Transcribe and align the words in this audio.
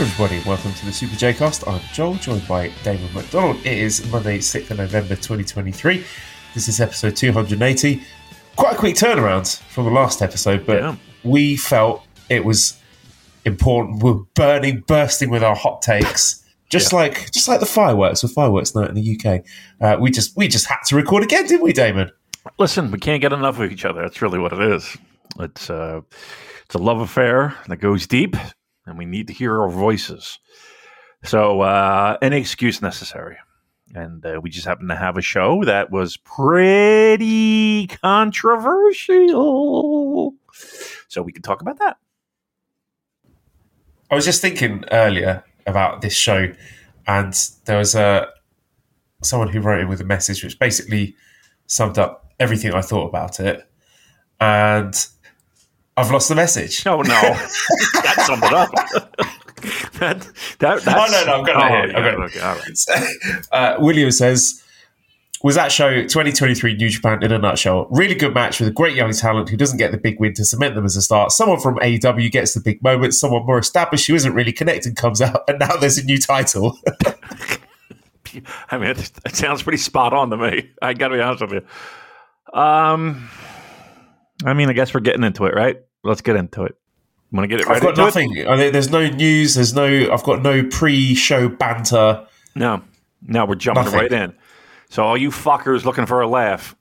Everybody. 0.00 0.40
Welcome 0.48 0.72
to 0.74 0.86
the 0.86 0.92
Super 0.92 1.14
J 1.16 1.34
Cast. 1.34 1.66
I'm 1.68 1.80
Joel, 1.92 2.14
joined 2.14 2.46
by 2.48 2.70
Damon 2.82 3.12
McDonald. 3.12 3.56
It 3.58 3.76
is 3.78 4.06
Monday, 4.10 4.38
6th 4.38 4.70
of 4.70 4.78
November 4.78 5.14
2023. 5.14 6.04
This 6.54 6.68
is 6.68 6.80
episode 6.80 7.16
280. 7.16 8.02
Quite 8.56 8.74
a 8.74 8.78
quick 8.78 8.94
turnaround 8.96 9.58
from 9.70 9.84
the 9.84 9.90
last 9.90 10.22
episode, 10.22 10.64
but 10.66 10.78
Yeah. 10.80 10.96
we 11.22 11.56
felt 11.56 12.02
it 12.30 12.44
was 12.44 12.78
important. 13.44 14.02
We're 14.02 14.20
burning, 14.34 14.84
bursting 14.86 15.28
with 15.30 15.42
our 15.42 15.54
hot 15.56 15.82
takes. 15.82 16.42
Just 16.70 16.92
Yeah. 16.92 16.98
like 17.00 17.30
just 17.32 17.46
like 17.48 17.60
the 17.60 17.66
fireworks, 17.66 18.22
with 18.22 18.32
fireworks 18.32 18.74
night 18.74 18.88
in 18.88 18.94
the 18.94 19.02
UK. 19.02 19.42
Uh, 19.80 19.96
we 20.00 20.10
just 20.10 20.34
we 20.36 20.48
just 20.48 20.66
had 20.66 20.78
to 20.86 20.96
record 20.96 21.22
again, 21.24 21.46
didn't 21.46 21.62
we, 21.62 21.72
Damon? 21.72 22.10
Listen, 22.58 22.90
we 22.90 22.98
can't 22.98 23.20
get 23.20 23.32
enough 23.32 23.58
of 23.60 23.70
each 23.70 23.84
other. 23.84 24.00
That's 24.02 24.22
really 24.22 24.38
what 24.38 24.52
it 24.52 24.60
is. 24.60 24.96
It's 25.38 25.68
uh, 25.68 26.00
it's 26.64 26.74
a 26.74 26.78
love 26.78 27.00
affair 27.00 27.54
that 27.68 27.76
goes 27.78 28.06
deep, 28.06 28.36
and 28.90 28.98
we 28.98 29.06
need 29.06 29.28
to 29.28 29.32
hear 29.32 29.62
our 29.62 29.70
voices. 29.70 30.38
So, 31.24 31.62
uh, 31.62 32.18
any 32.20 32.38
excuse 32.38 32.82
necessary. 32.82 33.38
And 33.94 34.24
uh, 34.24 34.40
we 34.42 34.50
just 34.50 34.66
happened 34.66 34.90
to 34.90 34.96
have 34.96 35.16
a 35.16 35.22
show 35.22 35.64
that 35.64 35.90
was 35.90 36.16
pretty 36.18 37.88
controversial. 37.88 40.34
So 41.08 41.22
we 41.22 41.32
can 41.32 41.42
talk 41.42 41.60
about 41.60 41.80
that. 41.80 41.96
I 44.10 44.14
was 44.14 44.24
just 44.24 44.40
thinking 44.40 44.84
earlier 44.92 45.44
about 45.66 46.02
this 46.02 46.14
show, 46.14 46.52
and 47.06 47.34
there 47.64 47.78
was 47.78 47.94
a 47.94 48.28
someone 49.22 49.48
who 49.48 49.60
wrote 49.60 49.80
in 49.80 49.88
with 49.88 50.00
a 50.00 50.04
message 50.04 50.42
which 50.42 50.58
basically 50.58 51.14
summed 51.66 51.98
up 51.98 52.32
everything 52.40 52.72
I 52.72 52.80
thought 52.80 53.08
about 53.08 53.40
it, 53.40 53.68
and 54.40 54.94
I've 56.00 56.10
lost 56.10 56.28
the 56.28 56.34
message. 56.34 56.86
Oh 56.86 57.02
no, 57.02 57.04
that 57.10 58.24
summed 58.26 58.44
it 58.44 58.52
up. 58.52 58.70
that, 60.00 60.26
that, 60.58 60.82
that's, 60.82 60.86
Oh, 60.86 61.06
no, 61.10 61.24
no, 61.26 61.40
I've 61.40 61.46
got 61.46 61.56
it 61.56 61.56
oh, 61.56 61.68
here. 61.68 61.86
Yeah, 61.88 62.08
it. 62.08 62.20
okay, 62.20 62.40
all 62.40 62.54
right. 62.54 63.46
uh, 63.52 63.76
William 63.80 64.10
says, 64.10 64.62
was 65.42 65.54
that 65.54 65.72
show 65.72 65.90
2023 65.90 66.74
New 66.74 66.90
Japan 66.90 67.22
in 67.22 67.32
a 67.32 67.38
nutshell? 67.38 67.86
Really 67.90 68.14
good 68.14 68.34
match 68.34 68.60
with 68.60 68.68
a 68.68 68.72
great 68.72 68.94
young 68.94 69.12
talent 69.12 69.48
who 69.48 69.56
doesn't 69.56 69.78
get 69.78 69.90
the 69.90 69.96
big 69.96 70.20
win 70.20 70.34
to 70.34 70.44
cement 70.44 70.74
them 70.74 70.84
as 70.84 70.96
a 70.96 71.02
star. 71.02 71.30
Someone 71.30 71.58
from 71.60 71.76
AEW 71.76 72.30
gets 72.30 72.52
the 72.52 72.60
big 72.60 72.82
moment. 72.82 73.14
Someone 73.14 73.46
more 73.46 73.58
established 73.58 74.06
who 74.06 74.14
isn't 74.14 74.34
really 74.34 74.52
connected 74.52 74.96
comes 74.96 75.22
out, 75.22 75.44
and 75.48 75.58
now 75.58 75.76
there's 75.76 75.96
a 75.96 76.04
new 76.04 76.18
title. 76.18 76.78
I 78.70 78.78
mean, 78.78 78.90
it, 78.90 79.10
it 79.24 79.34
sounds 79.34 79.62
pretty 79.62 79.78
spot 79.78 80.12
on 80.12 80.30
to 80.30 80.36
me. 80.36 80.70
I 80.82 80.92
got 80.92 81.08
to 81.08 81.14
be 81.14 81.20
honest 81.20 81.42
with 81.42 81.52
you. 81.52 82.60
Um, 82.60 83.28
I 84.44 84.52
mean, 84.52 84.68
I 84.68 84.72
guess 84.72 84.92
we're 84.92 85.00
getting 85.00 85.24
into 85.24 85.46
it, 85.46 85.54
right? 85.54 85.76
Let's 86.02 86.20
get 86.20 86.36
into 86.36 86.64
it. 86.64 86.76
Want 87.32 87.44
to 87.44 87.48
get 87.48 87.60
it 87.60 87.68
I've 87.68 87.80
got 87.82 87.92
it? 87.92 87.96
nothing. 87.98 88.32
There's 88.34 88.90
no 88.90 89.08
news. 89.08 89.54
There's 89.54 89.74
no. 89.74 90.12
I've 90.12 90.22
got 90.24 90.42
no 90.42 90.64
pre-show 90.64 91.48
banter. 91.48 92.26
No, 92.56 92.82
no, 93.22 93.44
we're 93.44 93.54
jumping 93.54 93.84
Nothing. 93.84 94.00
right 94.00 94.12
in. 94.12 94.34
So, 94.88 95.04
all 95.04 95.16
you 95.16 95.30
fuckers 95.30 95.84
looking 95.84 96.06
for 96.06 96.20
a 96.20 96.26
laugh, 96.26 96.74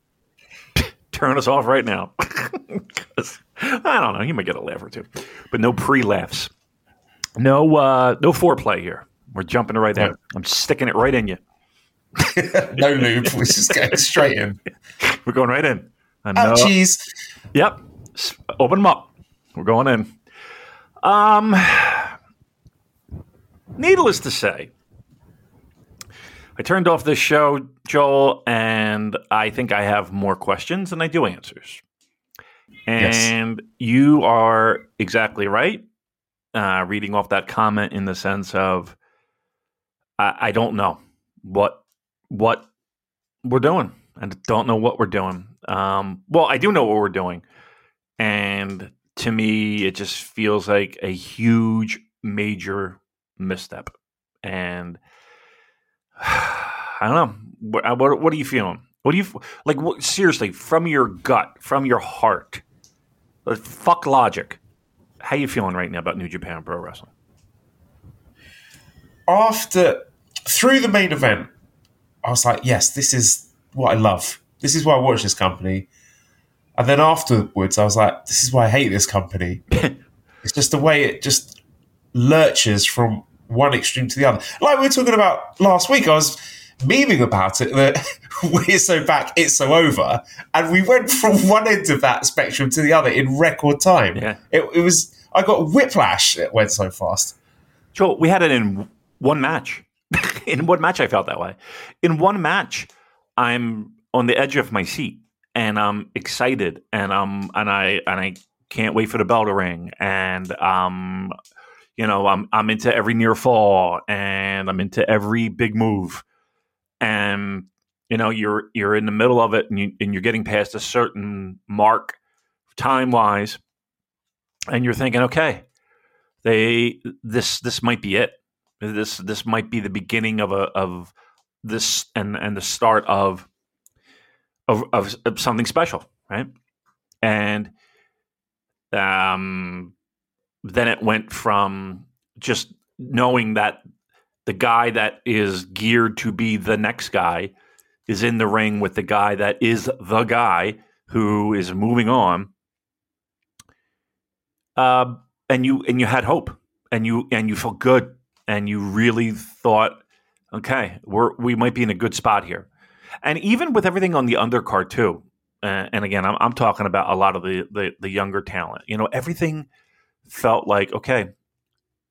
turn 1.11 1.37
us 1.37 1.47
off 1.47 1.67
right 1.67 1.85
now. 1.85 2.13
I 2.19 3.99
don't 4.01 4.17
know. 4.17 4.21
You 4.23 4.33
might 4.33 4.47
get 4.47 4.55
a 4.55 4.61
laugh 4.61 4.81
or 4.81 4.89
two, 4.89 5.05
but 5.51 5.61
no 5.61 5.73
pre-laughs. 5.73 6.49
No, 7.37 7.75
uh, 7.75 8.15
no 8.21 8.31
foreplay 8.33 8.79
here. 8.81 9.05
We're 9.33 9.43
jumping 9.43 9.77
right 9.77 9.95
in. 9.95 10.15
I'm 10.35 10.43
sticking 10.43 10.87
it 10.87 10.95
right 10.95 11.13
in 11.13 11.27
you. 11.27 11.37
No 12.75 12.91
lube. 12.93 13.27
We're 13.35 13.45
just 13.45 13.71
going 13.73 13.95
straight 13.97 14.35
in. 14.37 14.59
We're 15.25 15.33
going 15.33 15.49
right 15.49 15.63
in. 15.63 15.91
Oh, 16.25 16.31
jeez. 16.57 16.99
Yep. 17.53 17.79
Open 18.59 18.79
them 18.79 18.85
up. 18.87 19.08
We're 19.59 19.65
going 19.65 19.87
in. 19.87 20.13
Um, 21.03 21.53
needless 23.77 24.21
to 24.21 24.31
say, 24.31 24.71
I 26.57 26.63
turned 26.63 26.87
off 26.87 27.03
this 27.03 27.19
show, 27.19 27.67
Joel, 27.85 28.41
and 28.47 29.17
I 29.29 29.49
think 29.49 29.73
I 29.73 29.83
have 29.83 30.13
more 30.13 30.37
questions 30.37 30.91
than 30.91 31.01
I 31.01 31.09
do 31.09 31.25
answers. 31.25 31.81
Yes. 32.87 33.17
And 33.17 33.61
you 33.79 34.23
are 34.23 34.87
exactly 34.97 35.47
right. 35.47 35.83
Uh, 36.53 36.85
reading 36.87 37.13
off 37.13 37.27
that 37.29 37.49
comment 37.49 37.91
in 37.91 38.05
the 38.05 38.15
sense 38.15 38.55
of, 38.55 38.95
I, 40.17 40.35
I 40.39 40.51
don't 40.53 40.77
know 40.77 41.01
what 41.41 41.83
what 42.29 42.65
we're 43.43 43.59
doing. 43.59 43.91
and 44.19 44.41
don't 44.43 44.67
know 44.67 44.75
what 44.75 44.99
we're 44.99 45.05
doing. 45.07 45.47
Um, 45.67 46.23
well, 46.29 46.45
I 46.45 46.57
do 46.57 46.71
know 46.71 46.85
what 46.85 46.97
we're 46.97 47.09
doing, 47.09 47.41
and 48.17 48.91
to 49.19 49.31
me, 49.31 49.85
it 49.85 49.95
just 49.95 50.23
feels 50.23 50.67
like 50.67 50.97
a 51.03 51.11
huge, 51.11 51.99
major 52.23 52.99
misstep. 53.37 53.89
And 54.43 54.97
I 56.19 56.99
don't 57.01 57.15
know. 57.15 57.35
What, 57.61 57.85
uh, 57.85 57.95
what, 57.95 58.21
what 58.21 58.33
are 58.33 58.37
you 58.37 58.45
feeling? 58.45 58.81
What 59.03 59.11
do 59.11 59.17
you 59.17 59.25
like? 59.65 59.81
What, 59.81 60.03
seriously, 60.03 60.51
from 60.51 60.87
your 60.87 61.07
gut, 61.07 61.57
from 61.59 61.85
your 61.85 61.99
heart, 61.99 62.61
like, 63.45 63.57
fuck 63.57 64.05
logic. 64.05 64.59
How 65.19 65.35
are 65.35 65.39
you 65.39 65.47
feeling 65.47 65.75
right 65.75 65.91
now 65.91 65.99
about 65.99 66.17
New 66.17 66.29
Japan 66.29 66.63
Pro 66.63 66.77
Wrestling? 66.77 67.11
After 69.27 70.03
through 70.47 70.79
the 70.79 70.87
main 70.87 71.11
event, 71.11 71.49
I 72.23 72.29
was 72.29 72.45
like, 72.45 72.61
yes, 72.63 72.93
this 72.93 73.13
is 73.13 73.49
what 73.73 73.95
I 73.95 73.99
love. 73.99 74.41
This 74.61 74.75
is 74.75 74.85
why 74.85 74.95
I 74.95 74.99
watch 74.99 75.23
this 75.23 75.33
company. 75.33 75.87
And 76.79 76.87
then 76.87 77.01
afterwards, 77.01 77.77
I 77.77 77.83
was 77.83 77.97
like, 77.97 78.25
this 78.25 78.41
is 78.41 78.53
why 78.53 78.67
I 78.67 78.69
hate 78.69 78.87
this 78.87 79.05
company. 79.05 79.61
it's 80.43 80.53
just 80.53 80.71
the 80.71 80.77
way 80.77 81.03
it 81.03 81.21
just 81.21 81.61
lurches 82.13 82.85
from 82.85 83.25
one 83.47 83.73
extreme 83.73 84.07
to 84.07 84.17
the 84.17 84.23
other. 84.23 84.41
Like 84.61 84.77
we 84.79 84.85
were 84.85 84.89
talking 84.89 85.13
about 85.13 85.59
last 85.59 85.89
week, 85.89 86.07
I 86.07 86.15
was 86.15 86.37
memeing 86.77 87.19
about 87.19 87.59
it 87.59 87.73
that 87.75 88.01
we're 88.43 88.79
so 88.79 89.05
back, 89.05 89.33
it's 89.35 89.57
so 89.57 89.73
over, 89.73 90.23
and 90.53 90.71
we 90.71 90.81
went 90.81 91.11
from 91.11 91.49
one 91.49 91.67
end 91.67 91.89
of 91.89 91.99
that 91.99 92.25
spectrum 92.25 92.69
to 92.69 92.81
the 92.81 92.93
other 92.93 93.09
in 93.09 93.37
record 93.37 93.81
time. 93.81 94.15
Yeah. 94.15 94.37
It, 94.49 94.63
it 94.73 94.81
was. 94.81 95.13
I 95.33 95.41
got 95.41 95.71
whiplash. 95.73 96.37
It 96.37 96.53
went 96.53 96.71
so 96.71 96.89
fast. 96.89 97.37
Joel, 97.91 98.17
we 98.19 98.29
had 98.29 98.41
it 98.41 98.51
in 98.51 98.89
one 99.17 99.41
match. 99.41 99.83
in 100.47 100.65
one 100.65 100.79
match, 100.79 101.01
I 101.01 101.07
felt 101.07 101.27
that 101.27 101.41
way. 101.41 101.57
In 102.01 102.19
one 102.19 102.41
match, 102.41 102.87
I'm 103.35 103.91
on 104.13 104.27
the 104.27 104.37
edge 104.37 104.55
of 104.55 104.71
my 104.71 104.83
seat 104.83 105.19
and 105.59 105.77
I'm 105.77 106.09
excited 106.15 106.83
and 106.93 107.11
um 107.11 107.51
and 107.53 107.69
I 107.69 107.99
and 108.07 108.19
I 108.19 108.35
can't 108.69 108.95
wait 108.95 109.09
for 109.09 109.17
the 109.17 109.25
bell 109.25 109.43
to 109.43 109.53
ring 109.53 109.91
and 109.99 110.49
um 110.53 111.33
you 111.97 112.07
know 112.07 112.27
I'm 112.27 112.47
I'm 112.53 112.69
into 112.69 112.95
every 112.95 113.13
near 113.13 113.35
fall 113.35 113.99
and 114.07 114.69
I'm 114.69 114.79
into 114.79 115.07
every 115.07 115.49
big 115.49 115.75
move. 115.75 116.23
And 117.01 117.65
you 118.09 118.15
know 118.15 118.29
you're 118.29 118.69
you're 118.73 118.95
in 118.95 119.05
the 119.05 119.11
middle 119.11 119.41
of 119.41 119.53
it 119.53 119.69
and 119.69 119.77
you 119.77 119.91
and 119.99 120.13
you're 120.13 120.21
getting 120.21 120.45
past 120.45 120.75
a 120.75 120.79
certain 120.79 121.59
mark 121.67 122.17
time 122.77 123.11
wise 123.11 123.59
and 124.71 124.85
you're 124.85 124.93
thinking 124.93 125.23
okay 125.23 125.65
they 126.43 127.01
this 127.21 127.59
this 127.59 127.83
might 127.83 128.01
be 128.01 128.15
it. 128.15 128.31
This 128.79 129.17
this 129.17 129.45
might 129.45 129.69
be 129.69 129.81
the 129.81 129.89
beginning 129.89 130.39
of 130.39 130.53
a 130.53 130.69
of 130.73 131.13
this 131.65 132.05
and 132.15 132.37
and 132.37 132.55
the 132.55 132.61
start 132.61 133.03
of 133.07 133.45
of, 134.69 134.83
of, 134.93 135.15
of 135.25 135.39
something 135.39 135.65
special 135.65 136.05
right? 136.29 136.47
And 137.21 137.71
um 138.93 139.93
then 140.63 140.87
it 140.87 141.01
went 141.01 141.31
from 141.31 142.05
just 142.37 142.73
knowing 142.97 143.53
that 143.53 143.81
the 144.45 144.53
guy 144.53 144.89
that 144.89 145.21
is 145.25 145.65
geared 145.65 146.17
to 146.17 146.31
be 146.31 146.57
the 146.57 146.77
next 146.77 147.09
guy 147.09 147.51
is 148.07 148.23
in 148.23 148.37
the 148.39 148.47
ring 148.47 148.79
with 148.79 148.95
the 148.95 149.03
guy 149.03 149.35
that 149.35 149.57
is 149.61 149.89
the 150.01 150.23
guy 150.23 150.75
who 151.09 151.53
is 151.53 151.73
moving 151.73 152.09
on 152.09 152.49
uh, 154.75 155.13
and 155.49 155.65
you 155.65 155.83
and 155.87 155.99
you 155.99 156.05
had 156.05 156.23
hope 156.23 156.49
and 156.91 157.05
you 157.05 157.27
and 157.31 157.49
you 157.49 157.55
felt 157.55 157.79
good 157.79 158.15
and 158.47 158.67
you 158.67 158.79
really 158.79 159.31
thought 159.31 160.03
okay 160.53 160.99
we're 161.03 161.35
we 161.37 161.55
might 161.55 161.75
be 161.75 161.83
in 161.83 161.89
a 161.89 161.95
good 161.95 162.15
spot 162.15 162.43
here 162.45 162.68
and 163.23 163.37
even 163.39 163.73
with 163.73 163.85
everything 163.85 164.15
on 164.15 164.25
the 164.25 164.33
undercard 164.33 164.89
too 164.89 165.23
uh, 165.63 165.87
and 165.91 166.05
again 166.05 166.25
I'm, 166.25 166.37
I'm 166.39 166.53
talking 166.53 166.85
about 166.85 167.11
a 167.11 167.15
lot 167.15 167.35
of 167.35 167.43
the, 167.43 167.67
the 167.71 167.91
the 167.99 168.09
younger 168.09 168.41
talent 168.41 168.83
you 168.87 168.97
know 168.97 169.07
everything 169.11 169.67
felt 170.27 170.67
like 170.67 170.93
okay 170.93 171.29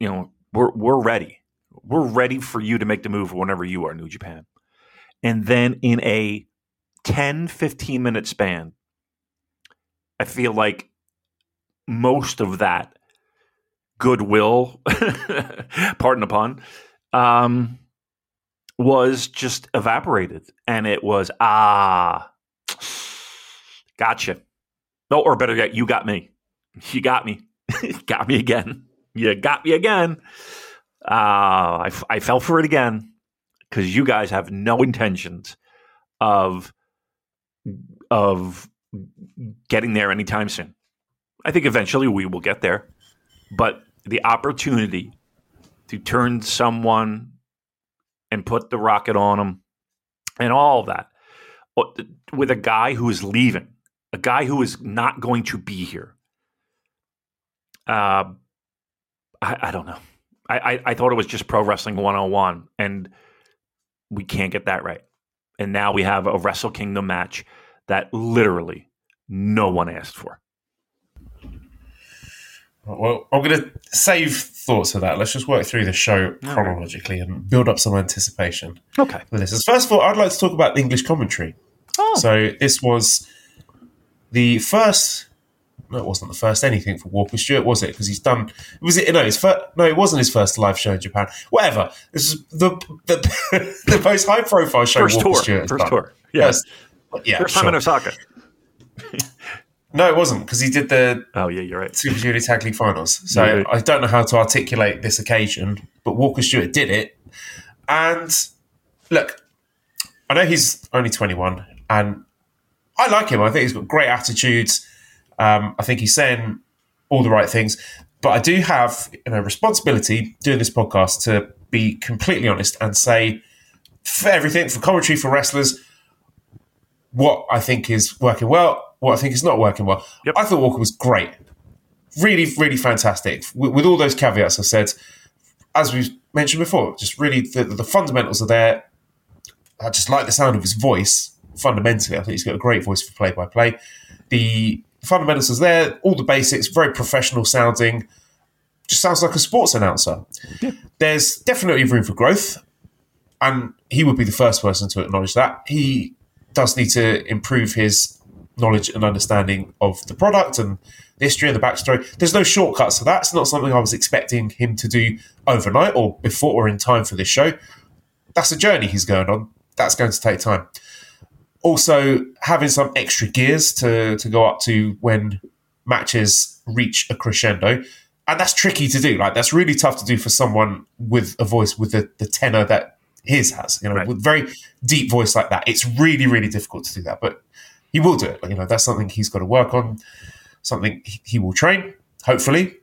you 0.01 0.09
know 0.09 0.33
we're 0.53 0.71
we're 0.73 1.01
ready. 1.01 1.39
We're 1.83 2.07
ready 2.07 2.41
for 2.41 2.61
you 2.61 2.79
to 2.79 2.85
make 2.85 3.03
the 3.03 3.09
move 3.09 3.33
whenever 3.33 3.65
you 3.65 3.85
are 3.87 3.95
new 3.95 4.09
japan. 4.09 4.47
And 5.23 5.47
then 5.47 5.79
in 5.83 6.03
a 6.03 6.47
10 7.05 7.49
15 7.49 8.03
minute 8.03 8.27
span 8.27 8.73
i 10.19 10.25
feel 10.25 10.53
like 10.53 10.91
most 11.87 12.41
of 12.41 12.59
that 12.59 12.99
goodwill 13.99 14.81
pardon 15.99 16.21
the 16.21 16.27
pun 16.27 16.61
um, 17.13 17.79
was 18.79 19.27
just 19.27 19.69
evaporated 19.75 20.49
and 20.67 20.87
it 20.87 21.03
was 21.03 21.31
ah 21.41 22.31
gotcha. 23.99 24.41
No 25.11 25.21
or 25.21 25.37
better 25.37 25.55
yet 25.55 25.75
you 25.75 25.87
got 25.87 26.07
me. 26.07 26.31
You 26.93 27.01
got 27.01 27.27
me. 27.27 27.41
Got 28.07 28.29
me 28.29 28.37
again. 28.37 28.87
You 29.15 29.35
got 29.35 29.63
me 29.63 29.73
again. 29.73 30.17
Uh, 31.05 31.85
I, 31.85 31.91
I 32.09 32.21
fell 32.21 32.41
for 32.41 32.59
it 32.59 32.65
again 32.65 33.13
because 33.69 33.95
you 33.95 34.05
guys 34.05 34.31
have 34.31 34.51
no 34.51 34.83
intentions 34.83 35.57
of 36.21 36.73
of 38.11 38.69
getting 39.69 39.93
there 39.93 40.11
anytime 40.11 40.49
soon. 40.49 40.75
I 41.45 41.51
think 41.51 41.67
eventually 41.67 42.09
we 42.09 42.27
will 42.27 42.41
get 42.41 42.63
there, 42.63 42.89
but 43.57 43.83
the 44.07 44.25
opportunity 44.25 45.13
to 45.89 45.99
turn 45.99 46.41
someone 46.41 47.33
and 48.31 48.47
put 48.47 48.71
the 48.71 48.79
rocket 48.79 49.17
on 49.17 49.39
them 49.39 49.63
and 50.39 50.53
all 50.53 50.85
that 50.85 51.09
uh, 51.77 51.85
with 52.33 52.51
a 52.51 52.57
guy 52.57 52.95
who 52.95 53.09
is 53.11 53.23
leaving, 53.23 53.69
a 54.13 54.19
guy 54.19 54.45
who 54.45 54.63
is 54.63 54.81
not 54.81 55.21
going 55.21 55.45
to 55.45 55.59
be 55.59 55.85
here. 55.85 56.15
Uh, 57.87 58.33
I, 59.41 59.57
I 59.61 59.71
don't 59.71 59.87
know. 59.87 59.99
I, 60.49 60.59
I, 60.59 60.83
I 60.87 60.95
thought 60.95 61.13
it 61.13 61.17
was 61.17 61.27
just 61.27 61.47
pro 61.47 61.63
wrestling 61.63 61.97
101, 61.97 62.69
and 62.79 63.09
we 64.11 64.25
can't 64.25 64.53
get 64.53 64.67
that 64.67 64.85
right. 64.85 65.03
And 65.59 65.73
now 65.73 65.93
we 65.93 66.03
have 66.03 66.27
a 66.27 66.39
Wrestle 66.39 66.71
Kingdom 66.71 67.07
match 67.07 67.45
that 67.89 68.13
literally 68.13 68.89
no 69.29 69.71
one 69.71 69.89
asked 69.89 70.17
for. 70.17 70.41
Well, 72.89 73.29
I'm 73.33 73.43
going 73.43 73.61
to 73.61 73.71
save 73.93 74.35
thoughts 74.35 74.95
of 74.95 75.03
that. 75.03 75.19
Let's 75.19 75.33
just 75.33 75.47
work 75.47 75.67
through 75.67 75.85
the 75.85 75.93
show 75.93 76.35
chronologically 76.43 77.21
and 77.21 77.49
build 77.49 77.69
up 77.69 77.79
some 77.79 77.95
anticipation 77.95 78.81
Okay. 78.99 79.21
for 79.29 79.39
this. 79.39 79.63
First 79.63 79.87
of 79.87 79.93
all, 79.93 80.01
I'd 80.01 80.17
like 80.17 80.33
to 80.33 80.39
talk 80.39 80.53
about 80.53 80.75
the 80.75 80.81
English 80.81 81.03
commentary. 81.03 81.55
Oh. 81.99 82.15
So 82.19 82.51
this 82.59 82.81
was 82.83 83.29
the 84.33 84.59
first. 84.59 85.27
No, 85.91 85.99
it 85.99 86.05
wasn't 86.05 86.31
the 86.31 86.37
first 86.39 86.65
anything 86.65 86.99
for 86.99 87.09
Walker 87.09 87.39
Stewart, 87.39 87.65
was 87.65 87.83
it? 87.83 87.89
Because 87.89 88.07
he's 88.07 88.19
done. 88.21 88.53
Was 88.83 88.97
it? 88.99 89.13
No, 89.13 89.25
his 89.25 89.39
first. 89.39 89.65
No, 89.77 89.85
it 89.85 89.97
wasn't 89.97 90.19
his 90.19 90.31
first 90.31 90.59
live 90.59 90.79
show 90.79 90.93
in 90.93 91.01
Japan. 91.01 91.29
Whatever. 91.51 91.91
This 92.13 92.33
is 92.33 92.45
the 92.49 92.71
the, 93.07 93.17
the 93.87 94.01
most 94.05 94.27
high 94.27 94.43
profile 94.43 94.85
show 94.85 95.01
First 95.01 95.17
Walker 95.17 95.29
tour. 95.31 95.43
Stewart 95.43 95.69
First 95.69 95.81
done. 95.81 95.91
tour. 95.91 96.13
Yeah. 96.33 96.47
First, 96.47 96.67
yeah. 97.25 97.39
First 97.39 97.55
time 97.55 97.69
in 97.69 97.75
Osaka. 97.75 98.13
No, 99.93 100.07
it 100.09 100.17
wasn't 100.17 100.45
because 100.45 100.61
he 100.61 100.69
did 100.71 100.89
the 100.91 101.25
Oh, 101.35 101.49
yeah, 101.49 101.63
you're 101.63 101.81
right. 101.81 101.97
Super 101.97 102.19
Junior 102.19 102.41
Tag 102.41 102.63
League 102.65 102.75
Finals. 102.75 103.21
So 103.27 103.45
Yeah. 103.45 103.63
I 103.71 103.81
don't 103.81 104.01
know 104.03 104.07
how 104.07 104.23
to 104.23 104.37
articulate 104.37 105.03
this 105.03 105.19
occasion, 105.19 105.89
but 106.05 106.17
Walker 106.17 106.43
Stewart 106.43 106.73
did 106.73 106.91
it. 106.91 107.17
And 107.89 108.35
look, 109.11 109.43
I 110.29 110.35
know 110.35 110.45
he's 110.45 110.87
only 110.93 111.09
21, 111.09 111.65
and 111.89 112.25
I 112.99 113.09
like 113.09 113.31
him. 113.31 113.41
I 113.41 113.51
think 113.51 113.63
he's 113.63 113.73
got 113.73 113.89
great 113.89 114.09
attitudes. 114.09 114.87
Um, 115.39 115.75
I 115.79 115.85
think 115.85 116.01
he's 116.01 116.15
saying 116.15 116.61
all 117.09 117.23
the 117.23 117.31
right 117.31 117.49
things. 117.49 117.79
But 118.21 118.31
I 118.31 118.41
do 118.41 118.57
have 118.57 119.09
you 119.13 119.33
know, 119.33 119.41
responsibility 119.41 120.37
doing 120.43 120.59
this 120.59 120.71
podcast 120.71 121.23
to 121.23 121.53
be 121.71 121.95
completely 121.95 122.49
honest 122.49 122.77
and 122.81 122.97
say 122.97 123.43
for 124.03 124.29
everything, 124.29 124.69
for 124.69 124.81
commentary, 124.81 125.17
for 125.17 125.31
wrestlers, 125.31 125.81
what 127.13 127.47
I 127.51 127.61
think 127.61 127.89
is 127.89 128.21
working 128.21 128.49
well, 128.49 128.88
what 129.01 129.13
I 129.13 129.17
think 129.17 129.35
is 129.35 129.45
not 129.45 129.59
working 129.59 129.87
well. 129.87 130.05
Yep. 130.25 130.35
I 130.37 130.45
thought 130.45 130.61
Walker 130.61 130.79
was 130.79 130.91
great. 130.91 131.31
Really, 132.21 132.47
really 132.59 132.77
fantastic. 132.77 133.45
With, 133.55 133.73
with 133.73 133.85
all 133.85 133.97
those 133.97 134.15
caveats 134.15 134.59
I 134.59 134.63
said, 134.63 134.93
as 135.75 135.95
we've 135.95 136.11
mentioned 136.33 136.61
before, 136.61 136.97
just 136.97 137.19
really 137.19 137.43
the, 137.43 137.65
the 137.65 137.85
fundamentals 137.85 138.43
are 138.43 138.47
there. 138.47 138.85
I 139.81 139.91
just 139.91 140.11
like 140.11 140.27
the 140.27 140.33
sound 140.33 140.57
of 140.57 140.63
his 140.63 140.73
voice. 140.73 141.33
Fundamentally, 141.57 142.17
I 142.17 142.23
think 142.23 142.33
he's 142.33 142.45
got 142.45 142.55
a 142.55 142.59
great 142.59 142.85
voice 142.85 143.03
for 143.03 143.13
play 143.15 143.33
by 143.33 143.47
play. 143.47 143.79
The 144.29 144.83
fundamentals 145.03 145.51
is 145.51 145.59
there, 145.59 145.99
all 146.03 146.15
the 146.15 146.23
basics, 146.23 146.69
very 146.69 146.93
professional 146.93 147.45
sounding. 147.45 148.07
Just 148.87 149.03
sounds 149.03 149.23
like 149.23 149.35
a 149.35 149.39
sports 149.39 149.75
announcer. 149.75 150.25
There's 150.99 151.37
definitely 151.37 151.85
room 151.85 152.05
for 152.05 152.15
growth, 152.15 152.59
and 153.41 153.75
he 153.91 154.05
would 154.05 154.17
be 154.17 154.25
the 154.25 154.33
first 154.33 154.63
person 154.63 154.89
to 154.91 155.01
acknowledge 155.03 155.35
that. 155.35 155.63
He 155.67 156.15
does 156.55 156.77
need 156.77 156.91
to 156.91 157.25
improve 157.27 157.75
his 157.75 158.18
knowledge 158.59 158.89
and 158.91 159.05
understanding 159.05 159.75
of 159.81 160.05
the 160.07 160.15
product 160.15 160.59
and 160.59 160.79
the 161.19 161.25
history 161.27 161.49
and 161.49 161.57
the 161.57 161.61
backstory. 161.61 162.05
There's 162.19 162.35
no 162.35 162.43
shortcuts 162.43 162.99
to 162.99 163.05
that. 163.05 163.23
It's 163.23 163.35
not 163.35 163.49
something 163.49 163.73
I 163.73 163.81
was 163.81 163.93
expecting 163.93 164.51
him 164.51 164.77
to 164.77 164.89
do 164.89 165.19
overnight 165.47 165.95
or 165.97 166.19
before 166.23 166.55
or 166.55 166.69
in 166.69 166.79
time 166.79 167.05
for 167.05 167.17
this 167.17 167.29
show. 167.29 167.53
That's 168.35 168.53
a 168.53 168.57
journey 168.57 168.87
he's 168.87 169.05
going 169.05 169.29
on. 169.29 169.51
That's 169.77 169.95
going 169.95 170.11
to 170.13 170.21
take 170.21 170.41
time. 170.41 170.69
Also, 171.63 172.25
having 172.43 172.69
some 172.69 172.93
extra 172.95 173.27
gears 173.27 173.73
to, 173.75 174.17
to 174.19 174.29
go 174.29 174.45
up 174.47 174.61
to 174.61 174.97
when 175.01 175.41
matches 175.87 176.61
reach 176.67 177.09
a 177.11 177.15
crescendo. 177.17 177.83
And 178.29 178.39
that's 178.39 178.55
tricky 178.55 178.89
to 178.89 179.01
do. 179.01 179.17
Like 179.17 179.35
that's 179.35 179.53
really 179.53 179.75
tough 179.75 179.97
to 179.99 180.05
do 180.05 180.17
for 180.19 180.29
someone 180.29 180.85
with 180.99 181.35
a 181.39 181.45
voice 181.45 181.79
with 181.79 181.93
the, 181.93 182.11
the 182.19 182.27
tenor 182.27 182.65
that 182.67 182.99
his 183.25 183.51
has. 183.53 183.81
You 183.83 183.89
know, 183.89 183.95
Right. 183.97 184.07
with 184.07 184.23
very 184.23 184.49
deep 184.85 185.11
voice 185.11 185.35
like 185.35 185.51
that. 185.51 185.65
It's 185.67 185.87
really, 185.99 186.27
really 186.27 186.49
difficult 186.49 186.85
to 186.85 186.95
do 186.95 187.03
that. 187.03 187.21
But 187.21 187.43
he 187.93 188.01
will 188.01 188.17
do 188.17 188.27
it. 188.27 188.41
You 188.49 188.55
know, 188.55 188.67
that's 188.67 188.85
something 188.85 189.09
he's 189.09 189.29
got 189.29 189.39
to 189.41 189.45
work 189.45 189.75
on, 189.75 189.99
something 190.63 191.03
he- 191.05 191.21
he 191.25 191.39
will 191.39 191.53
train, 191.53 191.95
hopefully. 192.25 192.75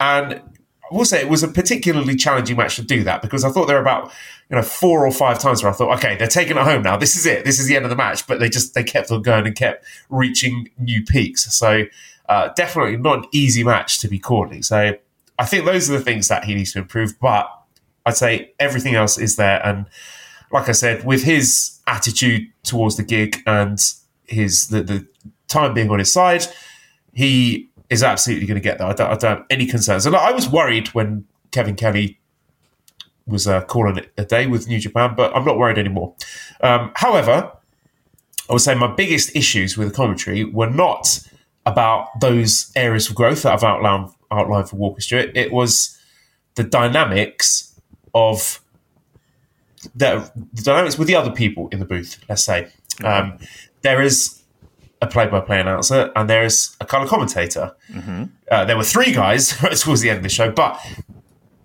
And 0.00 0.34
I 0.34 0.94
will 0.94 1.04
say 1.04 1.20
it 1.20 1.28
was 1.28 1.42
a 1.42 1.48
particularly 1.48 2.16
challenging 2.16 2.56
match 2.56 2.76
to 2.76 2.82
do 2.82 3.02
that 3.04 3.22
because 3.22 3.44
I 3.44 3.50
thought 3.50 3.66
there 3.66 3.76
were 3.76 3.82
about 3.82 4.12
you 4.50 4.56
know 4.56 4.62
four 4.62 5.06
or 5.06 5.12
five 5.12 5.38
times 5.38 5.62
where 5.62 5.72
I 5.72 5.74
thought, 5.74 5.96
okay, 5.98 6.16
they're 6.16 6.28
taking 6.28 6.56
it 6.56 6.62
home 6.62 6.82
now. 6.82 6.96
This 6.96 7.16
is 7.16 7.24
it. 7.24 7.44
This 7.44 7.58
is 7.58 7.66
the 7.66 7.76
end 7.76 7.84
of 7.84 7.90
the 7.90 7.96
match. 7.96 8.26
But 8.26 8.40
they 8.40 8.48
just 8.48 8.74
they 8.74 8.84
kept 8.84 9.10
on 9.10 9.22
going 9.22 9.46
and 9.46 9.56
kept 9.56 9.84
reaching 10.10 10.68
new 10.78 11.02
peaks. 11.04 11.52
So 11.54 11.84
uh, 12.28 12.48
definitely 12.56 12.96
not 12.98 13.18
an 13.18 13.24
easy 13.32 13.64
match 13.64 14.00
to 14.00 14.08
be 14.08 14.18
calling. 14.18 14.62
So 14.62 14.96
I 15.38 15.44
think 15.46 15.64
those 15.64 15.88
are 15.88 15.94
the 15.94 16.04
things 16.04 16.28
that 16.28 16.44
he 16.44 16.54
needs 16.54 16.72
to 16.74 16.80
improve. 16.80 17.18
But 17.20 17.48
I'd 18.04 18.16
say 18.16 18.52
everything 18.58 18.94
else 18.94 19.16
is 19.18 19.36
there. 19.36 19.64
And 19.66 19.86
like 20.50 20.68
I 20.68 20.72
said, 20.72 21.04
with 21.04 21.24
his 21.24 21.78
attitude 21.86 22.48
towards 22.64 22.96
the 22.96 23.02
gig 23.02 23.38
and 23.46 23.78
his 24.26 24.68
the, 24.68 24.82
the 24.82 25.06
time 25.48 25.74
being 25.74 25.90
on 25.90 25.98
his 25.98 26.12
side, 26.12 26.46
he 27.12 27.68
is 27.90 28.02
absolutely 28.02 28.46
going 28.46 28.60
to 28.60 28.62
get 28.62 28.78
there. 28.78 28.86
I 28.86 28.94
don't, 28.94 29.10
I 29.10 29.16
don't 29.16 29.38
have 29.38 29.46
any 29.50 29.66
concerns. 29.66 30.06
And 30.06 30.16
I 30.16 30.32
was 30.32 30.48
worried 30.48 30.88
when 30.88 31.26
Kevin 31.50 31.76
Kelly 31.76 32.18
was 33.26 33.46
uh, 33.46 33.62
calling 33.64 33.98
it 33.98 34.12
a 34.16 34.24
day 34.24 34.46
with 34.46 34.66
New 34.66 34.80
Japan, 34.80 35.14
but 35.16 35.34
I'm 35.36 35.44
not 35.44 35.58
worried 35.58 35.78
anymore. 35.78 36.14
Um, 36.62 36.90
however, 36.96 37.52
I 38.48 38.52
would 38.52 38.62
say 38.62 38.74
my 38.74 38.92
biggest 38.92 39.36
issues 39.36 39.76
with 39.76 39.88
the 39.88 39.94
commentary 39.94 40.44
were 40.44 40.70
not 40.70 41.20
about 41.64 42.08
those 42.20 42.72
areas 42.74 43.08
of 43.08 43.14
growth 43.14 43.42
that 43.42 43.52
I've 43.52 43.62
outlined, 43.62 44.10
outlined 44.30 44.68
for 44.68 44.76
Walker 44.76 45.00
Stewart. 45.00 45.30
It 45.36 45.52
was 45.52 45.96
the 46.54 46.64
dynamics 46.64 47.78
of 48.14 48.60
the, 49.94 50.30
the 50.52 50.62
dynamics 50.62 50.98
with 50.98 51.08
the 51.08 51.14
other 51.14 51.30
people 51.30 51.68
in 51.68 51.78
the 51.78 51.84
booth. 51.84 52.18
Let's 52.28 52.44
say 52.44 52.72
um, 53.04 53.38
there 53.82 54.00
is 54.00 54.42
a 55.00 55.06
play-by-play 55.06 55.60
announcer 55.60 56.12
and 56.14 56.30
there 56.30 56.44
is 56.44 56.76
a 56.80 56.86
color 56.86 57.06
commentator. 57.06 57.74
Mm-hmm. 57.90 58.24
Uh, 58.50 58.64
there 58.64 58.76
were 58.76 58.84
three 58.84 59.12
guys 59.12 59.56
towards 59.80 60.00
the 60.00 60.10
end 60.10 60.18
of 60.18 60.22
the 60.22 60.28
show, 60.28 60.50
but 60.50 60.80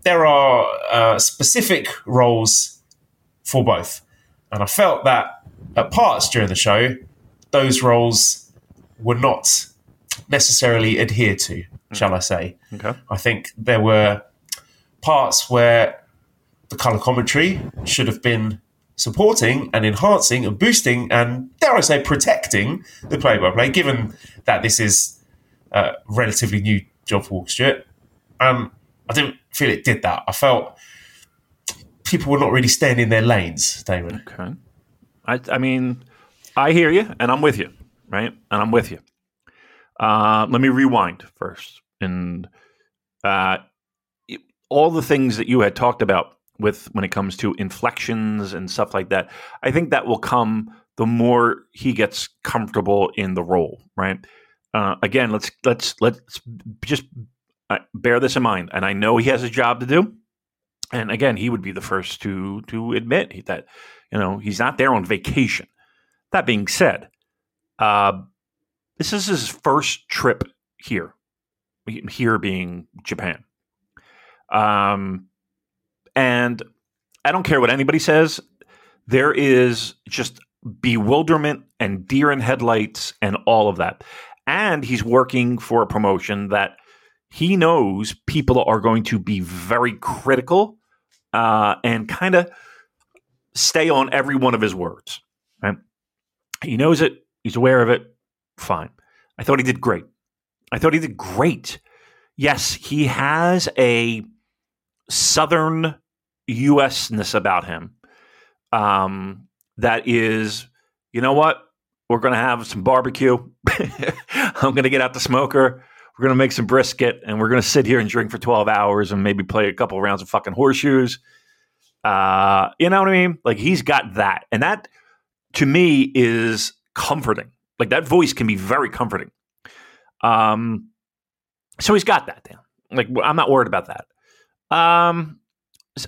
there 0.03 0.25
are 0.25 0.67
uh, 0.91 1.19
specific 1.19 1.87
roles 2.05 2.81
for 3.43 3.63
both, 3.63 4.01
and 4.51 4.63
I 4.63 4.65
felt 4.65 5.03
that 5.05 5.43
at 5.75 5.91
parts 5.91 6.29
during 6.29 6.47
the 6.49 6.55
show, 6.55 6.95
those 7.51 7.81
roles 7.81 8.51
were 8.99 9.15
not 9.15 9.67
necessarily 10.29 10.99
adhered 10.99 11.39
to, 11.39 11.63
shall 11.93 12.13
I 12.13 12.19
say. 12.19 12.57
Okay. 12.73 12.93
I 13.09 13.17
think 13.17 13.51
there 13.57 13.79
were 13.79 14.23
parts 15.01 15.49
where 15.49 16.03
the 16.69 16.75
color 16.75 16.99
commentary 16.99 17.61
should 17.85 18.07
have 18.07 18.21
been 18.21 18.61
supporting 18.97 19.69
and 19.73 19.85
enhancing 19.85 20.45
and 20.45 20.59
boosting 20.59 21.09
and, 21.11 21.57
dare 21.59 21.75
I 21.75 21.81
say, 21.81 22.01
protecting 22.01 22.83
the 23.09 23.17
play 23.17 23.37
by 23.37 23.51
play, 23.51 23.69
given 23.69 24.13
that 24.45 24.61
this 24.63 24.79
is 24.79 25.23
a 25.71 25.93
relatively 26.09 26.61
new 26.61 26.81
job 27.05 27.23
for 27.23 27.35
Walker 27.35 27.49
Stewart. 27.49 27.87
Um, 28.39 28.71
I 29.09 29.13
didn't 29.13 29.35
feel 29.51 29.69
it 29.69 29.83
did 29.83 30.01
that. 30.01 30.23
I 30.27 30.31
felt 30.31 30.77
people 32.03 32.31
were 32.31 32.39
not 32.39 32.51
really 32.51 32.67
staying 32.67 32.99
in 32.99 33.09
their 33.09 33.21
lanes, 33.21 33.83
David. 33.83 34.21
Okay. 34.27 34.53
I, 35.25 35.39
I 35.51 35.57
mean, 35.57 36.03
I 36.55 36.71
hear 36.71 36.89
you, 36.89 37.13
and 37.19 37.31
I'm 37.31 37.41
with 37.41 37.57
you, 37.57 37.71
right? 38.09 38.33
And 38.51 38.61
I'm 38.61 38.71
with 38.71 38.91
you. 38.91 38.99
Uh, 39.99 40.47
let 40.49 40.61
me 40.61 40.69
rewind 40.69 41.23
first, 41.35 41.81
and 42.01 42.47
uh, 43.23 43.57
all 44.69 44.91
the 44.91 45.01
things 45.01 45.37
that 45.37 45.47
you 45.47 45.61
had 45.61 45.75
talked 45.75 46.01
about 46.01 46.36
with 46.59 46.85
when 46.93 47.03
it 47.03 47.11
comes 47.11 47.37
to 47.37 47.53
inflections 47.57 48.53
and 48.53 48.69
stuff 48.69 48.93
like 48.93 49.09
that. 49.09 49.29
I 49.63 49.71
think 49.71 49.91
that 49.91 50.07
will 50.07 50.19
come 50.19 50.69
the 50.97 51.05
more 51.05 51.63
he 51.71 51.93
gets 51.93 52.29
comfortable 52.43 53.11
in 53.15 53.35
the 53.35 53.43
role, 53.43 53.83
right? 53.95 54.17
Uh, 54.73 54.95
again, 55.01 55.31
let's 55.31 55.51
let's 55.63 55.95
let's 56.01 56.41
just 56.83 57.03
uh, 57.69 57.79
bear 57.93 58.19
this 58.19 58.35
in 58.35 58.43
mind, 58.43 58.69
and 58.73 58.85
I 58.85 58.93
know 58.93 59.17
he 59.17 59.29
has 59.29 59.43
a 59.43 59.49
job 59.49 59.79
to 59.79 59.85
do. 59.85 60.13
And 60.91 61.11
again, 61.11 61.35
he 61.35 61.49
would 61.49 61.61
be 61.61 61.71
the 61.71 61.81
first 61.81 62.21
to 62.23 62.61
to 62.67 62.93
admit 62.93 63.45
that 63.45 63.65
you 64.11 64.19
know 64.19 64.37
he's 64.37 64.59
not 64.59 64.77
there 64.77 64.93
on 64.93 65.05
vacation. 65.05 65.67
That 66.31 66.45
being 66.45 66.67
said, 66.67 67.09
uh, 67.79 68.21
this 68.97 69.13
is 69.13 69.27
his 69.27 69.47
first 69.47 70.09
trip 70.09 70.43
here, 70.77 71.13
here 71.85 72.37
being 72.37 72.87
Japan. 73.03 73.43
Um, 74.51 75.27
and 76.17 76.63
I 77.23 77.31
don't 77.31 77.43
care 77.43 77.61
what 77.61 77.69
anybody 77.69 77.99
says. 77.99 78.41
There 79.05 79.31
is 79.31 79.93
just 80.09 80.39
bewilderment 80.81 81.63
and 81.79 82.07
deer 82.07 82.31
in 82.31 82.39
headlights 82.39 83.13
and 83.21 83.37
all 83.45 83.69
of 83.69 83.77
that. 83.77 84.03
And 84.47 84.83
he's 84.83 85.03
working 85.03 85.59
for 85.59 85.83
a 85.83 85.87
promotion 85.87 86.49
that 86.49 86.77
he 87.29 87.55
knows 87.55 88.15
people 88.25 88.63
are 88.63 88.79
going 88.79 89.03
to 89.03 89.19
be 89.19 89.41
very 89.41 89.93
critical 89.93 90.79
uh, 91.33 91.75
and 91.83 92.09
kind 92.09 92.33
of 92.33 92.49
stay 93.53 93.89
on 93.89 94.11
every 94.11 94.35
one 94.35 94.55
of 94.55 94.61
his 94.61 94.73
words. 94.73 95.21
Right? 95.61 95.77
He 96.63 96.77
knows 96.77 97.01
it. 97.01 97.27
He's 97.43 97.55
aware 97.55 97.83
of 97.83 97.89
it. 97.89 98.15
Fine. 98.57 98.89
I 99.37 99.43
thought 99.43 99.59
he 99.59 99.63
did 99.63 99.79
great. 99.79 100.05
I 100.71 100.79
thought 100.79 100.95
he 100.95 100.99
did 100.99 101.15
great. 101.15 101.79
Yes, 102.37 102.73
he 102.73 103.05
has 103.05 103.69
a 103.77 104.23
southern 105.09 105.95
U.S.ness 106.47 107.33
about 107.33 107.65
him 107.65 107.95
um, 108.71 109.47
that 109.77 110.07
is, 110.07 110.67
you 111.11 111.21
know 111.21 111.33
what? 111.33 111.63
We're 112.09 112.19
going 112.19 112.33
to 112.33 112.39
have 112.39 112.65
some 112.67 112.83
barbecue. 112.83 113.37
I'm 113.69 114.73
going 114.73 114.83
to 114.83 114.89
get 114.89 115.01
out 115.01 115.13
the 115.13 115.19
smoker. 115.19 115.83
We're 116.17 116.23
going 116.23 116.35
to 116.35 116.37
make 116.37 116.51
some 116.51 116.65
brisket 116.65 117.21
and 117.25 117.39
we're 117.39 117.49
going 117.49 117.61
to 117.61 117.67
sit 117.67 117.85
here 117.85 117.99
and 117.99 118.09
drink 118.09 118.31
for 118.31 118.37
12 118.37 118.67
hours 118.67 119.11
and 119.11 119.23
maybe 119.23 119.43
play 119.43 119.67
a 119.67 119.73
couple 119.73 120.01
rounds 120.01 120.21
of 120.21 120.29
fucking 120.29 120.53
horseshoes. 120.53 121.19
Uh, 122.03 122.69
you 122.79 122.89
know 122.89 122.99
what 122.99 123.09
I 123.09 123.11
mean? 123.11 123.37
Like 123.43 123.57
he's 123.57 123.81
got 123.81 124.15
that. 124.15 124.45
And 124.51 124.63
that 124.63 124.87
to 125.53 125.65
me 125.65 126.11
is 126.15 126.73
comforting. 126.95 127.51
Like 127.77 127.89
that 127.89 128.07
voice 128.07 128.33
can 128.33 128.47
be 128.47 128.55
very 128.55 128.89
comforting. 128.89 129.31
Um, 130.21 130.89
so 131.79 131.93
he's 131.93 132.05
got 132.05 132.27
that 132.27 132.43
down. 132.43 132.61
Like 132.91 133.09
I'm 133.23 133.35
not 133.35 133.51
worried 133.51 133.67
about 133.67 133.87
that. 133.87 134.75
Um, 134.75 135.39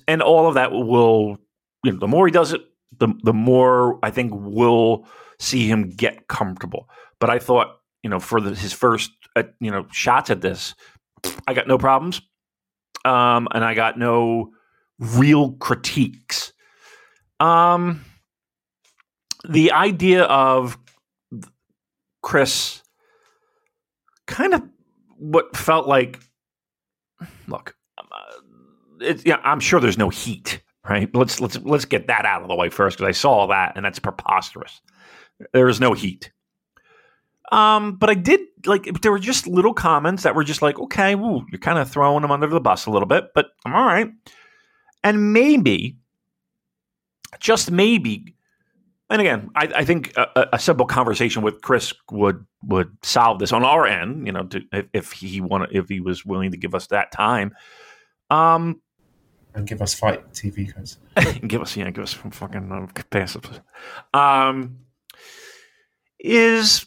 and 0.07 0.21
all 0.21 0.47
of 0.47 0.55
that 0.55 0.71
will, 0.71 1.37
you 1.83 1.91
know, 1.91 1.99
the 1.99 2.07
more 2.07 2.27
he 2.27 2.31
does 2.31 2.53
it, 2.53 2.61
the 2.99 3.07
the 3.23 3.33
more 3.33 3.99
I 4.03 4.11
think 4.11 4.31
we'll 4.35 5.05
see 5.39 5.67
him 5.67 5.89
get 5.89 6.27
comfortable. 6.27 6.89
But 7.19 7.29
I 7.29 7.39
thought, 7.39 7.79
you 8.03 8.09
know, 8.09 8.19
for 8.19 8.41
the, 8.41 8.53
his 8.53 8.73
first, 8.73 9.11
uh, 9.35 9.43
you 9.59 9.71
know, 9.71 9.87
shots 9.91 10.29
at 10.29 10.41
this, 10.41 10.75
I 11.47 11.53
got 11.53 11.67
no 11.67 11.77
problems, 11.77 12.21
um, 13.05 13.47
and 13.53 13.63
I 13.63 13.73
got 13.73 13.97
no 13.97 14.51
real 14.99 15.53
critiques. 15.53 16.53
Um, 17.39 18.03
the 19.47 19.71
idea 19.71 20.23
of 20.23 20.77
Chris 22.21 22.83
kind 24.27 24.53
of 24.53 24.63
what 25.17 25.55
felt 25.55 25.87
like 25.87 26.19
look 27.47 27.75
yeah, 28.99 29.39
I'm 29.43 29.59
sure 29.59 29.79
there's 29.79 29.97
no 29.97 30.09
heat, 30.09 30.61
right? 30.87 31.13
Let's 31.15 31.39
let's 31.39 31.57
let's 31.59 31.85
get 31.85 32.07
that 32.07 32.25
out 32.25 32.41
of 32.41 32.47
the 32.47 32.55
way 32.55 32.69
first 32.69 32.97
because 32.97 33.09
I 33.09 33.17
saw 33.17 33.47
that 33.47 33.73
and 33.75 33.85
that's 33.85 33.99
preposterous. 33.99 34.81
There 35.53 35.69
is 35.69 35.79
no 35.79 35.93
heat. 35.93 36.31
Um, 37.51 37.95
but 37.95 38.09
I 38.09 38.13
did 38.13 38.41
like 38.65 39.01
there 39.01 39.11
were 39.11 39.19
just 39.19 39.47
little 39.47 39.73
comments 39.73 40.23
that 40.23 40.35
were 40.35 40.43
just 40.43 40.61
like, 40.61 40.79
okay, 40.79 41.11
you're 41.11 41.59
kind 41.59 41.79
of 41.79 41.89
throwing 41.89 42.21
them 42.21 42.31
under 42.31 42.47
the 42.47 42.59
bus 42.59 42.85
a 42.85 42.91
little 42.91 43.07
bit, 43.07 43.29
but 43.33 43.47
I'm 43.65 43.73
all 43.73 43.85
right. 43.85 44.11
And 45.03 45.33
maybe, 45.33 45.97
just 47.39 47.71
maybe, 47.71 48.35
and 49.09 49.21
again, 49.21 49.49
I, 49.55 49.71
I 49.77 49.85
think 49.85 50.15
a, 50.17 50.49
a, 50.53 50.59
simple 50.59 50.85
conversation 50.85 51.41
with 51.41 51.61
Chris 51.61 51.93
would 52.11 52.45
would 52.63 52.95
solve 53.01 53.39
this 53.39 53.53
on 53.53 53.63
our 53.63 53.87
end. 53.87 54.27
You 54.27 54.33
know, 54.33 54.43
to, 54.43 54.61
if, 54.71 54.85
if 54.93 55.11
he 55.13 55.41
wanted, 55.41 55.69
if 55.71 55.89
he 55.89 56.01
was 56.01 56.25
willing 56.25 56.51
to 56.51 56.57
give 56.57 56.75
us 56.75 56.87
that 56.87 57.11
time. 57.11 57.55
Um, 58.29 58.81
and 59.53 59.67
give 59.67 59.81
us 59.81 59.93
FITE 59.93 60.31
TV 60.31 60.73
codes. 60.73 60.97
give 61.47 61.61
us, 61.61 61.75
yeah, 61.75 61.89
give 61.89 62.03
us 62.03 62.15
some 62.15 62.31
fucking 62.31 62.91
capacity. 62.93 63.49
Um, 64.13 64.79
is 66.19 66.85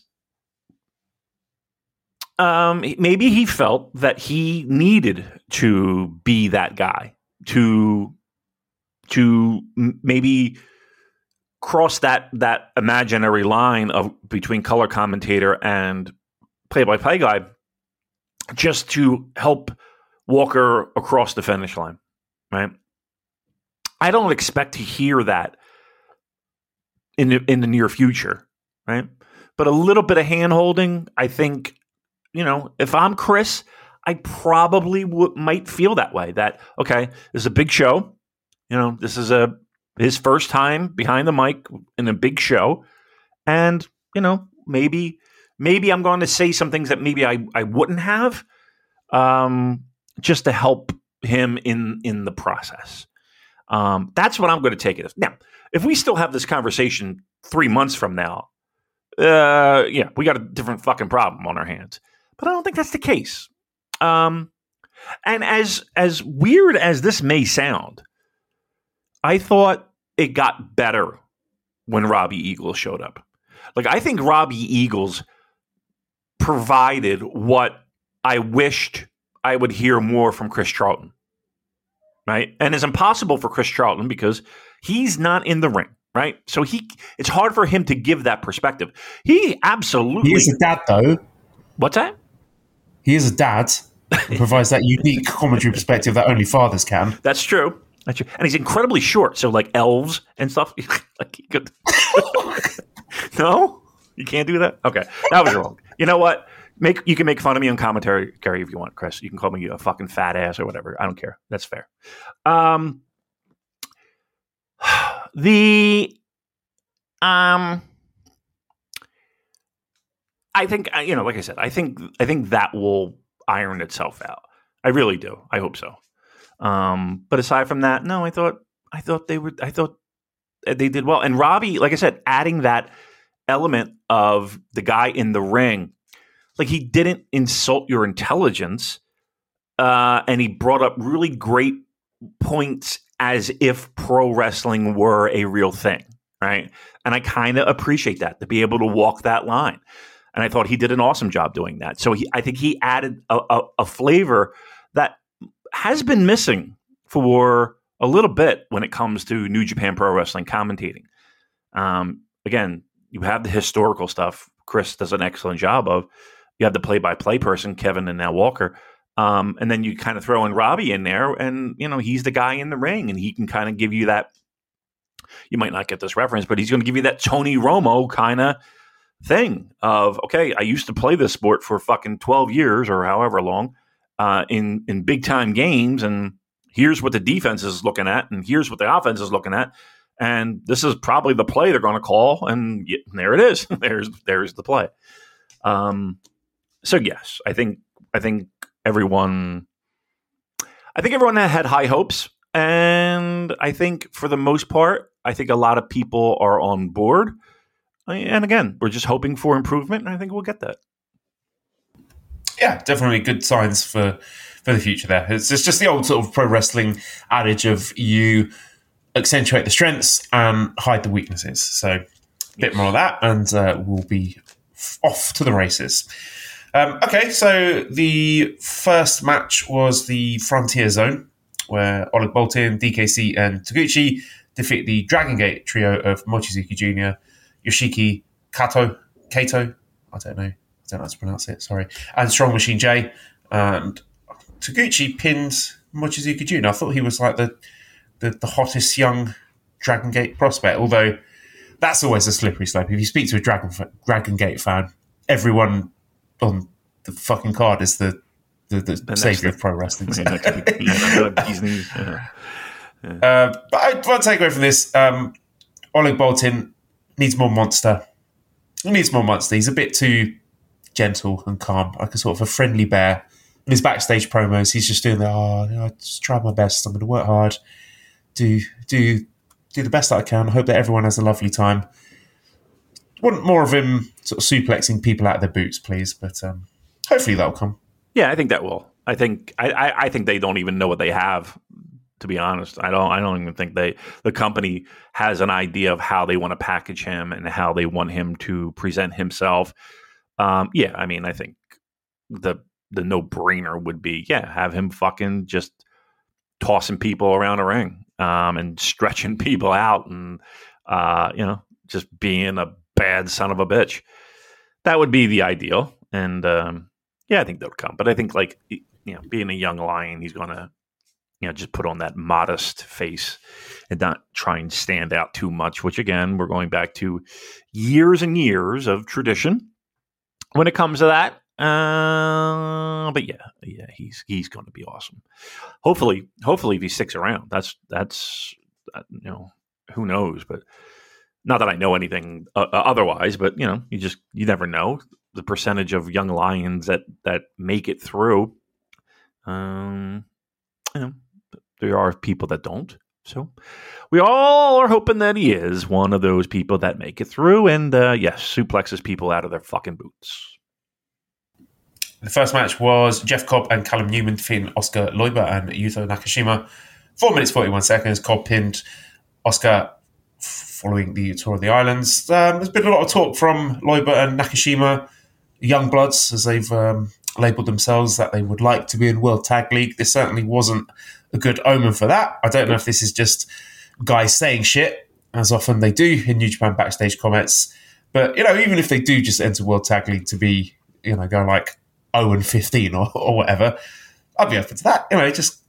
um, 2.39 2.81
maybe 2.99 3.31
he 3.31 3.47
felt 3.47 3.95
that 3.95 4.19
he 4.19 4.65
needed 4.69 5.25
to 5.51 6.09
be 6.25 6.49
that 6.49 6.77
guy 6.77 7.15
to 7.47 8.15
to 9.09 9.61
maybe 9.77 10.59
cross 11.61 12.01
that 12.01 12.29
that 12.33 12.71
imaginary 12.77 13.43
line 13.43 13.91
of 13.91 14.13
between 14.29 14.63
color 14.63 14.89
commentator 14.89 15.59
and 15.63 16.13
play 16.71 16.85
by 16.85 16.97
play 16.97 17.19
guy 17.19 17.41
just 18.55 18.91
to 18.91 19.29
help 19.37 19.71
Walker 20.27 20.91
across 20.97 21.35
the 21.35 21.43
finish 21.43 21.77
line 21.77 21.99
right? 22.53 22.71
I 24.01 24.11
don't 24.11 24.33
expect 24.33 24.75
to 24.75 24.81
hear 24.81 25.23
that 25.25 25.57
in 27.17 27.29
the, 27.29 27.45
in 27.49 27.61
the 27.61 27.67
near 27.67 27.89
future, 27.89 28.47
right? 28.87 29.09
But 29.57 29.67
a 29.67 29.71
little 29.71 30.03
bit 30.03 30.19
of 30.19 30.27
hand 30.27 30.53
holding, 30.53 31.09
I 31.17 31.29
think, 31.29 31.75
you 32.33 32.45
know, 32.45 32.73
if 32.79 32.95
I'm 32.95 33.15
Chris, 33.15 33.65
I 34.07 34.15
probably 34.15 35.05
w- 35.05 35.35
might 35.37 35.69
feel 35.69 35.95
that 35.97 36.15
way. 36.15 36.33
That 36.33 36.61
okay, 36.79 37.07
this 37.33 37.43
is 37.43 37.47
a 37.47 37.51
big 37.51 37.71
show. 37.71 38.17
You 38.69 38.77
know, 38.77 38.97
this 39.01 39.17
is 39.17 39.31
a 39.31 39.55
his 39.99 40.17
first 40.17 40.51
time 40.51 40.89
behind 40.89 41.29
the 41.29 41.33
mic 41.33 41.69
in 41.99 42.09
a 42.09 42.13
big 42.13 42.41
show, 42.41 42.85
and 43.47 43.87
you 44.15 44.21
know, 44.21 44.49
maybe 44.67 45.19
maybe 45.59 45.93
I'm 45.93 46.03
going 46.03 46.21
to 46.21 46.27
say 46.27 46.53
some 46.53 46.71
things 46.71 46.89
that 46.89 47.01
maybe 47.01 47.25
I 47.25 47.47
I 47.55 47.63
wouldn't 47.63 48.01
have, 48.01 48.45
um, 49.13 49.85
just 50.21 50.45
to 50.45 50.53
help 50.53 50.93
him 51.23 51.59
in 51.65 52.01
in 52.05 52.25
the 52.25 52.33
process. 52.33 53.07
Um, 53.69 54.13
that's 54.15 54.39
what 54.39 54.51
I'm 54.51 54.61
going 54.61 54.73
to 54.73 54.77
take 54.77 54.99
it 54.99 55.07
as. 55.07 55.15
Now, 55.17 55.35
if 55.73 55.85
we 55.85 55.95
still 55.95 56.17
have 56.17 56.33
this 56.33 56.45
conversation 56.45 57.23
three 57.45 57.69
months 57.69 57.95
from 57.95 58.15
now, 58.15 58.49
uh, 59.19 59.85
yeah, 59.89 60.11
we 60.17 60.25
got 60.25 60.37
a 60.37 60.41
different 60.41 60.83
fucking 60.83 61.09
problem 61.09 61.47
on 61.47 61.57
our 61.57 61.65
hands. 61.65 62.01
But 62.37 62.49
I 62.49 62.53
don't 62.53 62.65
think 62.65 62.77
that's 62.77 62.91
the 62.91 62.99
case. 62.99 63.49
Um, 64.01 64.51
and 65.25 65.45
as 65.45 65.85
as 65.97 66.23
weird 66.23 66.77
as 66.77 67.03
this 67.03 67.23
may 67.23 67.45
sound, 67.45 68.03
I 69.23 69.39
thought 69.39 69.89
it 70.17 70.29
got 70.29 70.77
better 70.77 71.19
when 71.87 72.07
Robbie 72.07 72.49
Eagles 72.49 72.79
showed 72.79 73.01
up. 73.01 73.25
Like 73.77 73.87
I 73.87 74.01
think 74.01 74.21
Robbie 74.21 74.57
Eagles 74.57 75.23
provided 76.39 77.23
what 77.23 77.73
I 78.25 78.39
wished 78.39 79.07
I 79.45 79.57
would 79.57 79.73
hear 79.73 80.01
more 80.01 80.33
from 80.33 80.49
Chris 80.49 80.69
Charlton. 80.69 81.13
Right? 82.27 82.57
And 82.61 82.75
it's 82.75 82.85
impossible 82.85 83.37
for 83.39 83.49
Chris 83.49 83.67
Charlton 83.67 84.07
because 84.07 84.43
he's 84.83 85.19
not 85.19 85.47
in 85.47 85.61
the 85.61 85.69
ring, 85.69 85.89
right? 86.15 86.39
So 86.47 86.63
he 86.63 86.89
it's 87.19 87.29
hard 87.29 87.55
for 87.55 87.67
him 87.67 87.85
to 87.87 87.95
give 87.97 88.25
that 88.25 88.43
perspective. 88.43 88.93
He 89.25 89.59
absolutely 89.65 90.31
He 90.31 90.37
is 90.37 90.49
a 90.49 90.57
dad, 90.59 90.81
though. 90.87 91.19
What's 91.77 91.97
that? 91.97 92.17
He 93.03 93.17
is 93.17 93.33
a 93.33 93.35
dad 93.35 93.73
and 94.13 94.37
provides 94.37 94.71
that 94.71 94.83
unique 94.85 95.27
commentary 95.27 95.73
perspective 95.73 96.15
that 96.15 96.29
only 96.29 96.45
fathers 96.45 96.85
can. 96.85 97.19
That's 97.23 97.43
true. 97.43 97.81
That's 98.07 98.19
true. 98.19 98.27
And 98.37 98.47
he's 98.47 98.55
incredibly 98.55 99.01
short, 99.01 99.37
so 99.37 99.51
like 99.51 99.71
elves 99.75 100.21
and 100.39 100.51
stuff. 100.51 100.75
like 101.19 101.37
he 101.37 101.43
could 101.45 101.71
No? 103.39 103.83
You 104.17 104.25
can't 104.25 104.47
do 104.47 104.59
that? 104.59 104.79
Okay. 104.85 105.05
That 105.31 105.45
was 105.45 105.55
wrong. 105.55 105.81
You 105.99 106.07
know 106.07 106.19
what? 106.19 106.47
Make 106.83 107.01
you 107.07 107.15
can 107.15 107.27
make 107.27 107.41
fun 107.41 107.57
of 107.57 107.61
me 107.61 107.69
on 107.69 107.77
commentary, 107.77 108.33
Gary, 108.41 108.61
if 108.61 108.69
you 108.69 108.77
want, 108.77 108.97
Chris. 108.97 109.23
You 109.23 109.31
can 109.31 109.39
call 109.39 109.53
me 109.53 109.67
a 109.67 109.79
fucking 109.79 110.09
fat 110.09 110.35
ass 110.35 110.59
or 110.59 110.67
whatever. 110.67 111.01
I 111.01 111.05
don't 111.05 111.15
care. 111.15 111.39
That's 111.49 111.65
fair. 111.65 111.89
Um 112.45 113.03
the 115.35 116.17
um 117.23 117.83
I 120.57 120.67
think 120.67 120.91
uh, 120.95 121.01
you 121.01 121.15
know, 121.15 121.23
like 121.25 121.37
I 121.37 121.41
said, 121.41 121.55
I 121.57 121.69
think 121.69 122.01
I 122.19 122.27
think 122.27 122.49
that 122.49 122.75
will 122.75 123.17
iron 123.47 123.81
itself 123.81 124.21
out. 124.29 124.43
I 124.83 124.89
really 124.89 125.17
do. 125.17 125.41
I 125.53 125.61
hope 125.61 125.77
so. 125.77 125.95
Um, 126.59 127.25
but 127.29 127.39
aside 127.39 127.69
from 127.69 127.83
that, 127.83 128.03
no, 128.03 128.25
I 128.25 128.31
thought 128.31 128.59
I 128.93 129.03
thought 129.03 129.29
they 129.29 129.39
were 129.39 129.53
I 129.63 129.71
thought 129.71 130.01
they 130.67 130.89
did 130.89 131.05
well. 131.05 131.21
And 131.21 131.39
Robbie, 131.39 131.79
like 131.79 131.93
I 131.93 131.97
said, 131.97 132.23
adding 132.27 132.63
that 132.63 132.91
element 133.47 133.95
of 134.11 134.59
the 134.73 134.83
guy 134.83 135.11
in 135.11 135.31
the 135.31 135.41
ring, 135.41 135.93
like 136.59 136.69
he 136.69 136.81
didn't 136.81 137.25
insult 137.33 137.89
your 137.89 138.05
intelligence, 138.05 139.01
uh, 139.79 140.23
and 140.29 140.41
he 140.41 140.49
brought 140.49 140.83
up 140.83 140.95
really 140.99 141.35
great 141.35 141.75
points 142.41 143.01
as 143.19 143.51
if 143.61 143.95
pro 143.95 144.31
wrestling 144.31 144.95
were 144.95 145.29
a 145.31 145.45
real 145.45 145.73
thing, 145.73 146.05
right? 146.41 146.71
And 147.05 147.15
I 147.15 147.21
kind 147.21 147.59
of 147.59 147.69
appreciate 147.69 148.21
that 148.21 148.41
to 148.41 148.47
be 148.47 148.63
able 148.63 148.79
to 148.81 148.87
walk 148.87 149.23
that 149.23 149.47
line. 149.47 149.81
And 150.35 150.43
I 150.43 150.49
thought 150.49 150.67
he 150.67 150.77
did 150.77 150.93
an 150.93 151.01
awesome 151.01 151.31
job 151.31 151.55
doing 151.55 151.79
that. 151.81 152.01
So 152.01 152.13
he, 152.13 152.27
I 152.33 152.41
think 152.41 152.59
he 152.59 152.81
added 152.81 153.23
a, 153.29 153.41
a, 153.51 153.61
a 153.81 153.85
flavor 153.85 154.55
that 154.95 155.17
has 155.73 156.03
been 156.03 156.27
missing 156.27 156.77
for 157.07 157.77
a 158.01 158.07
little 158.07 158.33
bit 158.33 158.67
when 158.71 158.83
it 158.83 158.91
comes 158.91 159.25
to 159.27 159.49
New 159.49 159.65
Japan 159.65 159.95
Pro 159.95 160.13
Wrestling 160.13 160.45
commentating. 160.45 161.05
Um, 161.75 162.23
again, 162.45 162.83
you 163.11 163.21
have 163.21 163.43
the 163.43 163.51
historical 163.51 164.09
stuff. 164.09 164.49
Chris 164.67 164.97
does 164.97 165.13
an 165.13 165.23
excellent 165.23 165.61
job 165.61 165.89
of. 165.89 166.07
You 166.63 166.67
have 166.67 166.75
the 166.75 166.79
play-by-play 166.79 167.41
person, 167.41 167.75
Kevin 167.75 168.07
and 168.07 168.17
now 168.17 168.31
Walker, 168.31 168.79
um, 169.17 169.57
and 169.61 169.69
then 169.69 169.83
you 169.83 169.97
kind 169.97 170.17
of 170.17 170.23
throw 170.25 170.47
in 170.47 170.55
Robbie 170.55 170.93
in 170.93 171.03
there, 171.03 171.33
and 171.33 171.75
you 171.77 171.89
know 171.89 171.99
he's 171.99 172.23
the 172.23 172.31
guy 172.31 172.55
in 172.55 172.71
the 172.71 172.77
ring, 172.77 173.11
and 173.11 173.19
he 173.19 173.33
can 173.33 173.49
kind 173.49 173.69
of 173.69 173.77
give 173.77 173.93
you 173.93 174.07
that. 174.07 174.31
You 175.51 175.59
might 175.59 175.73
not 175.73 175.89
get 175.89 175.99
this 175.99 176.17
reference, 176.17 176.45
but 176.45 176.61
he's 176.61 176.71
going 176.71 176.79
to 176.79 176.87
give 176.87 176.95
you 176.95 177.03
that 177.03 177.19
Tony 177.19 177.57
Romo 177.57 178.09
kind 178.09 178.41
of 178.41 178.57
thing 179.25 179.73
of 179.83 180.21
okay, 180.23 180.55
I 180.55 180.63
used 180.63 180.87
to 180.87 180.95
play 180.95 181.17
this 181.17 181.33
sport 181.33 181.65
for 181.65 181.81
fucking 181.81 182.21
twelve 182.21 182.53
years 182.53 182.89
or 182.89 183.03
however 183.03 183.43
long 183.43 183.75
uh, 184.21 184.45
in 184.49 184.85
in 184.87 185.03
big 185.03 185.25
time 185.25 185.55
games, 185.55 186.05
and 186.05 186.35
here's 186.69 187.03
what 187.03 187.11
the 187.11 187.19
defense 187.19 187.65
is 187.65 187.83
looking 187.83 188.07
at, 188.07 188.31
and 188.31 188.47
here's 188.47 188.71
what 188.71 188.79
the 188.79 188.97
offense 188.97 189.21
is 189.21 189.33
looking 189.33 189.53
at, 189.53 189.73
and 190.21 190.61
this 190.67 190.85
is 190.85 190.95
probably 190.95 191.35
the 191.35 191.45
play 191.45 191.73
they're 191.73 191.81
going 191.81 191.97
to 191.97 192.01
call, 192.01 192.47
and 192.47 192.87
y- 192.89 192.99
there 193.15 193.35
it 193.35 193.41
is. 193.41 193.67
there's 193.81 194.09
there's 194.27 194.55
the 194.55 194.63
play. 194.63 194.87
Um, 195.65 196.19
so 196.85 196.97
yes, 196.97 197.41
I 197.47 197.53
think 197.53 197.79
I 198.15 198.21
think 198.21 198.49
everyone, 198.85 199.67
I 200.95 201.03
think 201.03 201.15
everyone 201.15 201.37
had 201.37 201.67
high 201.67 201.87
hopes, 201.87 202.29
and 202.55 203.55
I 203.61 203.73
think 203.73 204.13
for 204.13 204.29
the 204.29 204.37
most 204.37 204.69
part, 204.69 205.11
I 205.25 205.35
think 205.35 205.51
a 205.51 205.57
lot 205.57 205.79
of 205.79 205.89
people 205.89 206.37
are 206.41 206.61
on 206.61 206.89
board. 206.89 207.31
And 208.09 208.45
again, 208.45 208.79
we're 208.81 208.89
just 208.89 209.07
hoping 209.07 209.37
for 209.37 209.57
improvement, 209.57 210.05
and 210.05 210.15
I 210.15 210.19
think 210.19 210.33
we'll 210.33 210.43
get 210.43 210.61
that. 210.61 210.79
Yeah, 212.61 212.83
definitely 212.83 213.21
good 213.21 213.45
signs 213.45 213.85
for 213.85 214.19
for 214.65 214.73
the 214.73 214.79
future. 214.79 215.09
There, 215.09 215.27
it's 215.31 215.49
just, 215.49 215.65
just 215.65 215.81
the 215.81 215.87
old 215.87 216.07
sort 216.07 216.25
of 216.25 216.33
pro 216.33 216.47
wrestling 216.47 217.01
adage 217.31 217.65
of 217.65 217.97
you 217.97 218.51
accentuate 219.15 219.65
the 219.65 219.71
strengths 219.71 220.27
and 220.33 220.73
hide 220.79 221.03
the 221.03 221.11
weaknesses. 221.11 221.63
So, 221.63 221.91
a 221.91 222.59
bit 222.59 222.75
more 222.75 222.87
of 222.87 222.93
that, 222.93 223.19
and 223.23 223.53
uh, 223.55 223.83
we'll 223.85 224.05
be 224.05 224.39
off 225.03 225.33
to 225.35 225.45
the 225.45 225.53
races. 225.53 226.09
Um, 226.75 226.99
okay, 227.03 227.31
so 227.31 227.85
the 227.91 228.57
first 228.61 229.23
match 229.23 229.69
was 229.69 230.07
the 230.07 230.39
Frontier 230.39 230.89
Zone, 230.89 231.29
where 231.69 232.09
Oleg 232.15 232.31
Boltin, 232.31 232.79
DKC, 232.79 233.39
and 233.39 233.61
Taguchi 233.61 234.21
defeat 234.55 234.87
the 234.87 235.03
Dragon 235.03 235.37
Gate 235.37 235.67
trio 235.67 236.01
of 236.01 236.25
Mochizuki 236.25 236.75
Jr., 236.75 237.19
Yoshiki 237.69 238.23
Kato, 238.53 238.97
Kato, 239.31 239.75
I 240.13 240.19
don't 240.19 240.37
know, 240.37 240.45
I 240.45 240.55
don't 240.89 240.99
know 240.99 241.05
how 241.05 241.07
to 241.07 241.19
pronounce 241.19 241.49
it, 241.49 241.63
sorry, 241.63 241.87
and 242.17 242.31
Strong 242.31 242.53
Machine 242.53 242.79
J. 242.79 243.13
And 243.51 244.01
Taguchi 244.61 245.17
pinned 245.19 245.53
Mochizuki 245.95 246.47
Jr. 246.47 246.69
I 246.69 246.73
thought 246.73 246.91
he 246.91 247.03
was 247.03 247.21
like 247.21 247.37
the, 247.37 247.55
the, 248.21 248.31
the 248.31 248.47
hottest 248.47 248.97
young 248.97 249.35
Dragon 249.79 250.11
Gate 250.11 250.39
prospect, 250.39 250.79
although 250.79 251.19
that's 251.81 252.03
always 252.03 252.27
a 252.27 252.33
slippery 252.33 252.67
slope. 252.67 252.91
If 252.91 252.99
you 252.99 253.05
speak 253.05 253.29
to 253.31 253.37
a 253.37 253.41
Dragon, 253.41 253.71
Dragon 254.07 254.37
Gate 254.37 254.61
fan, 254.61 254.93
everyone 255.29 255.91
on 256.43 256.69
the 257.05 257.13
fucking 257.13 257.53
card 257.55 257.83
is 257.83 257.99
the 257.99 258.21
the, 258.69 258.81
the, 258.81 258.95
The 258.95 259.17
savior 259.17 259.51
of 259.51 259.59
pro 259.59 259.73
wrestling. 259.73 260.11
Yeah, 260.17 260.25
that 260.25 260.67
could 260.67 260.83
yeah, 260.83 261.95
yeah. 261.97 262.27
Uh, 263.05 263.53
but 263.73 263.81
I 263.81 263.95
want 264.07 264.23
to 264.23 264.29
take 264.31 264.39
away 264.39 264.51
from 264.51 264.61
this. 264.63 264.95
Um, 264.95 265.35
Oleg 265.93 266.17
Boltin 266.17 266.71
needs 267.19 267.37
more 267.37 267.51
monster. 267.51 268.07
He 268.85 268.93
needs 268.93 269.13
more 269.13 269.25
monster. 269.25 269.57
He's 269.57 269.67
a 269.67 269.73
bit 269.73 269.93
too 269.93 270.37
gentle 270.95 271.43
and 271.47 271.59
calm, 271.59 271.97
like 271.99 272.15
a 272.15 272.19
sort 272.19 272.37
of 272.37 272.43
a 272.43 272.47
friendly 272.47 272.85
bear. 272.85 273.27
In 273.67 273.73
his 273.73 273.81
backstage 273.81 274.31
promos, 274.31 274.73
he's 274.73 274.87
just 274.87 275.03
doing 275.03 275.19
the 275.19 275.29
oh, 275.29 275.67
I 275.69 275.89
just 275.99 276.23
try 276.23 276.41
my 276.41 276.53
best. 276.53 276.87
I'm 276.87 276.93
going 276.93 277.01
to 277.01 277.07
work 277.07 277.27
hard, 277.27 277.59
do 278.35 278.61
do 278.87 279.27
do 279.73 279.83
the 279.83 279.91
best 279.91 280.11
that 280.11 280.19
I 280.19 280.23
can. 280.23 280.49
I 280.49 280.53
hope 280.53 280.67
that 280.67 280.77
everyone 280.77 281.05
has 281.05 281.19
a 281.19 281.25
lovely 281.25 281.51
time. 281.51 281.85
Want 283.23 283.45
more 283.45 283.63
of 283.63 283.73
him 283.73 284.13
sort 284.23 284.39
of 284.39 284.45
suplexing 284.45 285.03
people 285.03 285.27
out 285.27 285.37
of 285.37 285.41
their 285.41 285.51
boots, 285.51 285.79
please. 285.79 286.13
But 286.13 286.43
um, 286.45 286.67
hopefully 287.09 287.37
that'll 287.37 287.53
come. 287.53 287.79
Yeah, 288.15 288.31
I 288.31 288.35
think 288.35 288.51
that 288.51 288.63
will. 288.63 288.87
I 289.07 289.15
think 289.15 289.53
I, 289.59 289.71
I, 289.71 290.01
I 290.03 290.09
think 290.09 290.27
they 290.27 290.39
don't 290.39 290.59
even 290.59 290.79
know 290.79 290.89
what 290.89 290.99
they 290.99 291.11
have. 291.11 291.59
To 292.21 292.29
be 292.29 292.39
honest, 292.39 292.79
I 292.81 292.91
don't. 292.91 293.11
I 293.11 293.21
don't 293.21 293.43
even 293.43 293.55
think 293.55 293.75
they. 293.75 293.97
The 294.23 294.33
company 294.33 294.87
has 295.13 295.41
an 295.41 295.51
idea 295.51 295.93
of 295.93 295.99
how 295.99 296.27
they 296.27 296.37
want 296.37 296.53
to 296.53 296.57
package 296.57 297.05
him 297.05 297.33
and 297.33 297.49
how 297.49 297.73
they 297.73 297.87
want 297.87 298.13
him 298.13 298.37
to 298.37 298.73
present 298.73 299.15
himself. 299.15 299.75
Um, 300.39 300.71
yeah, 300.73 300.93
I 300.95 301.07
mean, 301.07 301.25
I 301.25 301.33
think 301.33 301.57
the 302.31 302.57
the 302.93 303.03
no 303.03 303.23
brainer 303.23 303.83
would 303.83 304.03
be 304.03 304.25
yeah, 304.29 304.53
have 304.53 304.73
him 304.73 304.91
fucking 304.91 305.47
just 305.47 305.73
tossing 306.61 306.99
people 306.99 307.35
around 307.35 307.59
a 307.59 307.65
ring 307.65 308.05
um, 308.19 308.57
and 308.57 308.79
stretching 308.81 309.37
people 309.37 309.73
out 309.73 310.09
and 310.09 310.41
uh, 310.87 311.33
you 311.35 311.45
know 311.45 311.63
just 311.87 312.07
being 312.21 312.59
a 312.59 312.73
bad 312.97 313.31
son 313.31 313.51
of 313.51 313.59
a 313.59 313.67
bitch. 313.67 314.03
That 314.85 314.99
would 314.99 315.11
be 315.11 315.27
the 315.27 315.43
ideal, 315.43 315.95
and 316.13 316.45
um, 316.45 316.91
yeah, 317.29 317.41
I 317.41 317.45
think 317.45 317.61
that'll 317.61 317.75
come. 317.75 317.95
But 317.97 318.09
I 318.09 318.15
think 318.15 318.35
like 318.35 318.59
you 318.69 318.81
know, 319.07 319.21
being 319.29 319.51
a 319.51 319.55
young 319.55 319.77
lion, 319.77 320.23
he's 320.23 320.33
gonna 320.33 320.71
you 321.41 321.49
know 321.49 321.53
just 321.53 321.73
put 321.73 321.87
on 321.87 321.99
that 321.99 322.17
modest 322.17 322.85
face 322.85 323.39
and 323.91 324.01
not 324.01 324.23
try 324.35 324.59
and 324.59 324.73
stand 324.73 325.13
out 325.13 325.35
too 325.35 325.51
much. 325.51 325.85
Which 325.85 325.99
again, 325.99 326.37
we're 326.37 326.47
going 326.47 326.69
back 326.69 326.95
to 326.95 327.21
years 327.73 328.23
and 328.23 328.37
years 328.37 328.87
of 328.87 329.07
tradition 329.07 329.71
when 330.53 330.67
it 330.67 330.75
comes 330.75 330.99
to 330.99 331.07
that. 331.07 331.35
Uh, 331.59 333.13
but 333.13 333.29
yeah, 333.29 333.37
yeah, 333.63 333.87
he's 333.95 334.25
he's 334.27 334.49
going 334.49 334.67
to 334.67 334.73
be 334.73 334.85
awesome. 334.85 335.23
Hopefully, 335.83 336.29
hopefully, 336.43 336.77
if 336.77 336.83
he 336.83 336.89
sticks 336.89 337.15
around, 337.15 337.51
that's 337.51 337.77
that's 337.89 338.55
uh, 338.95 339.03
you 339.11 339.31
know 339.31 339.51
who 339.95 340.07
knows, 340.07 340.45
but 340.45 340.63
not 341.45 341.59
that 341.59 341.69
I 341.69 341.77
know 341.77 341.95
anything 341.95 342.47
uh, 342.55 342.67
uh, 342.73 342.83
otherwise. 342.85 343.37
But 343.37 343.59
you 343.59 343.67
know, 343.67 343.83
you 343.91 343.99
just 343.99 344.19
you 344.33 344.47
never 344.47 344.67
know 344.67 345.01
the 345.35 345.43
percentage 345.43 345.93
of 345.93 346.11
young 346.11 346.29
lions 346.29 346.87
that 346.87 347.03
that 347.25 347.43
make 347.59 347.89
it 347.89 348.03
through. 348.03 348.55
Um, 349.47 350.25
you 350.95 351.01
know, 351.01 351.13
there 351.81 351.99
are 351.99 352.13
people 352.13 352.49
that 352.49 352.63
don't, 352.63 352.97
So 353.25 353.51
we 354.11 354.21
all 354.21 354.77
are 354.77 354.89
hoping 354.89 355.19
that 355.19 355.37
he 355.37 355.53
is 355.53 355.89
one 355.89 356.13
of 356.13 356.23
those 356.23 356.47
people 356.47 356.79
that 356.79 356.99
make 356.99 357.21
it 357.21 357.27
through 357.27 357.67
and, 357.69 357.95
uh, 357.95 358.13
yes, 358.13 358.43
suplexes 358.43 359.03
people 359.03 359.31
out 359.31 359.45
of 359.45 359.51
their 359.51 359.61
fucking 359.61 359.97
boots. 359.97 360.59
The 362.21 362.31
first 362.31 362.55
match 362.55 362.79
was 362.79 363.21
Jeff 363.23 363.47
Cobb 363.47 363.67
and 363.73 363.85
Callum 363.85 364.07
Newman 364.07 364.37
defeating 364.37 364.73
Oskar 364.77 365.09
Leube 365.09 365.39
and 365.39 365.71
Yuto 365.71 366.07
Nakashima. 366.07 366.69
Four 367.17 367.31
minutes, 367.31 367.51
41 367.51 367.83
seconds. 367.83 368.21
Cobb 368.21 368.45
pinned 368.45 368.83
Oskar 369.45 369.91
following 370.83 371.15
the 371.15 371.33
tour 371.35 371.55
of 371.55 371.61
the 371.61 371.69
islands. 371.69 372.29
Um, 372.29 372.57
there's 372.57 372.69
been 372.69 372.87
a 372.87 372.91
lot 372.91 373.05
of 373.05 373.11
talk 373.11 373.37
from 373.37 373.81
Leube 373.83 374.09
and 374.09 374.39
Nakashima, 374.39 375.09
young 375.61 375.89
bloods, 375.89 376.33
as 376.33 376.43
they've 376.43 376.71
um, 376.73 377.13
labelled 377.39 377.67
themselves, 377.67 378.17
that 378.17 378.33
they 378.33 378.43
would 378.43 378.61
like 378.61 378.89
to 378.89 378.97
be 378.97 379.07
in 379.07 379.21
World 379.21 379.45
Tag 379.45 379.73
League. 379.73 379.97
This 379.97 380.13
certainly 380.13 380.43
wasn't 380.43 380.91
a 381.33 381.39
good 381.39 381.61
omen 381.65 381.93
for 381.93 382.09
that. 382.09 382.39
I 382.43 382.49
don't 382.49 382.69
know 382.69 382.75
if 382.75 382.85
this 382.85 383.01
is 383.01 383.13
just 383.13 383.49
guys 384.05 384.37
saying 384.37 384.65
shit, 384.65 385.09
as 385.33 385.53
often 385.53 385.79
they 385.79 385.93
do 385.93 386.25
in 386.27 386.39
New 386.39 386.49
Japan 386.49 386.75
backstage 386.75 387.19
comments. 387.19 387.73
But, 388.13 388.37
you 388.37 388.43
know, 388.43 388.57
even 388.57 388.79
if 388.79 388.89
they 388.89 389.01
do 389.01 389.23
just 389.23 389.41
enter 389.41 389.65
World 389.65 389.85
Tag 389.85 390.09
League 390.09 390.27
to 390.27 390.37
be, 390.37 390.75
you 391.05 391.17
know, 391.17 391.29
go 391.29 391.45
like 391.45 391.77
0 392.15 392.33
and 392.33 392.45
15 392.45 392.95
or, 392.95 393.09
or 393.15 393.37
whatever, 393.37 393.79
I'd 394.37 394.51
be 394.51 394.59
open 394.59 394.77
to 394.77 394.85
that. 394.85 395.07
You 395.13 395.19
know, 395.19 395.31
just, 395.31 395.61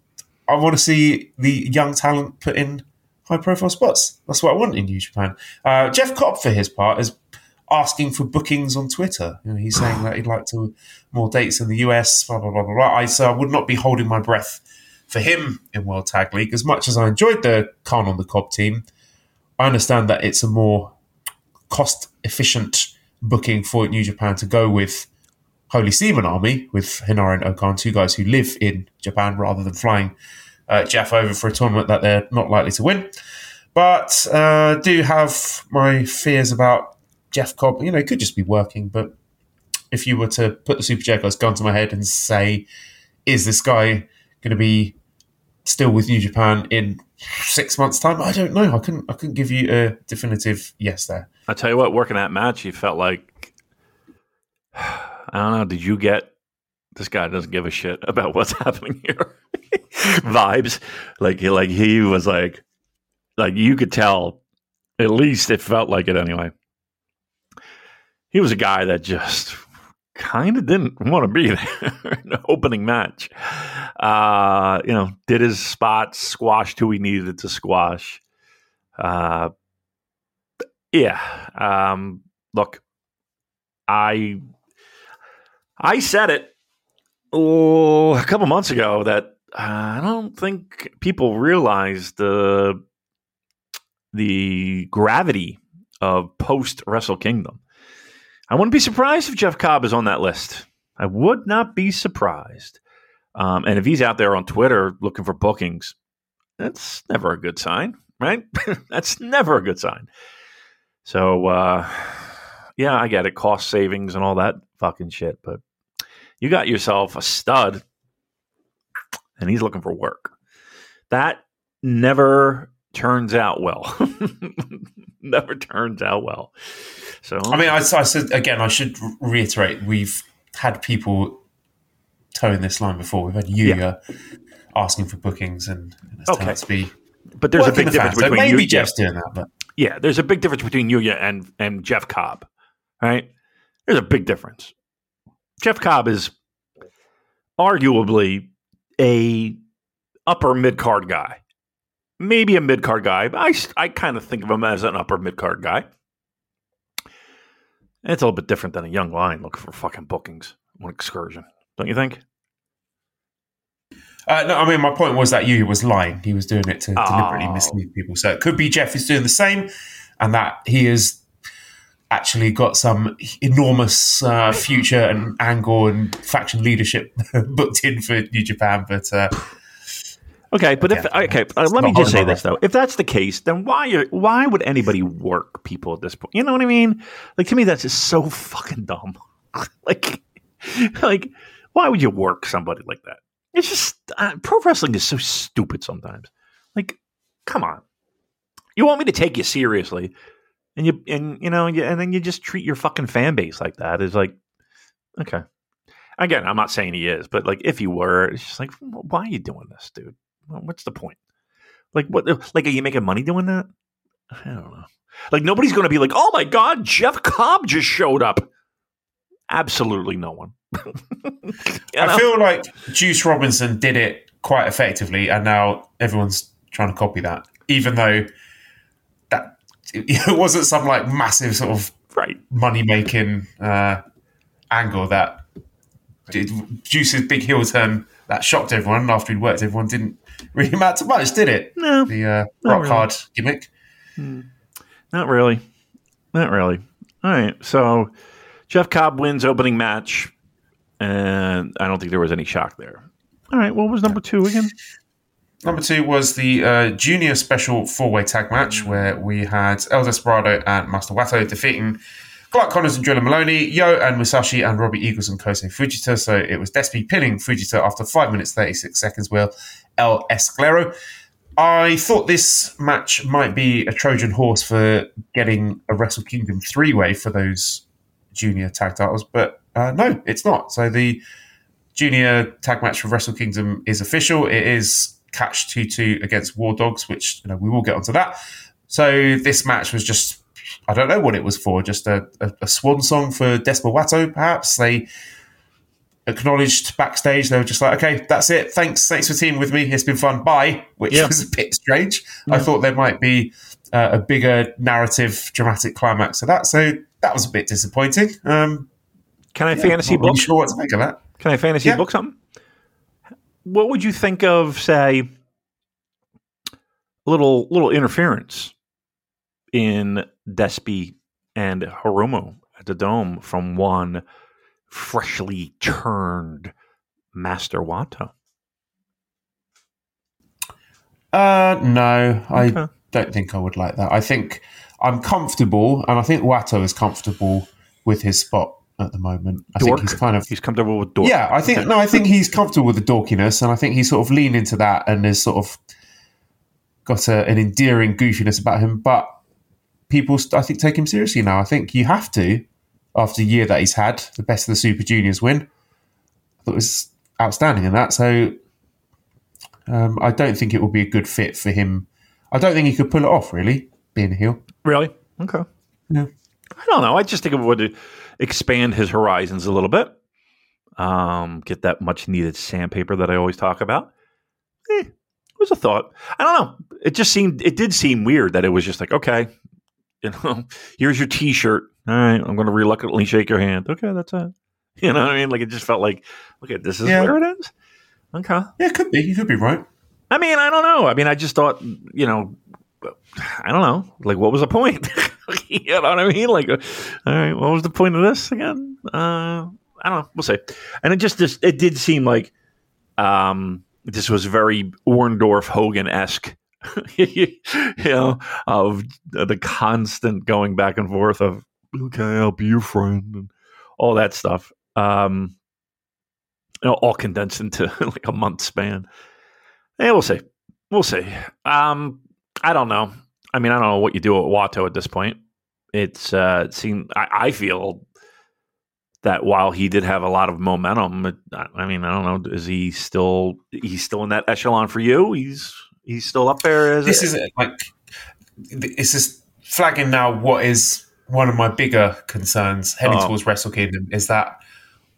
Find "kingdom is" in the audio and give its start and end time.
283.34-284.02, 443.72-444.28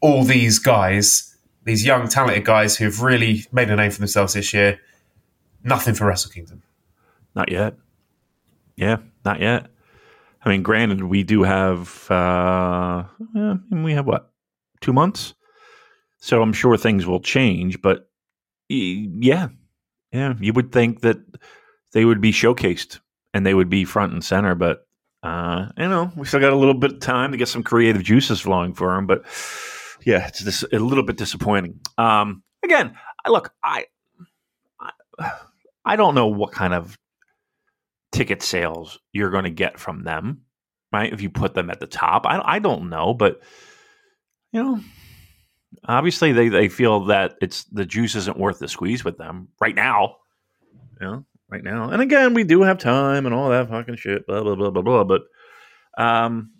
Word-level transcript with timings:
all 0.01 0.23
these 0.23 0.59
guys, 0.59 1.35
these 1.63 1.85
young 1.85 2.07
talented 2.07 2.45
guys 2.45 2.77
who've 2.77 3.01
really 3.01 3.45
made 3.51 3.69
a 3.69 3.75
name 3.75 3.91
for 3.91 3.99
themselves 3.99 4.33
this 4.33 4.53
year, 4.53 4.79
nothing 5.63 5.93
for 5.95 6.05
Wrestle 6.05 6.31
Kingdom. 6.31 6.61
Not 7.35 7.51
yet. 7.51 7.75
Yeah, 8.75 8.97
not 9.23 9.39
yet. 9.39 9.67
I 10.43 10.49
mean, 10.49 10.63
granted, 10.63 11.03
we 11.03 11.23
do 11.23 11.43
have 11.43 12.09
uh 12.09 13.03
yeah, 13.33 13.55
we 13.71 13.93
have 13.93 14.05
what 14.05 14.31
two 14.81 14.93
months, 14.93 15.33
so 16.19 16.41
I'm 16.41 16.53
sure 16.53 16.77
things 16.77 17.05
will 17.05 17.19
change. 17.19 17.81
But 17.81 18.09
yeah, 18.69 19.49
yeah, 20.11 20.33
you 20.39 20.53
would 20.53 20.71
think 20.71 21.01
that 21.01 21.17
they 21.93 22.05
would 22.05 22.21
be 22.21 22.31
showcased 22.31 22.99
and 23.33 23.45
they 23.45 23.53
would 23.53 23.69
be 23.69 23.85
front 23.85 24.13
and 24.13 24.23
center. 24.23 24.55
But 24.55 24.85
uh, 25.23 25.67
you 25.77 25.89
know, 25.89 26.11
we 26.15 26.25
still 26.25 26.39
got 26.39 26.53
a 26.53 26.55
little 26.55 26.73
bit 26.75 26.93
of 26.93 26.99
time 26.99 27.31
to 27.31 27.37
get 27.37 27.47
some 27.47 27.63
creative 27.63 28.03
juices 28.03 28.39
flowing 28.41 28.73
for 28.73 28.95
them. 28.95 29.07
But 29.07 29.25
yeah, 30.05 30.27
it's 30.27 30.43
just 30.43 30.63
a 30.71 30.79
little 30.79 31.03
bit 31.03 31.17
disappointing. 31.17 31.79
Um, 31.97 32.43
again, 32.63 32.95
I 33.25 33.29
look, 33.29 33.51
I, 33.63 33.85
I, 34.79 35.31
I 35.83 35.95
don't 35.95 36.13
know 36.13 36.27
what 36.27 36.51
kind 36.51 36.73
of 36.73 36.97
ticket 38.11 38.41
sales 38.41 38.99
you're 39.11 39.31
going 39.31 39.43
to 39.43 39.49
get 39.49 39.79
from 39.79 40.03
them, 40.03 40.41
right? 40.91 41.11
If 41.11 41.21
you 41.21 41.29
put 41.29 41.53
them 41.53 41.69
at 41.69 41.79
the 41.79 41.87
top, 41.87 42.25
I, 42.25 42.41
I 42.43 42.59
don't 42.59 42.89
know, 42.89 43.13
but 43.13 43.41
you 44.51 44.63
know, 44.63 44.79
obviously 45.85 46.31
they, 46.31 46.49
they 46.49 46.69
feel 46.69 47.05
that 47.05 47.35
it's 47.41 47.65
the 47.65 47.85
juice 47.85 48.15
isn't 48.15 48.37
worth 48.37 48.59
the 48.59 48.67
squeeze 48.67 49.03
with 49.03 49.17
them 49.17 49.49
right 49.59 49.75
now. 49.75 50.17
You 51.01 51.07
know, 51.07 51.25
right 51.49 51.63
now. 51.63 51.89
And 51.89 52.01
again, 52.01 52.33
we 52.33 52.43
do 52.43 52.61
have 52.61 52.77
time 52.77 53.25
and 53.25 53.35
all 53.35 53.49
that 53.49 53.69
fucking 53.69 53.97
shit, 53.97 54.25
blah 54.27 54.41
blah 54.43 54.55
blah 54.55 54.69
blah 54.69 54.81
blah. 54.81 55.03
But 55.03 55.23
um, 55.97 56.51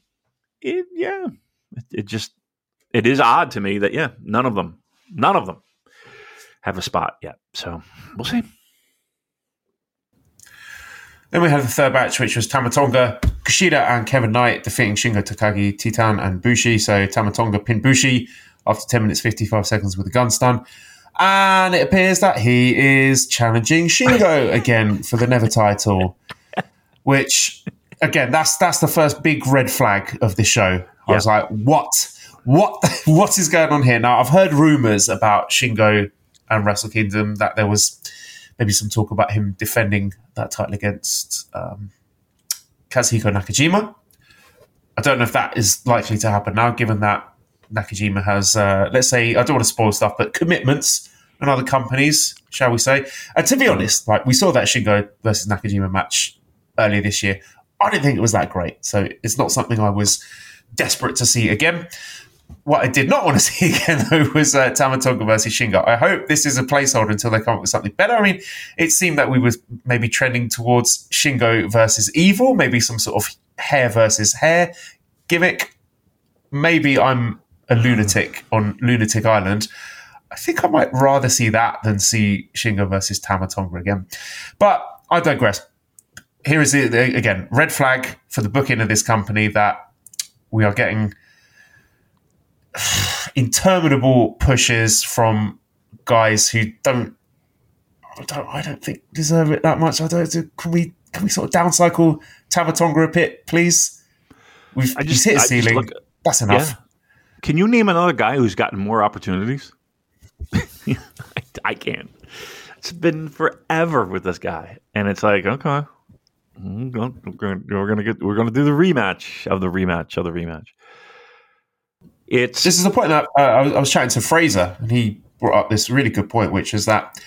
it 0.61 0.85
yeah, 0.93 1.27
it, 1.71 1.85
it 1.91 2.05
just 2.05 2.33
it 2.93 3.07
is 3.07 3.19
odd 3.19 3.51
to 3.51 3.61
me 3.61 3.79
that 3.79 3.93
yeah, 3.93 4.09
none 4.21 4.45
of 4.45 4.55
them, 4.55 4.79
none 5.11 5.35
of 5.35 5.45
them 5.45 5.61
have 6.61 6.77
a 6.77 6.81
spot 6.81 7.17
yet. 7.21 7.35
So 7.53 7.81
we'll 8.17 8.25
see. 8.25 8.43
Then 11.35 11.41
we 11.41 11.49
had 11.49 11.63
the 11.63 11.67
third 11.67 11.91
match, 11.91 12.17
which 12.17 12.37
was 12.37 12.47
Tama 12.47 12.69
Tonga, 12.69 13.19
Kushida, 13.43 13.81
and 13.89 14.07
Kevin 14.07 14.31
Knight 14.31 14.63
defeating 14.63 14.95
Shingo 14.95 15.21
Takagi, 15.21 15.77
Titan, 15.77 16.17
and 16.17 16.41
Bushi. 16.41 16.79
So 16.79 17.05
Tama 17.07 17.33
Tonga 17.33 17.59
pinned 17.59 17.83
Bushi 17.83 18.29
after 18.65 18.87
10 18.87 19.01
minutes 19.01 19.19
55 19.19 19.67
seconds 19.67 19.97
with 19.97 20.07
a 20.07 20.09
gun 20.09 20.29
stun. 20.29 20.65
And 21.19 21.75
it 21.75 21.85
appears 21.85 22.21
that 22.21 22.39
he 22.39 22.77
is 22.77 23.27
challenging 23.27 23.89
Shingo 23.89 24.53
again 24.61 25.03
for 25.03 25.17
the 25.17 25.27
Never 25.27 25.49
title, 25.49 26.15
which, 27.03 27.65
again, 28.01 28.31
that's 28.31 28.55
that's 28.55 28.79
the 28.79 28.87
first 28.87 29.21
big 29.21 29.45
red 29.45 29.69
flag 29.69 30.17
of 30.21 30.37
this 30.37 30.47
show. 30.47 30.85
I 31.05 31.11
was 31.11 31.25
like, 31.25 31.49
what? 31.49 32.17
What 32.45 32.81
what 33.05 33.37
is 33.37 33.49
going 33.49 33.73
on 33.73 33.83
here? 33.83 33.99
Now 33.99 34.21
I've 34.21 34.29
heard 34.29 34.53
rumors 34.53 35.09
about 35.09 35.49
Shingo 35.49 36.09
and 36.49 36.65
Wrestle 36.65 36.91
Kingdom 36.91 37.35
that 37.35 37.57
there 37.57 37.67
was 37.67 37.99
maybe 38.59 38.71
some 38.71 38.89
talk 38.89 39.11
about 39.11 39.31
him 39.31 39.55
defending 39.57 40.13
that 40.35 40.51
title 40.51 40.73
against 40.73 41.49
um, 41.53 41.91
Katsuhiko 42.89 43.31
Nakajima. 43.31 43.95
I 44.97 45.01
don't 45.01 45.17
know 45.17 45.25
if 45.25 45.33
that 45.33 45.57
is 45.57 45.85
likely 45.85 46.17
to 46.19 46.29
happen 46.29 46.55
now, 46.55 46.71
given 46.71 47.01
that 47.01 47.33
Nakajima 47.73 48.23
has, 48.23 48.55
uh, 48.55 48.89
let's 48.93 49.09
say, 49.09 49.35
I 49.35 49.43
don't 49.43 49.55
want 49.55 49.63
to 49.63 49.69
spoil 49.69 49.91
stuff, 49.91 50.15
but 50.17 50.33
commitments 50.33 51.09
and 51.41 51.49
other 51.49 51.63
companies, 51.63 52.35
shall 52.49 52.71
we 52.71 52.77
say. 52.77 53.05
And 53.35 53.45
to 53.47 53.57
be 53.57 53.67
honest, 53.67 54.07
like 54.07 54.25
we 54.25 54.33
saw 54.33 54.51
that 54.51 54.65
Shingo 54.65 55.09
versus 55.23 55.47
Nakajima 55.47 55.91
match 55.91 56.39
earlier 56.77 57.01
this 57.01 57.21
year. 57.23 57.41
I 57.81 57.89
didn't 57.89 58.03
think 58.03 58.17
it 58.17 58.21
was 58.21 58.31
that 58.31 58.49
great. 58.49 58.83
So 58.85 59.09
it's 59.21 59.37
not 59.37 59.51
something 59.51 59.79
I 59.79 59.89
was 59.89 60.23
desperate 60.73 61.15
to 61.17 61.25
see 61.25 61.49
again. 61.49 61.87
What 62.65 62.83
I 62.83 62.87
did 62.87 63.07
not 63.07 63.25
want 63.25 63.37
to 63.37 63.39
see 63.43 63.73
again, 63.73 64.05
though, 64.09 64.29
was 64.33 64.53
uh, 64.53 64.71
Tama 64.71 64.97
Tonga 64.97 65.23
versus 65.23 65.53
Shingo. 65.53 65.87
I 65.87 65.95
hope 65.95 66.27
this 66.27 66.45
is 66.45 66.57
a 66.57 66.63
placeholder 66.63 67.11
until 67.11 67.31
they 67.31 67.39
come 67.39 67.55
up 67.55 67.61
with 67.61 67.69
something 67.69 67.93
better. 67.93 68.13
I 68.13 68.21
mean, 68.21 68.41
it 68.77 68.91
seemed 68.91 69.17
that 69.17 69.29
we 69.29 69.39
were 69.39 69.51
maybe 69.85 70.09
trending 70.09 70.49
towards 70.49 71.07
Shingo 71.09 71.71
versus 71.71 72.13
Evil, 72.15 72.55
maybe 72.55 72.79
some 72.79 72.99
sort 72.99 73.23
of 73.23 73.35
hair 73.57 73.87
versus 73.89 74.33
hair 74.33 74.73
gimmick. 75.27 75.77
Maybe 76.51 76.99
I'm 76.99 77.39
a 77.69 77.75
lunatic 77.75 78.43
on 78.51 78.77
Lunatic 78.81 79.25
Island. 79.25 79.67
I 80.31 80.35
think 80.35 80.63
I 80.63 80.67
might 80.67 80.91
rather 80.91 81.29
see 81.29 81.49
that 81.49 81.79
than 81.83 81.99
see 81.99 82.49
Shingo 82.53 82.89
versus 82.89 83.19
Tama 83.19 83.47
Tonga 83.47 83.77
again. 83.77 84.07
But 84.59 84.83
I 85.09 85.19
digress. 85.19 85.65
Here 86.45 86.61
is 86.61 86.73
it 86.73 86.93
again 86.93 87.47
red 87.51 87.71
flag 87.71 88.19
for 88.27 88.41
the 88.41 88.49
booking 88.49 88.81
of 88.81 88.87
this 88.87 89.01
company 89.01 89.47
that 89.49 89.89
we 90.51 90.63
are 90.63 90.73
getting 90.73 91.13
interminable 93.35 94.33
pushes 94.33 95.03
from 95.03 95.59
guys 96.05 96.49
who 96.49 96.71
don't 96.83 97.15
I 98.17 98.23
don't, 98.23 98.47
I 98.47 98.61
don't 98.61 98.81
think 98.81 99.01
deserve 99.13 99.51
it 99.51 99.61
that 99.63 99.77
much. 99.79 99.99
I 99.99 100.07
don't. 100.07 100.31
Can 100.57 100.71
we 100.71 100.93
can 101.11 101.23
we 101.23 101.29
sort 101.29 101.45
of 101.45 101.51
downcycle 101.61 102.21
Tama 102.49 102.71
Tonga 102.71 103.01
a 103.01 103.07
bit, 103.09 103.45
please? 103.45 104.01
We've 104.73 104.95
I 104.97 105.03
just- 105.03 105.25
hit 105.25 105.37
a 105.37 105.39
ceiling. 105.41 105.75
look- 105.75 105.91
That's 106.23 106.41
enough. 106.41 106.69
Yeah. 106.69 106.75
Can 107.41 107.57
you 107.57 107.67
name 107.67 107.89
another 107.89 108.13
guy 108.13 108.37
who's 108.37 108.55
gotten 108.55 108.79
more 108.79 109.03
opportunities? 109.03 109.71
I, 110.53 110.63
I 111.65 111.73
can't. 111.73 112.09
It's 112.77 112.91
been 112.91 113.27
forever 113.29 114.05
with 114.05 114.23
this 114.23 114.37
guy, 114.39 114.77
and 114.93 115.07
it's 115.07 115.21
like, 115.23 115.45
okay, 115.45 115.81
mm, 116.61 116.93
we're 116.93 117.31
gonna, 117.31 117.61
we're 117.67 117.87
gonna 117.87 118.03
get, 118.03 118.21
we're 118.21 118.35
gonna 118.35 118.51
do 118.51 118.63
the 118.63 118.71
rematch 118.71 119.47
of 119.47 119.59
the 119.61 119.67
rematch 119.67 120.17
of 120.17 120.23
the 120.23 120.31
rematch. 120.31 120.67
It's 122.27 122.63
This 122.63 122.79
is 122.79 122.85
a 122.85 122.89
point 122.89 123.09
that 123.09 123.27
uh, 123.37 123.41
I, 123.41 123.61
was, 123.61 123.73
I 123.73 123.79
was 123.79 123.91
chatting 123.91 124.09
to 124.09 124.21
Fraser, 124.21 124.75
and 124.79 124.91
he 124.91 125.21
brought 125.39 125.55
up 125.55 125.69
this 125.69 125.89
really 125.89 126.09
good 126.09 126.29
point, 126.29 126.51
which 126.51 126.73
is 126.73 126.85
that 126.85 127.19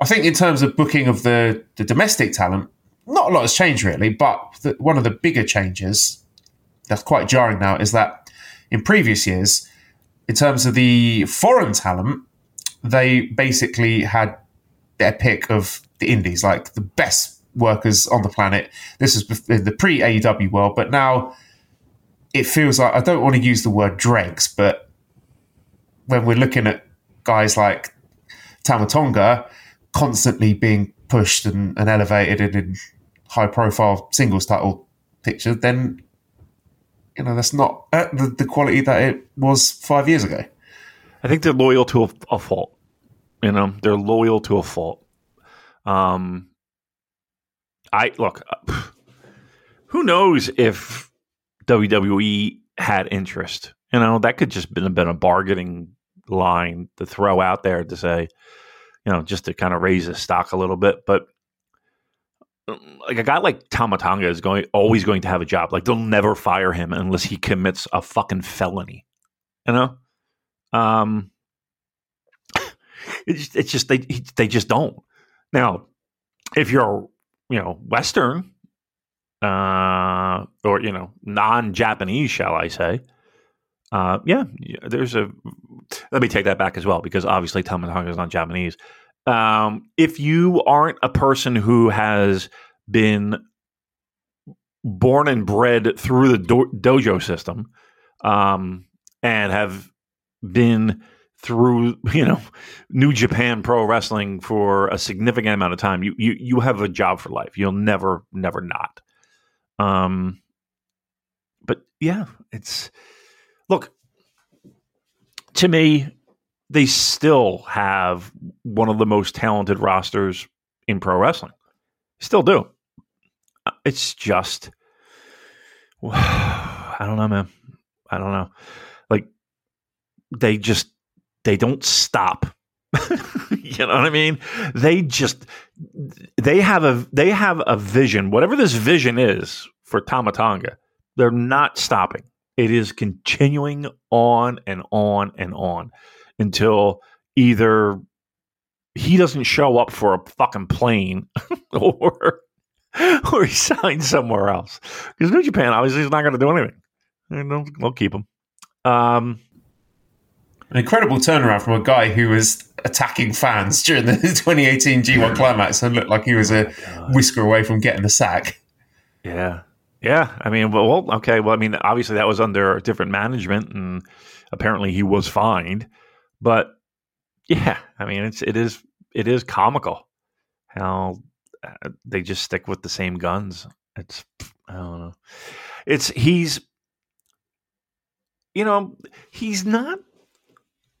I 0.00 0.06
think 0.06 0.24
in 0.24 0.34
terms 0.34 0.62
of 0.62 0.76
booking 0.76 1.06
of 1.06 1.22
the, 1.22 1.64
the 1.76 1.84
domestic 1.84 2.32
talent, 2.32 2.70
not 3.06 3.30
a 3.30 3.34
lot 3.34 3.42
has 3.42 3.54
changed 3.54 3.84
really. 3.84 4.08
But 4.08 4.58
the, 4.62 4.76
one 4.78 4.96
of 4.96 5.04
the 5.04 5.10
bigger 5.10 5.44
changes 5.44 6.24
that's 6.88 7.02
quite 7.02 7.28
jarring 7.28 7.58
now 7.58 7.76
is 7.76 7.92
that 7.92 8.30
in 8.70 8.82
previous 8.82 9.26
years, 9.26 9.68
in 10.28 10.34
terms 10.34 10.66
of 10.66 10.74
the 10.74 11.26
foreign 11.26 11.72
talent, 11.72 12.22
they 12.82 13.22
basically 13.22 14.02
had 14.02 14.36
their 14.98 15.12
pick 15.12 15.50
of 15.50 15.80
the 15.98 16.08
indies, 16.08 16.42
like 16.42 16.72
the 16.74 16.80
best 16.80 17.40
workers 17.54 18.06
on 18.08 18.22
the 18.22 18.28
planet. 18.28 18.70
This 18.98 19.14
is 19.16 19.26
the 19.26 19.74
pre 19.78 20.00
AEW 20.00 20.50
world, 20.50 20.74
but 20.76 20.90
now 20.90 21.34
it 22.34 22.46
feels 22.46 22.80
like 22.80 22.92
I 22.92 23.00
don't 23.00 23.22
want 23.22 23.36
to 23.36 23.40
use 23.40 23.62
the 23.62 23.70
word 23.70 23.96
dregs, 23.96 24.52
but 24.52 24.90
when 26.06 26.26
we're 26.26 26.36
looking 26.36 26.66
at 26.66 26.84
guys 27.22 27.56
like 27.56 27.94
Tama 28.64 28.86
Tonga 28.86 29.48
constantly 29.92 30.52
being 30.52 30.92
pushed 31.08 31.46
and, 31.46 31.78
and 31.78 31.88
elevated 31.88 32.40
and 32.40 32.54
in 32.54 32.76
high 33.28 33.46
profile 33.46 34.08
singles 34.12 34.46
title 34.46 34.88
pictures, 35.22 35.58
then 35.58 36.02
you 37.16 37.22
know 37.22 37.36
that's 37.36 37.52
not 37.52 37.86
at 37.92 38.14
the, 38.16 38.28
the 38.36 38.44
quality 38.44 38.80
that 38.80 39.00
it 39.00 39.26
was 39.36 39.70
five 39.70 40.08
years 40.08 40.24
ago. 40.24 40.44
I 41.22 41.28
think 41.28 41.42
they're 41.42 41.52
loyal 41.52 41.84
to 41.86 42.04
a, 42.04 42.10
a 42.32 42.38
fault. 42.38 42.76
You 43.42 43.52
know, 43.52 43.72
they're 43.82 43.96
loyal 43.96 44.40
to 44.40 44.58
a 44.58 44.62
fault. 44.62 45.06
Um, 45.86 46.48
I 47.92 48.10
look. 48.18 48.42
uh, 48.50 48.82
Who 49.86 50.02
knows 50.02 50.50
if 50.58 51.08
WWE 51.66 52.58
had 52.78 53.08
interest? 53.10 53.74
You 53.92 54.00
know, 54.00 54.18
that 54.20 54.36
could 54.36 54.50
just 54.50 54.72
been 54.72 54.92
been 54.94 55.08
a 55.08 55.14
bargaining 55.14 55.88
line 56.28 56.88
to 56.96 57.06
throw 57.06 57.40
out 57.40 57.62
there 57.62 57.84
to 57.84 57.96
say, 57.96 58.28
you 59.04 59.12
know, 59.12 59.22
just 59.22 59.44
to 59.44 59.54
kind 59.54 59.74
of 59.74 59.82
raise 59.82 60.06
the 60.06 60.14
stock 60.14 60.52
a 60.52 60.56
little 60.56 60.76
bit. 60.76 61.06
But 61.06 61.26
like 62.66 63.18
a 63.18 63.22
guy 63.22 63.38
like 63.38 63.68
Tama 63.68 63.98
Tonga 63.98 64.28
is 64.28 64.40
going 64.40 64.66
always 64.72 65.04
going 65.04 65.22
to 65.22 65.28
have 65.28 65.42
a 65.42 65.46
job. 65.46 65.72
Like 65.72 65.84
they'll 65.84 65.96
never 65.96 66.34
fire 66.34 66.72
him 66.72 66.92
unless 66.92 67.24
he 67.24 67.36
commits 67.36 67.86
a 67.92 68.00
fucking 68.00 68.42
felony. 68.42 69.06
You 69.66 69.74
know, 69.74 69.96
um, 70.72 71.30
it's 73.26 73.54
it's 73.54 73.70
just 73.70 73.88
they 73.88 73.98
they 74.36 74.48
just 74.48 74.68
don't. 74.68 74.96
Now, 75.52 75.86
if 76.56 76.70
you're 76.70 77.08
you 77.50 77.58
know 77.58 77.78
Western, 77.86 78.53
uh, 79.44 80.46
or 80.64 80.80
you 80.80 80.92
know 80.92 81.10
non-Japanese, 81.22 82.30
shall 82.30 82.54
I 82.54 82.68
say? 82.68 83.00
Uh, 83.92 84.18
yeah, 84.24 84.44
there's 84.88 85.14
a. 85.14 85.28
Let 86.10 86.22
me 86.22 86.28
take 86.28 86.46
that 86.46 86.58
back 86.58 86.76
as 86.76 86.86
well 86.86 87.02
because 87.02 87.24
obviously 87.24 87.62
Tama 87.62 87.88
Tonga 87.88 88.10
is 88.10 88.16
not 88.16 88.30
Japanese. 88.30 88.76
Um, 89.26 89.90
if 89.96 90.18
you 90.18 90.62
aren't 90.64 90.98
a 91.02 91.08
person 91.08 91.56
who 91.56 91.90
has 91.90 92.48
been 92.90 93.36
born 94.82 95.28
and 95.28 95.46
bred 95.46 95.98
through 95.98 96.28
the 96.28 96.38
do- 96.38 96.72
dojo 96.74 97.22
system, 97.22 97.70
um, 98.22 98.86
and 99.22 99.52
have 99.52 99.90
been 100.42 101.02
through 101.42 101.96
you 102.14 102.24
know 102.24 102.40
New 102.88 103.12
Japan 103.12 103.62
Pro 103.62 103.84
Wrestling 103.84 104.40
for 104.40 104.88
a 104.88 104.96
significant 104.96 105.52
amount 105.52 105.74
of 105.74 105.78
time, 105.78 106.02
you 106.02 106.14
you 106.16 106.34
you 106.38 106.60
have 106.60 106.80
a 106.80 106.88
job 106.88 107.20
for 107.20 107.28
life. 107.28 107.58
You'll 107.58 107.72
never 107.72 108.24
never 108.32 108.62
not. 108.62 109.02
Um, 109.78 110.40
but 111.64 111.82
yeah, 112.00 112.26
it's 112.52 112.90
look 113.68 113.92
to 115.54 115.68
me. 115.68 116.08
They 116.70 116.86
still 116.86 117.58
have 117.68 118.32
one 118.62 118.88
of 118.88 118.98
the 118.98 119.06
most 119.06 119.34
talented 119.34 119.78
rosters 119.78 120.48
in 120.88 120.98
pro 120.98 121.16
wrestling. 121.18 121.52
Still 122.20 122.42
do. 122.42 122.68
Uh, 123.66 123.72
It's 123.84 124.14
just 124.14 124.70
I 126.12 126.96
don't 127.00 127.16
know, 127.16 127.28
man. 127.28 127.48
I 128.10 128.18
don't 128.18 128.32
know. 128.32 128.50
Like 129.10 129.26
they 130.36 130.58
just 130.58 130.88
they 131.44 131.56
don't 131.56 131.82
stop. 131.82 132.46
you 133.50 133.86
know 133.86 133.94
what 133.94 134.04
I 134.04 134.10
mean? 134.10 134.38
They 134.74 135.02
just 135.02 135.46
they 136.40 136.60
have 136.60 136.84
a 136.84 137.06
they 137.12 137.30
have 137.30 137.62
a 137.66 137.76
vision, 137.76 138.30
whatever 138.30 138.56
this 138.56 138.72
vision 138.72 139.18
is 139.18 139.68
for 139.84 140.00
Tama 140.00 140.32
Tonga. 140.32 140.76
They're 141.16 141.30
not 141.30 141.78
stopping. 141.78 142.22
It 142.56 142.70
is 142.70 142.92
continuing 142.92 143.86
on 144.10 144.60
and 144.66 144.82
on 144.90 145.32
and 145.38 145.54
on 145.54 145.90
until 146.38 147.00
either 147.36 148.00
he 148.94 149.16
doesn't 149.16 149.44
show 149.44 149.78
up 149.78 149.90
for 149.90 150.14
a 150.14 150.30
fucking 150.38 150.68
plane 150.68 151.26
or 151.72 152.40
or 153.32 153.44
he 153.44 153.52
signs 153.52 154.08
somewhere 154.08 154.48
else. 154.48 154.80
Because 155.18 155.32
New 155.32 155.42
Japan 155.42 155.72
obviously 155.72 156.02
is 156.02 156.10
not 156.10 156.22
going 156.22 156.32
to 156.32 156.38
do 156.38 156.50
anything. 156.50 156.80
They'll, 157.30 157.64
they'll 157.80 157.92
keep 157.92 158.14
him. 158.14 158.26
Um, 158.84 159.40
An 160.70 160.78
incredible 160.78 161.18
turnaround 161.18 161.62
from 161.62 161.80
a 161.80 161.84
guy 161.84 162.08
who 162.12 162.28
was 162.28 162.64
attacking 162.84 163.32
fans 163.32 163.82
during 163.82 164.06
the 164.06 164.12
2018 164.16 165.02
G1 165.02 165.36
climax 165.36 165.82
and 165.82 165.94
looked 165.94 166.08
like 166.08 166.24
he 166.24 166.34
was 166.34 166.50
a 166.50 166.64
whisker 167.10 167.40
away 167.40 167.62
from 167.62 167.80
getting 167.80 168.02
the 168.02 168.08
sack. 168.08 168.60
Yeah. 169.24 169.62
Yeah. 170.02 170.36
I 170.40 170.50
mean, 170.50 170.70
well, 170.70 170.86
well, 170.86 171.16
okay. 171.16 171.40
Well, 171.40 171.54
I 171.54 171.58
mean, 171.58 171.74
obviously 171.76 172.16
that 172.16 172.26
was 172.26 172.40
under 172.40 172.78
different 172.80 173.10
management 173.10 173.72
and 173.72 174.02
apparently 174.52 174.92
he 174.92 175.02
was 175.02 175.26
fined. 175.28 175.86
But 176.40 176.72
yeah, 177.48 177.78
I 177.98 178.04
mean, 178.04 178.24
it's, 178.24 178.42
it 178.42 178.56
is, 178.56 178.82
it 179.14 179.28
is 179.28 179.44
comical 179.44 180.06
how 180.66 181.16
uh, 181.62 181.90
they 182.04 182.20
just 182.20 182.42
stick 182.42 182.68
with 182.68 182.82
the 182.82 182.88
same 182.88 183.14
guns. 183.14 183.66
It's, 183.96 184.24
I 184.68 184.74
don't 184.74 184.98
know. 184.98 185.14
It's, 185.86 186.08
he's, 186.08 186.60
you 188.54 188.64
know, 188.64 188.96
he's 189.30 189.64
not 189.64 189.98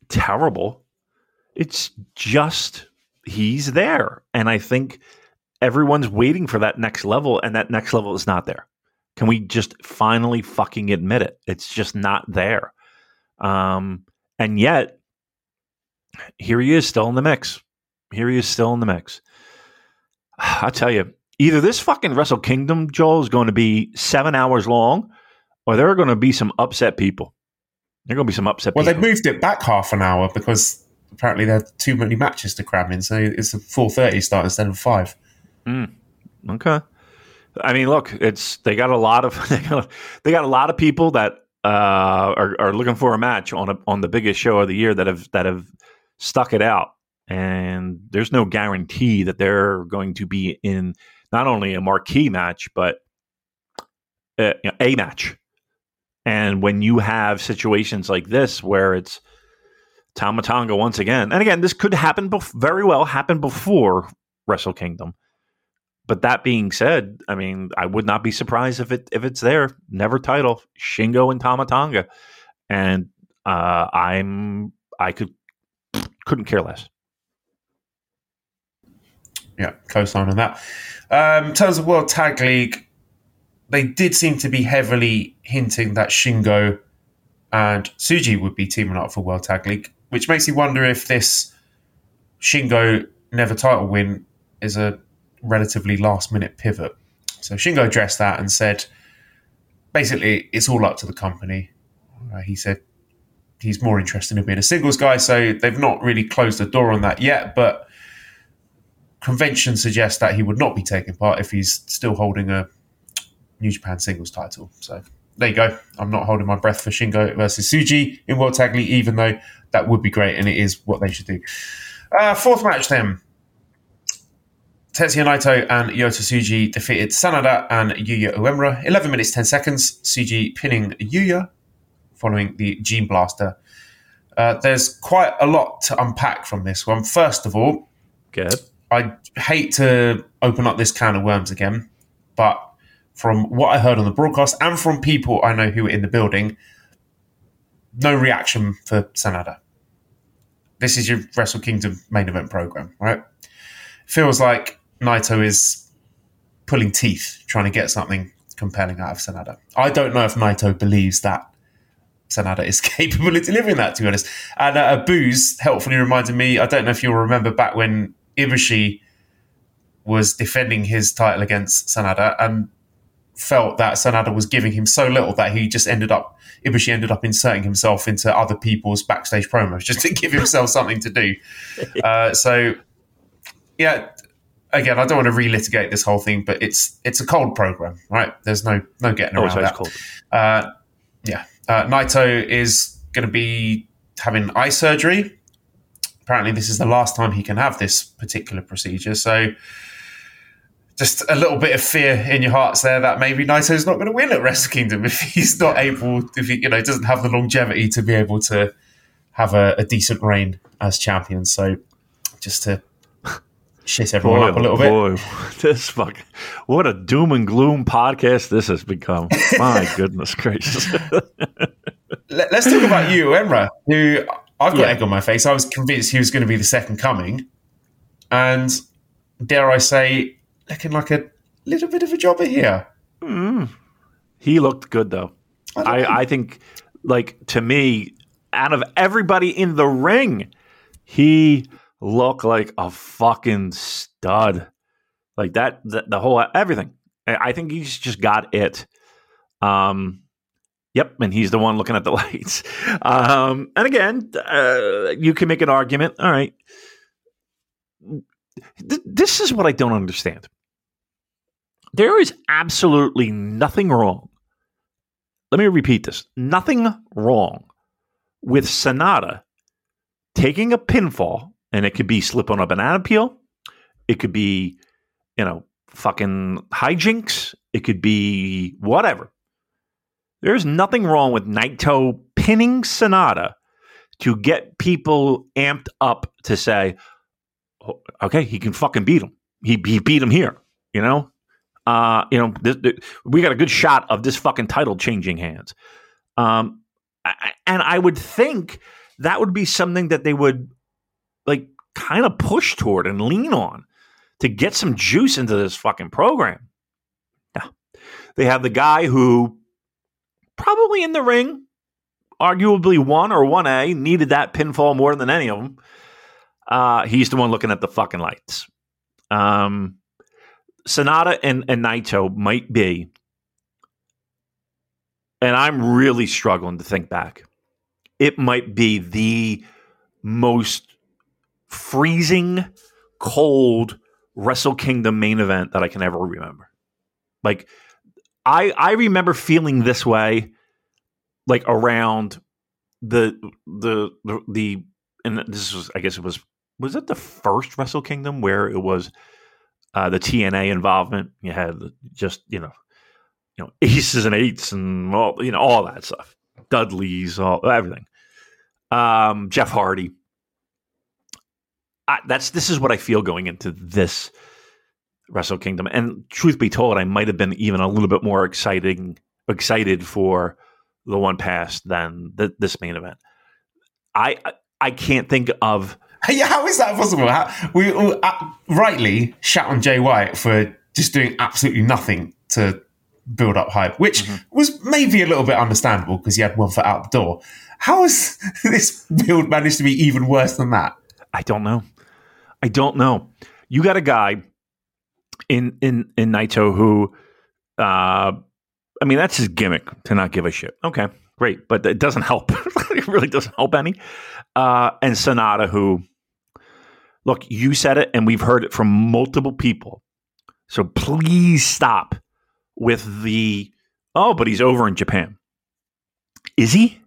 terrible. 0.08 0.82
It's 1.54 1.90
just, 2.14 2.88
he's 3.24 3.72
there. 3.72 4.22
And 4.32 4.48
I 4.48 4.58
think 4.58 5.00
everyone's 5.62 6.08
waiting 6.08 6.46
for 6.46 6.58
that 6.58 6.78
next 6.78 7.04
level, 7.04 7.40
and 7.42 7.54
that 7.54 7.70
next 7.70 7.92
level 7.92 8.14
is 8.14 8.26
not 8.26 8.46
there. 8.46 8.66
Can 9.16 9.28
we 9.28 9.40
just 9.40 9.74
finally 9.84 10.42
fucking 10.42 10.90
admit 10.90 11.22
it? 11.22 11.38
It's 11.46 11.72
just 11.72 11.94
not 11.94 12.24
there. 12.28 12.72
Um, 13.38 14.04
and 14.38 14.58
yet, 14.58 14.98
here 16.38 16.60
he 16.60 16.72
is 16.72 16.86
still 16.86 17.08
in 17.08 17.14
the 17.14 17.22
mix. 17.22 17.60
Here 18.12 18.28
he 18.28 18.38
is 18.38 18.46
still 18.46 18.74
in 18.74 18.80
the 18.80 18.86
mix. 18.86 19.20
I 20.38 20.70
tell 20.70 20.90
you, 20.90 21.14
either 21.38 21.60
this 21.60 21.80
fucking 21.80 22.14
Wrestle 22.14 22.38
Kingdom, 22.38 22.90
Joel, 22.90 23.22
is 23.22 23.28
going 23.28 23.46
to 23.46 23.52
be 23.52 23.94
seven 23.94 24.34
hours 24.34 24.66
long, 24.66 25.10
or 25.66 25.76
there 25.76 25.88
are 25.88 25.94
going 25.94 26.08
to 26.08 26.16
be 26.16 26.32
some 26.32 26.52
upset 26.58 26.96
people. 26.96 27.34
There 28.06 28.14
are 28.14 28.16
going 28.16 28.26
to 28.26 28.30
be 28.30 28.34
some 28.34 28.46
upset 28.48 28.74
Well, 28.74 28.84
they've 28.84 28.98
moved 28.98 29.26
it 29.26 29.40
back 29.40 29.62
half 29.62 29.92
an 29.92 30.02
hour 30.02 30.28
because 30.34 30.84
apparently 31.12 31.46
there 31.46 31.56
are 31.56 31.66
too 31.78 31.96
many 31.96 32.16
matches 32.16 32.54
to 32.56 32.64
cram 32.64 32.92
in, 32.92 33.00
so 33.02 33.16
it's 33.16 33.54
a 33.54 33.58
four 33.58 33.90
thirty 33.90 34.20
start 34.20 34.44
instead 34.44 34.66
of 34.66 34.78
five. 34.78 35.16
Mm, 35.66 35.92
okay. 36.50 36.80
I 37.60 37.72
mean, 37.72 37.88
look, 37.88 38.12
it's 38.20 38.58
they 38.58 38.76
got 38.76 38.90
a 38.90 38.96
lot 38.96 39.24
of 39.24 39.48
they 39.48 39.60
got, 39.60 39.90
they 40.22 40.30
got 40.30 40.44
a 40.44 40.48
lot 40.48 40.70
of 40.70 40.76
people 40.76 41.12
that 41.12 41.32
uh, 41.64 42.34
are, 42.36 42.56
are 42.60 42.74
looking 42.74 42.94
for 42.94 43.14
a 43.14 43.18
match 43.18 43.52
on 43.52 43.70
a, 43.70 43.78
on 43.86 44.00
the 44.02 44.08
biggest 44.08 44.38
show 44.38 44.58
of 44.58 44.68
the 44.68 44.76
year 44.76 44.94
that 44.94 45.06
have 45.06 45.30
that 45.32 45.46
have 45.46 45.66
stuck 46.18 46.52
it 46.52 46.62
out, 46.62 46.94
and 47.28 48.00
there's 48.10 48.32
no 48.32 48.44
guarantee 48.44 49.22
that 49.22 49.38
they're 49.38 49.84
going 49.84 50.14
to 50.14 50.26
be 50.26 50.58
in 50.62 50.94
not 51.32 51.46
only 51.46 51.74
a 51.74 51.80
marquee 51.80 52.28
match 52.28 52.68
but 52.74 52.98
a, 54.38 54.54
uh, 54.66 54.72
a 54.80 54.94
match. 54.94 55.36
And 56.26 56.62
when 56.62 56.82
you 56.82 56.98
have 56.98 57.42
situations 57.42 58.08
like 58.08 58.28
this 58.28 58.62
where 58.62 58.94
it's 58.94 59.20
Tama 60.14 60.42
Tonga 60.42 60.74
once 60.74 60.98
again, 60.98 61.32
and 61.32 61.42
again, 61.42 61.60
this 61.60 61.72
could 61.72 61.92
happen 61.92 62.30
bef- 62.30 62.52
very 62.54 62.84
well 62.84 63.04
happen 63.04 63.40
before 63.40 64.08
Wrestle 64.46 64.72
Kingdom 64.72 65.14
but 66.06 66.22
that 66.22 66.44
being 66.44 66.70
said, 66.70 67.20
I 67.28 67.34
mean, 67.34 67.70
I 67.76 67.86
would 67.86 68.04
not 68.04 68.22
be 68.22 68.30
surprised 68.30 68.80
if 68.80 68.92
it 68.92 69.08
if 69.12 69.24
it's 69.24 69.40
there. 69.40 69.76
Never 69.88 70.18
title 70.18 70.62
Shingo 70.78 71.30
and 71.30 71.40
Tama 71.40 71.66
Tonga, 71.66 72.06
and 72.68 73.08
uh, 73.46 73.88
I'm 73.92 74.72
I 74.98 75.12
could 75.12 75.32
couldn't 76.26 76.44
care 76.44 76.60
less. 76.60 76.88
Yeah, 79.58 79.72
co-sign 79.88 80.28
on 80.28 80.36
that. 80.36 80.60
Um, 81.10 81.50
in 81.50 81.54
terms 81.54 81.78
of 81.78 81.86
World 81.86 82.08
Tag 82.08 82.40
League, 82.40 82.86
they 83.74 83.82
did 83.82 84.14
seem 84.14 84.38
to 84.38 84.48
be 84.48 84.62
heavily 84.62 85.36
hinting 85.42 85.94
that 85.94 86.10
Shingo 86.10 86.78
and 87.52 87.84
Tsuji 87.98 88.40
would 88.40 88.54
be 88.54 88.68
teaming 88.68 88.96
up 88.96 89.12
for 89.12 89.20
World 89.20 89.42
Tag 89.42 89.66
League, 89.66 89.92
which 90.10 90.28
makes 90.28 90.46
you 90.46 90.54
wonder 90.54 90.84
if 90.84 91.08
this 91.08 91.52
Shingo 92.40 93.04
never 93.32 93.52
title 93.52 93.88
win 93.88 94.26
is 94.62 94.76
a 94.76 95.00
relatively 95.42 95.96
last 95.96 96.30
minute 96.30 96.56
pivot. 96.56 96.94
So 97.40 97.56
Shingo 97.56 97.84
addressed 97.84 98.18
that 98.18 98.38
and 98.38 98.52
said, 98.52 98.86
basically, 99.92 100.48
it's 100.52 100.68
all 100.68 100.86
up 100.86 100.96
to 100.98 101.06
the 101.06 101.12
company. 101.12 101.70
Uh, 102.32 102.42
he 102.42 102.54
said 102.54 102.80
he's 103.58 103.82
more 103.82 103.98
interested 103.98 104.38
in 104.38 104.44
being 104.44 104.58
a 104.58 104.62
singles 104.62 104.96
guy, 104.96 105.16
so 105.16 105.52
they've 105.52 105.80
not 105.80 106.00
really 106.00 106.22
closed 106.22 106.58
the 106.58 106.66
door 106.66 106.92
on 106.92 107.00
that 107.00 107.20
yet, 107.20 107.56
but 107.56 107.88
convention 109.18 109.76
suggests 109.76 110.20
that 110.20 110.36
he 110.36 110.44
would 110.44 110.58
not 110.58 110.76
be 110.76 110.82
taking 110.84 111.16
part 111.16 111.40
if 111.40 111.50
he's 111.50 111.82
still 111.86 112.14
holding 112.14 112.50
a 112.50 112.68
New 113.64 113.70
Japan 113.70 113.98
singles 113.98 114.30
title. 114.30 114.70
So 114.80 115.02
there 115.38 115.48
you 115.48 115.54
go. 115.54 115.76
I'm 115.98 116.10
not 116.10 116.26
holding 116.26 116.46
my 116.46 116.56
breath 116.56 116.82
for 116.82 116.90
Shingo 116.90 117.34
versus 117.34 117.66
Tsuji 117.68 118.20
in 118.28 118.38
World 118.38 118.52
Tag 118.52 118.74
League, 118.76 118.90
even 118.90 119.16
though 119.16 119.38
that 119.70 119.88
would 119.88 120.02
be 120.02 120.10
great 120.10 120.36
and 120.36 120.46
it 120.46 120.56
is 120.56 120.86
what 120.86 121.00
they 121.00 121.10
should 121.10 121.26
do. 121.26 121.40
Uh, 122.16 122.34
fourth 122.34 122.62
match 122.62 122.88
then. 122.88 123.20
Tetsuya 124.92 125.24
Naito 125.24 125.66
and 125.70 125.90
Yota 125.90 126.20
Tsuji 126.20 126.70
defeated 126.70 127.08
Sanada 127.08 127.66
and 127.70 127.92
Yuya 127.92 128.36
Uemura. 128.36 128.84
11 128.84 129.10
minutes, 129.10 129.32
10 129.32 129.44
seconds. 129.46 129.98
Tsuji 130.02 130.54
pinning 130.54 130.90
Yuya 131.00 131.48
following 132.14 132.54
the 132.58 132.76
Gene 132.82 133.08
Blaster. 133.08 133.56
Uh, 134.36 134.54
there's 134.60 134.98
quite 134.98 135.32
a 135.40 135.46
lot 135.46 135.80
to 135.82 136.00
unpack 136.00 136.44
from 136.44 136.64
this 136.64 136.86
one. 136.86 137.02
First 137.02 137.46
of 137.46 137.56
all, 137.56 137.88
good. 138.30 138.54
I 138.90 139.14
hate 139.36 139.72
to 139.74 140.24
open 140.42 140.66
up 140.66 140.76
this 140.76 140.92
can 140.92 141.16
of 141.16 141.24
worms 141.24 141.50
again, 141.50 141.88
but 142.36 142.60
from 143.14 143.44
what 143.48 143.68
I 143.68 143.78
heard 143.78 143.98
on 143.98 144.04
the 144.04 144.10
broadcast 144.10 144.56
and 144.60 144.78
from 144.78 145.00
people 145.00 145.40
I 145.44 145.54
know 145.54 145.70
who 145.70 145.84
were 145.84 145.90
in 145.90 146.02
the 146.02 146.08
building, 146.08 146.56
no 147.96 148.14
reaction 148.14 148.74
for 148.84 149.04
Sanada. 149.14 149.58
This 150.80 150.96
is 150.96 151.08
your 151.08 151.20
Wrestle 151.36 151.60
Kingdom 151.60 152.00
main 152.10 152.28
event 152.28 152.50
program, 152.50 152.94
right? 152.98 153.22
Feels 154.06 154.40
like 154.40 154.80
Naito 155.00 155.42
is 155.42 155.90
pulling 156.66 156.90
teeth 156.90 157.44
trying 157.46 157.64
to 157.64 157.70
get 157.70 157.90
something 157.90 158.32
compelling 158.56 159.00
out 159.00 159.12
of 159.12 159.18
Sanada. 159.18 159.58
I 159.76 159.90
don't 159.90 160.12
know 160.12 160.24
if 160.24 160.34
Naito 160.34 160.76
believes 160.76 161.20
that 161.20 161.48
Sanada 162.28 162.66
is 162.66 162.80
capable 162.80 163.36
of 163.36 163.44
delivering 163.44 163.76
that, 163.76 163.94
to 163.96 164.02
be 164.02 164.08
honest. 164.08 164.26
And 164.56 164.76
uh, 164.76 165.04
Booze 165.06 165.58
helpfully 165.60 165.96
reminded 165.96 166.34
me, 166.34 166.58
I 166.58 166.66
don't 166.66 166.84
know 166.84 166.90
if 166.90 167.02
you'll 167.02 167.14
remember 167.14 167.52
back 167.52 167.74
when 167.74 168.14
Ibushi 168.36 169.00
was 170.04 170.34
defending 170.34 170.84
his 170.84 171.12
title 171.12 171.42
against 171.42 171.88
Sanada 171.88 172.34
and 172.38 172.68
felt 173.36 173.78
that 173.78 173.94
Sanada 173.94 174.34
was 174.34 174.46
giving 174.46 174.72
him 174.72 174.86
so 174.86 175.08
little 175.08 175.34
that 175.34 175.56
he 175.56 175.68
just 175.68 175.88
ended 175.88 176.12
up, 176.12 176.38
Ibushi 176.64 176.88
ended 176.88 177.10
up 177.10 177.24
inserting 177.24 177.62
himself 177.62 178.06
into 178.06 178.36
other 178.36 178.54
people's 178.54 179.02
backstage 179.02 179.48
promos 179.48 179.80
just 179.80 180.00
to 180.00 180.14
give 180.14 180.32
himself 180.32 180.70
something 180.70 181.00
to 181.00 181.10
do. 181.10 181.34
Uh, 182.04 182.34
so, 182.34 182.74
yeah, 183.78 184.08
again, 184.74 184.98
I 184.98 185.06
don't 185.06 185.24
want 185.24 185.26
to 185.26 185.32
relitigate 185.32 185.90
this 185.90 186.02
whole 186.02 186.18
thing, 186.18 186.44
but 186.44 186.62
it's 186.62 187.00
it's 187.04 187.20
a 187.20 187.26
cold 187.26 187.54
program, 187.54 187.98
right? 188.10 188.34
There's 188.44 188.64
no 188.64 188.82
no 189.00 189.14
getting 189.14 189.38
around 189.38 189.58
oh, 189.58 189.62
that. 189.62 189.74
Cold. 189.74 189.92
Uh, 190.30 190.70
yeah, 191.24 191.44
uh, 191.68 191.84
Naito 191.84 192.44
is 192.46 192.98
going 193.12 193.26
to 193.26 193.30
be 193.30 193.88
having 194.18 194.50
eye 194.54 194.68
surgery. 194.68 195.38
Apparently, 196.22 196.52
this 196.52 196.68
is 196.68 196.78
the 196.78 196.86
last 196.86 197.16
time 197.16 197.32
he 197.32 197.42
can 197.42 197.56
have 197.56 197.78
this 197.78 198.02
particular 198.02 198.62
procedure. 198.62 199.14
So, 199.14 199.48
just 200.96 201.24
a 201.28 201.34
little 201.34 201.58
bit 201.58 201.74
of 201.74 201.80
fear 201.80 202.14
in 202.14 202.42
your 202.42 202.52
hearts 202.52 202.82
there 202.82 203.00
that 203.00 203.18
maybe 203.18 203.44
Naito's 203.44 203.86
not 203.86 203.94
going 203.94 204.06
to 204.06 204.12
win 204.12 204.30
at 204.30 204.42
Wrestle 204.42 204.70
Kingdom 204.70 205.04
if 205.04 205.20
he's 205.20 205.58
not 205.58 205.78
able, 205.78 206.22
if 206.36 206.48
he 206.48 206.60
you 206.62 206.68
know 206.68 206.80
doesn't 206.80 207.04
have 207.04 207.22
the 207.22 207.28
longevity 207.28 207.88
to 207.88 208.02
be 208.02 208.14
able 208.14 208.38
to 208.40 208.72
have 209.32 209.54
a, 209.54 209.74
a 209.78 209.84
decent 209.84 210.22
reign 210.22 210.60
as 210.80 210.98
champion. 210.98 211.44
So, 211.44 211.76
just 212.40 212.62
to 212.64 212.82
shit 213.84 214.14
everyone 214.14 214.40
boy, 214.40 214.48
up 214.48 214.56
a 214.56 214.60
little 214.60 214.76
boy, 214.76 215.16
bit. 215.16 215.20
This 215.60 215.90
fuck, 215.90 216.18
what 216.66 216.86
a 216.86 216.94
doom 216.94 217.32
and 217.32 217.46
gloom 217.46 217.84
podcast 217.84 218.48
this 218.48 218.68
has 218.68 218.84
become. 218.84 219.28
My 219.58 219.90
goodness 219.96 220.34
gracious. 220.34 220.92
Let, 222.30 222.52
us 222.52 222.64
talk 222.64 222.82
about 222.82 223.10
Uemura, 223.10 223.68
who 223.86 224.24
I've 224.60 224.74
got 224.74 224.80
yeah. 224.80 224.86
egg 224.86 225.02
on 225.02 225.08
my 225.08 225.20
face. 225.20 225.46
I 225.46 225.52
was 225.52 225.64
convinced 225.64 226.12
he 226.12 226.18
was 226.18 226.30
going 226.30 226.42
to 226.42 226.46
be 226.46 226.56
the 226.56 226.64
second 226.64 226.98
coming, 226.98 227.46
and 228.30 228.70
dare 229.44 229.70
I 229.70 229.78
say, 229.78 230.33
looking 230.68 230.92
like 230.92 231.10
a 231.10 231.30
little 231.64 231.88
bit 231.88 232.02
of 232.02 232.12
a 232.12 232.16
jobber 232.16 232.44
here. 232.44 232.86
Mm. 233.20 233.68
He 234.38 234.60
looked 234.60 234.90
good 234.90 235.10
though. 235.10 235.32
I, 235.76 235.82
I, 235.82 236.20
I 236.20 236.24
think, 236.24 236.60
like 237.02 237.38
to 237.46 237.60
me, 237.60 238.14
out 238.52 238.72
of 238.72 238.82
everybody 238.96 239.50
in 239.50 239.76
the 239.76 239.86
ring, 239.86 240.52
he 241.04 241.66
looked 242.00 242.44
like 242.44 242.72
a 242.78 242.90
fucking 242.90 243.72
stud. 243.72 244.68
Like 245.36 245.54
that, 245.54 245.80
the, 245.84 246.04
the 246.06 246.20
whole 246.20 246.44
everything. 246.54 246.92
I 247.26 247.52
think 247.52 247.72
he's 247.72 247.98
just 247.98 248.20
got 248.20 248.54
it. 248.54 248.86
Um, 249.60 250.20
Yep, 250.94 251.16
and 251.22 251.34
he's 251.34 251.50
the 251.50 251.58
one 251.58 251.76
looking 251.76 251.96
at 251.96 252.04
the 252.04 252.12
lights. 252.12 252.62
Um, 253.02 253.72
and 253.74 253.84
again, 253.84 254.30
uh, 254.36 255.10
you 255.18 255.34
can 255.34 255.48
make 255.48 255.60
an 255.60 255.68
argument. 255.68 256.14
All 256.20 256.30
right, 256.30 256.54
Th- 258.88 259.02
this 259.04 259.40
is 259.40 259.52
what 259.52 259.66
I 259.66 259.72
don't 259.72 259.92
understand. 259.92 260.48
There 261.96 262.20
is 262.20 262.34
absolutely 262.48 263.30
nothing 263.30 263.88
wrong. 263.88 264.28
Let 265.52 265.60
me 265.60 265.66
repeat 265.66 266.04
this: 266.04 266.24
nothing 266.36 266.92
wrong 267.14 267.66
with 268.42 268.66
Sanada 268.66 269.42
taking 270.34 270.72
a 270.72 270.78
pinfall 270.78 271.52
and 271.72 271.86
it 271.86 271.94
could 271.94 272.08
be 272.08 272.20
slip 272.20 272.50
on 272.50 272.58
a 272.58 272.66
banana 272.66 272.98
peel. 272.98 273.36
It 274.08 274.18
could 274.18 274.32
be, 274.32 274.76
you 275.36 275.44
know, 275.44 275.62
fucking 275.88 276.66
hijinks. 276.72 277.54
It 277.72 277.84
could 277.84 278.02
be 278.02 278.74
whatever. 278.80 279.32
There's 280.42 280.66
nothing 280.66 281.04
wrong 281.04 281.30
with 281.30 281.46
Naito 281.46 282.20
pinning 282.34 282.82
Sanada 282.82 283.52
to 284.18 284.34
get 284.34 284.78
people 284.78 285.46
amped 285.56 285.86
up 286.00 286.32
to 286.42 286.56
say, 286.56 286.96
oh, 287.86 288.00
okay, 288.20 288.42
he 288.42 288.58
can 288.58 288.72
fucking 288.72 289.04
beat 289.04 289.22
him. 289.22 289.32
He, 289.62 289.80
he 289.86 290.00
beat 290.00 290.22
him 290.22 290.30
here, 290.30 290.60
you 290.92 291.00
know? 291.00 291.30
Uh, 291.86 292.24
you 292.30 292.38
know, 292.38 292.54
this, 292.62 292.76
this, 292.76 292.94
we 293.24 293.42
got 293.42 293.52
a 293.52 293.56
good 293.56 293.70
shot 293.70 294.06
of 294.10 294.22
this 294.22 294.36
fucking 294.36 294.68
title 294.68 294.96
changing 294.96 295.36
hands. 295.36 295.74
Um, 296.36 296.82
and 297.66 297.82
I 297.82 297.98
would 297.98 298.18
think 298.18 298.80
that 299.18 299.40
would 299.40 299.52
be 299.52 299.64
something 299.64 300.08
that 300.08 300.24
they 300.24 300.34
would 300.34 300.70
like 301.46 301.68
kind 301.94 302.24
of 302.24 302.38
push 302.38 302.76
toward 302.76 303.06
and 303.06 303.20
lean 303.20 303.52
on 303.52 303.84
to 304.40 304.48
get 304.48 304.74
some 304.74 304.96
juice 304.96 305.38
into 305.38 305.56
this 305.56 305.76
fucking 305.76 306.10
program. 306.10 306.68
They 308.36 308.46
have 308.46 308.62
the 308.62 308.70
guy 308.70 309.06
who 309.06 309.58
probably 310.56 311.02
in 311.02 311.12
the 311.12 311.22
ring, 311.22 311.66
arguably 312.40 312.98
one 312.98 313.32
or 313.32 313.44
one 313.44 313.66
A, 313.66 313.94
needed 313.94 314.30
that 314.30 314.52
pinfall 314.52 314.96
more 314.96 315.14
than 315.14 315.30
any 315.30 315.48
of 315.50 315.58
them. 315.58 315.78
Uh, 316.66 317.06
he's 317.06 317.30
the 317.30 317.36
one 317.36 317.50
looking 317.50 317.70
at 317.70 317.80
the 317.80 317.88
fucking 317.88 318.20
lights. 318.20 318.66
Um, 319.30 319.98
Sanada 320.88 321.38
and, 321.42 321.64
and 321.68 321.84
Naito 321.84 322.34
might 322.34 322.72
be, 322.72 323.08
and 325.40 325.56
I'm 325.56 325.94
really 325.94 326.26
struggling 326.26 326.78
to 326.78 326.84
think 326.84 327.08
back. 327.08 327.44
It 328.18 328.38
might 328.38 328.74
be 328.74 328.98
the 328.98 329.64
most 330.22 330.94
freezing 331.68 332.64
cold 333.18 333.98
Wrestle 334.36 334.74
Kingdom 334.74 335.20
main 335.20 335.40
event 335.40 335.72
that 335.72 335.82
I 335.82 335.88
can 335.88 336.02
ever 336.02 336.18
remember. 336.18 336.70
Like 337.42 337.68
I 338.44 338.72
I 338.76 338.92
remember 338.92 339.34
feeling 339.34 339.84
this 339.84 340.04
way 340.04 340.52
like 341.46 341.64
around 341.66 342.40
the 343.02 343.38
the 343.66 344.10
the, 344.24 344.40
the 344.48 344.84
and 345.24 345.38
this 345.46 345.74
was 345.74 345.90
I 345.94 346.00
guess 346.00 346.16
it 346.16 346.24
was 346.24 346.40
was 346.78 346.96
it 346.96 347.06
the 347.06 347.14
first 347.14 347.78
Wrestle 347.78 348.02
Kingdom 348.02 348.40
where 348.40 348.68
it 348.68 348.80
was 348.80 349.12
uh, 349.94 350.10
the 350.10 350.20
TNA 350.20 350.70
involvement? 350.70 351.30
You 351.40 351.52
had 351.52 351.78
just 352.12 352.42
you 352.48 352.60
know 352.60 352.72
you 353.56 353.64
know 353.64 353.70
aces 353.82 354.24
and 354.26 354.34
eights 354.34 354.72
and 354.72 355.14
all 355.14 355.36
you 355.42 355.52
know 355.52 355.60
all 355.60 355.84
that 355.86 356.04
stuff, 356.04 356.36
Dudleys, 356.70 357.38
all 357.38 357.68
everything. 357.68 358.06
Um, 358.90 359.50
Jeff 359.50 359.70
Hardy. 359.70 360.10
I, 362.06 362.18
that's 362.28 362.50
this 362.50 362.68
is 362.68 362.78
what 362.78 362.92
I 362.92 362.98
feel 362.98 363.22
going 363.22 363.46
into 363.46 363.72
this 363.72 364.30
Wrestle 365.30 365.58
Kingdom. 365.58 365.88
And 365.90 366.28
truth 366.28 366.58
be 366.58 366.68
told, 366.68 366.98
I 366.98 367.04
might 367.04 367.28
have 367.28 367.36
been 367.36 367.54
even 367.54 367.80
a 367.80 367.88
little 367.88 368.08
bit 368.08 368.22
more 368.22 368.44
exciting 368.44 369.18
excited 369.48 370.06
for 370.06 370.56
the 371.06 371.18
one 371.18 371.36
past 371.36 371.86
than 371.86 372.32
the, 372.34 372.54
this 372.58 372.80
main 372.80 372.96
event. 372.96 373.16
I 374.14 374.36
I 374.80 374.90
can't 374.90 375.28
think 375.28 375.50
of. 375.62 375.98
Yeah, 376.30 376.46
how 376.46 376.66
is 376.66 376.78
that 376.78 376.96
possible? 376.96 377.28
How, 377.28 377.52
we 377.74 377.92
uh, 377.92 378.50
rightly 378.68 379.34
shout 379.40 379.66
on 379.66 379.82
Jay 379.82 379.98
White 379.98 380.36
for 380.36 380.74
just 380.94 381.12
doing 381.12 381.36
absolutely 381.38 381.82
nothing 381.82 382.32
to 382.50 382.80
build 383.34 383.56
up 383.56 383.68
hype, 383.70 383.98
which 383.98 384.22
mm-hmm. 384.24 384.56
was 384.56 384.82
maybe 384.84 385.22
a 385.22 385.26
little 385.26 385.44
bit 385.44 385.56
understandable 385.56 386.18
because 386.18 386.36
he 386.36 386.42
had 386.42 386.56
one 386.56 386.70
foot 386.70 386.84
out 386.84 387.10
the 387.10 387.18
door. 387.18 387.40
How 387.78 388.02
has 388.02 388.38
this 388.64 389.06
build 389.26 389.48
managed 389.48 389.78
to 389.78 389.84
be 389.84 389.92
even 389.92 390.26
worse 390.26 390.56
than 390.56 390.70
that? 390.70 390.96
I 391.32 391.42
don't 391.42 391.62
know. 391.62 391.82
I 392.62 392.68
don't 392.68 392.96
know. 392.96 393.28
You 393.68 393.82
got 393.82 393.96
a 393.96 394.00
guy 394.00 394.42
in 395.48 395.76
in 395.80 396.12
in 396.16 396.32
Naito 396.32 396.74
who, 396.74 397.14
uh, 397.78 398.32
I 399.02 399.04
mean, 399.04 399.18
that's 399.18 399.36
his 399.36 399.48
gimmick 399.48 399.86
to 400.04 400.14
not 400.14 400.32
give 400.32 400.46
a 400.46 400.50
shit. 400.50 400.76
Okay, 400.84 401.08
great, 401.38 401.68
but 401.68 401.84
it 401.84 401.98
doesn't 401.98 402.22
help. 402.22 402.50
it 402.90 403.06
really 403.08 403.28
doesn't 403.28 403.54
help 403.56 403.74
any. 403.74 403.94
Uh, 404.56 404.92
and 405.02 405.14
Sanada, 405.14 405.68
who, 405.68 406.02
look, 407.24 407.44
you 407.48 407.74
said 407.74 407.98
it, 407.98 408.10
and 408.14 408.26
we've 408.26 408.40
heard 408.40 408.64
it 408.64 408.72
from 408.72 408.88
multiple 408.88 409.52
people. 409.52 410.02
So 410.68 410.84
please 410.84 411.66
stop 411.66 412.14
with 412.76 413.22
the 413.22 413.70
oh, 414.14 414.34
but 414.34 414.46
he's 414.46 414.60
over 414.60 414.88
in 414.88 414.94
Japan. 414.94 415.36
Is 416.56 416.72
he? 416.72 417.00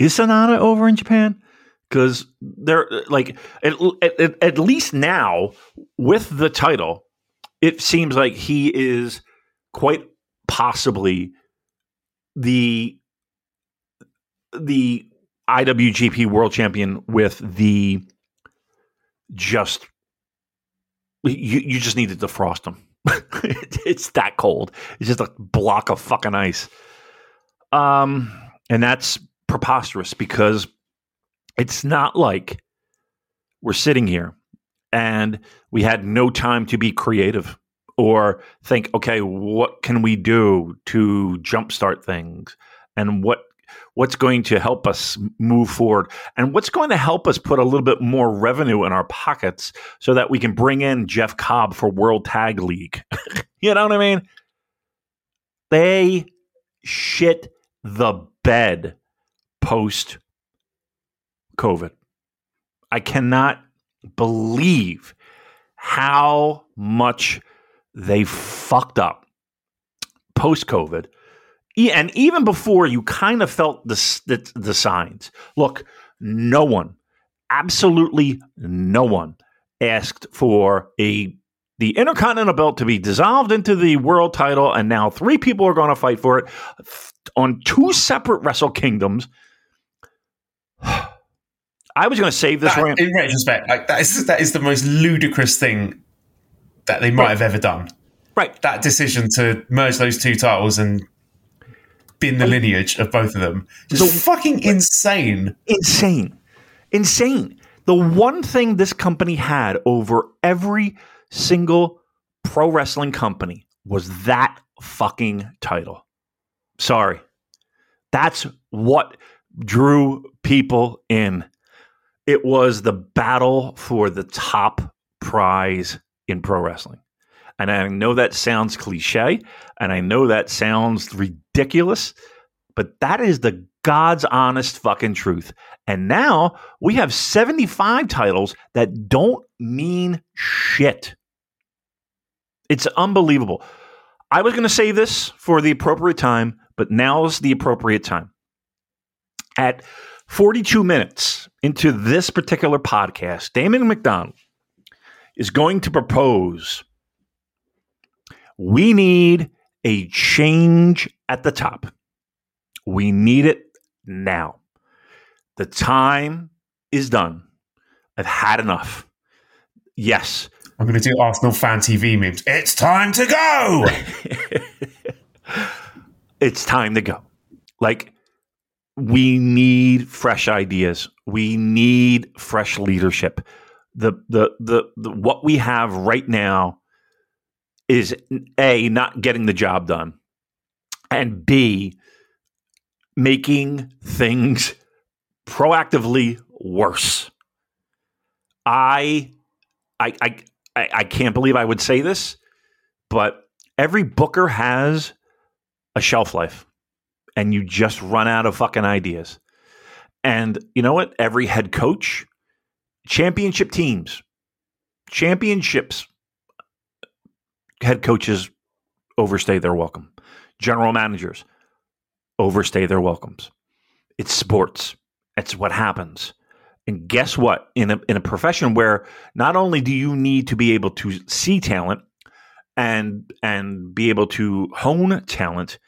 Is 0.00 0.16
Sanada 0.16 0.58
over 0.58 0.88
in 0.88 0.96
Japan? 0.96 1.40
Because 1.88 2.26
they're 2.40 2.88
like 3.08 3.36
at, 3.62 3.74
at, 4.02 4.42
at 4.42 4.58
least 4.58 4.94
now 4.94 5.52
with 5.98 6.36
the 6.36 6.48
title, 6.48 7.04
it 7.60 7.80
seems 7.80 8.16
like 8.16 8.32
he 8.32 8.68
is 8.68 9.20
quite 9.72 10.06
possibly 10.48 11.32
the 12.34 12.98
the 14.58 15.06
IWGP 15.48 16.26
World 16.26 16.52
Champion 16.52 17.02
with 17.06 17.38
the 17.38 18.02
just 19.34 19.86
you 21.24 21.60
you 21.60 21.80
just 21.80 21.96
need 21.96 22.08
to 22.08 22.16
defrost 22.16 22.62
them. 22.62 22.82
it's 23.86 24.10
that 24.10 24.36
cold. 24.36 24.72
It's 25.00 25.08
just 25.08 25.20
a 25.20 25.30
block 25.38 25.90
of 25.90 26.00
fucking 26.00 26.34
ice. 26.34 26.68
Um, 27.72 28.32
and 28.70 28.82
that's 28.82 29.18
preposterous 29.46 30.14
because 30.14 30.66
it's 31.58 31.84
not 31.84 32.16
like 32.16 32.62
we're 33.60 33.72
sitting 33.72 34.06
here 34.06 34.34
and 34.92 35.38
we 35.70 35.82
had 35.82 36.04
no 36.04 36.30
time 36.30 36.66
to 36.66 36.78
be 36.78 36.92
creative 36.92 37.58
or 37.96 38.42
think, 38.64 38.90
okay, 38.94 39.20
what 39.20 39.82
can 39.82 40.02
we 40.02 40.16
do 40.16 40.74
to 40.86 41.38
jumpstart 41.42 42.04
things, 42.04 42.56
and 42.96 43.22
what 43.22 43.44
what's 43.94 44.16
going 44.16 44.42
to 44.44 44.58
help 44.58 44.86
us 44.86 45.18
move 45.38 45.70
forward, 45.70 46.10
and 46.36 46.54
what's 46.54 46.70
going 46.70 46.90
to 46.90 46.96
help 46.96 47.26
us 47.26 47.38
put 47.38 47.58
a 47.58 47.64
little 47.64 47.82
bit 47.82 48.00
more 48.00 48.30
revenue 48.30 48.84
in 48.84 48.92
our 48.92 49.04
pockets 49.04 49.72
so 49.98 50.14
that 50.14 50.30
we 50.30 50.38
can 50.38 50.52
bring 50.52 50.80
in 50.80 51.06
Jeff 51.06 51.36
Cobb 51.36 51.74
for 51.74 51.90
World 51.90 52.24
Tag 52.24 52.60
League. 52.60 53.02
you 53.60 53.74
know 53.74 53.86
what 53.86 53.92
I 53.92 53.98
mean? 53.98 54.22
They 55.70 56.26
shit 56.84 57.52
the 57.84 58.26
bed 58.42 58.96
post 59.60 60.18
COVID. 61.56 61.90
I 62.90 63.00
cannot 63.00 63.62
believe 64.16 65.14
how 65.76 66.64
much 66.76 67.40
they 67.94 68.24
fucked 68.24 68.98
up 68.98 69.26
post 70.34 70.66
COVID. 70.66 71.06
And 71.76 72.10
even 72.16 72.44
before 72.44 72.86
you 72.86 73.02
kind 73.02 73.42
of 73.42 73.50
felt 73.50 73.86
the, 73.86 73.94
the, 74.26 74.52
the 74.54 74.74
signs. 74.74 75.30
Look, 75.56 75.84
no 76.20 76.64
one, 76.64 76.96
absolutely 77.50 78.40
no 78.56 79.04
one 79.04 79.36
asked 79.80 80.26
for 80.32 80.90
a 81.00 81.36
the 81.78 81.96
Intercontinental 81.98 82.54
belt 82.54 82.78
to 82.78 82.84
be 82.84 82.98
dissolved 82.98 83.50
into 83.50 83.74
the 83.74 83.96
world 83.96 84.34
title, 84.34 84.72
and 84.72 84.88
now 84.88 85.10
three 85.10 85.36
people 85.36 85.66
are 85.66 85.74
going 85.74 85.88
to 85.88 85.96
fight 85.96 86.20
for 86.20 86.38
it 86.38 86.44
on 87.34 87.60
two 87.64 87.92
separate 87.92 88.42
Wrestle 88.42 88.70
Kingdoms. 88.70 89.26
I 90.82 92.08
was 92.08 92.20
going 92.20 92.30
to 92.30 92.36
save 92.36 92.60
this 92.60 92.74
that, 92.74 92.84
rant. 92.84 93.00
In 93.00 93.12
retrospect, 93.12 93.68
like 93.68 93.88
that 93.88 94.00
is 94.00 94.26
that 94.26 94.40
is 94.40 94.52
the 94.52 94.60
most 94.60 94.84
ludicrous 94.84 95.58
thing 95.58 96.02
that 96.86 97.00
they 97.00 97.10
might 97.10 97.24
right. 97.24 97.30
have 97.30 97.42
ever 97.42 97.58
done. 97.58 97.88
Right. 98.36 98.60
That 98.62 98.82
decision 98.82 99.28
to 99.34 99.66
merge 99.68 99.98
those 99.98 100.18
two 100.18 100.36
titles 100.36 100.78
and 100.78 101.06
bin 102.22 102.38
the 102.38 102.46
lineage 102.46 102.98
of 102.98 103.10
both 103.10 103.34
of 103.34 103.40
them. 103.40 103.66
Just 103.90 104.02
so, 104.02 104.32
fucking 104.32 104.62
insane. 104.62 105.56
Insane. 105.66 106.38
Insane. 106.92 107.58
The 107.84 107.94
one 107.94 108.44
thing 108.44 108.76
this 108.76 108.92
company 108.92 109.34
had 109.34 109.78
over 109.84 110.28
every 110.42 110.96
single 111.32 112.00
pro 112.44 112.70
wrestling 112.70 113.10
company 113.10 113.66
was 113.84 114.24
that 114.24 114.60
fucking 114.80 115.50
title. 115.60 116.06
Sorry. 116.78 117.20
That's 118.12 118.46
what 118.70 119.16
drew 119.58 120.24
people 120.44 121.02
in. 121.08 121.44
It 122.26 122.44
was 122.44 122.82
the 122.82 122.92
battle 122.92 123.74
for 123.76 124.10
the 124.10 124.22
top 124.22 124.94
prize 125.20 125.98
in 126.28 126.40
pro 126.40 126.60
wrestling. 126.60 127.00
And 127.62 127.70
I 127.70 127.86
know 127.86 128.14
that 128.14 128.34
sounds 128.34 128.76
cliche 128.76 129.38
and 129.78 129.92
I 129.92 130.00
know 130.00 130.26
that 130.26 130.50
sounds 130.50 131.14
ridiculous, 131.14 132.12
but 132.74 132.98
that 132.98 133.20
is 133.20 133.38
the 133.38 133.64
God's 133.84 134.24
honest 134.24 134.80
fucking 134.80 135.14
truth. 135.14 135.52
And 135.86 136.08
now 136.08 136.58
we 136.80 136.94
have 136.94 137.14
75 137.14 138.08
titles 138.08 138.56
that 138.74 139.08
don't 139.08 139.44
mean 139.60 140.22
shit. 140.34 141.14
It's 142.68 142.88
unbelievable. 142.88 143.62
I 144.28 144.42
was 144.42 144.54
going 144.54 144.64
to 144.64 144.68
save 144.68 144.96
this 144.96 145.28
for 145.28 145.60
the 145.60 145.70
appropriate 145.70 146.18
time, 146.18 146.58
but 146.76 146.90
now's 146.90 147.38
the 147.38 147.52
appropriate 147.52 148.02
time. 148.02 148.32
At 149.56 149.84
42 150.26 150.82
minutes 150.82 151.48
into 151.62 151.92
this 151.92 152.28
particular 152.28 152.80
podcast, 152.80 153.52
Damon 153.52 153.86
McDonald 153.86 154.34
is 155.36 155.50
going 155.50 155.80
to 155.82 155.92
propose 155.92 156.82
we 158.58 158.92
need 158.92 159.50
a 159.84 160.08
change 160.08 161.08
at 161.28 161.42
the 161.42 161.52
top. 161.52 161.86
We 162.86 163.12
need 163.12 163.46
it 163.46 163.64
now. 164.04 164.56
The 165.56 165.66
time 165.66 166.50
is 166.90 167.10
done. 167.10 167.44
I've 168.16 168.26
had 168.26 168.60
enough. 168.60 169.06
Yes. 169.96 170.48
I'm 170.78 170.86
going 170.86 171.00
to 171.00 171.08
do 171.08 171.18
Arsenal 171.20 171.52
fan 171.52 171.78
TV 171.78 172.18
memes. 172.18 172.42
It's 172.46 172.74
time 172.74 173.12
to 173.12 173.26
go. 173.26 173.86
it's 176.40 176.64
time 176.64 176.94
to 176.94 177.00
go. 177.00 177.22
Like, 177.80 178.12
we 178.96 179.38
need 179.38 180.08
fresh 180.08 180.48
ideas. 180.48 181.08
We 181.26 181.56
need 181.56 182.30
fresh 182.36 182.78
leadership 182.78 183.46
the, 183.94 184.12
the 184.28 184.50
the 184.60 184.84
the 184.96 185.10
what 185.10 185.44
we 185.44 185.56
have 185.58 185.94
right 185.94 186.26
now 186.28 186.78
is 187.92 188.16
a 188.58 188.88
not 188.88 189.20
getting 189.20 189.44
the 189.44 189.52
job 189.52 189.86
done 189.86 190.14
and 191.10 191.44
b 191.44 191.98
making 193.16 193.92
things 194.02 194.74
proactively 195.46 196.40
worse. 196.48 197.30
I 198.64 199.32
i 200.00 200.14
i 200.22 200.36
i 200.76 201.04
can't 201.04 201.34
believe 201.34 201.56
i 201.56 201.64
would 201.64 201.80
say 201.80 202.00
this 202.00 202.36
but 203.10 203.42
every 203.76 204.04
booker 204.04 204.48
has 204.48 205.12
a 205.94 206.00
shelf 206.00 206.32
life 206.32 206.64
and 207.36 207.52
you 207.52 207.62
just 207.62 208.00
run 208.00 208.28
out 208.28 208.46
of 208.46 208.56
fucking 208.56 208.84
ideas. 208.84 209.38
And 210.24 210.58
you 210.74 210.82
know 210.82 210.94
what? 210.94 211.14
Every 211.18 211.46
head 211.46 211.72
coach 211.72 212.24
championship 213.06 213.72
teams, 213.72 214.22
championships, 215.10 216.06
head 217.82 218.02
coaches 218.02 218.50
overstay 219.18 219.58
their 219.58 219.74
welcome. 219.74 220.12
General 220.58 220.92
managers 220.92 221.44
overstay 222.38 222.86
their 222.86 223.00
welcomes. 223.00 223.50
It's 224.18 224.32
sports. 224.32 224.96
It's 225.36 225.56
what 225.56 225.72
happens. 225.72 226.34
And 226.86 227.08
guess 227.08 227.38
what? 227.38 227.68
In 227.74 227.90
a, 227.90 228.00
in 228.08 228.16
a 228.16 228.20
profession 228.20 228.74
where 228.74 229.06
not 229.34 229.56
only 229.56 229.80
do 229.80 229.92
you 229.92 230.16
need 230.16 230.48
to 230.48 230.56
be 230.56 230.72
able 230.72 230.90
to 230.90 231.12
see 231.28 231.60
talent 231.60 232.02
and 232.76 233.30
and 233.42 233.94
be 233.94 234.08
able 234.08 234.26
to 234.26 234.68
hone 234.74 235.22
talent, 235.26 235.78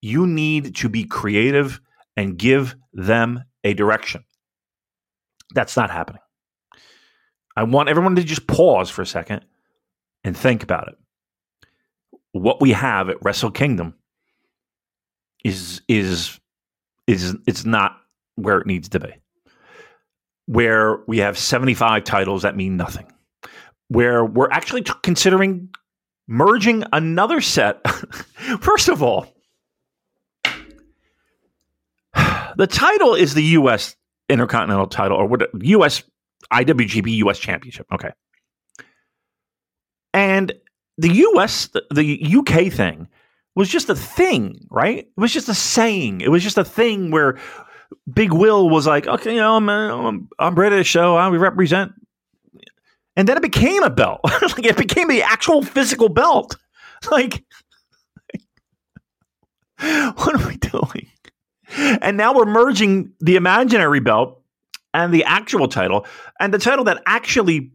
you 0.00 0.26
need 0.26 0.74
to 0.76 0.88
be 0.88 1.04
creative 1.04 1.80
and 2.16 2.38
give 2.38 2.74
them 2.92 3.44
a 3.64 3.74
direction. 3.74 4.24
That's 5.54 5.76
not 5.76 5.90
happening. 5.90 6.22
I 7.56 7.64
want 7.64 7.88
everyone 7.88 8.16
to 8.16 8.24
just 8.24 8.46
pause 8.46 8.90
for 8.90 9.02
a 9.02 9.06
second 9.06 9.44
and 10.24 10.36
think 10.36 10.62
about 10.62 10.88
it. 10.88 10.94
What 12.32 12.60
we 12.60 12.72
have 12.72 13.08
at 13.08 13.22
Wrestle 13.22 13.50
Kingdom 13.50 13.94
is 15.44 15.82
is 15.88 16.40
is 17.06 17.36
it's 17.46 17.64
not 17.64 17.96
where 18.36 18.58
it 18.58 18.66
needs 18.66 18.88
to 18.90 19.00
be. 19.00 19.12
Where 20.46 20.98
we 21.06 21.18
have 21.18 21.38
75 21.38 22.04
titles 22.04 22.42
that 22.42 22.56
mean 22.56 22.76
nothing. 22.76 23.06
Where 23.88 24.24
we're 24.24 24.50
actually 24.50 24.82
t- 24.82 24.92
considering 25.02 25.68
merging 26.26 26.84
another 26.92 27.40
set. 27.40 27.86
First 28.60 28.88
of 28.88 29.02
all, 29.02 29.26
the 32.56 32.66
title 32.66 33.14
is 33.14 33.34
the 33.34 33.44
U.S. 33.44 33.96
Intercontinental 34.28 34.86
title 34.86 35.18
or 35.18 35.26
what 35.26 35.50
U.S. 35.62 36.02
IWGP 36.52 37.16
U.S. 37.18 37.38
Championship. 37.38 37.86
Okay. 37.92 38.10
And 40.14 40.52
the 41.02 41.12
U.S. 41.14 41.68
The, 41.90 42.36
UK 42.38 42.72
thing 42.72 43.08
was 43.54 43.68
just 43.68 43.90
a 43.90 43.94
thing, 43.94 44.66
right? 44.70 44.98
It 44.98 45.20
was 45.20 45.32
just 45.32 45.48
a 45.48 45.54
saying. 45.54 46.20
It 46.20 46.30
was 46.30 46.42
just 46.42 46.56
a 46.56 46.64
thing 46.64 47.10
where 47.10 47.38
Big 48.12 48.32
Will 48.32 48.70
was 48.70 48.86
like, 48.86 49.06
okay, 49.06 49.34
you 49.34 49.40
know, 49.40 49.56
I'm, 49.56 49.68
I'm, 49.68 50.28
I'm 50.38 50.54
British, 50.54 50.92
so 50.92 51.16
I 51.16 51.28
represent. 51.28 51.92
And 53.16 53.28
then 53.28 53.36
it 53.36 53.42
became 53.42 53.82
a 53.82 53.90
belt. 53.90 54.20
like 54.24 54.64
it 54.64 54.76
became 54.76 55.08
the 55.08 55.22
actual 55.22 55.62
physical 55.62 56.08
belt. 56.08 56.56
Like, 57.10 57.42
what 59.80 60.40
are 60.40 60.46
we 60.46 60.56
doing? 60.58 61.10
And 62.00 62.16
now 62.16 62.32
we're 62.32 62.46
merging 62.46 63.10
the 63.18 63.34
imaginary 63.34 63.98
belt 63.98 64.40
and 64.94 65.12
the 65.12 65.24
actual 65.24 65.66
title, 65.66 66.06
and 66.38 66.54
the 66.54 66.60
title 66.60 66.84
that 66.84 67.02
actually 67.04 67.72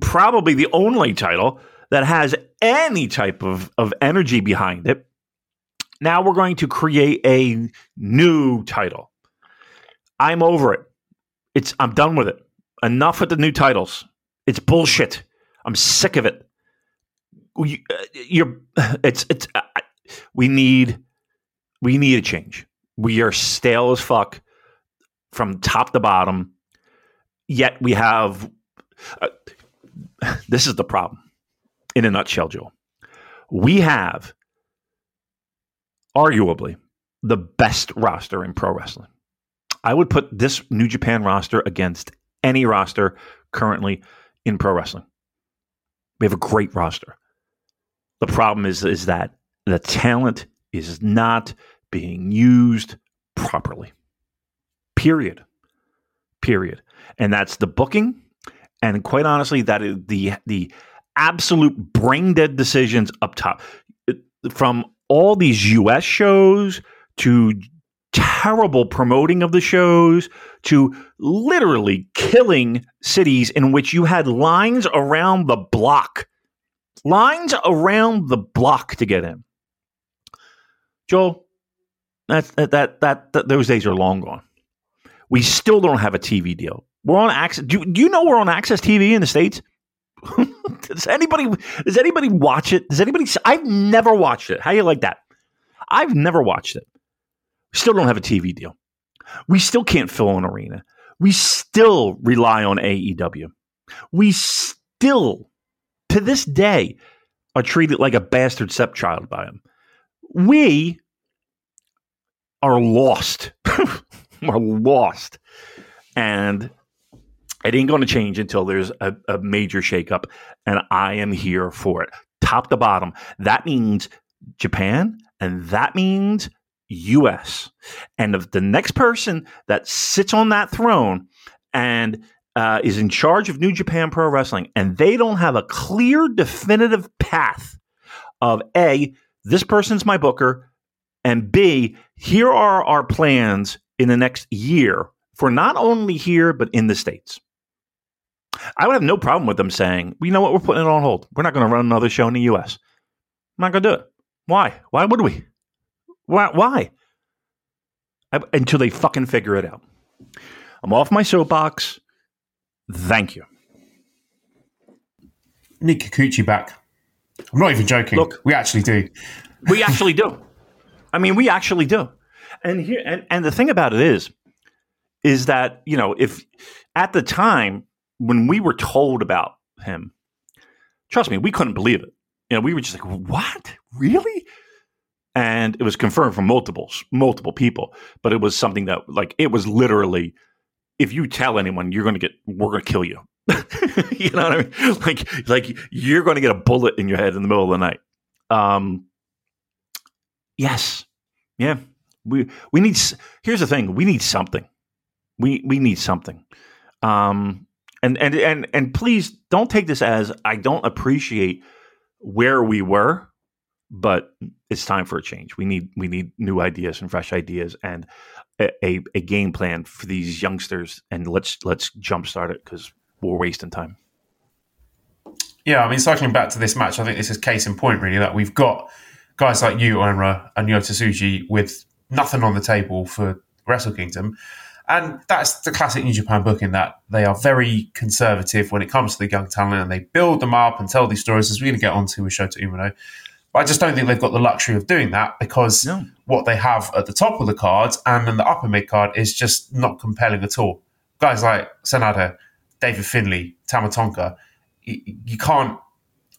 probably 0.00 0.54
the 0.54 0.66
only 0.72 1.14
title 1.14 1.60
that 1.90 2.04
has 2.04 2.34
any 2.62 3.08
type 3.08 3.42
of, 3.42 3.70
of 3.76 3.92
energy 4.00 4.40
behind 4.40 4.86
it. 4.86 5.06
Now 6.00 6.22
we're 6.22 6.34
going 6.34 6.56
to 6.56 6.68
create 6.68 7.20
a 7.26 7.68
new 7.96 8.64
title. 8.64 9.10
I'm 10.18 10.42
over 10.42 10.72
it. 10.72 10.80
It's 11.54 11.74
I'm 11.78 11.92
done 11.92 12.16
with 12.16 12.28
it. 12.28 12.38
Enough 12.82 13.20
with 13.20 13.28
the 13.28 13.36
new 13.36 13.52
titles. 13.52 14.04
It's 14.46 14.58
bullshit. 14.58 15.22
I'm 15.64 15.74
sick 15.74 16.16
of 16.16 16.24
it. 16.24 16.48
We, 17.56 17.84
uh, 17.90 18.04
you're, 18.14 18.60
it's 19.04 19.26
it's. 19.28 19.46
We 20.34 20.48
need 20.48 20.98
we 21.82 21.98
need 21.98 22.18
a 22.18 22.22
change. 22.22 22.66
We 22.96 23.20
are 23.20 23.32
stale 23.32 23.92
as 23.92 24.00
fuck 24.00 24.40
from 25.32 25.60
top 25.60 25.92
to 25.92 26.00
bottom. 26.00 26.52
Yet 27.46 27.80
we 27.82 27.92
have. 27.92 28.50
Uh, 29.20 29.28
this 30.48 30.66
is 30.66 30.76
the 30.76 30.84
problem 30.84 31.29
in 31.94 32.04
a 32.04 32.10
nutshell, 32.10 32.48
Joel. 32.48 32.72
We 33.50 33.80
have 33.80 34.32
arguably 36.16 36.76
the 37.22 37.36
best 37.36 37.92
roster 37.96 38.44
in 38.44 38.54
pro 38.54 38.72
wrestling. 38.72 39.08
I 39.82 39.94
would 39.94 40.10
put 40.10 40.28
this 40.36 40.62
New 40.70 40.88
Japan 40.88 41.22
roster 41.22 41.62
against 41.66 42.12
any 42.42 42.64
roster 42.64 43.16
currently 43.52 44.02
in 44.44 44.58
pro 44.58 44.72
wrestling. 44.72 45.04
We 46.18 46.26
have 46.26 46.32
a 46.32 46.38
great 46.38 46.74
roster. 46.74 47.16
The 48.20 48.26
problem 48.26 48.66
is, 48.66 48.84
is 48.84 49.06
that 49.06 49.34
the 49.66 49.78
talent 49.78 50.46
is 50.72 51.00
not 51.02 51.54
being 51.90 52.30
used 52.30 52.96
properly. 53.34 53.92
Period. 54.96 55.42
Period. 56.42 56.82
And 57.18 57.32
that's 57.32 57.56
the 57.56 57.66
booking. 57.66 58.20
And 58.82 59.02
quite 59.02 59.26
honestly, 59.26 59.62
that 59.62 59.82
is 59.82 59.96
the 60.06 60.32
the 60.46 60.72
absolute 61.20 61.76
brain 61.92 62.34
dead 62.34 62.56
decisions 62.56 63.12
up 63.22 63.36
top. 63.36 63.60
From 64.50 64.84
all 65.08 65.36
these 65.36 65.70
US 65.72 66.02
shows 66.02 66.80
to 67.18 67.52
terrible 68.12 68.86
promoting 68.86 69.42
of 69.42 69.52
the 69.52 69.60
shows 69.60 70.28
to 70.62 70.94
literally 71.18 72.08
killing 72.14 72.84
cities 73.02 73.50
in 73.50 73.70
which 73.70 73.92
you 73.92 74.04
had 74.04 74.26
lines 74.26 74.86
around 74.94 75.46
the 75.46 75.56
block. 75.56 76.26
Lines 77.04 77.54
around 77.64 78.28
the 78.28 78.38
block 78.38 78.96
to 78.96 79.06
get 79.06 79.24
in. 79.24 79.44
Joel, 81.08 81.44
that, 82.28 82.46
that, 82.56 83.00
that, 83.00 83.32
that, 83.32 83.48
those 83.48 83.66
days 83.66 83.86
are 83.86 83.94
long 83.94 84.20
gone. 84.20 84.42
We 85.28 85.42
still 85.42 85.80
don't 85.80 85.98
have 85.98 86.14
a 86.14 86.18
TV 86.18 86.56
deal. 86.56 86.84
We're 87.04 87.18
on 87.18 87.30
AXS. 87.30 87.66
Do, 87.66 87.84
do 87.84 88.00
you 88.00 88.08
know 88.08 88.24
we're 88.24 88.38
on 88.38 88.48
AXS 88.48 88.80
TV 88.80 89.12
in 89.12 89.20
the 89.20 89.26
States? 89.26 89.62
does 90.82 91.06
anybody 91.06 91.48
does 91.84 91.96
anybody 91.96 92.28
watch 92.28 92.72
it? 92.72 92.88
Does 92.88 93.00
anybody? 93.00 93.26
I've 93.44 93.64
never 93.64 94.14
watched 94.14 94.50
it. 94.50 94.60
How 94.60 94.70
you 94.70 94.82
like 94.82 95.00
that? 95.00 95.18
I've 95.90 96.14
never 96.14 96.42
watched 96.42 96.76
it. 96.76 96.86
Still 97.72 97.94
don't 97.94 98.06
have 98.06 98.16
a 98.16 98.22
TV 98.22 98.54
deal. 98.54 98.76
We 99.48 99.58
still 99.58 99.84
can't 99.84 100.10
fill 100.10 100.36
an 100.36 100.44
arena. 100.44 100.84
We 101.18 101.32
still 101.32 102.14
rely 102.22 102.64
on 102.64 102.78
AEW. 102.78 103.46
We 104.12 104.32
still, 104.32 105.50
to 106.08 106.20
this 106.20 106.44
day, 106.44 106.96
are 107.54 107.62
treated 107.62 107.98
like 107.98 108.14
a 108.14 108.20
bastard 108.20 108.72
stepchild 108.72 109.28
by 109.28 109.44
them. 109.44 109.60
We 110.34 111.00
are 112.62 112.80
lost. 112.80 113.52
We're 114.42 114.58
lost. 114.58 115.38
And 116.16 116.70
it 117.64 117.74
ain't 117.74 117.88
going 117.88 118.00
to 118.00 118.06
change 118.06 118.38
until 118.38 118.64
there's 118.64 118.90
a, 119.00 119.14
a 119.28 119.38
major 119.38 119.80
shakeup, 119.80 120.24
and 120.66 120.80
I 120.90 121.14
am 121.14 121.32
here 121.32 121.70
for 121.70 122.02
it, 122.02 122.10
top 122.40 122.70
to 122.70 122.76
bottom. 122.76 123.12
That 123.38 123.66
means 123.66 124.08
Japan, 124.58 125.18
and 125.40 125.64
that 125.66 125.94
means 125.94 126.48
U.S. 126.88 127.70
And 128.18 128.34
if 128.34 128.50
the 128.50 128.60
next 128.60 128.92
person 128.92 129.46
that 129.68 129.86
sits 129.86 130.34
on 130.34 130.48
that 130.50 130.70
throne 130.70 131.26
and 131.72 132.24
uh, 132.56 132.80
is 132.82 132.98
in 132.98 133.08
charge 133.08 133.48
of 133.48 133.60
New 133.60 133.72
Japan 133.72 134.10
Pro 134.10 134.28
Wrestling, 134.28 134.70
and 134.74 134.96
they 134.96 135.16
don't 135.16 135.36
have 135.36 135.54
a 135.54 135.62
clear, 135.62 136.28
definitive 136.28 137.08
path 137.18 137.78
of 138.40 138.62
a 138.76 139.14
this 139.44 139.62
person's 139.62 140.04
my 140.04 140.18
booker, 140.18 140.70
and 141.24 141.52
b 141.52 141.96
here 142.16 142.50
are 142.50 142.84
our 142.84 143.04
plans 143.04 143.78
in 143.98 144.08
the 144.08 144.16
next 144.16 144.46
year 144.50 145.08
for 145.34 145.50
not 145.50 145.76
only 145.76 146.14
here 146.14 146.52
but 146.52 146.68
in 146.72 146.86
the 146.86 146.94
states. 146.94 147.40
I 148.76 148.86
would 148.86 148.94
have 148.94 149.02
no 149.02 149.16
problem 149.16 149.46
with 149.46 149.56
them 149.56 149.70
saying, 149.70 150.16
well, 150.20 150.26
you 150.26 150.32
know 150.32 150.40
what, 150.40 150.52
we're 150.52 150.58
putting 150.58 150.82
it 150.82 150.88
on 150.88 151.02
hold. 151.02 151.28
We're 151.34 151.42
not 151.42 151.54
going 151.54 151.66
to 151.66 151.72
run 151.72 151.84
another 151.84 152.08
show 152.08 152.28
in 152.28 152.34
the 152.34 152.40
U.S. 152.42 152.78
I'm 153.58 153.62
not 153.62 153.72
going 153.72 153.82
to 153.82 153.88
do 153.88 153.94
it. 153.94 154.10
Why? 154.46 154.80
Why 154.90 155.04
would 155.04 155.20
we? 155.20 155.44
Why? 156.26 156.50
Why? 156.52 156.90
I, 158.32 158.40
until 158.52 158.78
they 158.78 158.90
fucking 158.90 159.26
figure 159.26 159.56
it 159.56 159.64
out. 159.64 159.82
I'm 160.82 160.92
off 160.92 161.10
my 161.10 161.22
soapbox. 161.22 162.00
Thank 162.92 163.36
you. 163.36 163.44
Need 165.80 166.00
Kikuchi 166.00 166.44
back. 166.44 166.72
I'm 167.52 167.58
not 167.58 167.70
even 167.70 167.86
joking. 167.86 168.18
Look, 168.18 168.40
we 168.44 168.54
actually 168.54 168.82
do. 168.82 169.08
we 169.68 169.82
actually 169.82 170.12
do. 170.12 170.40
I 171.12 171.18
mean, 171.18 171.34
we 171.36 171.48
actually 171.48 171.86
do. 171.86 172.08
And 172.62 172.80
here, 172.80 173.02
and, 173.04 173.26
and 173.30 173.44
the 173.44 173.50
thing 173.50 173.70
about 173.70 173.94
it 173.94 174.00
is, 174.00 174.30
is 175.22 175.46
that 175.46 175.82
you 175.86 175.96
know, 175.96 176.14
if 176.18 176.44
at 176.94 177.12
the 177.12 177.22
time 177.22 177.84
when 178.20 178.46
we 178.46 178.60
were 178.60 178.74
told 178.74 179.22
about 179.22 179.54
him, 179.82 180.12
trust 181.10 181.30
me, 181.30 181.38
we 181.38 181.50
couldn't 181.50 181.74
believe 181.74 182.02
it. 182.02 182.12
You 182.50 182.56
know, 182.56 182.60
we 182.60 182.74
were 182.74 182.80
just 182.80 182.94
like, 182.94 183.04
"What? 183.04 183.74
Really?" 183.96 184.44
And 185.34 185.76
it 185.80 185.82
was 185.82 185.96
confirmed 185.96 186.34
from 186.34 186.46
multiples, 186.46 187.04
multiple 187.10 187.52
people. 187.52 187.94
But 188.22 188.32
it 188.32 188.40
was 188.40 188.56
something 188.56 188.86
that, 188.86 189.08
like, 189.08 189.34
it 189.38 189.50
was 189.50 189.66
literally, 189.66 190.34
if 190.98 191.12
you 191.12 191.26
tell 191.26 191.58
anyone, 191.58 191.92
you're 191.92 192.02
going 192.02 192.14
to 192.14 192.18
get, 192.18 192.32
we're 192.46 192.70
going 192.70 192.82
to 192.84 192.92
kill 192.92 193.04
you. 193.04 193.20
you 194.10 194.30
know 194.30 194.42
what 194.42 194.52
I 194.52 194.56
mean? 194.58 195.00
Like, 195.00 195.48
like 195.48 195.78
you're 195.90 196.22
going 196.24 196.34
to 196.34 196.40
get 196.40 196.50
a 196.50 196.54
bullet 196.54 196.94
in 196.98 197.08
your 197.08 197.16
head 197.18 197.34
in 197.34 197.42
the 197.42 197.48
middle 197.48 197.64
of 197.64 197.70
the 197.70 197.78
night. 197.78 198.00
Um, 198.50 199.06
yes, 200.58 201.06
yeah. 201.58 201.78
We 202.24 202.50
we 202.70 202.80
need. 202.80 202.98
Here's 203.42 203.60
the 203.60 203.66
thing: 203.66 203.94
we 203.94 204.04
need 204.04 204.20
something. 204.20 204.68
We 205.38 205.62
we 205.64 205.78
need 205.78 205.98
something. 205.98 206.44
Um, 207.02 207.66
and 208.02 208.18
and 208.18 208.34
and 208.34 208.68
and 208.72 208.94
please 208.94 209.30
don't 209.50 209.70
take 209.70 209.86
this 209.86 210.02
as 210.02 210.32
I 210.44 210.56
don't 210.56 210.84
appreciate 210.84 211.62
where 212.18 212.62
we 212.62 212.82
were, 212.82 213.28
but 213.90 214.30
it's 214.68 214.84
time 214.84 215.04
for 215.04 215.18
a 215.18 215.22
change. 215.22 215.56
We 215.56 215.64
need 215.64 215.90
we 215.96 216.08
need 216.08 216.32
new 216.38 216.60
ideas 216.60 217.00
and 217.00 217.10
fresh 217.10 217.32
ideas 217.32 217.76
and 217.82 218.06
a, 218.58 218.70
a, 218.84 219.00
a 219.14 219.20
game 219.20 219.52
plan 219.52 219.84
for 219.84 220.06
these 220.06 220.42
youngsters. 220.42 221.02
And 221.10 221.26
let's 221.26 221.58
let's 221.64 221.90
jumpstart 221.96 222.50
it 222.50 222.64
because 222.64 222.92
we're 223.20 223.36
wasting 223.36 223.70
time. 223.70 223.96
Yeah, 225.64 225.84
I 225.84 225.90
mean, 225.90 225.98
cycling 225.98 226.32
back 226.32 226.48
to 226.50 226.58
this 226.58 226.74
match, 226.74 226.98
I 226.98 227.04
think 227.04 227.18
this 227.18 227.30
is 227.30 227.36
case 227.36 227.66
in 227.66 227.76
point, 227.76 228.00
really, 228.00 228.18
that 228.18 228.34
we've 228.34 228.54
got 228.54 228.90
guys 229.36 229.62
like 229.62 229.76
Uemura, 229.76 230.50
and 230.56 230.68
Yota 230.68 230.90
Tsuji 230.90 231.44
with 231.50 231.84
nothing 232.08 232.42
on 232.42 232.54
the 232.54 232.60
table 232.60 233.04
for 233.04 233.42
Wrestle 233.66 233.92
Kingdom. 233.92 234.36
And 234.90 235.20
that's 235.28 235.60
the 235.60 235.70
classic 235.70 236.02
New 236.04 236.12
Japan 236.12 236.42
booking 236.42 236.72
that 236.72 236.96
they 237.08 237.24
are 237.24 237.36
very 237.36 237.92
conservative 237.94 238.72
when 238.72 238.82
it 238.82 238.90
comes 238.90 239.12
to 239.14 239.24
the 239.24 239.30
young 239.30 239.48
talent 239.48 239.80
and 239.80 239.90
they 239.90 240.00
build 240.00 240.40
them 240.40 240.52
up 240.52 240.80
and 240.80 240.88
tell 240.88 241.06
these 241.06 241.20
stories, 241.20 241.48
as 241.48 241.60
we're 241.60 241.66
going 241.66 241.76
to 241.76 241.80
get 241.80 241.92
onto 241.92 242.24
with 242.24 242.32
Shota 242.32 242.60
Umino. 242.60 242.92
But 243.52 243.60
I 243.60 243.64
just 243.64 243.78
don't 243.78 243.94
think 243.94 244.08
they've 244.08 244.20
got 244.20 244.32
the 244.32 244.40
luxury 244.40 244.74
of 244.74 244.88
doing 244.88 245.12
that 245.12 245.38
because 245.38 245.86
no. 245.86 246.04
what 246.24 246.44
they 246.44 246.56
have 246.56 246.90
at 246.96 247.06
the 247.06 247.12
top 247.12 247.40
of 247.40 247.46
the 247.46 247.54
cards 247.54 248.02
and 248.04 248.28
in 248.28 248.36
the 248.36 248.44
upper 248.44 248.66
mid 248.66 248.88
card 248.88 249.16
is 249.16 249.32
just 249.32 249.72
not 249.72 250.00
compelling 250.00 250.42
at 250.42 250.58
all. 250.58 250.82
Guys 251.20 251.44
like 251.44 251.68
Sanada, 251.84 252.36
David 252.80 253.06
Finlay, 253.06 253.54
Tama 253.68 253.90
Tonga, 253.90 254.36
you, 254.82 255.00
you 255.24 255.38
can't. 255.38 255.78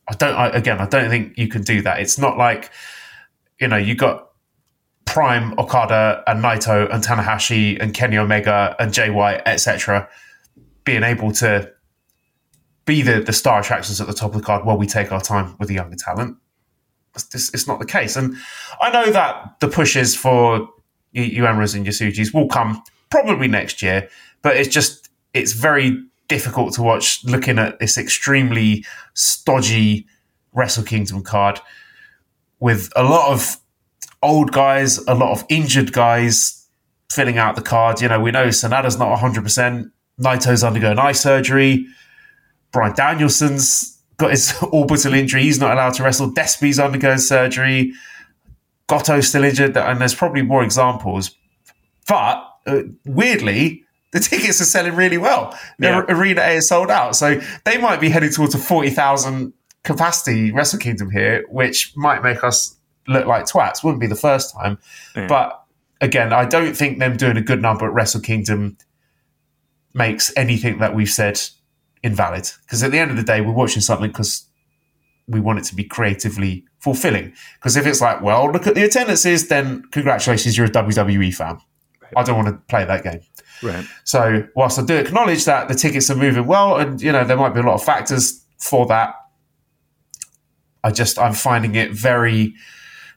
I 0.10 0.14
don't. 0.14 0.36
I, 0.36 0.49
again, 0.49 0.80
I 0.80 0.88
don't 0.88 1.10
think 1.10 1.38
you 1.38 1.47
can 1.47 1.62
do 1.62 1.82
that. 1.84 2.02
It's 2.02 2.18
not 2.18 2.38
like 2.38 2.70
you 3.62 3.70
know 3.70 3.78
you 3.78 3.95
got 3.95 4.31
Prime 5.12 5.53
Okada 5.59 6.24
and 6.26 6.41
Naito 6.41 6.89
and 6.89 7.03
Tanahashi 7.03 7.78
and 7.82 7.93
Kenny 7.93 8.18
Omega 8.18 8.78
and 8.80 8.93
Jay 8.93 9.09
White, 9.09 9.41
etc., 9.45 10.07
being 10.86 11.03
able 11.03 11.34
to 11.34 11.70
be 12.86 13.01
the, 13.01 13.20
the 13.20 13.34
star 13.34 13.59
attractions 13.59 13.99
at 13.99 14.07
the 14.07 14.14
top 14.14 14.34
of 14.34 14.38
the 14.39 14.45
card 14.45 14.64
while 14.64 14.78
we 14.78 14.88
take 14.88 15.12
our 15.12 15.20
time 15.20 15.57
with 15.59 15.68
the 15.68 15.76
younger 15.76 15.97
talent. 15.97 16.38
It's, 17.14 17.53
it's 17.53 17.68
not 17.68 17.80
the 17.80 17.86
case. 17.86 18.16
And 18.16 18.38
I 18.80 18.89
know 18.89 19.12
that 19.12 19.59
the 19.59 19.68
pushes 19.68 20.16
for 20.16 20.70
Uemura's 21.12 21.76
and 21.76 21.86
Yasujis 21.86 22.34
will 22.34 22.47
come 22.47 22.82
probably 23.09 23.49
next 23.49 23.82
year, 23.82 24.07
but 24.41 24.55
it's 24.55 24.74
just, 24.74 25.09
it's 25.34 25.51
very 25.51 26.01
difficult 26.30 26.74
to 26.76 26.84
watch 26.84 27.22
looking 27.26 27.59
at 27.59 27.80
this 27.80 27.97
extremely 27.97 28.86
stodgy 29.14 30.07
Wrestle 30.53 30.86
Kingdom 30.86 31.22
card 31.22 31.59
with 32.62 32.93
a 32.95 33.03
lot 33.03 33.34
of 33.34 33.57
old 34.22 34.51
guys, 34.51 34.97
a 35.07 35.15
lot 35.15 35.32
of 35.32 35.45
injured 35.49 35.93
guys 35.93 36.67
filling 37.11 37.38
out 37.38 37.55
the 37.55 37.61
card. 37.61 38.01
You 38.01 38.07
know, 38.07 38.19
we 38.19 38.32
know 38.32 38.47
Sanada's 38.47 38.97
not 38.97 39.17
100%. 39.17 39.91
Naito's 40.19 40.63
undergoing 40.63 40.99
eye 40.99 41.11
surgery. 41.13 41.88
Bryan 42.72 42.95
Danielson's 42.95 44.01
got 44.17 44.32
his 44.32 44.55
orbital 44.72 45.13
injury. 45.13 45.43
He's 45.43 45.59
not 45.59 45.74
allowed 45.74 45.93
to 45.95 46.03
wrestle. 46.03 46.32
Despi's 46.32 46.80
undergoing 46.80 47.17
surgery. 47.17 47.93
Goto's 48.88 49.30
still 49.30 49.43
injured. 49.43 49.76
And 49.76 49.99
there's 49.99 50.15
probably 50.15 50.41
more 50.41 50.63
examples. 50.63 51.36
But 52.07 52.47
uh, 52.67 52.84
weirdly, 53.05 53.84
the 54.11 54.19
tickets 54.22 54.61
are 54.61 54.65
selling 54.65 54.95
really 54.95 55.17
well. 55.17 55.57
The 55.80 55.88
yeah. 55.88 56.05
arena 56.07 56.41
A 56.41 56.57
is 56.57 56.69
sold 56.69 56.91
out. 56.91 57.15
So 57.15 57.41
they 57.65 57.78
might 57.78 57.99
be 57.99 58.09
heading 58.09 58.30
towards 58.30 58.53
a 58.55 58.59
40,000 58.59 59.53
capacity 59.84 60.51
Wrestle 60.51 60.80
Kingdom 60.80 61.09
here, 61.09 61.45
which 61.49 61.93
might 61.95 62.22
make 62.22 62.43
us 62.43 62.76
look 63.08 63.26
like 63.26 63.45
twats. 63.45 63.84
Wouldn't 63.84 64.02
be 64.02 64.08
the 64.08 64.16
first 64.16 64.54
time. 64.54 64.78
Yeah. 65.16 65.28
But 65.28 65.64
again, 65.99 66.34
I 66.34 66.45
don't 66.45 66.76
think 66.76 66.99
them 66.99 67.18
doing 67.18 67.38
a 67.38 67.41
good 67.41 67.62
number 67.62 67.86
at 67.86 67.93
Wrestle 67.93 68.22
Kingdom 68.22 68.78
makes 69.93 70.32
anything 70.38 70.80
that 70.80 70.95
we've 70.95 71.10
said 71.10 71.39
invalid. 72.04 72.49
Because 72.64 72.84
at 72.84 72.91
the 72.91 72.99
end 72.99 73.12
of 73.12 73.18
the 73.18 73.24
day, 73.24 73.41
we're 73.41 73.54
watching 73.54 73.82
something 73.82 74.10
because 74.10 74.45
we 75.28 75.39
want 75.39 75.60
it 75.60 75.66
to 75.66 75.76
be 75.76 75.84
creatively 75.84 76.66
fulfilling. 76.80 77.34
Because 77.56 77.78
if 77.78 77.86
it's 77.86 78.02
like, 78.02 78.22
well, 78.22 78.52
look 78.52 78.68
at 78.68 78.76
the 78.76 78.84
attendances, 78.84 79.47
then 79.47 79.84
congratulations, 79.91 80.58
you're 80.58 80.68
a 80.68 80.72
WWE 80.72 81.34
fan. 81.34 81.60
I 82.16 82.24
don't 82.24 82.36
want 82.36 82.49
to 82.49 82.54
play 82.68 82.84
that 82.84 83.04
game. 83.04 83.22
Right. 83.64 83.86
So 84.04 84.47
whilst 84.56 84.80
I 84.80 84.84
do 84.84 84.95
acknowledge 84.95 85.45
that 85.45 85.68
the 85.68 85.76
tickets 85.76 86.10
are 86.10 86.16
moving 86.16 86.45
well, 86.45 86.78
and 86.78 87.02
you 87.02 87.12
know 87.12 87.24
there 87.24 87.38
might 87.38 87.54
be 87.54 87.60
a 87.60 87.64
lot 87.64 87.76
of 87.76 87.84
factors 87.84 88.43
for 88.58 88.86
that, 88.88 89.16
I 90.84 90.91
just 90.91 91.20
I'm 91.20 91.34
finding 91.34 91.76
it 91.76 91.91
very 91.91 92.56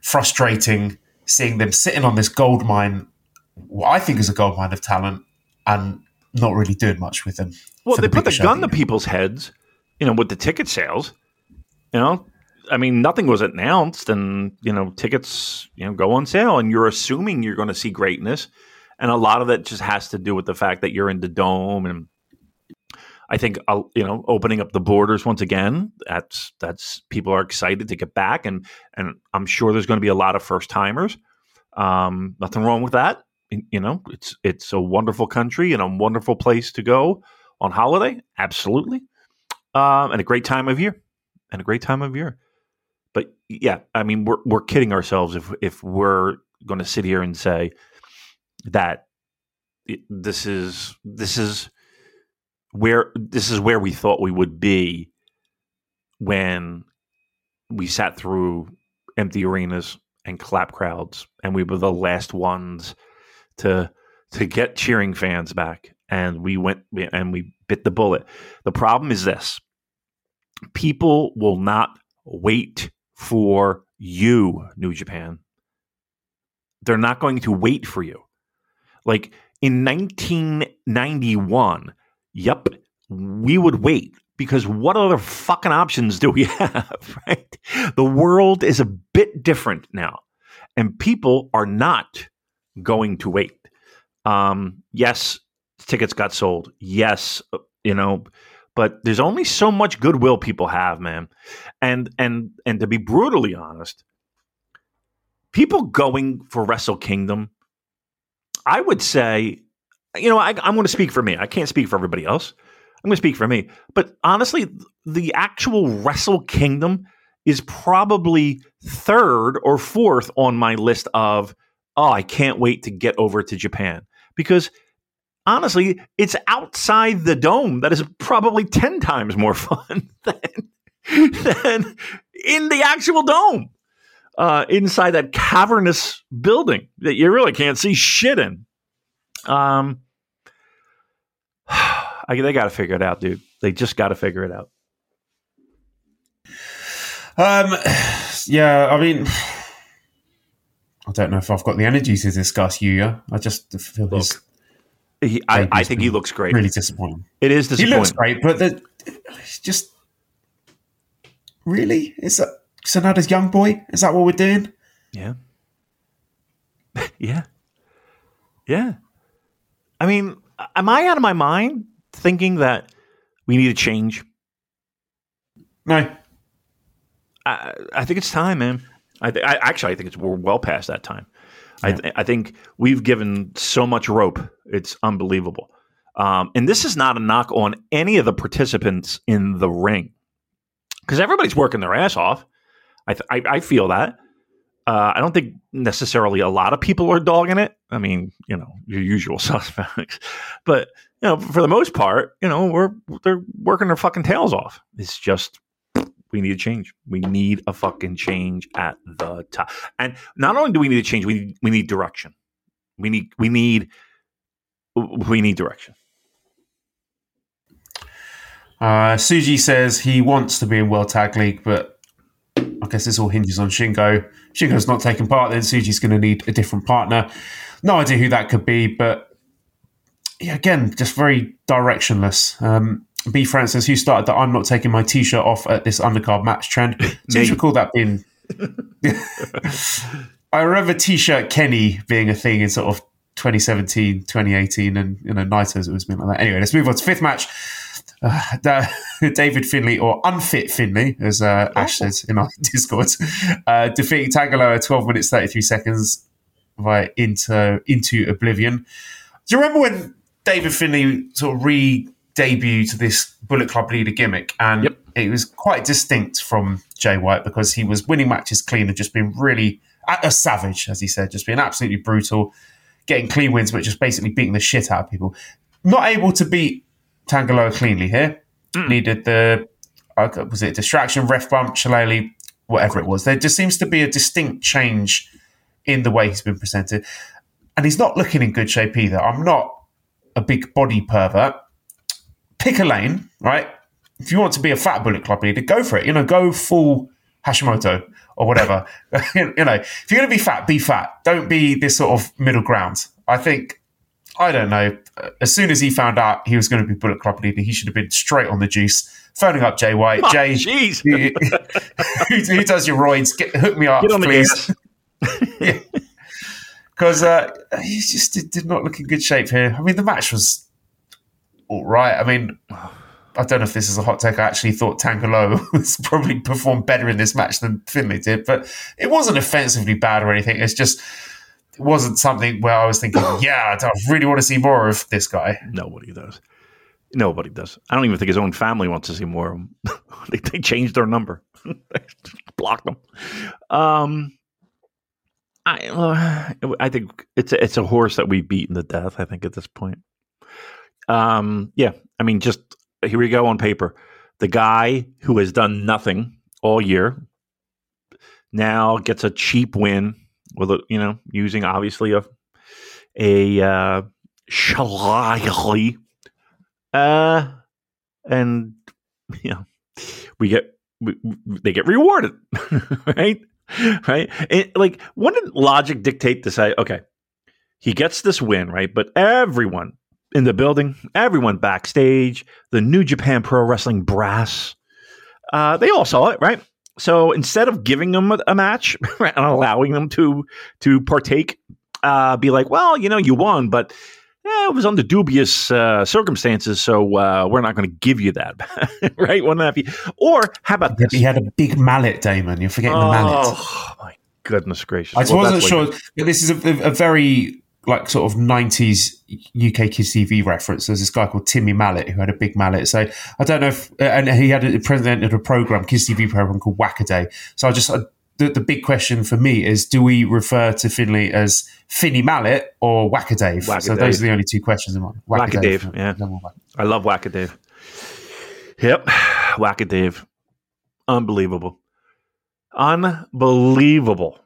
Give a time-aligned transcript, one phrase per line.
[0.05, 0.95] frustrating
[1.25, 3.07] seeing them sitting on this gold mine,
[3.55, 5.23] what I think is a gold mine of talent,
[5.65, 5.99] and
[6.35, 7.51] not really doing much with them.
[7.85, 9.51] Well, they the put the gun to people's heads,
[9.99, 11.11] you know, with the ticket sales.
[11.91, 12.27] You know,
[12.69, 16.69] I mean, nothing was announced, and you know, tickets you know go on sale, and
[16.69, 18.47] you're assuming you're going to see greatness,
[18.99, 21.19] and a lot of that just has to do with the fact that you're in
[21.19, 22.05] the dome and
[23.29, 25.91] I think uh, you know opening up the borders once again.
[26.07, 28.65] That's that's people are excited to get back, and
[28.95, 31.17] and I'm sure there's going to be a lot of first timers.
[31.75, 33.23] Um, nothing wrong with that.
[33.49, 37.23] You know, it's it's a wonderful country and a wonderful place to go
[37.61, 38.21] on holiday.
[38.37, 39.01] Absolutely,
[39.73, 41.01] um, and a great time of year,
[41.51, 42.37] and a great time of year.
[43.13, 47.21] But yeah, I mean, we're we're kidding ourselves if if we're going to sit here
[47.21, 47.71] and say
[48.65, 49.07] that
[50.09, 51.69] this is this is
[52.75, 55.09] where this is where we thought we would be
[56.19, 56.83] when
[57.69, 58.67] we sat through
[59.17, 62.95] empty arenas and clap crowds and we were the last ones
[63.57, 63.91] to
[64.31, 66.81] to get cheering fans back and we went
[67.13, 68.25] and we bit the bullet.
[68.63, 69.59] The problem is this.
[70.73, 75.39] People will not wait for you new japan.
[76.81, 78.21] They're not going to wait for you.
[79.05, 81.93] Like in 1991
[82.35, 82.67] Yep,
[83.09, 87.57] we would wait because what other fucking options do we have, right?
[87.95, 90.19] The world is a bit different now,
[90.75, 92.27] and people are not
[92.83, 93.57] going to wait.
[94.25, 95.39] Um, yes,
[95.79, 96.71] tickets got sold.
[96.79, 97.41] Yes,
[97.85, 98.25] you know,
[98.75, 101.29] but there's only so much goodwill people have, man.
[101.81, 104.03] And and and to be brutally honest,
[105.53, 107.51] people going for Wrestle Kingdom,
[108.65, 109.61] I would say
[110.17, 111.37] you know, I, am going to speak for me.
[111.37, 112.53] I can't speak for everybody else.
[113.03, 113.69] I'm going to speak for me.
[113.93, 114.67] But honestly,
[115.05, 117.05] the actual Wrestle Kingdom
[117.45, 121.55] is probably third or fourth on my list of,
[121.95, 124.01] oh, I can't wait to get over to Japan.
[124.35, 124.71] Because
[125.45, 130.41] honestly, it's outside the dome that is probably 10 times more fun than,
[131.07, 131.95] than
[132.43, 133.69] in the actual dome.
[134.37, 138.65] Uh, inside that cavernous building that you really can't see shit in.
[139.45, 140.01] Um,
[142.27, 143.41] I, they got to figure it out, dude.
[143.61, 144.69] They just got to figure it out.
[147.37, 147.77] Um,
[148.47, 149.27] yeah, I mean,
[151.07, 153.21] I don't know if I've got the energy to discuss Yuya.
[153.31, 154.41] I just feel Look,
[155.21, 156.53] his He, I, I think he looks great.
[156.53, 157.25] Really disappointing.
[157.41, 157.93] It is disappointing.
[157.93, 159.91] He looks great, but the, it's just
[161.65, 162.49] really is that
[162.85, 163.83] Sanada's young boy?
[163.89, 164.71] Is that what we're doing?
[165.11, 165.33] Yeah.
[167.19, 167.43] yeah.
[168.67, 168.93] Yeah.
[169.99, 170.37] I mean,
[170.75, 172.91] am I out of my mind thinking that
[173.47, 174.23] we need a change?
[175.85, 176.15] No.
[177.45, 178.81] I, I think it's time, man.
[179.21, 181.25] I, th- I actually I think it's we're well past that time.
[181.83, 181.89] Yeah.
[181.89, 185.69] I, th- I think we've given so much rope; it's unbelievable.
[186.15, 190.13] Um, and this is not a knock on any of the participants in the ring
[191.01, 192.45] because everybody's working their ass off.
[193.07, 194.17] I, th- I, I feel that.
[194.87, 197.75] Uh, I don't think necessarily a lot of people are dogging it.
[197.89, 200.19] I mean, you know, your usual suspects,
[200.65, 200.89] but
[201.21, 202.91] you know, for the most part, you know, we're
[203.23, 204.79] they're working their fucking tails off.
[204.97, 205.59] It's just
[206.31, 206.93] we need a change.
[207.07, 209.69] We need a fucking change at the top.
[209.97, 212.33] And not only do we need a change, we need, we need direction.
[212.97, 213.89] We need we need
[214.95, 215.95] we need direction.
[218.79, 221.99] Uh, Tsuji says he wants to be in World Tag League, but
[222.57, 224.29] I guess this all hinges on Shingo.
[224.55, 227.29] Shingo's not taking part, then Tsuji's going to need a different partner.
[227.83, 229.37] No idea who that could be, but
[230.39, 232.61] yeah, again, just very directionless.
[232.61, 233.43] Um, B.
[233.45, 236.43] France says, who started that I'm not taking my t shirt off at this undercard
[236.43, 236.95] match trend?
[237.29, 238.23] Seems recall that being.
[240.53, 243.01] I remember t shirt Kenny being a thing in sort of
[243.35, 246.43] 2017, 2018, and you know, Naito's it was been like that.
[246.43, 247.47] Anyway, let's move on to fifth match.
[248.21, 248.85] Uh,
[249.33, 253.07] David Finlay or Unfit Finlay, as uh, Ash says in our Discord,
[253.67, 256.25] uh, defeating Tanga Loa 12 minutes 33 seconds
[256.77, 258.85] via into into Oblivion.
[259.47, 264.53] Do you remember when David Finlay sort of re debuted this Bullet Club leader gimmick?
[264.59, 264.97] And yep.
[265.15, 269.13] it was quite distinct from Jay White because he was winning matches clean and just
[269.13, 269.81] being really
[270.23, 272.53] a savage, as he said, just being absolutely brutal,
[273.05, 275.35] getting clean wins, but just basically beating the shit out of people.
[275.83, 276.84] Not able to beat
[277.27, 278.41] Tanga Loa cleanly here.
[278.73, 278.89] Mm.
[278.89, 279.67] Needed the
[280.17, 282.29] uh, was it distraction, ref bump, shillelagh,
[282.67, 283.23] whatever it was.
[283.23, 285.29] There just seems to be a distinct change
[285.85, 287.05] in the way he's been presented,
[287.77, 289.19] and he's not looking in good shape either.
[289.19, 289.71] I'm not
[290.35, 291.55] a big body pervert.
[292.57, 293.67] Pick a lane, right?
[294.19, 296.05] If you want to be a fat Bullet Club leader, go for it.
[296.05, 297.09] You know, go full
[297.45, 298.03] Hashimoto
[298.37, 298.85] or whatever.
[299.35, 301.11] you know, if you're going to be fat, be fat.
[301.23, 303.05] Don't be this sort of middle ground.
[303.27, 303.81] I think
[304.37, 304.97] I don't know.
[305.39, 307.71] As soon as he found out he was going to be Bullet Club leader, he
[307.71, 310.21] should have been straight on the juice, phoning up Jay White.
[310.23, 310.55] Oh, Jay,
[312.29, 313.35] who, who, does your roids?
[313.37, 314.71] Get, hook me up, please.
[316.91, 319.75] Because uh, he just did, did, not look in good shape here.
[319.77, 320.67] I mean, the match was
[321.67, 322.19] all right.
[322.19, 322.57] I mean,
[323.37, 324.39] I don't know if this is a hot take.
[324.39, 328.45] I actually thought Tanga Loa was probably performed better in this match than Finlay did,
[328.45, 330.57] but it wasn't offensively bad or anything.
[330.59, 331.01] It's just
[331.75, 335.07] it wasn't something where I was thinking, yeah, I really want to see more of
[335.09, 335.59] this guy.
[335.71, 336.41] Nobody does.
[337.13, 337.77] Nobody does.
[337.89, 339.75] I don't even think his own family wants to see more of him.
[340.29, 341.43] they, they changed their number,
[342.57, 342.97] blocked them.
[343.69, 344.37] Um,
[345.65, 349.19] I uh, I think it's a, it's a horse that we've beaten to death.
[349.19, 349.99] I think at this point.
[351.07, 352.59] Um, yeah, I mean, just
[353.05, 353.95] here we go on paper.
[354.39, 357.25] The guy who has done nothing all year
[358.51, 360.15] now gets a cheap win
[360.57, 362.23] with a, you know using obviously a
[363.17, 364.01] a uh,
[366.93, 367.51] uh,
[368.29, 368.73] and
[369.43, 369.65] you know
[370.39, 372.31] we get we, they get rewarded,
[373.17, 373.41] right?
[374.07, 374.29] Right?
[374.49, 377.01] It, like, wouldn't logic dictate to say, okay,
[377.79, 378.93] he gets this win, right?
[378.93, 379.93] But everyone
[380.33, 384.75] in the building, everyone backstage, the New Japan Pro Wrestling brass,
[385.51, 386.61] uh, they all saw it, right?
[386.97, 390.45] So instead of giving them a, a match and allowing them to
[390.81, 391.59] to partake,
[392.03, 393.91] uh, be like, well, you know, you won, but
[394.45, 398.31] eh, it was under dubious uh, circumstances, so uh, we're not going to give you
[398.33, 398.55] that,
[399.17, 399.43] right?
[399.43, 399.87] Wouldn't that be?
[400.17, 401.11] Or how about this?
[401.11, 402.61] He had a big mallet, Damon.
[402.61, 403.57] You're forgetting oh, the mallet.
[403.57, 405.17] Oh my goodness gracious!
[405.17, 405.87] I well, wasn't sure.
[406.15, 409.15] This is a, a, very like sort of 90s
[409.55, 410.87] UK Kids TV reference.
[410.87, 412.87] There's this guy called Timmy Mallett who had a big mallet.
[412.87, 413.07] So
[413.39, 416.59] I don't know if, uh, and he had a, presented a program, Kids TV program
[416.59, 417.31] called Wacaday.
[417.55, 417.99] So I just, I,
[418.37, 422.75] the, the big question for me is do we refer to Finlay as Finny Mallet
[422.81, 423.67] or Wackadave?
[423.67, 423.81] Wackadave.
[423.81, 425.21] So those are the only two questions in mind.
[425.29, 426.39] Wackadave, Wackadave yeah.
[426.77, 427.57] I love Wackadave.
[428.81, 429.05] Yep,
[429.57, 430.25] Wackadave.
[431.07, 431.79] Unbelievable.
[432.75, 434.39] Unbelievable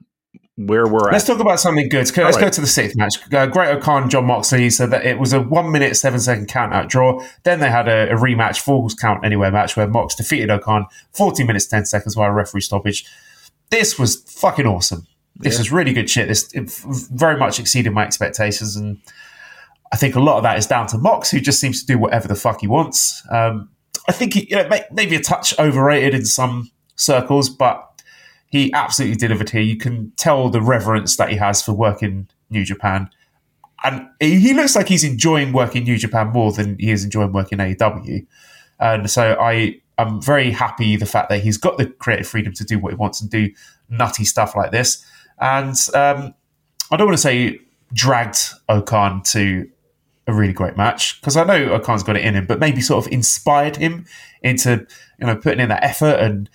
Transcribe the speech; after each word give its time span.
where 0.59 0.85
we're 0.87 1.09
Let's 1.09 1.23
at. 1.23 1.33
talk 1.33 1.39
about 1.39 1.59
something 1.59 1.87
good. 1.87 1.99
Let's 1.99 2.17
right. 2.17 2.37
go 2.37 2.49
to 2.49 2.61
the 2.61 2.67
sixth 2.67 2.97
match. 2.97 3.13
Uh, 3.31 3.47
Great-O-Khan, 3.47 4.09
Moxley 4.25 4.69
said 4.69 4.91
that 4.91 5.05
it 5.05 5.17
was 5.17 5.31
a 5.31 5.39
one 5.39 5.71
minute, 5.71 5.95
seven 5.95 6.19
second 6.19 6.49
count 6.49 6.73
out 6.73 6.89
draw. 6.89 7.23
Then 7.43 7.61
they 7.61 7.69
had 7.69 7.87
a, 7.87 8.11
a 8.11 8.15
rematch, 8.15 8.59
Falls 8.59 8.93
Count 8.93 9.23
Anywhere 9.23 9.51
match 9.51 9.77
where 9.77 9.87
Mox 9.87 10.15
defeated 10.15 10.49
O-Khan 10.49 10.85
14 11.13 11.47
minutes, 11.47 11.65
10 11.67 11.85
seconds 11.85 12.15
via 12.15 12.31
referee 12.31 12.61
stoppage. 12.61 13.05
This 13.69 13.97
was 13.97 14.17
fucking 14.23 14.67
awesome. 14.67 15.07
This 15.37 15.53
yeah. 15.53 15.59
was 15.59 15.71
really 15.71 15.93
good 15.93 16.09
shit. 16.09 16.27
This 16.27 16.51
very 17.09 17.37
much 17.37 17.57
exceeded 17.57 17.93
my 17.93 18.03
expectations. 18.03 18.75
And 18.75 18.97
I 19.93 19.95
think 19.95 20.15
a 20.15 20.19
lot 20.19 20.37
of 20.37 20.43
that 20.43 20.57
is 20.57 20.67
down 20.67 20.87
to 20.87 20.97
Mox, 20.97 21.31
who 21.31 21.39
just 21.39 21.61
seems 21.61 21.79
to 21.81 21.87
do 21.87 21.97
whatever 21.97 22.27
the 22.27 22.35
fuck 22.35 22.59
he 22.59 22.67
wants. 22.67 23.23
Um, 23.31 23.69
I 24.09 24.11
think 24.11 24.33
he, 24.33 24.49
you 24.49 24.57
know, 24.57 24.69
maybe 24.91 25.15
a 25.15 25.21
touch 25.21 25.57
overrated 25.57 26.13
in 26.15 26.25
some 26.25 26.69
circles, 26.97 27.47
but 27.49 27.88
he 28.49 28.73
absolutely 28.73 29.17
delivered 29.17 29.49
here. 29.49 29.61
You 29.61 29.77
can 29.77 30.11
tell 30.17 30.49
the 30.49 30.61
reverence 30.61 31.15
that 31.17 31.29
he 31.29 31.35
has 31.37 31.61
for 31.61 31.73
working 31.73 32.27
New 32.49 32.65
Japan. 32.65 33.09
And 33.83 34.07
he 34.19 34.53
looks 34.53 34.75
like 34.75 34.87
he's 34.87 35.03
enjoying 35.03 35.53
working 35.53 35.83
New 35.83 35.97
Japan 35.97 36.29
more 36.29 36.51
than 36.51 36.77
he 36.79 36.91
is 36.91 37.03
enjoying 37.03 37.31
working 37.31 37.59
AEW. 37.59 38.25
And 38.79 39.09
so 39.09 39.37
I 39.39 39.79
am 39.97 40.21
very 40.21 40.51
happy 40.51 40.95
the 40.95 41.05
fact 41.05 41.29
that 41.29 41.41
he's 41.41 41.57
got 41.57 41.77
the 41.77 41.85
creative 41.85 42.27
freedom 42.27 42.53
to 42.53 42.63
do 42.63 42.79
what 42.79 42.91
he 42.91 42.95
wants 42.95 43.21
and 43.21 43.29
do 43.29 43.49
nutty 43.89 44.25
stuff 44.25 44.55
like 44.55 44.71
this. 44.71 45.05
And 45.39 45.75
um, 45.93 46.33
I 46.91 46.97
don't 46.97 47.07
want 47.07 47.17
to 47.17 47.21
say 47.21 47.59
dragged 47.93 48.49
O-Khan 48.67 49.21
to 49.23 49.69
a 50.29 50.33
really 50.33 50.53
great 50.53 50.77
match 50.77 51.19
because 51.19 51.35
I 51.35 51.43
know 51.43 51.73
O-Khan's 51.73 52.03
got 52.03 52.15
it 52.15 52.23
in 52.23 52.35
him, 52.35 52.45
but 52.45 52.59
maybe 52.59 52.81
sort 52.81 53.05
of 53.05 53.11
inspired 53.11 53.75
him 53.75 54.05
into 54.41 54.87
you 55.19 55.27
know 55.27 55.35
putting 55.35 55.59
in 55.59 55.69
that 55.69 55.83
effort 55.83 56.19
and 56.19 56.49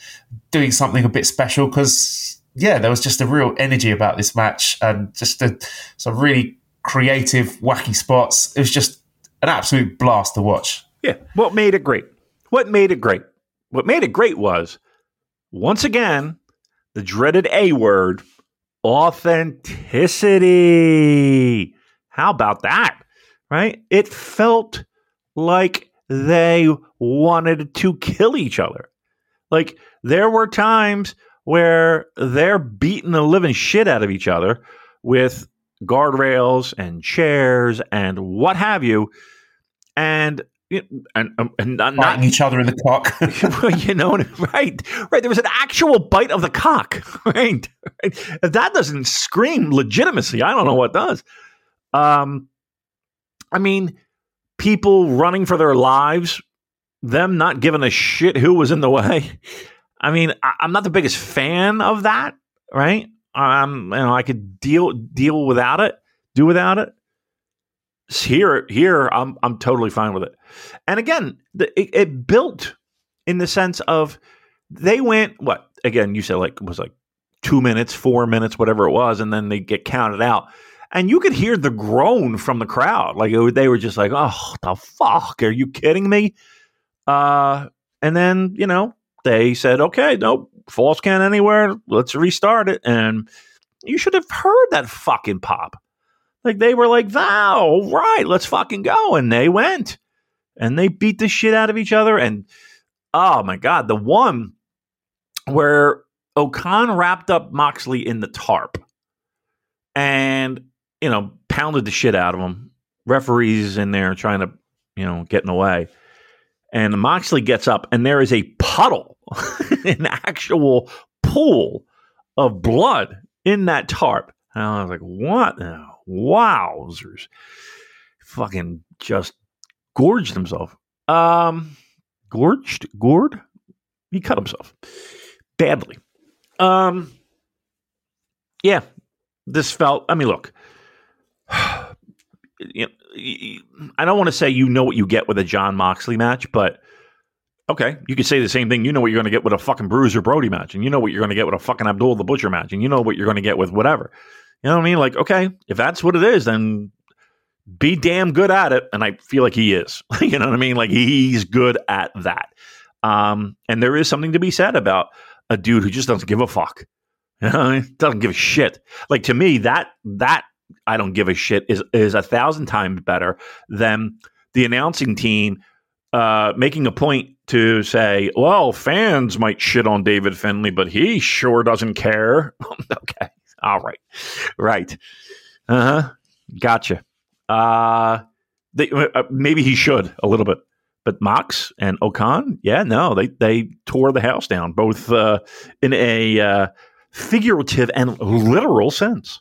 doing 0.51 0.70
something 0.70 1.05
a 1.05 1.09
bit 1.09 1.27
special 1.27 1.66
because 1.66 2.41
yeah, 2.55 2.79
there 2.79 2.91
was 2.91 3.01
just 3.01 3.20
a 3.20 3.27
real 3.27 3.55
energy 3.59 3.91
about 3.91 4.16
this 4.16 4.37
match 4.37 4.79
and 4.81 5.12
just 5.14 5.43
a, 5.43 5.59
some 5.97 6.18
really 6.18 6.57
creative, 6.85 7.49
wacky 7.59 7.95
spots. 7.95 8.57
It 8.57 8.61
was 8.61 8.70
just 8.70 9.01
an 9.43 9.49
absolute 9.49 9.99
blast 9.99 10.35
to 10.35 10.43
watch. 10.43 10.85
Yeah, 11.03 11.16
what 11.35 11.55
made 11.55 11.75
it 11.75 11.83
great? 11.83 12.05
What 12.51 12.68
made 12.68 12.93
it 12.93 13.01
great? 13.01 13.22
What 13.70 13.87
made 13.87 14.05
it 14.05 14.12
great 14.12 14.39
was 14.39 14.79
once 15.51 15.83
again 15.85 16.39
the 16.95 17.03
dreaded 17.03 17.49
A 17.51 17.72
word 17.72 18.22
authenticity. 18.85 21.75
How 22.09 22.31
about 22.31 22.62
that? 22.62 23.03
Right? 23.51 23.82
It 23.90 24.09
felt 24.09 24.84
like 25.36 25.90
they 26.09 26.68
wanted 26.99 27.74
to 27.74 27.97
kill 27.99 28.36
each 28.36 28.59
other. 28.59 28.88
Like 29.51 29.78
there 30.03 30.30
were 30.30 30.47
times 30.47 31.14
where 31.45 32.07
they're 32.16 32.59
beating 32.59 33.12
the 33.12 33.22
living 33.22 33.53
shit 33.53 33.86
out 33.86 34.03
of 34.03 34.11
each 34.11 34.28
other 34.28 34.64
with 35.03 35.47
guardrails 35.84 36.74
and 36.78 37.03
chairs 37.03 37.80
and 37.92 38.18
what 38.18 38.57
have 38.57 38.82
you. 38.82 39.11
And 39.97 40.42
and, 41.14 41.30
um, 41.38 41.51
and 41.59 41.76
not, 41.76 41.95
biting 41.95 42.24
each 42.24 42.40
other 42.40 42.59
in 42.59 42.66
the 42.66 42.74
cock. 42.74 43.14
you 43.86 43.95
know, 43.95 44.16
right, 44.53 44.82
right. 45.12 45.22
There 45.22 45.28
was 45.28 45.38
an 45.38 45.47
actual 45.47 46.01
bite 46.01 46.32
of 46.32 46.42
the 46.42 46.51
cock, 46.51 47.03
right? 47.34 47.68
If 48.03 48.40
that 48.42 48.74
doesn't 48.74 49.05
scream 49.07 49.70
legitimacy, 49.70 50.42
I 50.42 50.51
don't 50.53 50.64
know 50.64 50.74
what 50.74 50.92
does. 50.92 51.22
Um, 51.92 52.49
I 53.55 53.59
mean, 53.59 53.96
people 54.59 55.11
running 55.11 55.46
for 55.46 55.57
their 55.57 55.76
lives, 55.76 56.42
them 57.02 57.38
not 57.38 57.61
giving 57.61 57.84
a 57.84 57.90
shit 57.90 58.36
who 58.36 58.55
was 58.55 58.72
in 58.72 58.80
the 58.80 58.90
way. 58.90 59.38
I 60.00 60.11
mean, 60.11 60.34
I, 60.42 60.52
am 60.61 60.72
not 60.72 60.82
the 60.82 60.90
biggest 60.90 61.16
fan 61.16 61.80
of 61.80 62.02
that, 62.02 62.34
right? 62.72 63.07
Um, 63.34 63.92
you 63.92 63.98
know, 63.98 64.14
I 64.14 64.22
could 64.22 64.59
deal 64.59 64.92
deal 64.92 65.46
without 65.46 65.80
it, 65.80 65.94
do 66.34 66.46
without 66.46 66.78
it. 66.78 66.92
Here, 68.12 68.66
here, 68.68 69.07
I'm 69.07 69.38
I'm 69.42 69.59
totally 69.59 69.90
fine 69.90 70.12
with 70.12 70.24
it. 70.24 70.34
And 70.86 70.98
again, 70.98 71.38
the, 71.55 71.80
it, 71.80 71.94
it 71.94 72.26
built 72.26 72.74
in 73.26 73.38
the 73.38 73.46
sense 73.46 73.80
of 73.80 74.18
they 74.68 75.00
went 75.00 75.40
what 75.40 75.70
again? 75.84 76.14
You 76.14 76.22
said 76.22 76.34
like 76.36 76.61
was 76.61 76.78
like 76.78 76.92
two 77.42 77.61
minutes, 77.61 77.94
four 77.94 78.26
minutes, 78.26 78.59
whatever 78.59 78.86
it 78.86 78.92
was, 78.92 79.20
and 79.20 79.32
then 79.32 79.48
they 79.48 79.61
get 79.61 79.84
counted 79.84 80.20
out 80.20 80.48
and 80.95 81.11
you 81.11 81.18
could 81.18 81.32
hear 81.32 81.57
the 81.57 81.70
groan 81.70 82.38
from 82.38 82.61
the 82.61 82.66
crowd. 82.66 83.16
Like 83.16 83.32
it, 83.32 83.55
they 83.55 83.68
were 83.68 83.78
just 83.78 83.97
like, 83.97 84.12
"Oh, 84.14 84.55
the 84.62 84.76
fuck? 84.76 85.42
Are 85.42 85.51
you 85.51 85.66
kidding 85.66 86.09
me?" 86.09 86.34
Uh, 87.07 87.68
and 88.01 88.16
then 88.16 88.55
you 88.57 88.66
know 88.66 88.95
they 89.24 89.55
said, 89.55 89.80
"Okay, 89.80 90.16
no 90.16 90.49
falls 90.70 91.01
count 91.01 91.22
anywhere. 91.22 91.74
Let's 91.88 92.14
restart 92.14 92.68
it." 92.68 92.80
And 92.84 93.28
you 93.82 93.99
should 93.99 94.14
have 94.14 94.30
heard 94.30 94.68
that 94.70 94.88
fucking 94.88 95.40
pop. 95.40 95.76
Like 96.45 96.59
they 96.59 96.74
were 96.74 96.88
like, 96.88 97.12
"Wow, 97.12 97.90
right, 97.90 98.24
let's 98.26 98.47
fucking 98.47 98.82
go," 98.82 99.16
and 99.16 99.32
they 99.32 99.49
went 99.49 99.99
and 100.57 100.78
they 100.78 100.88
beat 100.88 101.18
the 101.18 101.28
shit 101.28 101.55
out 101.55 101.70
of 101.70 101.76
each 101.76 101.92
other. 101.92 102.18
And 102.18 102.45
oh 103.12 103.42
my 103.42 103.57
god, 103.57 103.88
the 103.88 103.97
one 103.97 104.53
where 105.47 106.03
O-Khan 106.36 106.97
wrapped 106.97 107.30
up 107.30 107.53
Moxley 107.53 108.07
in 108.07 108.20
the 108.20 108.28
tarp 108.28 108.78
and 109.95 110.64
you 111.05 111.11
know, 111.11 111.32
pounded 111.48 111.84
the 111.84 111.90
shit 111.90 112.14
out 112.14 112.34
of 112.34 112.40
him. 112.40 112.70
Referees 113.05 113.76
in 113.76 113.90
there 113.90 114.14
trying 114.14 114.40
to, 114.40 114.50
you 114.96 115.05
know, 115.05 115.26
get 115.28 115.42
in 115.42 115.46
the 115.46 115.52
way. 115.55 115.88
And 116.72 116.98
Moxley 116.98 117.42
gets 117.42 117.68
up, 117.68 117.86
and 117.92 118.07
there 118.07 118.22
is 118.22 118.32
a 118.32 118.42
puddle, 118.59 119.18
an 119.84 120.07
actual 120.07 120.90
pool 121.22 121.84
of 122.38 122.62
blood 122.62 123.18
in 123.44 123.66
that 123.66 123.86
tarp. 123.86 124.32
And 124.55 124.64
I 124.64 124.80
was 124.80 124.88
like, 124.88 125.00
what? 125.00 125.62
Oh, 125.62 125.90
wowzers. 126.09 127.28
Fucking 128.24 128.82
just 128.98 129.34
gorged 129.94 130.32
himself. 130.32 130.74
Um, 131.07 131.76
gorged? 132.30 132.86
Gored? 132.98 133.38
He 134.11 134.20
cut 134.20 134.38
himself 134.38 134.74
badly. 135.59 135.98
Um, 136.59 137.12
yeah, 138.62 138.80
this 139.46 139.70
felt, 139.70 140.07
I 140.09 140.14
mean, 140.14 140.28
look, 140.28 140.55
you 142.59 142.86
know, 142.86 143.90
I 143.98 144.05
don't 144.05 144.18
want 144.18 144.28
to 144.28 144.32
say 144.32 144.48
you 144.48 144.68
know 144.68 144.84
what 144.84 144.96
you 144.96 145.07
get 145.07 145.28
with 145.28 145.38
a 145.38 145.44
Jon 145.44 145.74
Moxley 145.74 146.16
match, 146.16 146.50
but 146.52 146.80
okay, 147.68 147.96
you 148.09 148.16
could 148.16 148.26
say 148.26 148.40
the 148.40 148.48
same 148.48 148.68
thing. 148.68 148.84
You 148.84 148.92
know 148.92 149.00
what 149.00 149.11
you're 149.11 149.16
going 149.16 149.24
to 149.24 149.30
get 149.30 149.44
with 149.44 149.52
a 149.52 149.59
fucking 149.59 149.88
Bruiser 149.88 150.20
Brody 150.20 150.48
match, 150.48 150.74
and 150.74 150.84
you 150.84 150.90
know 150.90 151.00
what 151.00 151.12
you're 151.12 151.20
going 151.20 151.30
to 151.30 151.34
get 151.34 151.46
with 151.46 151.55
a 151.55 151.59
fucking 151.59 151.86
Abdul 151.86 152.16
the 152.16 152.24
Butcher 152.24 152.50
match, 152.50 152.72
and 152.72 152.82
you 152.82 152.88
know 152.88 153.00
what 153.00 153.16
you're 153.16 153.26
going 153.26 153.36
to 153.36 153.42
get 153.42 153.59
with 153.59 153.70
whatever. 153.70 154.11
You 154.62 154.70
know 154.70 154.76
what 154.76 154.82
I 154.82 154.84
mean? 154.84 154.98
Like, 154.98 155.16
okay, 155.16 155.50
if 155.68 155.76
that's 155.76 156.02
what 156.02 156.16
it 156.16 156.22
is, 156.22 156.46
then 156.46 156.90
be 157.78 157.96
damn 157.96 158.32
good 158.32 158.50
at 158.50 158.72
it. 158.72 158.84
And 158.92 159.02
I 159.02 159.12
feel 159.12 159.42
like 159.42 159.55
he 159.55 159.74
is. 159.74 160.02
you 160.20 160.38
know 160.38 160.46
what 160.46 160.55
I 160.55 160.59
mean? 160.59 160.76
Like 160.76 160.90
he's 160.90 161.44
good 161.44 161.78
at 161.88 162.12
that. 162.22 162.48
Um, 163.02 163.57
and 163.68 163.82
there 163.82 163.96
is 163.96 164.09
something 164.09 164.32
to 164.32 164.38
be 164.38 164.50
said 164.50 164.76
about 164.76 165.09
a 165.50 165.57
dude 165.57 165.82
who 165.82 165.90
just 165.90 166.09
doesn't 166.09 166.28
give 166.28 166.40
a 166.40 166.46
fuck. 166.46 166.86
Doesn't 167.40 168.20
give 168.20 168.30
a 168.30 168.34
shit. 168.34 168.78
Like 169.11 169.24
to 169.24 169.34
me, 169.34 169.59
that 169.59 169.88
that 170.05 170.44
I 170.87 170.97
don't 170.97 171.12
give 171.12 171.29
a 171.29 171.35
shit 171.35 171.67
is 171.69 171.83
is 171.93 172.15
a 172.15 172.23
thousand 172.23 172.67
times 172.67 173.01
better 173.01 173.39
than 173.69 174.19
the 174.55 174.65
announcing 174.65 175.17
team 175.17 175.62
uh, 176.15 176.53
making 176.57 176.87
a 176.87 176.93
point 176.93 177.31
to 177.49 177.83
say, 177.83 178.31
well, 178.37 178.73
fans 178.73 179.37
might 179.37 179.61
shit 179.61 179.87
on 179.87 180.05
David 180.05 180.39
Finlay, 180.39 180.71
but 180.71 180.89
he 180.89 181.19
sure 181.19 181.65
doesn't 181.65 181.95
care. 181.95 182.55
okay. 182.93 183.29
All 183.62 183.81
right. 183.81 183.99
Right. 184.57 184.97
Uh 185.69 186.03
huh. 186.03 186.11
Gotcha. 186.61 187.03
Uh, 187.49 188.21
they, 188.75 188.91
uh, 188.91 189.25
maybe 189.29 189.62
he 189.62 189.75
should 189.75 190.15
a 190.23 190.29
little 190.29 190.47
bit. 190.47 190.59
But 191.05 191.21
Mox 191.21 191.73
and 191.79 191.99
O-Khan, 192.01 192.59
yeah, 192.62 192.83
no, 192.83 193.15
they, 193.15 193.27
they 193.27 193.71
tore 193.85 194.11
the 194.11 194.23
house 194.23 194.47
down, 194.47 194.73
both 194.73 195.12
uh, 195.12 195.41
in 195.83 195.93
a 195.93 196.41
uh, 196.41 196.67
figurative 197.11 197.91
and 197.95 198.19
literal 198.21 198.91
sense 198.91 199.41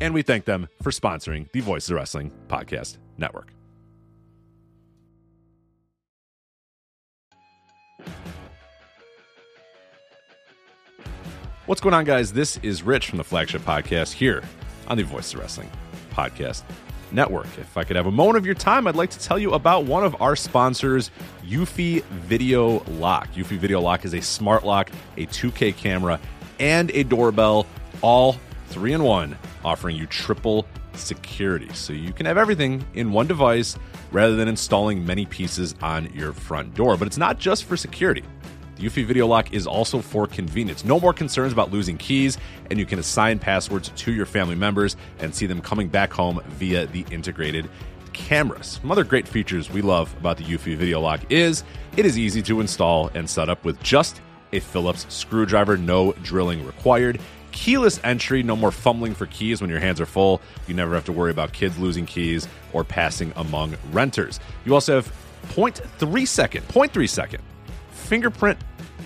And 0.00 0.14
we 0.14 0.22
thank 0.22 0.44
them 0.44 0.68
for 0.80 0.90
sponsoring 0.90 1.50
the 1.52 1.60
Voices 1.60 1.90
of 1.90 1.96
Wrestling 1.96 2.30
Podcast 2.48 2.98
Network. 3.16 3.52
What's 11.66 11.82
going 11.82 11.94
on, 11.94 12.04
guys? 12.04 12.32
This 12.32 12.58
is 12.62 12.82
Rich 12.82 13.08
from 13.08 13.18
the 13.18 13.24
flagship 13.24 13.60
podcast 13.62 14.12
here 14.12 14.42
on 14.86 14.96
the 14.96 15.04
Voices 15.04 15.34
of 15.34 15.40
Wrestling 15.40 15.70
Podcast 16.12 16.62
Network. 17.12 17.46
If 17.58 17.76
I 17.76 17.84
could 17.84 17.96
have 17.96 18.06
a 18.06 18.10
moment 18.10 18.38
of 18.38 18.46
your 18.46 18.54
time, 18.54 18.86
I'd 18.86 18.96
like 18.96 19.10
to 19.10 19.18
tell 19.18 19.38
you 19.38 19.52
about 19.52 19.84
one 19.84 20.02
of 20.02 20.18
our 20.22 20.34
sponsors, 20.34 21.10
Eufy 21.44 22.02
Video 22.04 22.82
Lock. 22.84 23.28
Eufy 23.32 23.58
Video 23.58 23.80
Lock 23.80 24.04
is 24.04 24.14
a 24.14 24.22
smart 24.22 24.64
lock, 24.64 24.90
a 25.18 25.26
2K 25.26 25.76
camera, 25.76 26.18
and 26.58 26.90
a 26.92 27.02
doorbell, 27.02 27.66
all 28.00 28.36
three 28.68 28.92
in 28.92 29.02
one, 29.02 29.36
offering 29.64 29.96
you 29.96 30.06
triple 30.06 30.66
security. 30.94 31.72
So 31.72 31.92
you 31.92 32.12
can 32.12 32.26
have 32.26 32.38
everything 32.38 32.84
in 32.94 33.12
one 33.12 33.26
device 33.26 33.76
rather 34.10 34.36
than 34.36 34.48
installing 34.48 35.04
many 35.04 35.26
pieces 35.26 35.74
on 35.82 36.12
your 36.14 36.32
front 36.32 36.74
door. 36.74 36.96
But 36.96 37.06
it's 37.06 37.18
not 37.18 37.38
just 37.38 37.64
for 37.64 37.76
security. 37.76 38.24
The 38.76 38.86
Eufy 38.86 39.04
Video 39.04 39.26
Lock 39.26 39.52
is 39.52 39.66
also 39.66 40.00
for 40.00 40.26
convenience. 40.26 40.84
No 40.84 41.00
more 41.00 41.12
concerns 41.12 41.52
about 41.52 41.72
losing 41.72 41.98
keys, 41.98 42.38
and 42.70 42.78
you 42.78 42.86
can 42.86 43.00
assign 43.00 43.40
passwords 43.40 43.90
to 43.96 44.12
your 44.12 44.26
family 44.26 44.54
members 44.54 44.96
and 45.18 45.34
see 45.34 45.46
them 45.46 45.60
coming 45.60 45.88
back 45.88 46.12
home 46.12 46.40
via 46.46 46.86
the 46.86 47.04
integrated 47.10 47.68
cameras. 48.12 48.78
Some 48.80 48.92
other 48.92 49.04
great 49.04 49.26
features 49.26 49.70
we 49.70 49.82
love 49.82 50.14
about 50.18 50.36
the 50.36 50.44
Eufy 50.44 50.76
Video 50.76 51.00
Lock 51.00 51.20
is 51.30 51.64
it 51.96 52.06
is 52.06 52.18
easy 52.18 52.42
to 52.42 52.60
install 52.60 53.10
and 53.14 53.28
set 53.28 53.48
up 53.48 53.64
with 53.64 53.80
just 53.82 54.20
a 54.52 54.60
Phillips 54.60 55.06
screwdriver, 55.08 55.76
no 55.76 56.12
drilling 56.22 56.64
required. 56.64 57.20
Keyless 57.58 57.98
entry, 58.04 58.44
no 58.44 58.54
more 58.54 58.70
fumbling 58.70 59.16
for 59.16 59.26
keys 59.26 59.60
when 59.60 59.68
your 59.68 59.80
hands 59.80 60.00
are 60.00 60.06
full. 60.06 60.40
You 60.68 60.74
never 60.74 60.94
have 60.94 61.04
to 61.06 61.12
worry 61.12 61.32
about 61.32 61.52
kids 61.52 61.76
losing 61.76 62.06
keys 62.06 62.46
or 62.72 62.84
passing 62.84 63.32
among 63.34 63.74
renters. 63.90 64.38
You 64.64 64.74
also 64.74 64.94
have 64.94 65.12
0.3 65.48 66.28
second, 66.28 66.68
0.3 66.68 67.08
second 67.08 67.42
fingerprint 67.90 68.58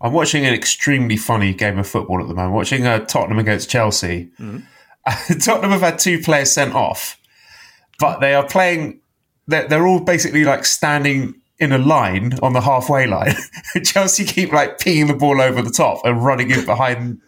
I'm 0.00 0.12
watching 0.12 0.46
an 0.46 0.54
extremely 0.54 1.16
funny 1.16 1.52
game 1.54 1.78
of 1.78 1.86
football 1.86 2.20
at 2.20 2.28
the 2.28 2.34
moment. 2.34 2.54
Watching 2.54 2.86
uh, 2.86 3.00
Tottenham 3.00 3.38
against 3.38 3.70
Chelsea. 3.70 4.30
Mm-hmm. 4.38 5.38
Tottenham 5.40 5.70
have 5.70 5.80
had 5.80 5.98
two 5.98 6.20
players 6.20 6.52
sent 6.52 6.74
off, 6.74 7.18
but 7.98 8.20
they 8.20 8.34
are 8.34 8.46
playing. 8.46 9.00
They're, 9.46 9.66
they're 9.66 9.86
all 9.86 10.00
basically 10.00 10.44
like 10.44 10.64
standing 10.64 11.34
in 11.58 11.72
a 11.72 11.78
line 11.78 12.38
on 12.42 12.52
the 12.52 12.60
halfway 12.60 13.06
line. 13.06 13.34
Chelsea 13.84 14.24
keep 14.24 14.52
like 14.52 14.78
peeing 14.78 15.08
the 15.08 15.14
ball 15.14 15.40
over 15.40 15.62
the 15.62 15.70
top 15.70 16.04
and 16.04 16.24
running 16.24 16.50
in 16.50 16.64
behind 16.64 17.20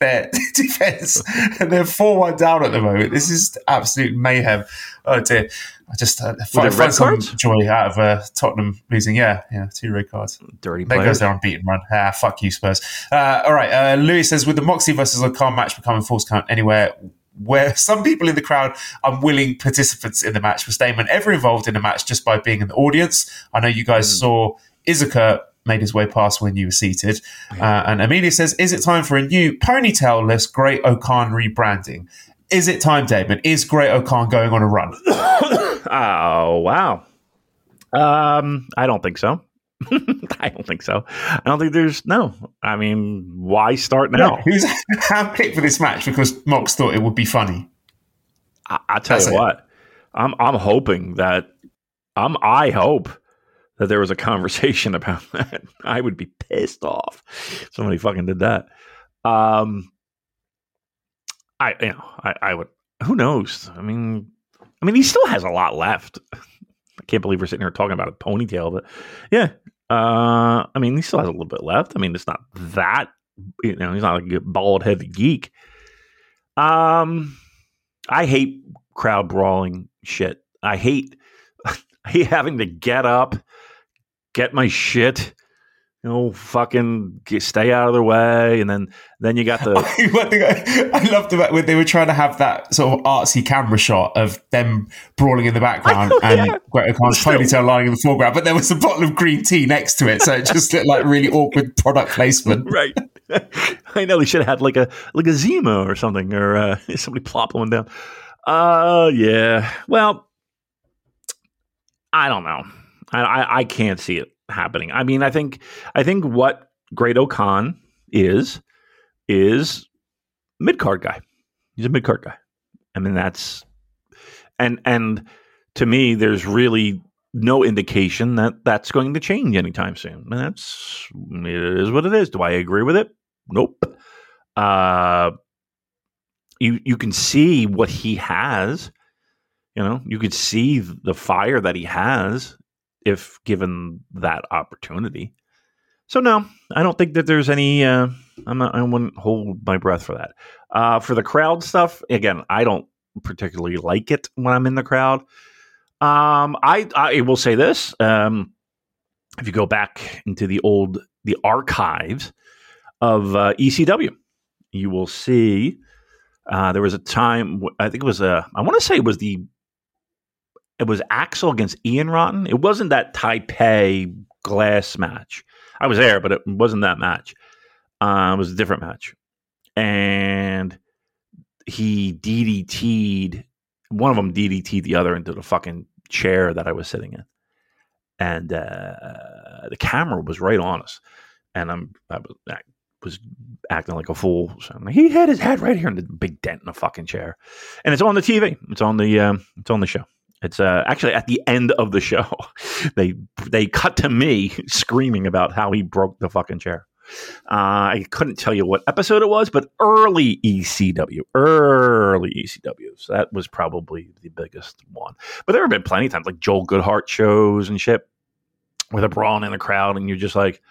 their 0.00 0.30
defense, 0.54 1.22
and 1.60 1.70
they're 1.70 1.84
four 1.84 2.18
one 2.18 2.36
down 2.36 2.64
at 2.64 2.72
the 2.72 2.80
moment. 2.80 3.12
This 3.12 3.30
is 3.30 3.56
absolute 3.68 4.14
mayhem. 4.16 4.64
Oh 5.04 5.20
dear. 5.20 5.50
I 5.90 5.96
just 5.96 6.20
uh, 6.20 6.34
find, 6.46 6.72
find 6.72 6.92
some 6.92 7.20
joy 7.20 7.68
out 7.68 7.92
of 7.92 7.98
uh, 7.98 8.22
Tottenham 8.34 8.80
losing. 8.90 9.16
Yeah, 9.16 9.42
yeah, 9.52 9.68
two 9.72 9.92
red 9.92 10.10
cards. 10.10 10.40
Dirty. 10.60 10.84
There 10.84 11.04
goes 11.04 11.20
their 11.20 11.30
unbeaten 11.30 11.64
run. 11.66 11.80
Ah, 11.92 12.10
fuck 12.10 12.42
you, 12.42 12.50
Spurs. 12.50 12.80
Uh, 13.12 13.42
all 13.44 13.52
right. 13.52 13.70
Uh, 13.70 13.96
Louis 13.96 14.22
says 14.22 14.46
with 14.46 14.56
the 14.56 14.62
Moxie 14.62 14.92
versus 14.92 15.22
O-Khan 15.22 15.54
match 15.54 15.76
becoming 15.76 16.02
falls 16.02 16.24
count 16.24 16.46
anywhere 16.48 16.94
where 17.42 17.74
some 17.76 18.02
people 18.02 18.28
in 18.28 18.34
the 18.34 18.42
crowd 18.42 18.76
are 19.02 19.20
willing 19.20 19.56
participants 19.58 20.22
in 20.22 20.32
the 20.32 20.40
match, 20.40 20.66
was 20.66 20.78
Damon 20.78 21.06
ever 21.10 21.32
involved 21.32 21.68
in 21.68 21.76
a 21.76 21.80
match 21.80 22.06
just 22.06 22.24
by 22.24 22.38
being 22.38 22.60
in 22.60 22.68
the 22.68 22.74
audience? 22.74 23.30
I 23.52 23.60
know 23.60 23.68
you 23.68 23.84
guys 23.84 24.08
mm. 24.08 24.18
saw 24.18 24.56
Iizuka 24.86 25.40
made 25.66 25.80
his 25.80 25.94
way 25.94 26.06
past 26.06 26.40
when 26.40 26.56
you 26.56 26.66
were 26.66 26.72
seated. 26.72 27.20
Uh, 27.58 27.84
and 27.86 28.02
Amelia 28.02 28.30
says, 28.30 28.54
Is 28.54 28.72
it 28.72 28.82
time 28.82 29.02
for 29.02 29.16
a 29.16 29.22
new 29.22 29.56
ponytail-less 29.58 30.46
Great-O-Khan 30.46 31.30
rebranding? 31.32 32.06
Is 32.50 32.68
it 32.68 32.80
time, 32.80 33.06
Damon? 33.06 33.40
Is 33.44 33.64
Great-O-Khan 33.64 34.28
going 34.28 34.50
on 34.50 34.62
a 34.62 34.66
run? 34.66 34.94
oh, 35.06 36.58
wow. 36.58 37.04
Um, 37.92 38.68
I 38.76 38.86
don't 38.86 39.02
think 39.02 39.18
so. 39.18 39.40
I 40.40 40.48
don't 40.48 40.66
think 40.66 40.82
so. 40.82 41.04
I 41.08 41.40
don't 41.44 41.58
think 41.58 41.72
there's 41.72 42.06
no. 42.06 42.34
I 42.62 42.76
mean, 42.76 43.30
why 43.34 43.74
start 43.74 44.12
now? 44.12 44.42
Was 44.46 44.64
handpicked 45.00 45.54
for 45.54 45.60
this 45.60 45.80
match 45.80 46.04
because 46.04 46.44
Mox 46.46 46.74
thought 46.74 46.94
it 46.94 47.02
would 47.02 47.14
be 47.14 47.24
funny. 47.24 47.68
I, 48.68 48.78
I 48.88 48.98
tell 48.98 49.18
That's 49.18 49.30
you 49.30 49.36
it. 49.36 49.38
what, 49.38 49.66
I'm 50.14 50.34
I'm 50.38 50.54
hoping 50.54 51.14
that 51.14 51.48
I'm 52.16 52.36
I 52.40 52.70
hope 52.70 53.10
that 53.78 53.88
there 53.88 54.00
was 54.00 54.10
a 54.10 54.16
conversation 54.16 54.94
about 54.94 55.22
that. 55.32 55.62
I 55.82 56.00
would 56.00 56.16
be 56.16 56.26
pissed 56.26 56.84
off. 56.84 57.22
Somebody 57.72 57.98
fucking 57.98 58.26
did 58.26 58.38
that. 58.40 58.66
Um, 59.24 59.90
I 61.64 61.74
you 61.80 61.92
know 61.92 62.04
I, 62.22 62.34
I 62.42 62.54
would. 62.54 62.68
Who 63.04 63.14
knows? 63.14 63.70
I 63.76 63.82
mean, 63.82 64.30
I 64.82 64.86
mean, 64.86 64.94
he 64.94 65.02
still 65.02 65.26
has 65.26 65.44
a 65.44 65.50
lot 65.50 65.76
left. 65.76 66.18
I 66.34 67.04
can't 67.06 67.22
believe 67.22 67.40
we're 67.40 67.46
sitting 67.46 67.62
here 67.62 67.70
talking 67.70 67.92
about 67.92 68.08
a 68.08 68.12
ponytail, 68.12 68.72
but 68.72 68.84
yeah. 69.30 69.50
Uh, 69.90 70.66
I 70.74 70.78
mean, 70.78 70.96
he 70.96 71.02
still 71.02 71.18
has 71.18 71.28
a 71.28 71.30
little 71.30 71.44
bit 71.44 71.62
left. 71.62 71.92
I 71.94 72.00
mean, 72.00 72.14
it's 72.14 72.26
not 72.26 72.40
that 72.54 73.10
you 73.62 73.76
know, 73.76 73.92
he's 73.92 74.02
not 74.02 74.22
like 74.22 74.32
a 74.32 74.40
bald 74.40 74.82
headed 74.82 75.14
geek. 75.14 75.50
Um, 76.56 77.36
I 78.08 78.26
hate 78.26 78.62
crowd 78.94 79.28
brawling 79.28 79.88
shit. 80.04 80.42
I 80.62 80.76
hate 80.76 81.16
I 81.66 81.76
hate 82.06 82.26
having 82.26 82.58
to 82.58 82.66
get 82.66 83.06
up, 83.06 83.36
get 84.34 84.54
my 84.54 84.68
shit, 84.68 85.34
you 86.04 86.10
know, 86.10 86.32
fucking 86.32 87.22
get, 87.24 87.42
stay 87.42 87.72
out 87.72 87.88
of 87.88 87.94
their 87.94 88.02
way, 88.02 88.60
and 88.60 88.68
then 88.68 88.92
then 89.20 89.38
you 89.38 89.44
got 89.44 89.64
the. 89.64 89.72
I 90.92 91.02
loved 91.10 91.32
about 91.32 91.54
when 91.54 91.64
they 91.64 91.74
were 91.74 91.84
trying 91.84 92.08
to 92.08 92.12
have 92.12 92.36
that 92.36 92.74
sort 92.74 93.00
of 93.00 93.06
artsy 93.06 93.44
camera 93.44 93.78
shot 93.78 94.14
of 94.14 94.38
them 94.50 94.88
brawling 95.16 95.46
in 95.46 95.54
the 95.54 95.60
background 95.60 96.10
know, 96.10 96.20
and 96.22 96.46
yeah. 96.46 96.58
Great-O-Khan's 96.70 97.24
ponytail 97.24 97.64
lying 97.64 97.86
in 97.86 97.92
the 97.92 98.00
foreground, 98.02 98.34
but 98.34 98.44
there 98.44 98.54
was 98.54 98.70
a 98.70 98.74
bottle 98.74 99.02
of 99.02 99.14
green 99.14 99.42
tea 99.42 99.64
next 99.64 99.94
to 99.94 100.06
it, 100.06 100.20
so 100.20 100.34
it 100.34 100.44
just 100.52 100.74
looked 100.74 100.86
like 100.86 101.06
really 101.06 101.30
awkward 101.30 101.74
product 101.78 102.10
placement. 102.10 102.70
right. 102.70 102.94
I 103.94 104.04
know 104.04 104.18
they 104.18 104.26
should 104.26 104.42
have 104.42 104.48
had 104.48 104.60
like 104.60 104.76
a 104.76 104.90
like 105.14 105.26
a 105.26 105.32
Zima 105.32 105.84
or 105.88 105.96
something, 105.96 106.34
or 106.34 106.54
uh, 106.54 106.78
somebody 106.96 107.24
plop 107.24 107.54
one 107.54 107.70
down. 107.70 107.88
Uh, 108.46 109.10
yeah. 109.14 109.72
Well, 109.88 110.28
I 112.12 112.28
don't 112.28 112.44
know. 112.44 112.62
I, 113.10 113.22
I, 113.22 113.56
I 113.60 113.64
can't 113.64 113.98
see 113.98 114.18
it 114.18 114.33
happening. 114.48 114.92
I 114.92 115.04
mean, 115.04 115.22
I 115.22 115.30
think 115.30 115.60
I 115.94 116.02
think 116.02 116.24
what 116.24 116.68
Great-O-Khan 116.94 117.78
is 118.12 118.60
is 119.28 119.88
mid 120.60 120.78
card 120.78 121.02
guy. 121.02 121.20
He's 121.74 121.86
a 121.86 121.90
mid 121.90 122.04
card 122.04 122.22
guy. 122.22 122.36
I 122.94 123.00
mean, 123.00 123.14
that's 123.14 123.64
and 124.58 124.80
and 124.84 125.28
to 125.76 125.86
me, 125.86 126.14
there's 126.14 126.46
really 126.46 127.02
no 127.32 127.64
indication 127.64 128.36
that 128.36 128.64
that's 128.64 128.92
going 128.92 129.14
to 129.14 129.20
change 129.20 129.56
anytime 129.56 129.96
soon. 129.96 130.26
And 130.30 130.40
that's 130.40 131.08
it 131.12 131.80
is 131.80 131.90
what 131.90 132.06
it 132.06 132.14
is. 132.14 132.30
Do 132.30 132.42
I 132.42 132.50
agree 132.50 132.84
with 132.84 132.96
it? 132.96 133.08
Nope. 133.48 133.84
Uh, 134.56 135.32
you 136.60 136.78
you 136.84 136.96
can 136.96 137.12
see 137.12 137.66
what 137.66 137.88
he 137.88 138.14
has. 138.16 138.92
You 139.74 139.82
know, 139.82 140.00
you 140.06 140.20
could 140.20 140.32
see 140.32 140.78
the 140.78 141.14
fire 141.14 141.60
that 141.60 141.74
he 141.74 141.82
has 141.82 142.56
if 143.04 143.38
given 143.44 144.00
that 144.14 144.44
opportunity. 144.50 145.34
So 146.06 146.20
no, 146.20 146.44
I 146.74 146.82
don't 146.82 146.96
think 146.96 147.14
that 147.14 147.26
there's 147.26 147.48
any. 147.48 147.84
Uh, 147.84 148.08
I'm 148.46 148.58
not, 148.58 148.74
I 148.74 148.82
wouldn't 148.82 149.16
hold 149.16 149.66
my 149.66 149.78
breath 149.78 150.04
for 150.04 150.16
that. 150.16 150.32
Uh, 150.70 151.00
for 151.00 151.14
the 151.14 151.22
crowd 151.22 151.62
stuff, 151.62 152.02
again, 152.10 152.42
I 152.50 152.64
don't 152.64 152.86
particularly 153.22 153.76
like 153.76 154.10
it 154.10 154.28
when 154.34 154.54
I'm 154.54 154.66
in 154.66 154.74
the 154.74 154.82
crowd. 154.82 155.20
Um, 156.00 156.56
I 156.62 156.88
I 156.94 157.20
will 157.22 157.36
say 157.36 157.54
this: 157.54 157.94
um, 158.00 158.52
if 159.38 159.46
you 159.46 159.52
go 159.52 159.66
back 159.66 160.22
into 160.26 160.46
the 160.46 160.60
old 160.60 160.98
the 161.24 161.36
archives 161.42 162.32
of 163.00 163.34
uh, 163.34 163.54
ECW, 163.54 164.10
you 164.72 164.90
will 164.90 165.06
see 165.06 165.78
uh, 166.50 166.72
there 166.72 166.82
was 166.82 166.94
a 166.94 166.98
time. 166.98 167.62
I 167.78 167.88
think 167.88 168.02
it 168.02 168.06
was 168.06 168.20
a. 168.20 168.46
I 168.54 168.60
want 168.60 168.78
to 168.78 168.84
say 168.84 168.96
it 168.96 169.04
was 169.04 169.18
the 169.18 169.38
it 170.78 170.86
was 170.86 171.00
Axl 171.10 171.52
against 171.52 171.76
Ian 171.84 172.10
Rotten. 172.10 172.46
It 172.46 172.60
wasn't 172.60 172.90
that 172.90 173.14
Taipei 173.14 174.24
glass 174.42 174.98
match. 174.98 175.44
I 175.80 175.86
was 175.86 175.98
there, 175.98 176.20
but 176.20 176.32
it 176.32 176.46
wasn't 176.46 176.82
that 176.82 176.98
match. 176.98 177.34
Uh, 178.00 178.32
it 178.34 178.38
was 178.38 178.52
a 178.52 178.56
different 178.56 178.82
match. 178.82 179.14
And 179.76 180.78
he 181.66 182.12
DDT'd 182.12 183.44
one 183.90 184.10
of 184.10 184.16
them 184.16 184.32
DDT'd 184.32 184.84
the 184.84 184.96
other 184.96 185.14
into 185.14 185.32
the 185.32 185.42
fucking 185.42 185.86
chair 186.08 186.52
that 186.52 186.66
I 186.66 186.72
was 186.72 186.88
sitting 186.88 187.12
in. 187.12 187.24
And 188.18 188.52
uh, 188.52 189.68
the 189.68 189.76
camera 189.78 190.20
was 190.20 190.40
right 190.40 190.58
on 190.58 190.82
us. 190.82 191.00
And 191.54 191.70
I'm 191.70 191.92
I 192.10 192.18
was, 192.18 192.36
I 192.50 192.58
was 193.02 193.18
acting 193.70 193.94
like 193.94 194.08
a 194.08 194.14
fool. 194.14 194.54
So 194.60 194.78
he 194.90 195.10
had 195.10 195.28
his 195.28 195.38
head 195.38 195.60
right 195.60 195.76
here 195.76 195.88
in 195.88 195.94
the 195.94 196.02
big 196.02 196.40
dent 196.42 196.62
in 196.62 196.66
the 196.66 196.72
fucking 196.72 197.06
chair. 197.06 197.36
And 197.84 197.92
it's 197.92 198.02
on 198.02 198.14
the 198.14 198.20
TV. 198.20 198.56
It's 198.70 198.82
on 198.82 198.96
the 198.96 199.20
um, 199.20 199.46
it's 199.56 199.70
on 199.70 199.80
the 199.80 199.86
show. 199.86 200.04
It's 200.44 200.60
uh, 200.60 200.84
actually 200.86 201.14
at 201.14 201.26
the 201.26 201.40
end 201.46 201.72
of 201.72 201.90
the 201.92 202.00
show. 202.00 202.30
they 202.96 203.14
they 203.50 203.66
cut 203.66 203.96
to 203.98 204.10
me 204.10 204.50
screaming 204.66 205.26
about 205.26 205.52
how 205.52 205.72
he 205.72 205.82
broke 205.82 206.18
the 206.18 206.28
fucking 206.28 206.58
chair. 206.58 206.86
Uh, 207.50 207.92
I 207.92 208.06
couldn't 208.10 208.36
tell 208.36 208.54
you 208.54 208.64
what 208.64 208.82
episode 208.86 209.22
it 209.22 209.28
was, 209.28 209.50
but 209.50 209.70
early 209.80 210.38
ECW, 210.44 211.20
early 211.34 212.30
ECW. 212.30 212.88
So 212.96 213.12
that 213.12 213.32
was 213.32 213.46
probably 213.46 214.10
the 214.22 214.30
biggest 214.30 214.82
one. 214.92 215.14
But 215.44 215.52
there 215.52 215.62
have 215.62 215.70
been 215.70 215.82
plenty 215.82 216.06
of 216.06 216.12
times, 216.12 216.26
like 216.26 216.40
Joel 216.40 216.66
Goodhart 216.66 217.08
shows 217.08 217.68
and 217.68 217.80
shit, 217.80 218.08
with 218.90 219.04
a 219.04 219.08
brawl 219.08 219.42
in 219.42 219.50
the 219.50 219.58
crowd, 219.58 219.96
and 219.96 220.08
you're 220.08 220.18
just 220.18 220.36
like, 220.36 220.62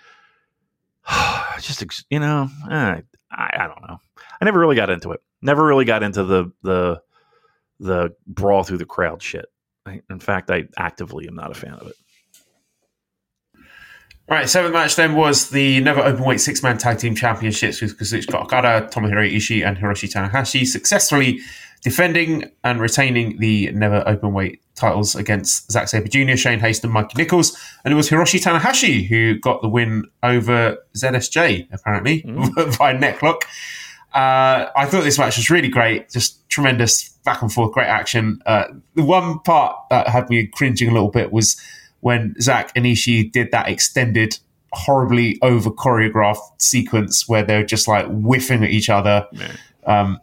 just 1.59 1.83
you 2.09 2.19
know, 2.19 2.49
I, 2.67 3.03
I, 3.31 3.49
I 3.59 3.67
don't 3.67 3.87
know. 3.87 3.99
I 4.41 4.45
never 4.45 4.59
really 4.59 4.75
got 4.75 4.89
into 4.89 5.11
it. 5.11 5.21
Never 5.41 5.65
really 5.65 5.85
got 5.85 6.03
into 6.03 6.23
the 6.23 6.51
the 6.61 7.01
the 7.79 8.15
brawl 8.27 8.63
through 8.63 8.77
the 8.77 8.85
crowd 8.85 9.21
shit. 9.21 9.45
I, 9.85 10.01
in 10.09 10.19
fact, 10.19 10.49
I 10.49 10.65
actively 10.77 11.27
am 11.27 11.35
not 11.35 11.51
a 11.51 11.53
fan 11.53 11.73
of 11.73 11.87
it. 11.87 11.95
All 14.29 14.37
right, 14.37 14.49
seventh 14.49 14.73
match 14.73 14.95
then 14.95 15.15
was 15.15 15.49
the 15.49 15.81
Never 15.81 16.01
Openweight 16.01 16.39
Six 16.39 16.63
Man 16.63 16.77
Tag 16.77 16.97
Team 16.97 17.13
Championships 17.13 17.81
with 17.81 17.99
Kazuchika 17.99 18.41
Okada, 18.41 18.87
Tomohiro 18.89 19.29
Ishii, 19.29 19.67
and 19.67 19.77
Hiroshi 19.77 20.09
Tanahashi 20.09 20.65
successfully 20.65 21.41
defending 21.81 22.49
and 22.63 22.79
retaining 22.79 23.37
the 23.39 23.69
Never 23.73 24.01
Openweight 24.07 24.59
titles 24.75 25.15
against 25.15 25.69
Zack 25.69 25.89
Sabre 25.89 26.07
Jr., 26.07 26.37
Shane 26.37 26.59
Haste, 26.59 26.85
and 26.85 26.93
Mikey 26.93 27.15
Nichols. 27.17 27.57
And 27.83 27.91
it 27.91 27.95
was 27.95 28.09
Hiroshi 28.09 28.41
Tanahashi 28.41 29.05
who 29.05 29.37
got 29.39 29.61
the 29.61 29.67
win 29.67 30.05
over 30.23 30.77
ZSJ, 30.97 31.67
apparently, 31.73 32.21
mm. 32.21 32.77
by 32.79 32.95
necklock. 32.95 33.41
Uh, 34.13 34.69
I 34.75 34.85
thought 34.85 35.03
this 35.03 35.17
match 35.17 35.37
was 35.37 35.49
really 35.49 35.69
great, 35.69 36.09
just 36.11 36.47
tremendous 36.49 37.09
back 37.25 37.41
and 37.41 37.51
forth, 37.51 37.71
great 37.71 37.87
action. 37.87 38.41
Uh, 38.45 38.65
the 38.95 39.03
one 39.03 39.39
part 39.39 39.75
that 39.89 40.07
had 40.07 40.29
me 40.29 40.45
cringing 40.47 40.89
a 40.89 40.93
little 40.93 41.09
bit 41.09 41.31
was 41.31 41.59
when 42.01 42.35
Zack 42.39 42.71
and 42.75 42.85
Ishii 42.85 43.31
did 43.31 43.51
that 43.51 43.69
extended, 43.69 44.37
horribly 44.73 45.39
over 45.41 45.69
choreographed 45.71 46.61
sequence 46.61 47.27
where 47.27 47.43
they're 47.43 47.65
just 47.65 47.87
like 47.87 48.05
whiffing 48.07 48.63
at 48.63 48.69
each 48.69 48.89
other. 48.89 49.25
Um, 49.85 50.19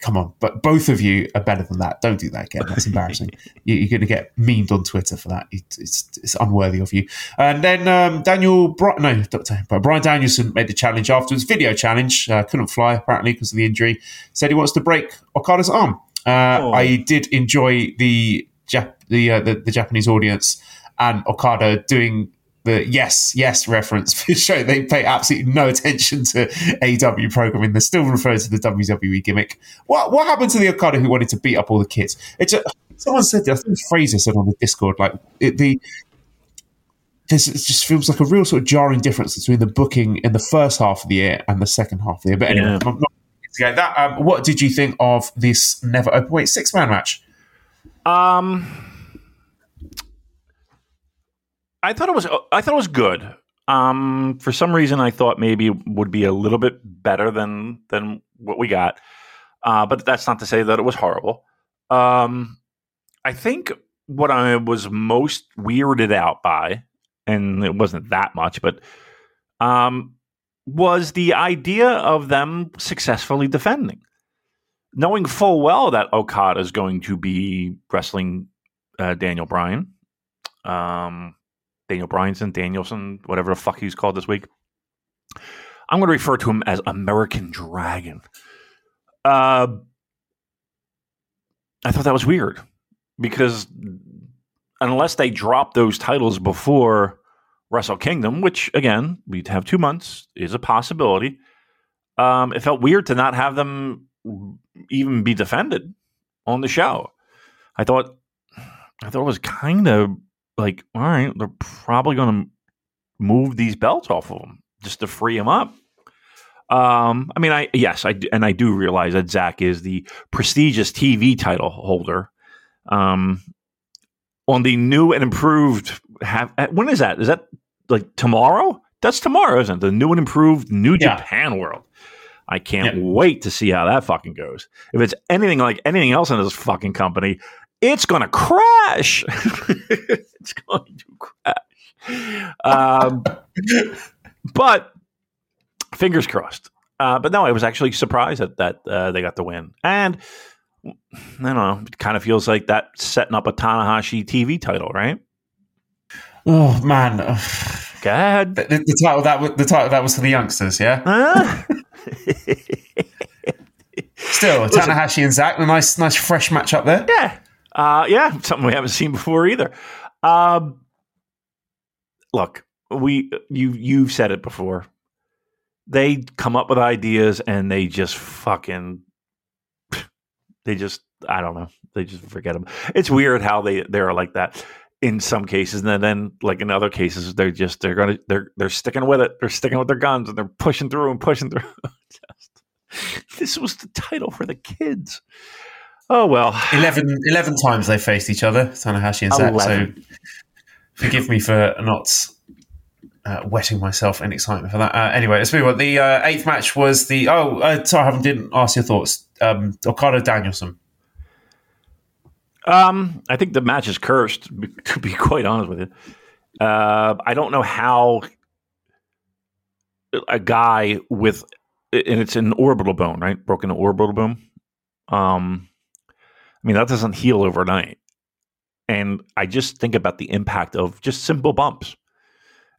come 0.00 0.16
on, 0.16 0.32
but 0.40 0.62
both 0.62 0.88
of 0.88 1.00
you 1.00 1.28
are 1.34 1.42
better 1.42 1.62
than 1.62 1.78
that. 1.78 2.00
Don't 2.00 2.18
do 2.18 2.30
that 2.30 2.46
again. 2.46 2.62
That's 2.68 2.86
embarrassing. 2.86 3.30
you, 3.64 3.84
are 3.84 3.88
going 3.88 4.00
to 4.00 4.06
get 4.06 4.34
memed 4.36 4.72
on 4.72 4.84
Twitter 4.84 5.16
for 5.16 5.28
that. 5.28 5.46
It, 5.50 5.64
it's, 5.78 6.08
it's 6.22 6.34
unworthy 6.36 6.80
of 6.80 6.92
you. 6.92 7.06
And 7.38 7.62
then 7.62 7.86
um, 7.86 8.22
Daniel, 8.22 8.68
Bri- 8.68 8.94
no, 8.98 9.22
but 9.30 9.82
Bryan 9.82 10.02
Danielson 10.02 10.52
made 10.54 10.68
the 10.68 10.74
challenge 10.74 11.10
afterwards. 11.10 11.44
Video 11.44 11.74
challenge. 11.74 12.28
Uh, 12.28 12.42
couldn't 12.44 12.68
fly 12.68 12.94
apparently 12.94 13.32
because 13.32 13.52
of 13.52 13.56
the 13.56 13.66
injury. 13.66 14.00
Said 14.32 14.50
he 14.50 14.54
wants 14.54 14.72
to 14.72 14.80
break 14.80 15.12
Okada's 15.36 15.70
arm. 15.70 16.00
Uh, 16.26 16.58
oh. 16.60 16.72
I 16.72 16.96
did 16.96 17.26
enjoy 17.28 17.94
the 17.98 18.46
Jap- 18.68 18.94
the, 19.08 19.30
uh, 19.32 19.40
the 19.40 19.54
the 19.56 19.72
Japanese 19.72 20.06
audience 20.06 20.62
and 21.00 21.26
Okada 21.26 21.82
doing 21.88 22.30
the 22.64 22.86
yes, 22.86 23.32
yes 23.34 23.66
reference 23.66 24.12
for 24.22 24.34
show. 24.34 24.62
They 24.62 24.84
pay 24.84 25.04
absolutely 25.04 25.52
no 25.52 25.68
attention 25.68 26.24
to 26.24 26.48
AW 26.82 27.28
programming. 27.30 27.72
They're 27.72 27.80
still 27.80 28.04
referring 28.04 28.38
to 28.40 28.50
the 28.50 28.58
WWE 28.58 29.22
gimmick. 29.24 29.58
What 29.86 30.12
what 30.12 30.26
happened 30.26 30.50
to 30.50 30.58
the 30.58 30.68
Okada 30.68 30.98
who 30.98 31.08
wanted 31.08 31.28
to 31.30 31.36
beat 31.36 31.56
up 31.56 31.70
all 31.70 31.78
the 31.78 31.86
kids? 31.86 32.16
It's 32.38 32.54
someone 32.96 33.22
said 33.22 33.48
I 33.48 33.54
think 33.54 33.78
Fraser 33.88 34.18
said 34.18 34.36
on 34.36 34.46
the 34.46 34.54
Discord 34.60 34.96
like 34.98 35.14
it, 35.40 35.58
the 35.58 35.80
this 37.28 37.48
it 37.48 37.54
just 37.54 37.86
feels 37.86 38.08
like 38.08 38.20
a 38.20 38.24
real 38.24 38.44
sort 38.44 38.62
of 38.62 38.68
jarring 38.68 39.00
difference 39.00 39.38
between 39.38 39.60
the 39.60 39.66
booking 39.66 40.18
in 40.18 40.32
the 40.32 40.38
first 40.38 40.80
half 40.80 41.04
of 41.04 41.08
the 41.08 41.14
year 41.16 41.42
and 41.48 41.62
the 41.62 41.66
second 41.66 42.00
half 42.00 42.16
of 42.16 42.22
the 42.22 42.28
year. 42.30 42.38
But 42.38 42.50
anyway, 42.50 42.66
yeah. 42.66 42.78
I'm 42.84 42.98
not 42.98 43.12
to 43.54 43.72
that. 43.76 43.98
Um, 43.98 44.24
what 44.24 44.44
did 44.44 44.60
you 44.60 44.68
think 44.68 44.96
of 45.00 45.30
this 45.36 45.82
never 45.82 46.14
open 46.14 46.30
weight 46.30 46.48
six 46.48 46.74
man 46.74 46.90
match? 46.90 47.22
Um 48.04 48.89
I 51.82 51.92
thought 51.92 52.08
it 52.08 52.14
was 52.14 52.26
I 52.52 52.60
thought 52.60 52.74
it 52.74 52.76
was 52.76 52.88
good. 52.88 53.34
Um, 53.68 54.38
for 54.40 54.52
some 54.52 54.74
reason, 54.74 55.00
I 55.00 55.10
thought 55.10 55.38
maybe 55.38 55.68
it 55.68 55.76
would 55.86 56.10
be 56.10 56.24
a 56.24 56.32
little 56.32 56.58
bit 56.58 56.80
better 56.84 57.30
than 57.30 57.80
than 57.88 58.22
what 58.36 58.58
we 58.58 58.68
got. 58.68 59.00
Uh, 59.62 59.86
but 59.86 60.04
that's 60.04 60.26
not 60.26 60.38
to 60.40 60.46
say 60.46 60.62
that 60.62 60.78
it 60.78 60.82
was 60.82 60.94
horrible. 60.94 61.44
Um, 61.90 62.58
I 63.24 63.32
think 63.32 63.72
what 64.06 64.30
I 64.30 64.56
was 64.56 64.90
most 64.90 65.44
weirded 65.58 66.12
out 66.12 66.42
by, 66.42 66.84
and 67.26 67.64
it 67.64 67.74
wasn't 67.74 68.10
that 68.10 68.34
much, 68.34 68.62
but 68.62 68.80
um, 69.60 70.14
was 70.66 71.12
the 71.12 71.34
idea 71.34 71.88
of 71.88 72.28
them 72.28 72.70
successfully 72.78 73.48
defending, 73.48 74.00
knowing 74.94 75.26
full 75.26 75.60
well 75.62 75.90
that 75.90 76.12
Okada 76.12 76.60
is 76.60 76.72
going 76.72 77.02
to 77.02 77.16
be 77.16 77.76
wrestling 77.92 78.48
uh, 78.98 79.14
Daniel 79.14 79.46
Bryan. 79.46 79.92
Um, 80.64 81.34
Daniel 81.90 82.06
Bryanson, 82.06 82.52
Danielson, 82.52 83.18
whatever 83.26 83.50
the 83.50 83.60
fuck 83.60 83.80
he's 83.80 83.96
called 83.96 84.14
this 84.14 84.28
week. 84.28 84.46
I'm 85.88 85.98
going 85.98 86.06
to 86.06 86.12
refer 86.12 86.36
to 86.36 86.50
him 86.50 86.62
as 86.66 86.80
American 86.86 87.50
Dragon. 87.50 88.20
Uh, 89.24 89.66
I 91.84 91.90
thought 91.90 92.04
that 92.04 92.12
was 92.12 92.24
weird 92.24 92.60
because 93.18 93.66
unless 94.80 95.16
they 95.16 95.30
drop 95.30 95.74
those 95.74 95.98
titles 95.98 96.38
before 96.38 97.18
Wrestle 97.70 97.96
Kingdom, 97.96 98.40
which 98.40 98.70
again 98.72 99.18
we'd 99.26 99.48
have 99.48 99.64
two 99.64 99.78
months, 99.78 100.28
is 100.36 100.54
a 100.54 100.60
possibility. 100.60 101.38
Um, 102.16 102.52
it 102.52 102.62
felt 102.62 102.80
weird 102.80 103.06
to 103.06 103.16
not 103.16 103.34
have 103.34 103.56
them 103.56 104.06
even 104.90 105.24
be 105.24 105.34
defended 105.34 105.92
on 106.46 106.60
the 106.60 106.68
show. 106.68 107.10
I 107.76 107.82
thought, 107.82 108.14
I 109.02 109.10
thought 109.10 109.22
it 109.22 109.24
was 109.24 109.38
kind 109.38 109.88
of 109.88 110.10
like, 110.60 110.84
all 110.94 111.02
right, 111.02 111.32
they're 111.36 111.48
probably 111.58 112.16
going 112.16 112.44
to 112.44 112.50
move 113.18 113.56
these 113.56 113.76
belts 113.76 114.10
off 114.10 114.30
of 114.30 114.40
them 114.40 114.62
just 114.82 115.00
to 115.00 115.06
free 115.06 115.36
them 115.36 115.48
up. 115.48 115.74
Um, 116.70 117.32
I 117.34 117.40
mean, 117.40 117.52
I 117.52 117.68
yes, 117.74 118.04
I 118.04 118.14
and 118.32 118.44
I 118.44 118.52
do 118.52 118.72
realize 118.74 119.14
that 119.14 119.28
Zack 119.28 119.60
is 119.60 119.82
the 119.82 120.06
prestigious 120.30 120.92
TV 120.92 121.36
title 121.38 121.68
holder. 121.68 122.30
Um, 122.88 123.42
on 124.46 124.62
the 124.62 124.76
new 124.76 125.12
and 125.12 125.22
improved, 125.22 126.00
have 126.22 126.52
uh, 126.58 126.68
when 126.68 126.88
is 126.88 127.00
that? 127.00 127.20
Is 127.20 127.26
that 127.26 127.46
like 127.88 128.14
tomorrow? 128.16 128.80
That's 129.02 129.20
tomorrow, 129.20 129.60
isn't 129.60 129.78
it? 129.78 129.80
The 129.80 129.90
new 129.90 130.10
and 130.10 130.18
improved 130.18 130.70
New 130.70 130.96
yeah. 131.00 131.16
Japan 131.16 131.58
World. 131.58 131.82
I 132.48 132.58
can't 132.58 132.96
yeah. 132.96 133.02
wait 133.02 133.42
to 133.42 133.50
see 133.50 133.70
how 133.70 133.86
that 133.86 134.04
fucking 134.04 134.34
goes. 134.34 134.68
If 134.92 135.00
it's 135.00 135.14
anything 135.28 135.58
like 135.58 135.80
anything 135.84 136.12
else 136.12 136.30
in 136.30 136.42
this 136.42 136.52
fucking 136.52 136.92
company, 136.92 137.38
it's 137.80 138.06
going 138.06 138.22
to 138.22 138.28
crash. 138.28 139.24
it's 139.28 140.52
going 140.52 140.98
to 140.98 141.04
crash. 141.18 142.54
Um, 142.64 143.24
but 144.54 144.92
fingers 145.94 146.26
crossed. 146.26 146.70
Uh, 146.98 147.18
but 147.18 147.32
no, 147.32 147.46
I 147.46 147.52
was 147.52 147.64
actually 147.64 147.92
surprised 147.92 148.40
that 148.40 148.58
that 148.58 148.80
uh, 148.86 149.12
they 149.12 149.22
got 149.22 149.36
the 149.36 149.44
win, 149.44 149.72
and 149.82 150.18
I 150.84 150.92
don't 151.42 151.54
know. 151.56 151.82
It 151.86 151.96
kind 151.98 152.16
of 152.16 152.22
feels 152.22 152.46
like 152.46 152.66
that 152.66 152.90
setting 152.96 153.34
up 153.34 153.46
a 153.46 153.52
Tanahashi 153.52 154.24
TV 154.24 154.60
title, 154.60 154.88
right? 154.88 155.18
Oh 156.46 156.78
man, 156.84 157.16
go 158.02 158.10
ahead. 158.10 158.54
The, 158.54 158.64
the, 158.64 158.98
title 159.02 159.22
that 159.22 159.40
was, 159.40 159.52
the 159.56 159.64
title 159.64 159.88
that 159.88 160.02
was 160.02 160.14
for 160.14 160.20
the 160.20 160.28
youngsters, 160.28 160.78
yeah. 160.78 161.00
Still, 164.16 164.68
Tanahashi 164.68 165.24
and 165.24 165.32
Zack, 165.32 165.58
a 165.58 165.66
nice, 165.66 165.98
nice, 165.98 166.16
fresh 166.16 166.50
match 166.50 166.74
up 166.74 166.84
there. 166.84 167.06
Yeah, 167.08 167.38
uh, 167.74 168.06
yeah, 168.08 168.38
something 168.40 168.66
we 168.66 168.72
haven't 168.72 168.90
seen 168.90 169.12
before 169.12 169.46
either. 169.46 169.72
Um, 170.22 170.80
look, 172.32 172.64
we 172.90 173.30
you 173.48 173.72
you've 173.72 174.12
said 174.12 174.30
it 174.30 174.42
before. 174.42 174.86
They 175.86 176.24
come 176.36 176.56
up 176.56 176.68
with 176.68 176.78
ideas 176.78 177.40
and 177.40 177.70
they 177.70 177.86
just 177.86 178.16
fucking 178.16 179.02
they 180.64 180.74
just 180.74 181.00
I 181.28 181.40
don't 181.40 181.54
know. 181.54 181.68
They 181.94 182.04
just 182.04 182.24
forget 182.24 182.54
them. 182.54 182.66
It's 182.94 183.10
weird 183.10 183.42
how 183.42 183.62
they 183.62 183.82
they're 183.88 184.12
like 184.12 184.34
that 184.34 184.64
in 185.02 185.18
some 185.18 185.46
cases, 185.46 185.80
and 185.80 185.88
then, 185.88 186.00
then 186.00 186.32
like 186.42 186.60
in 186.60 186.70
other 186.70 186.90
cases, 186.90 187.34
they're 187.34 187.50
just 187.50 187.80
they're 187.80 187.94
gonna 187.94 188.18
they're 188.28 188.50
they're 188.56 188.68
sticking 188.68 189.06
with 189.06 189.20
it. 189.20 189.32
They're 189.40 189.48
sticking 189.48 189.78
with 189.78 189.88
their 189.88 189.96
guns 189.96 190.28
and 190.28 190.36
they're 190.36 190.44
pushing 190.58 190.90
through 190.90 191.10
and 191.10 191.20
pushing 191.20 191.50
through. 191.50 191.62
just, 192.10 193.38
this 193.38 193.56
was 193.56 193.76
the 193.76 193.88
title 193.88 194.30
for 194.30 194.44
the 194.44 194.54
kids. 194.54 195.22
Oh 196.12 196.26
well, 196.26 196.60
11, 196.72 197.20
11 197.26 197.54
times 197.64 197.86
they 197.86 197.96
faced 197.96 198.28
each 198.30 198.42
other, 198.42 198.66
Tanahashi 198.66 199.22
and 199.22 199.32
Zack. 199.32 199.60
So 199.60 199.86
forgive 200.94 201.28
me 201.28 201.38
for 201.38 201.76
not 201.80 202.26
uh, 203.24 203.42
wetting 203.46 203.78
myself 203.78 204.20
in 204.20 204.32
excitement 204.32 204.72
for 204.72 204.78
that. 204.78 204.92
Uh, 204.92 205.12
anyway, 205.14 205.38
let's 205.38 205.52
move 205.52 205.68
on. 205.68 205.78
The 205.78 206.00
uh, 206.00 206.26
eighth 206.26 206.46
match 206.46 206.74
was 206.74 207.06
the 207.06 207.28
oh, 207.28 207.60
uh, 207.60 207.84
sorry, 207.84 208.02
I 208.02 208.04
haven't 208.06 208.22
didn't 208.22 208.50
ask 208.52 208.74
your 208.74 208.82
thoughts. 208.82 209.24
Um, 209.40 209.78
Okada 209.86 210.20
Danielson. 210.20 210.80
Um, 212.66 213.22
I 213.28 213.36
think 213.36 213.52
the 213.52 213.60
match 213.60 213.86
is 213.86 213.96
cursed. 213.96 214.48
To 214.86 214.98
be 214.98 215.12
quite 215.12 215.46
honest 215.46 215.68
with 215.68 215.78
you, 215.78 215.88
uh, 216.60 217.14
I 217.24 217.34
don't 217.34 217.52
know 217.52 217.62
how 217.62 218.22
a 220.26 220.40
guy 220.40 220.98
with 221.08 221.44
and 221.92 222.20
it's 222.20 222.34
an 222.34 222.52
orbital 222.54 222.94
bone, 222.94 223.20
right? 223.20 223.46
Broken 223.46 223.70
orbital 223.70 224.12
bone. 224.12 224.42
Um, 225.08 225.69
I 226.62 226.66
mean, 226.66 226.76
that 226.76 226.88
doesn't 226.88 227.14
heal 227.14 227.42
overnight. 227.42 227.98
And 228.88 229.22
I 229.36 229.46
just 229.46 229.78
think 229.78 229.94
about 229.94 230.18
the 230.18 230.30
impact 230.30 230.76
of 230.76 231.00
just 231.00 231.24
simple 231.24 231.52
bumps 231.52 231.96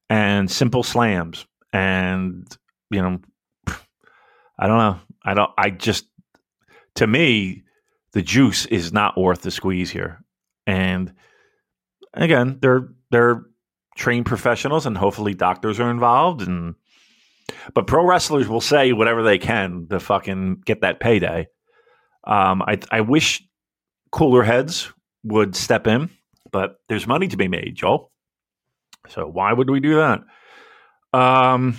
and 0.09 0.51
simple 0.51 0.83
slams. 0.83 1.45
And, 1.73 2.45
you 2.89 3.01
know, 3.01 3.19
I 4.59 4.67
don't 4.67 4.77
know. 4.77 4.99
I 5.23 5.33
don't, 5.33 5.51
I 5.57 5.69
just, 5.69 6.05
to 6.95 7.07
me, 7.07 7.63
the 8.13 8.21
juice 8.21 8.65
is 8.65 8.91
not 8.91 9.17
worth 9.17 9.41
the 9.41 9.51
squeeze 9.51 9.89
here. 9.89 10.23
And 10.67 11.13
again, 12.13 12.59
they're, 12.61 12.89
they're 13.09 13.43
trained 13.95 14.25
professionals 14.25 14.85
and 14.85 14.97
hopefully 14.97 15.33
doctors 15.33 15.79
are 15.79 15.89
involved. 15.89 16.41
And 16.41 16.75
But 17.73 17.87
pro 17.87 18.05
wrestlers 18.05 18.47
will 18.47 18.61
say 18.61 18.93
whatever 18.93 19.23
they 19.23 19.37
can 19.37 19.87
to 19.89 19.99
fucking 19.99 20.61
get 20.65 20.81
that 20.81 20.99
payday. 20.99 21.47
Um, 22.25 22.61
I 22.61 22.79
I 22.91 23.01
wish 23.01 23.43
cooler 24.11 24.43
heads 24.43 24.89
would 25.23 25.55
step 25.55 25.87
in, 25.87 26.09
but 26.51 26.77
there's 26.89 27.07
money 27.07 27.27
to 27.27 27.37
be 27.37 27.47
made, 27.47 27.75
Joel. 27.75 28.11
So 29.09 29.27
why 29.27 29.51
would 29.53 29.69
we 29.69 29.79
do 29.79 29.95
that? 29.95 30.21
Um, 31.13 31.77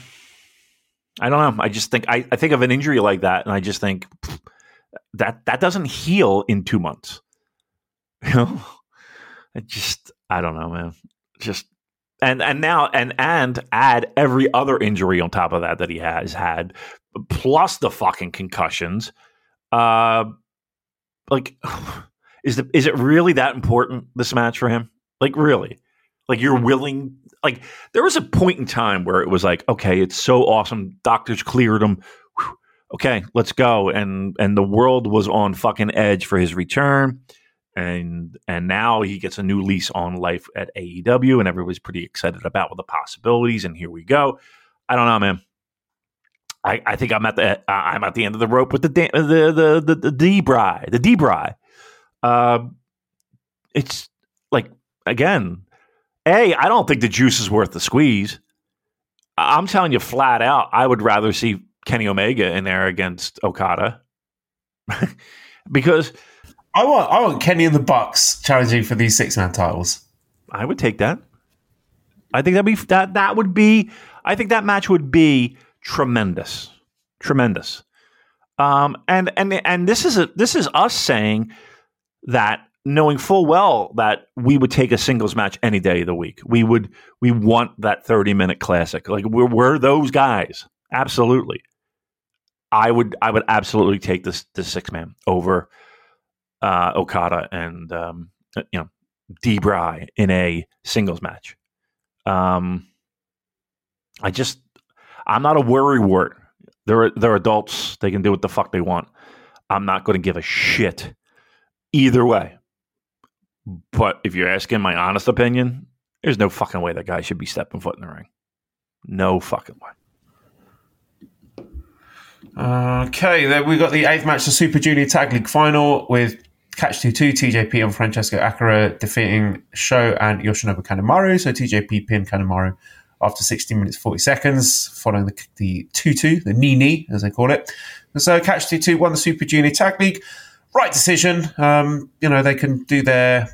I 1.20 1.28
don't 1.28 1.56
know. 1.56 1.62
I 1.62 1.68
just 1.68 1.90
think 1.90 2.06
I, 2.08 2.26
I 2.30 2.36
think 2.36 2.52
of 2.52 2.62
an 2.62 2.70
injury 2.70 3.00
like 3.00 3.22
that, 3.22 3.46
and 3.46 3.54
I 3.54 3.60
just 3.60 3.80
think 3.80 4.06
that 5.14 5.44
that 5.46 5.60
doesn't 5.60 5.86
heal 5.86 6.44
in 6.48 6.64
two 6.64 6.78
months. 6.78 7.20
You 8.24 8.34
know, 8.36 8.60
I 9.56 9.60
just 9.66 10.12
I 10.30 10.40
don't 10.40 10.54
know, 10.54 10.68
man. 10.68 10.94
Just 11.40 11.66
and 12.22 12.40
and 12.40 12.60
now 12.60 12.86
and 12.86 13.14
and 13.18 13.58
add 13.72 14.12
every 14.16 14.52
other 14.54 14.78
injury 14.78 15.20
on 15.20 15.28
top 15.28 15.52
of 15.52 15.62
that 15.62 15.78
that 15.78 15.90
he 15.90 15.98
has 15.98 16.32
had, 16.32 16.74
plus 17.28 17.78
the 17.78 17.90
fucking 17.90 18.30
concussions. 18.30 19.12
Uh, 19.72 20.26
like, 21.30 21.56
is 22.44 22.56
the 22.56 22.68
is 22.74 22.86
it 22.86 22.96
really 22.98 23.34
that 23.34 23.54
important 23.54 24.06
this 24.14 24.34
match 24.34 24.58
for 24.58 24.68
him? 24.68 24.90
Like, 25.20 25.36
really? 25.36 25.78
Like, 26.28 26.40
you're 26.40 26.60
willing? 26.60 27.16
Like, 27.44 27.62
there 27.92 28.02
was 28.02 28.16
a 28.16 28.22
point 28.22 28.58
in 28.58 28.66
time 28.66 29.04
where 29.04 29.22
it 29.22 29.28
was 29.28 29.44
like, 29.44 29.64
okay, 29.68 30.00
it's 30.00 30.16
so 30.16 30.44
awesome. 30.44 30.96
Doctors 31.02 31.42
cleared 31.42 31.82
him. 31.82 32.02
Whew. 32.38 32.56
Okay, 32.94 33.24
let's 33.34 33.52
go. 33.52 33.90
And 33.90 34.36
and 34.38 34.56
the 34.56 34.62
world 34.62 35.06
was 35.06 35.28
on 35.28 35.54
fucking 35.54 35.94
edge 35.94 36.26
for 36.26 36.38
his 36.38 36.54
return 36.54 37.20
and 37.76 38.36
and 38.46 38.68
now 38.68 39.02
he 39.02 39.18
gets 39.18 39.38
a 39.38 39.42
new 39.42 39.62
lease 39.62 39.90
on 39.90 40.16
life 40.16 40.46
at 40.56 40.70
AEW, 40.76 41.38
and 41.38 41.48
everybody's 41.48 41.78
pretty 41.78 42.04
excited 42.04 42.44
about 42.44 42.76
the 42.76 42.82
possibilities. 42.82 43.64
And 43.64 43.76
here 43.76 43.90
we 43.90 44.04
go. 44.04 44.38
I 44.88 44.96
don't 44.96 45.06
know, 45.06 45.18
man. 45.18 45.40
I, 46.64 46.80
I 46.86 46.96
think 46.96 47.12
I'm 47.12 47.26
at 47.26 47.36
the 47.36 47.58
uh, 47.58 47.62
I'm 47.68 48.04
at 48.04 48.14
the 48.14 48.24
end 48.24 48.34
of 48.34 48.40
the 48.40 48.46
rope 48.46 48.72
with 48.72 48.82
the 48.82 48.88
the 48.88 49.52
the 49.52 49.82
the, 49.84 49.94
the 49.94 50.12
D-Bry, 50.12 50.88
the 50.90 50.98
D-Bry. 50.98 51.54
Uh, 52.22 52.66
it's 53.74 54.08
like 54.50 54.70
again, 55.06 55.62
a 56.26 56.54
I 56.54 56.68
don't 56.68 56.86
think 56.86 57.00
the 57.00 57.08
juice 57.08 57.40
is 57.40 57.50
worth 57.50 57.72
the 57.72 57.80
squeeze. 57.80 58.38
I'm 59.38 59.66
telling 59.66 59.92
you 59.92 59.98
flat 59.98 60.42
out, 60.42 60.68
I 60.72 60.86
would 60.86 61.02
rather 61.02 61.32
see 61.32 61.62
Kenny 61.86 62.06
Omega 62.06 62.54
in 62.54 62.64
there 62.64 62.86
against 62.86 63.40
Okada 63.42 64.00
because 65.70 66.12
I 66.74 66.84
want 66.84 67.10
I 67.10 67.20
want 67.20 67.42
Kenny 67.42 67.64
and 67.64 67.74
the 67.74 67.80
Bucks 67.80 68.40
challenging 68.42 68.82
for 68.82 68.94
these 68.94 69.16
six 69.16 69.36
man 69.36 69.52
titles. 69.52 70.04
I 70.50 70.64
would 70.64 70.78
take 70.78 70.98
that. 70.98 71.18
I 72.34 72.42
think 72.42 72.54
that'd 72.54 72.66
be 72.66 72.74
that 72.86 73.14
that 73.14 73.36
would 73.36 73.54
be. 73.54 73.90
I 74.24 74.34
think 74.34 74.50
that 74.50 74.64
match 74.64 74.88
would 74.88 75.10
be 75.10 75.56
tremendous, 75.82 76.70
tremendous. 77.20 77.82
Um, 78.58 78.96
and 79.08 79.32
and 79.36 79.54
and 79.66 79.88
this 79.88 80.04
is 80.04 80.18
a 80.18 80.26
this 80.36 80.54
is 80.54 80.68
us 80.74 80.94
saying 80.94 81.52
that 82.24 82.66
knowing 82.84 83.18
full 83.18 83.46
well 83.46 83.92
that 83.96 84.26
we 84.36 84.58
would 84.58 84.70
take 84.70 84.92
a 84.92 84.98
singles 84.98 85.36
match 85.36 85.58
any 85.62 85.80
day 85.80 86.00
of 86.00 86.06
the 86.06 86.14
week. 86.14 86.40
We 86.44 86.62
would 86.62 86.90
we 87.20 87.30
want 87.30 87.80
that 87.80 88.04
thirty 88.04 88.34
minute 88.34 88.60
classic. 88.60 89.08
Like 89.08 89.24
we're 89.24 89.46
we're 89.46 89.78
those 89.78 90.10
guys. 90.10 90.66
Absolutely. 90.92 91.62
I 92.70 92.90
would 92.90 93.16
I 93.22 93.30
would 93.30 93.44
absolutely 93.48 93.98
take 93.98 94.24
this 94.24 94.46
this 94.54 94.68
six 94.68 94.90
man 94.90 95.14
over 95.26 95.68
uh, 96.62 96.92
Okada 96.96 97.48
and 97.52 97.92
um, 97.92 98.30
you 98.56 98.80
know 98.80 98.88
D-Bry 99.42 100.08
in 100.16 100.30
a 100.30 100.66
singles 100.84 101.22
match. 101.22 101.56
Um, 102.26 102.86
I 104.22 104.30
just 104.30 104.58
I'm 105.26 105.42
not 105.42 105.56
a 105.56 105.60
worry 105.60 105.98
wart. 105.98 106.36
They're 106.86 107.10
they're 107.10 107.36
adults. 107.36 107.96
They 108.00 108.10
can 108.10 108.22
do 108.22 108.30
what 108.30 108.42
the 108.42 108.48
fuck 108.48 108.72
they 108.72 108.80
want. 108.80 109.08
I'm 109.70 109.84
not 109.84 110.04
going 110.04 110.14
to 110.14 110.22
give 110.22 110.36
a 110.36 110.42
shit 110.42 111.14
either 111.92 112.24
way. 112.24 112.58
But 113.92 114.20
if 114.24 114.34
you're 114.34 114.48
asking 114.48 114.80
my 114.80 114.96
honest 114.96 115.28
opinion, 115.28 115.86
there's 116.22 116.38
no 116.38 116.48
fucking 116.48 116.80
way 116.80 116.92
that 116.92 117.06
guy 117.06 117.20
should 117.20 117.38
be 117.38 117.46
stepping 117.46 117.80
foot 117.80 117.96
in 117.96 118.02
the 118.02 118.08
ring. 118.08 118.28
No 119.04 119.40
fucking 119.40 119.76
way. 119.80 119.90
Okay, 122.56 123.46
then 123.46 123.66
we 123.66 123.78
got 123.78 123.92
the 123.92 124.04
eighth 124.04 124.26
match, 124.26 124.44
the 124.44 124.50
Super 124.50 124.78
Junior 124.78 125.06
Tag 125.06 125.32
League 125.32 125.48
final 125.48 126.06
with 126.10 126.42
Catch 126.76 127.00
2 127.00 127.12
2, 127.12 127.32
TJP 127.32 127.82
and 127.82 127.94
Francesco 127.94 128.38
Akira 128.38 128.96
defeating 128.98 129.62
Sho 129.74 130.16
and 130.20 130.40
Yoshinobu 130.40 130.82
Kanemaru. 130.82 131.40
So 131.40 131.52
TJP 131.52 132.06
pinned 132.06 132.28
Kanemaru 132.28 132.76
after 133.20 133.42
16 133.42 133.78
minutes 133.78 133.96
40 133.96 134.18
seconds, 134.18 134.88
following 134.88 135.26
the, 135.26 135.46
the 135.56 135.88
2 135.92 136.14
2, 136.14 136.40
the 136.40 136.52
knee 136.52 136.74
knee, 136.74 137.06
as 137.10 137.22
they 137.22 137.30
call 137.30 137.50
it. 137.50 137.70
And 138.14 138.22
so 138.22 138.40
Catch 138.40 138.68
2 138.68 138.78
2 138.78 138.98
won 138.98 139.12
the 139.12 139.18
Super 139.18 139.44
Junior 139.44 139.70
Tag 139.70 140.00
League. 140.00 140.22
Right 140.74 140.92
decision. 140.92 141.50
Um, 141.58 142.10
you 142.20 142.28
know, 142.28 142.42
they 142.42 142.54
can 142.54 142.84
do 142.84 143.02
their 143.02 143.48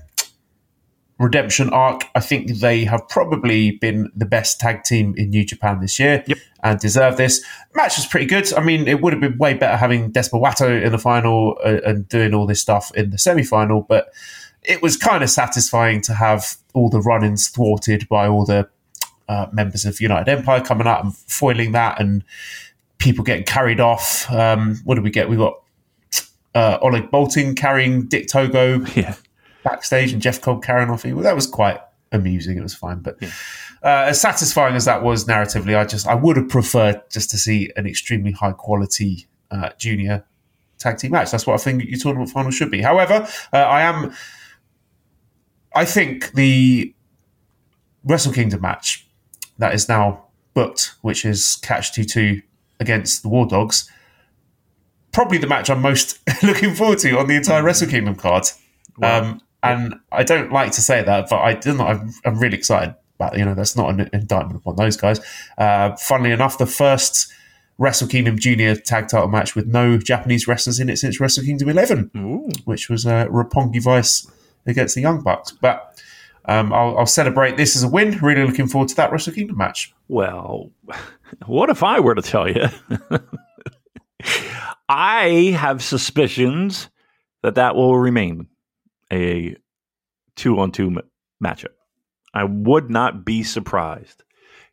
redemption 1.18 1.70
arc. 1.70 2.04
I 2.14 2.20
think 2.20 2.58
they 2.58 2.84
have 2.84 3.08
probably 3.08 3.72
been 3.72 4.10
the 4.14 4.24
best 4.24 4.60
tag 4.60 4.84
team 4.84 5.14
in 5.16 5.30
New 5.30 5.44
Japan 5.44 5.80
this 5.80 5.98
year 5.98 6.22
Yep. 6.26 6.38
and 6.62 6.78
deserve 6.78 7.16
this. 7.16 7.44
Match 7.74 7.96
was 7.96 8.06
pretty 8.06 8.26
good. 8.26 8.52
I 8.54 8.60
mean, 8.62 8.86
it 8.86 9.02
would 9.02 9.12
have 9.12 9.20
been 9.20 9.36
way 9.36 9.54
better 9.54 9.76
having 9.76 10.12
Desperado 10.12 10.80
in 10.80 10.92
the 10.92 10.98
final 10.98 11.58
uh, 11.64 11.80
and 11.84 12.08
doing 12.08 12.34
all 12.34 12.46
this 12.46 12.60
stuff 12.60 12.92
in 12.94 13.10
the 13.10 13.18
semi 13.18 13.42
final, 13.42 13.82
but 13.82 14.12
it 14.62 14.80
was 14.80 14.96
kind 14.96 15.24
of 15.24 15.30
satisfying 15.30 16.00
to 16.02 16.14
have 16.14 16.56
all 16.72 16.88
the 16.88 17.00
run 17.00 17.24
ins 17.24 17.48
thwarted 17.48 18.08
by 18.08 18.28
all 18.28 18.44
the 18.44 18.68
uh, 19.28 19.46
members 19.52 19.84
of 19.84 20.00
United 20.00 20.30
Empire 20.30 20.60
coming 20.60 20.86
out 20.86 21.02
and 21.04 21.16
foiling 21.16 21.72
that 21.72 22.00
and 22.00 22.22
people 22.98 23.24
getting 23.24 23.44
carried 23.44 23.80
off. 23.80 24.30
Um, 24.32 24.76
what 24.84 24.94
did 24.94 25.04
we 25.04 25.10
get? 25.10 25.28
We 25.28 25.36
got 25.36 25.60
uh, 26.58 26.78
Oleg 26.82 27.10
Boltin 27.10 27.56
carrying 27.56 28.06
Dick 28.08 28.28
Togo 28.28 28.84
Yeah. 28.96 29.14
backstage 29.64 30.12
and 30.12 30.20
Jeff 30.22 30.40
Cobb 30.40 30.62
carrying 30.62 30.90
off. 30.90 31.04
Well, 31.04 31.18
that 31.22 31.34
was 31.36 31.46
quite 31.46 31.80
amusing. 32.12 32.56
It 32.58 32.62
was 32.62 32.74
fine, 32.74 33.00
but 33.00 33.22
uh, 33.22 34.06
as 34.10 34.20
satisfying 34.20 34.74
as 34.74 34.84
that 34.86 35.02
was 35.02 35.24
narratively, 35.26 35.76
I 35.76 35.84
just 35.84 36.06
I 36.06 36.14
would 36.14 36.36
have 36.36 36.48
preferred 36.48 37.00
just 37.10 37.30
to 37.30 37.38
see 37.38 37.70
an 37.76 37.86
extremely 37.86 38.32
high 38.32 38.52
quality 38.52 39.28
uh, 39.50 39.70
junior 39.78 40.24
tag 40.78 40.98
team 40.98 41.12
match. 41.12 41.30
That's 41.30 41.46
what 41.46 41.54
I 41.54 41.62
think 41.62 41.84
your 41.84 41.98
tournament 41.98 42.30
final 42.30 42.50
should 42.50 42.70
be. 42.70 42.80
However, 42.82 43.26
uh, 43.52 43.56
I 43.56 43.82
am. 43.82 44.12
I 45.74 45.84
think 45.84 46.32
the 46.32 46.94
Wrestle 48.04 48.32
Kingdom 48.32 48.62
match 48.62 49.06
that 49.58 49.74
is 49.74 49.88
now 49.88 50.24
booked, 50.54 50.94
which 51.02 51.24
is 51.24 51.56
Catch 51.62 51.92
Two 51.94 52.04
Two 52.04 52.42
against 52.80 53.22
the 53.22 53.28
War 53.28 53.46
Dogs, 53.46 53.90
probably 55.12 55.38
the 55.38 55.46
match 55.46 55.70
I'm 55.70 55.82
most 55.82 56.18
looking 56.42 56.74
forward 56.74 56.98
to 57.00 57.18
on 57.18 57.26
the 57.26 57.36
entire 57.36 57.62
Wrestle 57.62 57.88
Kingdom 57.88 58.14
card. 58.14 58.44
Um, 59.02 59.40
and 59.62 59.94
I 60.12 60.22
don't 60.24 60.52
like 60.52 60.72
to 60.72 60.80
say 60.80 61.02
that, 61.02 61.28
but 61.28 61.36
I. 61.36 61.60
I'm, 61.66 62.12
I'm 62.24 62.38
really 62.38 62.56
excited 62.56 62.94
about. 63.16 63.36
You 63.36 63.44
know, 63.44 63.54
that's 63.54 63.76
not 63.76 63.90
an 63.90 64.08
indictment 64.12 64.56
upon 64.56 64.76
those 64.76 64.96
guys. 64.96 65.20
Uh, 65.56 65.96
funnily 65.96 66.30
enough, 66.30 66.58
the 66.58 66.66
first 66.66 67.32
Wrestle 67.78 68.08
Kingdom 68.08 68.38
Junior 68.38 68.74
Tag 68.74 69.08
Title 69.08 69.28
match 69.28 69.54
with 69.54 69.66
no 69.66 69.98
Japanese 69.98 70.48
wrestlers 70.48 70.80
in 70.80 70.88
it 70.88 70.98
since 70.98 71.20
Wrestle 71.20 71.44
Kingdom 71.44 71.68
11, 71.68 72.10
Ooh. 72.16 72.48
which 72.64 72.88
was 72.88 73.06
uh, 73.06 73.26
Roppongi 73.26 73.82
Vice 73.82 74.30
against 74.66 74.94
the 74.96 75.00
Young 75.00 75.22
Bucks. 75.22 75.52
But 75.52 76.00
um, 76.46 76.72
I'll, 76.72 76.98
I'll 76.98 77.06
celebrate 77.06 77.56
this 77.56 77.76
as 77.76 77.84
a 77.84 77.88
win. 77.88 78.18
Really 78.18 78.44
looking 78.44 78.66
forward 78.66 78.88
to 78.90 78.96
that 78.96 79.12
Wrestle 79.12 79.32
Kingdom 79.32 79.58
match. 79.58 79.92
Well, 80.08 80.70
what 81.46 81.70
if 81.70 81.82
I 81.82 82.00
were 82.00 82.14
to 82.14 82.22
tell 82.22 82.48
you? 82.48 82.66
I 84.88 85.54
have 85.58 85.82
suspicions 85.82 86.88
that 87.42 87.56
that 87.56 87.74
will 87.76 87.98
remain 87.98 88.46
a 89.12 89.56
two 90.36 90.58
on 90.58 90.72
two 90.72 90.96
matchup. 91.42 91.66
I 92.34 92.44
would 92.44 92.90
not 92.90 93.24
be 93.24 93.42
surprised 93.42 94.22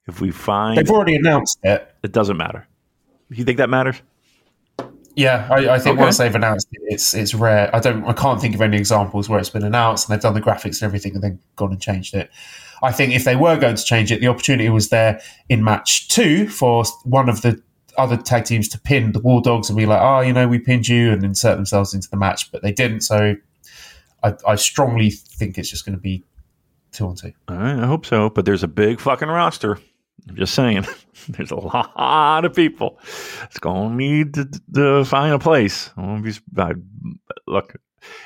if 0.07 0.21
we 0.21 0.31
find 0.31 0.77
They've 0.77 0.89
already 0.89 1.15
announced 1.15 1.59
it. 1.63 1.93
it 2.03 2.11
doesn't 2.11 2.37
matter. 2.37 2.67
You 3.29 3.43
think 3.43 3.57
that 3.57 3.69
matters? 3.69 4.01
Yeah, 5.15 5.47
I, 5.49 5.69
I 5.75 5.79
think 5.79 5.95
Okay. 5.95 6.03
once 6.03 6.17
they've 6.17 6.35
announced 6.35 6.67
it, 6.73 6.81
it's 6.87 7.13
it's 7.13 7.33
rare. 7.33 7.73
I 7.73 7.79
don't, 7.79 8.03
I 8.05 8.11
can't 8.13 8.39
think 8.41 8.53
of 8.53 8.61
any 8.61 8.77
examples 8.77 9.29
where 9.29 9.39
it's 9.39 9.49
been 9.49 9.63
announced 9.63 10.07
and 10.09 10.13
they've 10.13 10.21
done 10.21 10.33
the 10.33 10.41
graphics 10.41 10.81
and 10.81 10.83
everything 10.83 11.13
and 11.15 11.23
then 11.23 11.39
gone 11.55 11.71
and 11.71 11.81
changed 11.81 12.13
it. 12.13 12.29
I 12.83 12.91
think 12.91 13.13
if 13.13 13.23
they 13.23 13.37
were 13.37 13.57
going 13.57 13.77
to 13.77 13.83
change 13.83 14.11
it, 14.11 14.19
the 14.19 14.27
opportunity 14.27 14.69
was 14.69 14.89
there 14.89 15.21
in 15.47 15.63
match 15.63 16.09
two 16.09 16.49
for 16.49 16.83
one 17.05 17.29
of 17.29 17.41
the 17.41 17.61
other 17.97 18.17
tag 18.17 18.45
teams 18.45 18.67
to 18.69 18.79
pin 18.79 19.11
the 19.11 19.19
War 19.19 19.41
Dogs 19.41 19.69
and 19.69 19.77
be 19.77 19.85
like, 19.85 20.01
oh, 20.01 20.21
you 20.21 20.33
know, 20.33 20.47
we 20.47 20.59
pinned 20.59 20.87
you 20.87 21.11
and 21.11 21.23
insert 21.23 21.55
themselves 21.55 21.93
into 21.93 22.09
the 22.09 22.17
match, 22.17 22.51
but 22.51 22.61
they 22.61 22.71
didn't. 22.71 23.01
So 23.01 23.35
I, 24.23 24.33
I 24.47 24.55
strongly 24.55 25.11
think 25.11 25.57
it's 25.57 25.69
just 25.69 25.85
going 25.85 25.97
to 25.97 26.01
be 26.01 26.23
two 26.91 27.07
on 27.07 27.15
two. 27.15 27.33
I 27.47 27.85
hope 27.85 28.05
so. 28.05 28.29
But 28.29 28.45
there's 28.45 28.63
a 28.63 28.67
big 28.67 28.99
fucking 28.99 29.27
roster. 29.27 29.79
I'm 30.27 30.35
just 30.35 30.55
saying, 30.55 30.85
there's 31.29 31.51
a 31.51 31.55
lot 31.55 32.45
of 32.45 32.55
people. 32.55 32.99
It's 33.43 33.59
going 33.59 33.91
to 33.91 33.95
need 33.95 34.33
to, 34.35 34.49
to 34.73 35.05
find 35.05 35.33
a 35.33 35.39
place. 35.39 35.91
Be, 35.95 36.33
look, 37.47 37.75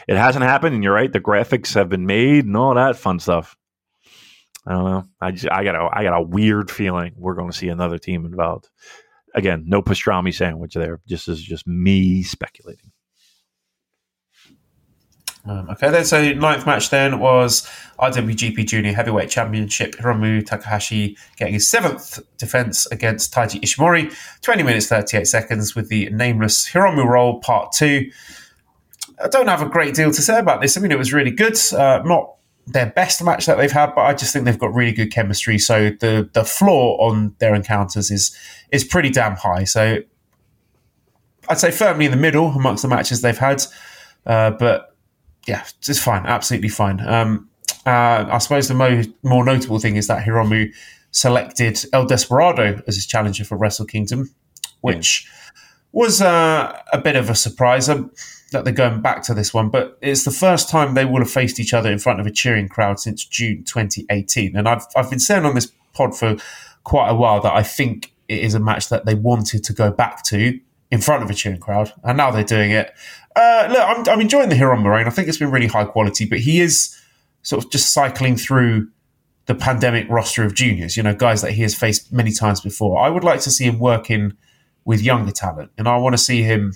it 0.07 0.15
hasn't 0.15 0.43
happened, 0.43 0.75
and 0.75 0.83
you're 0.83 0.93
right. 0.93 1.11
The 1.11 1.19
graphics 1.19 1.73
have 1.75 1.89
been 1.89 2.05
made 2.05 2.45
and 2.45 2.55
all 2.55 2.75
that 2.75 2.95
fun 2.95 3.19
stuff. 3.19 3.57
I 4.65 4.73
don't 4.73 4.85
know. 4.85 5.05
I 5.19 5.31
just, 5.31 5.51
I 5.51 5.63
got 5.63 5.75
a 5.75 5.89
I 5.91 6.03
got 6.03 6.17
a 6.17 6.21
weird 6.21 6.69
feeling 6.69 7.13
we're 7.17 7.33
going 7.33 7.49
to 7.49 7.57
see 7.57 7.69
another 7.69 7.97
team 7.97 8.25
involved. 8.25 8.69
Again, 9.35 9.63
no 9.67 9.81
pastrami 9.81 10.33
sandwich 10.33 10.73
there. 10.73 10.99
Just 11.07 11.27
is 11.27 11.41
just 11.41 11.67
me 11.67 12.23
speculating. 12.23 12.91
Um, 15.45 15.69
okay, 15.69 15.89
then 15.89 16.03
so 16.03 16.33
ninth 16.33 16.65
match 16.65 16.89
then 16.89 17.19
was 17.19 17.67
IWGP 17.99 18.67
Junior 18.67 18.93
Heavyweight 18.93 19.29
Championship. 19.29 19.95
Hiromu 19.95 20.45
Takahashi 20.45 21.17
getting 21.37 21.53
his 21.53 21.67
seventh 21.67 22.19
defense 22.37 22.85
against 22.87 23.33
Taiji 23.33 23.61
Ishimori. 23.61 24.13
20 24.41 24.63
minutes 24.63 24.87
38 24.87 25.25
seconds 25.25 25.75
with 25.75 25.89
the 25.89 26.09
nameless 26.09 26.69
Hiromu 26.69 27.05
roll 27.05 27.39
part 27.39 27.71
two. 27.71 28.11
I 29.23 29.27
don't 29.27 29.47
have 29.47 29.61
a 29.61 29.69
great 29.69 29.95
deal 29.95 30.11
to 30.11 30.21
say 30.21 30.39
about 30.39 30.61
this. 30.61 30.77
I 30.77 30.81
mean, 30.81 30.91
it 30.91 30.97
was 30.97 31.13
really 31.13 31.31
good. 31.31 31.57
Uh, 31.73 32.01
not 32.03 32.35
their 32.71 32.87
best 32.87 33.23
match 33.23 33.45
that 33.45 33.57
they've 33.57 33.71
had, 33.71 33.93
but 33.95 34.01
I 34.01 34.13
just 34.13 34.31
think 34.31 34.45
they've 34.45 34.59
got 34.59 34.73
really 34.73 34.91
good 34.91 35.11
chemistry. 35.11 35.57
So 35.57 35.89
the 35.99 36.29
the 36.33 36.45
floor 36.45 36.97
on 37.01 37.35
their 37.39 37.55
encounters 37.55 38.11
is 38.11 38.35
is 38.71 38.83
pretty 38.83 39.09
damn 39.09 39.35
high. 39.35 39.63
So 39.63 39.99
I'd 41.49 41.59
say 41.59 41.71
firmly 41.71 42.05
in 42.05 42.11
the 42.11 42.17
middle 42.17 42.47
amongst 42.47 42.83
the 42.83 42.87
matches 42.87 43.21
they've 43.21 43.37
had. 43.37 43.63
Uh, 44.25 44.51
but 44.51 44.95
yeah, 45.47 45.65
it's 45.87 45.99
fine, 45.99 46.25
absolutely 46.25 46.69
fine. 46.69 46.99
Um, 47.01 47.49
uh, 47.85 48.27
I 48.29 48.37
suppose 48.37 48.67
the 48.67 48.75
mo- 48.75 49.03
more 49.23 49.43
notable 49.43 49.79
thing 49.79 49.95
is 49.95 50.07
that 50.07 50.23
Hiromu 50.23 50.71
selected 51.11 51.83
El 51.91 52.05
Desperado 52.05 52.81
as 52.87 52.95
his 52.95 53.07
challenger 53.07 53.43
for 53.43 53.57
Wrestle 53.57 53.85
Kingdom, 53.85 54.29
which 54.81 55.27
was 55.91 56.21
uh, 56.21 56.79
a 56.93 56.99
bit 56.99 57.15
of 57.15 57.29
a 57.29 57.35
surprise. 57.35 57.89
Um, 57.89 58.11
that 58.51 58.63
they're 58.63 58.73
going 58.73 59.01
back 59.01 59.23
to 59.23 59.33
this 59.33 59.53
one, 59.53 59.69
but 59.69 59.97
it's 60.01 60.23
the 60.23 60.31
first 60.31 60.69
time 60.69 60.93
they 60.93 61.05
will 61.05 61.19
have 61.19 61.29
faced 61.29 61.59
each 61.59 61.73
other 61.73 61.91
in 61.91 61.99
front 61.99 62.19
of 62.19 62.25
a 62.25 62.31
cheering 62.31 62.67
crowd 62.67 62.99
since 62.99 63.23
June 63.25 63.63
2018. 63.63 64.55
And 64.55 64.67
I've 64.67 64.85
I've 64.95 65.09
been 65.09 65.19
saying 65.19 65.45
on 65.45 65.55
this 65.55 65.71
pod 65.93 66.17
for 66.17 66.37
quite 66.83 67.09
a 67.09 67.15
while 67.15 67.41
that 67.41 67.53
I 67.53 67.63
think 67.63 68.13
it 68.27 68.39
is 68.39 68.55
a 68.55 68.59
match 68.59 68.89
that 68.89 69.05
they 69.05 69.15
wanted 69.15 69.63
to 69.65 69.73
go 69.73 69.91
back 69.91 70.23
to 70.25 70.59
in 70.91 71.01
front 71.01 71.23
of 71.23 71.29
a 71.29 71.33
cheering 71.33 71.59
crowd, 71.59 71.93
and 72.03 72.17
now 72.17 72.31
they're 72.31 72.43
doing 72.43 72.71
it. 72.71 72.91
Uh, 73.35 73.67
look, 73.69 73.81
I'm, 73.81 74.09
I'm 74.13 74.21
enjoying 74.21 74.49
the 74.49 74.55
Hiromu 74.55 74.91
reign. 74.91 75.07
I 75.07 75.11
think 75.11 75.27
it's 75.27 75.37
been 75.37 75.51
really 75.51 75.67
high 75.67 75.85
quality, 75.85 76.25
but 76.25 76.39
he 76.39 76.59
is 76.61 76.97
sort 77.43 77.63
of 77.63 77.71
just 77.71 77.93
cycling 77.93 78.35
through 78.35 78.89
the 79.45 79.55
pandemic 79.55 80.09
roster 80.09 80.43
of 80.43 80.55
juniors. 80.55 80.97
You 80.97 81.03
know, 81.03 81.13
guys 81.13 81.41
that 81.41 81.51
he 81.51 81.61
has 81.61 81.75
faced 81.75 82.11
many 82.11 82.31
times 82.31 82.61
before. 82.61 82.99
I 82.99 83.09
would 83.09 83.23
like 83.23 83.41
to 83.41 83.51
see 83.51 83.65
him 83.65 83.79
working 83.79 84.33
with 84.85 85.01
younger 85.01 85.31
talent, 85.31 85.71
and 85.77 85.87
I 85.87 85.97
want 85.97 86.13
to 86.13 86.17
see 86.17 86.41
him 86.41 86.73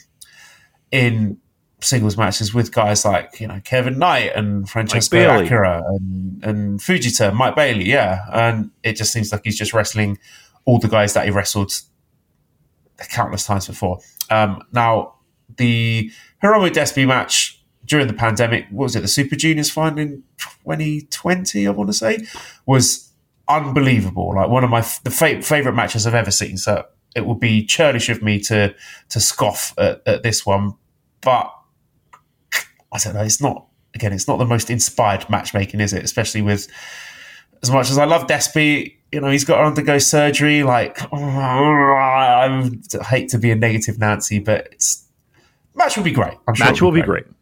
in 0.92 1.40
singles 1.84 2.18
matches 2.18 2.54
with 2.54 2.72
guys 2.72 3.06
like 3.06 3.40
you 3.40 3.48
know 3.48 3.62
Kevin 3.64 4.00
Knight 4.00 4.32
and 4.36 4.70
Francesco 4.70 5.42
Akira 5.42 5.84
and, 5.88 6.44
and 6.44 6.80
Fujita, 6.80 7.34
Mike 7.34 7.56
Bailey, 7.56 7.86
yeah. 7.86 8.26
And 8.32 8.72
it 8.84 8.96
just 8.96 9.12
seems 9.12 9.32
like 9.32 9.42
he's 9.44 9.58
just 9.58 9.74
wrestling 9.74 10.18
all 10.66 10.80
the 10.80 10.88
guys 10.88 11.14
that 11.14 11.26
he 11.26 11.32
wrestled 11.32 11.74
countless 13.10 13.46
times 13.46 13.68
before. 13.68 14.00
Um, 14.30 14.64
now, 14.72 15.16
the 15.58 16.12
Hiromu 16.42 16.70
Despy 16.70 17.08
match 17.08 17.62
during 17.86 18.08
the 18.08 18.14
pandemic, 18.14 18.66
what 18.72 18.84
was 18.84 18.96
it, 18.96 19.02
the 19.02 19.08
Super 19.08 19.36
Juniors 19.36 19.70
final 19.70 20.00
in 20.00 20.24
2020, 20.38 21.68
I 21.68 21.72
want 21.72 21.90
to 21.90 21.94
say, 21.94 22.26
was 22.66 23.12
unbelievable. 23.48 24.36
Like 24.36 24.50
one 24.50 24.64
of 24.64 24.70
my 24.70 24.82
the 25.04 25.12
fa- 25.12 25.42
favorite 25.42 25.74
matches 25.74 26.08
I've 26.08 26.14
ever 26.14 26.32
seen. 26.32 26.58
So 26.58 26.86
it 27.16 27.26
would 27.26 27.40
be 27.40 27.66
churlish 27.66 28.10
of 28.10 28.22
me 28.22 28.40
to 28.42 28.74
to 29.10 29.20
scoff 29.20 29.74
at, 29.78 30.02
at 30.06 30.24
this 30.24 30.46
one, 30.46 30.76
but 31.22 31.54
I 32.94 33.00
don't 33.00 33.16
know. 33.16 33.24
It's 33.24 33.42
not 33.42 33.68
again. 33.96 34.14
It's 34.14 34.28
not 34.28 34.38
the 34.38 34.46
most 34.46 34.70
inspired 34.70 35.30
matchmaking, 35.30 35.80
is 35.80 35.94
it? 35.94 36.04
Especially 36.04 36.42
with 36.42 36.68
as 37.64 37.72
much 37.72 37.90
as 37.90 37.98
I 37.98 38.06
love 38.06 38.28
Despy, 38.28 38.94
you 39.12 39.22
know, 39.22 39.30
he's 39.30 39.46
got 39.46 39.58
to 39.58 39.64
undergo 39.64 39.98
surgery. 39.98 40.64
Like, 40.64 41.00
I 41.14 42.72
hate 43.10 43.30
to 43.30 43.38
be 43.38 43.52
a 43.52 43.56
negative 43.56 43.98
Nancy, 43.98 44.40
but 44.40 44.68
it's 44.72 45.08
match 45.76 45.98
will 45.98 46.04
be 46.04 46.12
great. 46.12 46.34
I'm 46.48 46.56
sure 46.56 46.66
match 46.66 46.82
will 46.82 46.92
be 46.92 47.02
great. 47.02 47.26
great. 47.26 47.36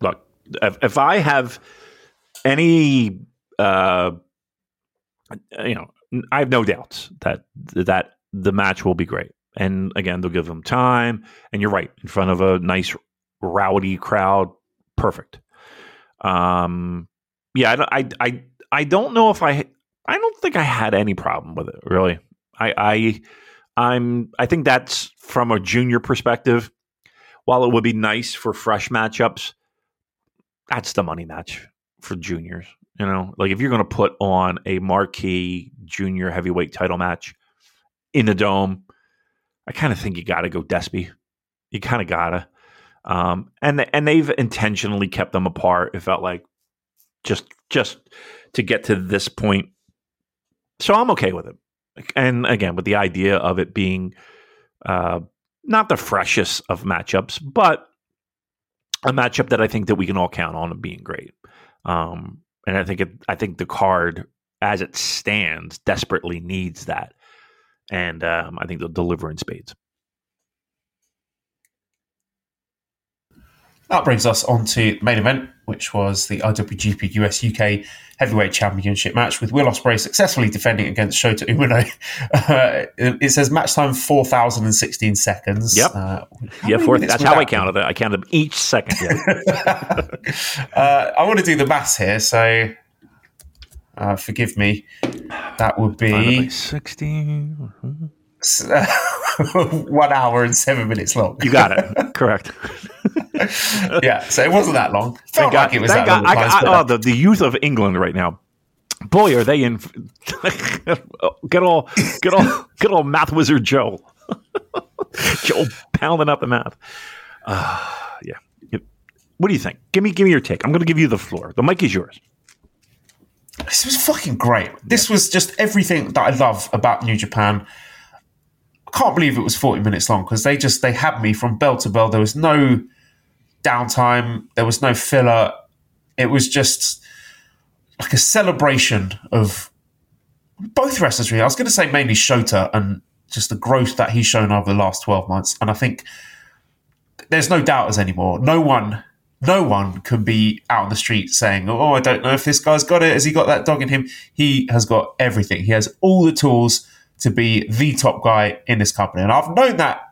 Look, 0.00 0.26
if, 0.62 0.78
if, 0.82 0.98
I 0.98 1.16
have 1.16 1.58
any, 2.44 3.20
uh, 3.58 4.12
you 5.64 5.74
know, 5.74 5.90
I 6.30 6.40
have 6.40 6.50
no 6.50 6.62
doubts 6.64 7.10
that 7.20 7.44
that 7.74 8.12
the 8.32 8.52
match 8.52 8.84
will 8.84 8.94
be 8.94 9.06
great. 9.06 9.32
And 9.56 9.92
again, 9.96 10.20
they'll 10.20 10.30
give 10.30 10.46
them 10.46 10.62
time. 10.62 11.24
And 11.52 11.62
you're 11.62 11.70
right, 11.70 11.90
in 12.02 12.08
front 12.08 12.30
of 12.30 12.40
a 12.40 12.58
nice 12.58 12.94
rowdy 13.40 13.96
crowd, 13.96 14.50
perfect. 14.96 15.40
Um, 16.20 17.08
yeah, 17.54 17.84
I, 17.90 18.08
I, 18.20 18.42
I, 18.72 18.84
don't 18.84 19.14
know 19.14 19.30
if 19.30 19.42
I, 19.42 19.64
I 20.06 20.18
don't 20.18 20.36
think 20.38 20.56
I 20.56 20.62
had 20.62 20.94
any 20.94 21.14
problem 21.14 21.54
with 21.54 21.68
it 21.68 21.80
really. 21.84 22.18
I, 22.58 22.74
I, 22.76 23.20
I'm, 23.76 24.30
I 24.38 24.46
think 24.46 24.64
that's 24.64 25.12
from 25.18 25.50
a 25.50 25.60
junior 25.60 26.00
perspective. 26.00 26.70
While 27.44 27.64
it 27.64 27.72
would 27.72 27.84
be 27.84 27.92
nice 27.92 28.32
for 28.32 28.54
fresh 28.54 28.88
matchups, 28.88 29.52
that's 30.68 30.94
the 30.94 31.02
money 31.02 31.26
match 31.26 31.66
for 32.00 32.16
juniors. 32.16 32.66
You 32.98 33.06
know, 33.06 33.34
like 33.36 33.50
if 33.50 33.60
you're 33.60 33.70
going 33.70 33.82
to 33.82 33.84
put 33.84 34.14
on 34.20 34.58
a 34.66 34.78
marquee 34.78 35.72
junior 35.84 36.30
heavyweight 36.30 36.72
title 36.72 36.96
match 36.96 37.34
in 38.12 38.26
the 38.26 38.34
dome, 38.34 38.84
I 39.66 39.72
kind 39.72 39.92
of 39.92 39.98
think 39.98 40.16
you 40.16 40.24
got 40.24 40.42
to 40.42 40.48
go 40.48 40.62
Despy. 40.62 41.10
You 41.70 41.80
kind 41.80 42.00
of 42.00 42.08
gotta. 42.08 42.48
Um, 43.04 43.50
and 43.60 43.86
and 43.94 44.08
they've 44.08 44.30
intentionally 44.38 45.08
kept 45.08 45.32
them 45.32 45.46
apart. 45.46 45.94
It 45.94 46.00
felt 46.00 46.22
like 46.22 46.44
just 47.22 47.44
just 47.70 47.98
to 48.54 48.62
get 48.62 48.84
to 48.84 48.94
this 48.96 49.28
point. 49.28 49.70
So 50.80 50.94
I'm 50.94 51.10
okay 51.10 51.32
with 51.32 51.46
it. 51.46 51.56
And 52.16 52.46
again, 52.46 52.76
with 52.76 52.84
the 52.84 52.96
idea 52.96 53.36
of 53.36 53.58
it 53.58 53.74
being 53.74 54.14
uh, 54.84 55.20
not 55.64 55.88
the 55.88 55.96
freshest 55.96 56.62
of 56.68 56.84
matchups, 56.84 57.40
but 57.42 57.86
a 59.04 59.12
matchup 59.12 59.50
that 59.50 59.60
I 59.60 59.68
think 59.68 59.86
that 59.86 59.94
we 59.96 60.06
can 60.06 60.16
all 60.16 60.28
count 60.28 60.56
on 60.56 60.80
being 60.80 61.00
great. 61.02 61.34
Um, 61.84 62.38
and 62.66 62.76
I 62.76 62.84
think 62.84 63.00
it, 63.00 63.10
I 63.28 63.34
think 63.34 63.58
the 63.58 63.66
card 63.66 64.26
as 64.60 64.80
it 64.80 64.96
stands 64.96 65.78
desperately 65.78 66.40
needs 66.40 66.86
that, 66.86 67.12
and 67.90 68.24
um, 68.24 68.58
I 68.58 68.66
think 68.66 68.80
they'll 68.80 68.88
deliver 68.88 69.30
in 69.30 69.36
spades. 69.36 69.74
That 73.90 74.04
brings 74.04 74.26
us 74.26 74.44
on 74.44 74.64
to 74.66 74.98
the 74.98 74.98
main 75.02 75.18
event, 75.18 75.50
which 75.66 75.92
was 75.92 76.28
the 76.28 76.38
IWGP 76.38 77.14
US 77.16 77.44
UK 77.44 77.86
Heavyweight 78.18 78.52
Championship 78.52 79.14
match 79.14 79.40
with 79.40 79.52
Will 79.52 79.66
Ospreay 79.66 79.98
successfully 79.98 80.48
defending 80.48 80.86
against 80.86 81.22
Shota 81.22 81.46
Umino. 81.48 81.84
Uh, 82.32 82.86
it 82.96 83.30
says 83.30 83.50
match 83.50 83.74
time 83.74 83.92
4,016 83.92 85.16
seconds. 85.16 85.76
Yep. 85.76 85.90
Uh, 85.94 86.24
yeah, 86.66 86.78
four, 86.78 86.98
that's 86.98 87.22
how 87.22 87.30
that? 87.34 87.38
I 87.38 87.44
counted 87.44 87.76
it. 87.76 87.84
I 87.84 87.92
counted 87.92 88.24
each 88.30 88.54
second. 88.54 88.96
Yeah. 89.04 90.08
uh, 90.74 91.12
I 91.18 91.24
want 91.26 91.38
to 91.38 91.44
do 91.44 91.56
the 91.56 91.66
maths 91.66 91.96
here, 91.96 92.18
so 92.20 92.70
uh, 93.96 94.16
forgive 94.16 94.56
me. 94.56 94.84
That 95.58 95.78
would 95.78 95.96
be 95.96 96.48
16. 96.48 97.72
one 99.54 100.12
hour 100.12 100.44
and 100.44 100.56
seven 100.56 100.88
minutes 100.88 101.16
long. 101.16 101.38
You 101.42 101.50
got 101.50 101.72
it. 101.72 101.94
Correct. 102.14 102.52
yeah, 104.02 104.20
so 104.28 104.42
it 104.42 104.50
wasn't 104.50 104.74
that 104.74 104.92
long. 104.92 105.18
Felt 105.32 105.52
like 105.52 105.74
it 105.74 105.80
was 105.80 105.90
that 105.90 106.06
God, 106.06 106.24
long. 106.24 106.36
I, 106.36 106.42
I, 106.42 106.80
oh, 106.80 106.84
the, 106.84 106.98
the 106.98 107.12
youth 107.12 107.40
of 107.40 107.56
England 107.62 107.98
right 107.98 108.14
now. 108.14 108.40
Boy, 109.10 109.36
are 109.36 109.44
they 109.44 109.62
in? 109.62 109.78
get 111.50 111.62
all, 111.62 111.88
get 112.22 112.32
all, 112.32 112.66
get 112.78 112.90
all 112.90 113.02
math 113.02 113.32
wizard 113.32 113.64
Joe. 113.64 113.98
Joe 115.42 115.66
pounding 115.92 116.28
up 116.28 116.40
the 116.40 116.46
math. 116.46 116.76
Uh, 117.44 117.92
yeah. 118.22 118.38
What 119.38 119.48
do 119.48 119.54
you 119.54 119.60
think? 119.60 119.78
Give 119.92 120.02
me, 120.02 120.12
give 120.12 120.24
me 120.24 120.30
your 120.30 120.40
take. 120.40 120.64
I'm 120.64 120.70
going 120.70 120.80
to 120.80 120.86
give 120.86 120.98
you 120.98 121.08
the 121.08 121.18
floor. 121.18 121.52
The 121.56 121.62
mic 121.62 121.82
is 121.82 121.92
yours. 121.92 122.18
This 123.64 123.84
was 123.84 123.96
fucking 123.96 124.36
great. 124.36 124.70
This 124.82 125.10
was 125.10 125.28
just 125.28 125.54
everything 125.58 126.12
that 126.12 126.20
I 126.20 126.36
love 126.36 126.68
about 126.72 127.04
New 127.04 127.16
Japan 127.16 127.66
can't 128.94 129.14
believe 129.14 129.36
it 129.36 129.42
was 129.42 129.56
40 129.56 129.82
minutes 129.82 130.08
long 130.08 130.22
because 130.24 130.44
they 130.44 130.56
just 130.56 130.80
they 130.80 130.92
had 130.92 131.20
me 131.20 131.32
from 131.32 131.58
bell 131.58 131.76
to 131.78 131.88
bell. 131.88 132.08
There 132.08 132.20
was 132.20 132.36
no 132.36 132.82
downtime. 133.64 134.46
There 134.54 134.64
was 134.64 134.80
no 134.80 134.94
filler. 134.94 135.52
It 136.16 136.26
was 136.26 136.48
just 136.48 137.02
like 138.00 138.12
a 138.12 138.18
celebration 138.18 139.18
of 139.32 139.70
both 140.60 141.00
wrestlers. 141.00 141.32
Really, 141.32 141.42
I 141.42 141.46
was 141.46 141.56
going 141.56 141.66
to 141.66 141.72
say 141.72 141.90
mainly 141.90 142.14
Shota 142.14 142.70
and 142.72 143.02
just 143.30 143.48
the 143.48 143.56
growth 143.56 143.96
that 143.96 144.10
he's 144.10 144.26
shown 144.26 144.52
over 144.52 144.72
the 144.72 144.78
last 144.78 145.02
12 145.02 145.28
months. 145.28 145.56
And 145.60 145.70
I 145.70 145.74
think 145.74 146.04
there's 147.30 147.50
no 147.50 147.60
doubters 147.60 147.98
anymore. 147.98 148.38
No 148.38 148.60
one, 148.60 149.02
no 149.40 149.64
one 149.64 150.02
can 150.02 150.22
be 150.22 150.62
out 150.70 150.84
on 150.84 150.90
the 150.90 150.96
street 150.96 151.30
saying, 151.30 151.68
"Oh, 151.68 151.94
I 151.94 152.00
don't 152.00 152.22
know 152.22 152.32
if 152.32 152.44
this 152.44 152.60
guy's 152.60 152.84
got 152.84 153.02
it. 153.02 153.12
Has 153.12 153.24
he 153.24 153.32
got 153.32 153.48
that 153.48 153.64
dog 153.64 153.82
in 153.82 153.88
him?" 153.88 154.08
He 154.32 154.68
has 154.70 154.84
got 154.84 155.14
everything. 155.18 155.64
He 155.64 155.72
has 155.72 155.94
all 156.00 156.24
the 156.24 156.32
tools 156.32 156.86
to 157.24 157.30
be 157.30 157.66
the 157.68 157.94
top 157.94 158.22
guy 158.22 158.58
in 158.66 158.78
this 158.78 158.92
company. 158.92 159.22
And 159.22 159.32
I've 159.32 159.48
known 159.56 159.78
that 159.78 160.02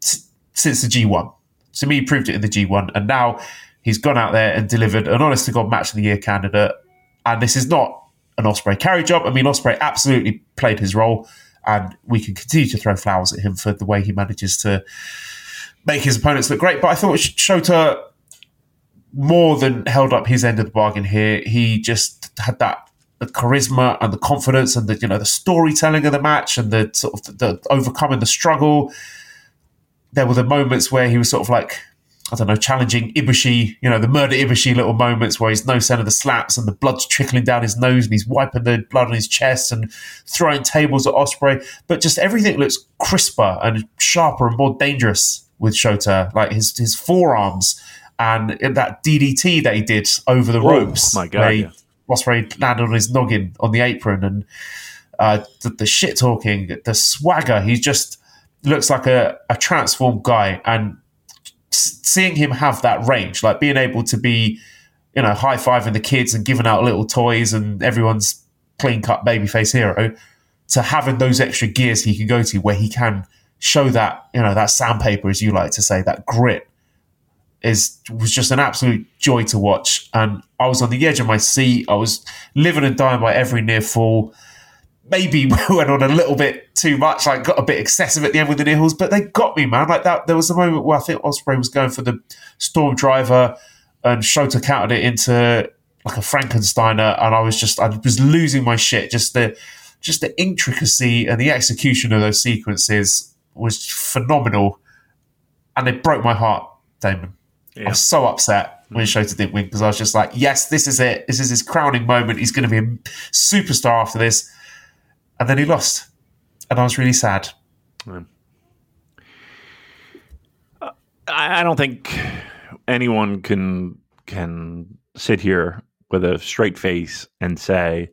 t- 0.00 0.18
since 0.54 0.80
the 0.82 0.86
G1. 0.86 1.34
To 1.74 1.86
me, 1.88 1.96
he 1.96 2.02
proved 2.02 2.28
it 2.28 2.36
in 2.36 2.40
the 2.40 2.48
G1. 2.48 2.92
And 2.94 3.08
now 3.08 3.40
he's 3.82 3.98
gone 3.98 4.16
out 4.16 4.30
there 4.30 4.54
and 4.54 4.68
delivered 4.68 5.08
an 5.08 5.20
honest 5.20 5.44
to 5.46 5.52
God 5.52 5.68
match 5.68 5.90
of 5.90 5.96
the 5.96 6.02
year 6.02 6.18
candidate. 6.18 6.70
And 7.26 7.42
this 7.42 7.56
is 7.56 7.66
not 7.66 8.00
an 8.38 8.44
Ospreay 8.44 8.78
carry 8.78 9.02
job. 9.02 9.22
I 9.26 9.30
mean, 9.30 9.44
Ospreay 9.44 9.76
absolutely 9.80 10.44
played 10.54 10.78
his 10.78 10.94
role 10.94 11.28
and 11.66 11.96
we 12.04 12.20
can 12.20 12.36
continue 12.36 12.68
to 12.68 12.78
throw 12.78 12.94
flowers 12.94 13.32
at 13.32 13.40
him 13.40 13.56
for 13.56 13.72
the 13.72 13.84
way 13.84 14.00
he 14.00 14.12
manages 14.12 14.56
to 14.58 14.84
make 15.84 16.02
his 16.02 16.16
opponents 16.16 16.48
look 16.48 16.60
great. 16.60 16.80
But 16.80 16.88
I 16.92 16.94
thought 16.94 17.18
Shota 17.18 18.00
more 19.12 19.58
than 19.58 19.84
held 19.86 20.12
up 20.12 20.28
his 20.28 20.44
end 20.44 20.60
of 20.60 20.66
the 20.66 20.70
bargain 20.70 21.02
here. 21.02 21.42
He 21.44 21.80
just 21.80 22.30
had 22.38 22.60
that 22.60 22.88
the 23.22 23.32
charisma 23.32 23.96
and 24.00 24.12
the 24.12 24.18
confidence 24.18 24.74
and 24.74 24.88
the 24.88 24.96
you 24.96 25.06
know 25.06 25.16
the 25.16 25.24
storytelling 25.24 26.04
of 26.04 26.10
the 26.10 26.20
match 26.20 26.58
and 26.58 26.72
the 26.72 26.90
sort 26.92 27.14
of 27.14 27.24
the, 27.24 27.32
the 27.32 27.60
overcoming 27.70 28.18
the 28.18 28.26
struggle. 28.26 28.92
There 30.12 30.26
were 30.26 30.34
the 30.34 30.44
moments 30.44 30.90
where 30.90 31.08
he 31.08 31.18
was 31.18 31.30
sort 31.30 31.42
of 31.42 31.48
like 31.48 31.78
I 32.32 32.36
don't 32.36 32.48
know, 32.48 32.56
challenging 32.56 33.12
Ibushi, 33.12 33.76
you 33.80 33.90
know, 33.90 33.98
the 33.98 34.08
murder 34.08 34.34
Ibushi 34.34 34.74
little 34.74 34.94
moments 34.94 35.38
where 35.38 35.50
he's 35.50 35.66
no 35.66 35.74
of 35.74 36.04
the 36.04 36.10
slaps 36.10 36.56
and 36.56 36.66
the 36.66 36.72
blood's 36.72 37.06
trickling 37.06 37.44
down 37.44 37.62
his 37.62 37.76
nose 37.76 38.06
and 38.06 38.12
he's 38.12 38.26
wiping 38.26 38.64
the 38.64 38.84
blood 38.90 39.08
on 39.08 39.12
his 39.12 39.28
chest 39.28 39.70
and 39.70 39.92
throwing 40.26 40.62
tables 40.62 41.06
at 41.06 41.14
Ospreay. 41.14 41.64
But 41.86 42.00
just 42.00 42.18
everything 42.18 42.56
looks 42.56 42.78
crisper 42.98 43.58
and 43.62 43.86
sharper 43.98 44.48
and 44.48 44.56
more 44.56 44.74
dangerous 44.80 45.46
with 45.58 45.74
Shota. 45.74 46.34
Like 46.34 46.52
his 46.52 46.76
his 46.76 46.96
forearms 46.96 47.80
and 48.18 48.50
that 48.60 49.04
DDT 49.04 49.62
that 49.62 49.76
he 49.76 49.82
did 49.82 50.08
over 50.26 50.50
the 50.50 50.60
ropes. 50.60 51.14
my 51.14 51.28
God, 51.28 51.40
yeah. 51.50 51.70
Ospreay 52.08 52.60
landed 52.60 52.84
on 52.84 52.92
his 52.92 53.10
noggin 53.10 53.54
on 53.60 53.70
the 53.70 53.80
apron 53.80 54.24
and 54.24 54.44
uh, 55.18 55.44
the, 55.62 55.70
the 55.70 55.86
shit 55.86 56.18
talking, 56.18 56.76
the 56.84 56.94
swagger. 56.94 57.60
He 57.60 57.76
just 57.76 58.18
looks 58.64 58.90
like 58.90 59.06
a, 59.06 59.38
a 59.48 59.56
transformed 59.56 60.22
guy. 60.22 60.60
And 60.64 60.96
seeing 61.70 62.36
him 62.36 62.50
have 62.50 62.82
that 62.82 63.06
range, 63.06 63.42
like 63.42 63.60
being 63.60 63.76
able 63.76 64.02
to 64.04 64.16
be, 64.16 64.58
you 65.14 65.22
know, 65.22 65.34
high 65.34 65.56
fiving 65.56 65.92
the 65.92 66.00
kids 66.00 66.34
and 66.34 66.44
giving 66.44 66.66
out 66.66 66.84
little 66.84 67.06
toys 67.06 67.52
and 67.52 67.82
everyone's 67.82 68.44
clean 68.78 69.02
cut 69.02 69.24
babyface 69.24 69.72
hero, 69.72 70.14
to 70.68 70.82
having 70.82 71.18
those 71.18 71.40
extra 71.40 71.68
gears 71.68 72.02
he 72.04 72.16
can 72.16 72.26
go 72.26 72.42
to 72.42 72.58
where 72.58 72.74
he 72.74 72.88
can 72.88 73.26
show 73.58 73.88
that, 73.90 74.28
you 74.34 74.42
know, 74.42 74.54
that 74.54 74.70
sandpaper, 74.70 75.28
as 75.28 75.40
you 75.40 75.52
like 75.52 75.70
to 75.72 75.82
say, 75.82 76.02
that 76.02 76.26
grit 76.26 76.66
is 77.62 77.98
was 78.10 78.32
just 78.32 78.50
an 78.50 78.58
absolute 78.58 79.06
joy 79.18 79.44
to 79.44 79.58
watch. 79.58 80.08
And 80.14 80.42
I 80.58 80.66
was 80.66 80.82
on 80.82 80.90
the 80.90 81.06
edge 81.06 81.20
of 81.20 81.26
my 81.26 81.36
seat. 81.36 81.86
I 81.88 81.94
was 81.94 82.24
living 82.54 82.84
and 82.84 82.96
dying 82.96 83.20
by 83.20 83.34
every 83.34 83.62
near 83.62 83.80
fall. 83.80 84.34
Maybe 85.08 85.46
went 85.68 85.90
on 85.90 86.02
a 86.02 86.08
little 86.08 86.36
bit 86.36 86.74
too 86.74 86.96
much, 86.96 87.26
like 87.26 87.44
got 87.44 87.58
a 87.58 87.62
bit 87.62 87.78
excessive 87.78 88.24
at 88.24 88.32
the 88.32 88.38
end 88.38 88.48
with 88.48 88.58
the 88.58 88.64
near 88.64 88.76
falls, 88.76 88.94
but 88.94 89.10
they 89.10 89.22
got 89.22 89.56
me, 89.56 89.66
man. 89.66 89.88
Like 89.88 90.04
that, 90.04 90.26
there 90.26 90.36
was 90.36 90.50
a 90.50 90.56
moment 90.56 90.84
where 90.84 90.98
I 90.98 91.00
think 91.00 91.22
Ospreay 91.22 91.56
was 91.56 91.68
going 91.68 91.90
for 91.90 92.02
the 92.02 92.18
storm 92.58 92.94
driver, 92.94 93.56
and 94.04 94.22
Shota 94.22 94.62
countered 94.62 94.92
it 94.92 95.04
into 95.04 95.70
like 96.04 96.16
a 96.16 96.20
Frankensteiner, 96.20 97.20
and 97.22 97.34
I 97.34 97.40
was 97.40 97.58
just, 97.58 97.78
I 97.78 97.88
was 97.88 98.18
losing 98.18 98.64
my 98.64 98.76
shit. 98.76 99.10
Just 99.10 99.34
the, 99.34 99.56
just 100.00 100.20
the 100.20 100.40
intricacy 100.40 101.26
and 101.26 101.40
the 101.40 101.50
execution 101.52 102.12
of 102.12 102.20
those 102.20 102.42
sequences 102.42 103.34
was 103.54 103.86
phenomenal, 103.86 104.80
and 105.76 105.86
it 105.86 106.02
broke 106.02 106.24
my 106.24 106.34
heart, 106.34 106.68
Damon. 107.00 107.34
I 107.76 107.88
was 107.88 108.00
so 108.00 108.26
upset 108.26 108.84
when 108.90 109.04
mm. 109.04 109.08
Shota 109.08 109.36
didn't 109.36 109.54
win 109.54 109.64
because 109.64 109.82
I 109.82 109.86
was 109.86 109.98
just 109.98 110.14
like, 110.14 110.32
yes, 110.34 110.68
this 110.68 110.86
is 110.86 111.00
it. 111.00 111.26
This 111.26 111.40
is 111.40 111.50
his 111.50 111.62
crowning 111.62 112.06
moment. 112.06 112.38
He's 112.38 112.52
going 112.52 112.68
to 112.68 112.70
be 112.70 112.78
a 112.78 112.98
superstar 113.32 114.02
after 114.02 114.18
this. 114.18 114.50
And 115.40 115.48
then 115.48 115.58
he 115.58 115.64
lost. 115.64 116.08
And 116.70 116.78
I 116.78 116.82
was 116.82 116.98
really 116.98 117.12
sad. 117.12 117.48
I, 121.28 121.60
I 121.60 121.62
don't 121.62 121.76
think 121.76 122.18
anyone 122.88 123.42
can 123.42 123.98
can 124.26 124.98
sit 125.16 125.40
here 125.40 125.82
with 126.10 126.24
a 126.24 126.38
straight 126.38 126.78
face 126.78 127.26
and 127.40 127.58
say 127.58 128.10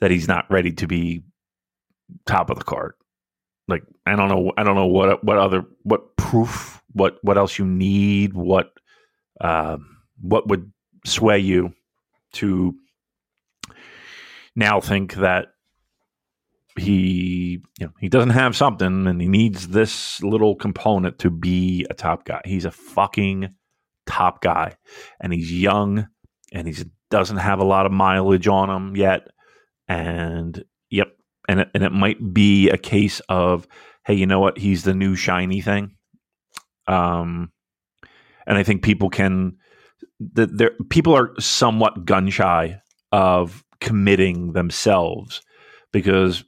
that 0.00 0.10
he's 0.10 0.28
not 0.28 0.50
ready 0.50 0.72
to 0.72 0.86
be 0.86 1.22
top 2.26 2.50
of 2.50 2.58
the 2.58 2.64
card. 2.64 2.94
Like 3.68 3.82
I 4.06 4.16
don't 4.16 4.28
know, 4.28 4.52
I 4.56 4.62
don't 4.62 4.76
know 4.76 4.86
what 4.86 5.24
what 5.24 5.38
other 5.38 5.64
what 5.82 6.16
proof, 6.16 6.75
what 6.96 7.18
what 7.22 7.36
else 7.36 7.58
you 7.58 7.66
need, 7.66 8.32
what 8.32 8.70
um, 9.40 9.98
what 10.20 10.48
would 10.48 10.72
sway 11.04 11.38
you 11.38 11.72
to 12.32 12.74
now 14.56 14.80
think 14.80 15.14
that 15.14 15.48
he 16.78 17.62
you 17.78 17.86
know 17.86 17.92
he 18.00 18.08
doesn't 18.08 18.30
have 18.30 18.56
something 18.56 19.06
and 19.06 19.20
he 19.20 19.28
needs 19.28 19.68
this 19.68 20.22
little 20.22 20.56
component 20.56 21.18
to 21.18 21.30
be 21.30 21.86
a 21.90 21.94
top 21.94 22.24
guy. 22.24 22.40
He's 22.44 22.64
a 22.64 22.70
fucking 22.70 23.54
top 24.06 24.40
guy 24.40 24.76
and 25.20 25.32
he's 25.32 25.52
young 25.52 26.08
and 26.52 26.66
he 26.66 26.84
doesn't 27.10 27.36
have 27.36 27.60
a 27.60 27.64
lot 27.64 27.86
of 27.86 27.92
mileage 27.92 28.48
on 28.48 28.70
him 28.70 28.96
yet. 28.96 29.28
And 29.86 30.64
yep 30.90 31.08
and 31.46 31.60
it, 31.60 31.68
and 31.74 31.84
it 31.84 31.92
might 31.92 32.32
be 32.32 32.70
a 32.70 32.78
case 32.78 33.20
of 33.28 33.68
hey 34.06 34.14
you 34.14 34.26
know 34.26 34.40
what? 34.40 34.56
He's 34.56 34.84
the 34.84 34.94
new 34.94 35.14
shiny 35.14 35.60
thing 35.60 35.95
um 36.88 37.50
and 38.46 38.56
I 38.58 38.62
think 38.62 38.82
people 38.82 39.10
can 39.10 39.56
that 40.34 40.56
there 40.56 40.72
people 40.90 41.14
are 41.14 41.32
somewhat 41.38 42.04
gun 42.04 42.30
shy 42.30 42.80
of 43.12 43.64
committing 43.80 44.52
themselves 44.52 45.42
because 45.92 46.44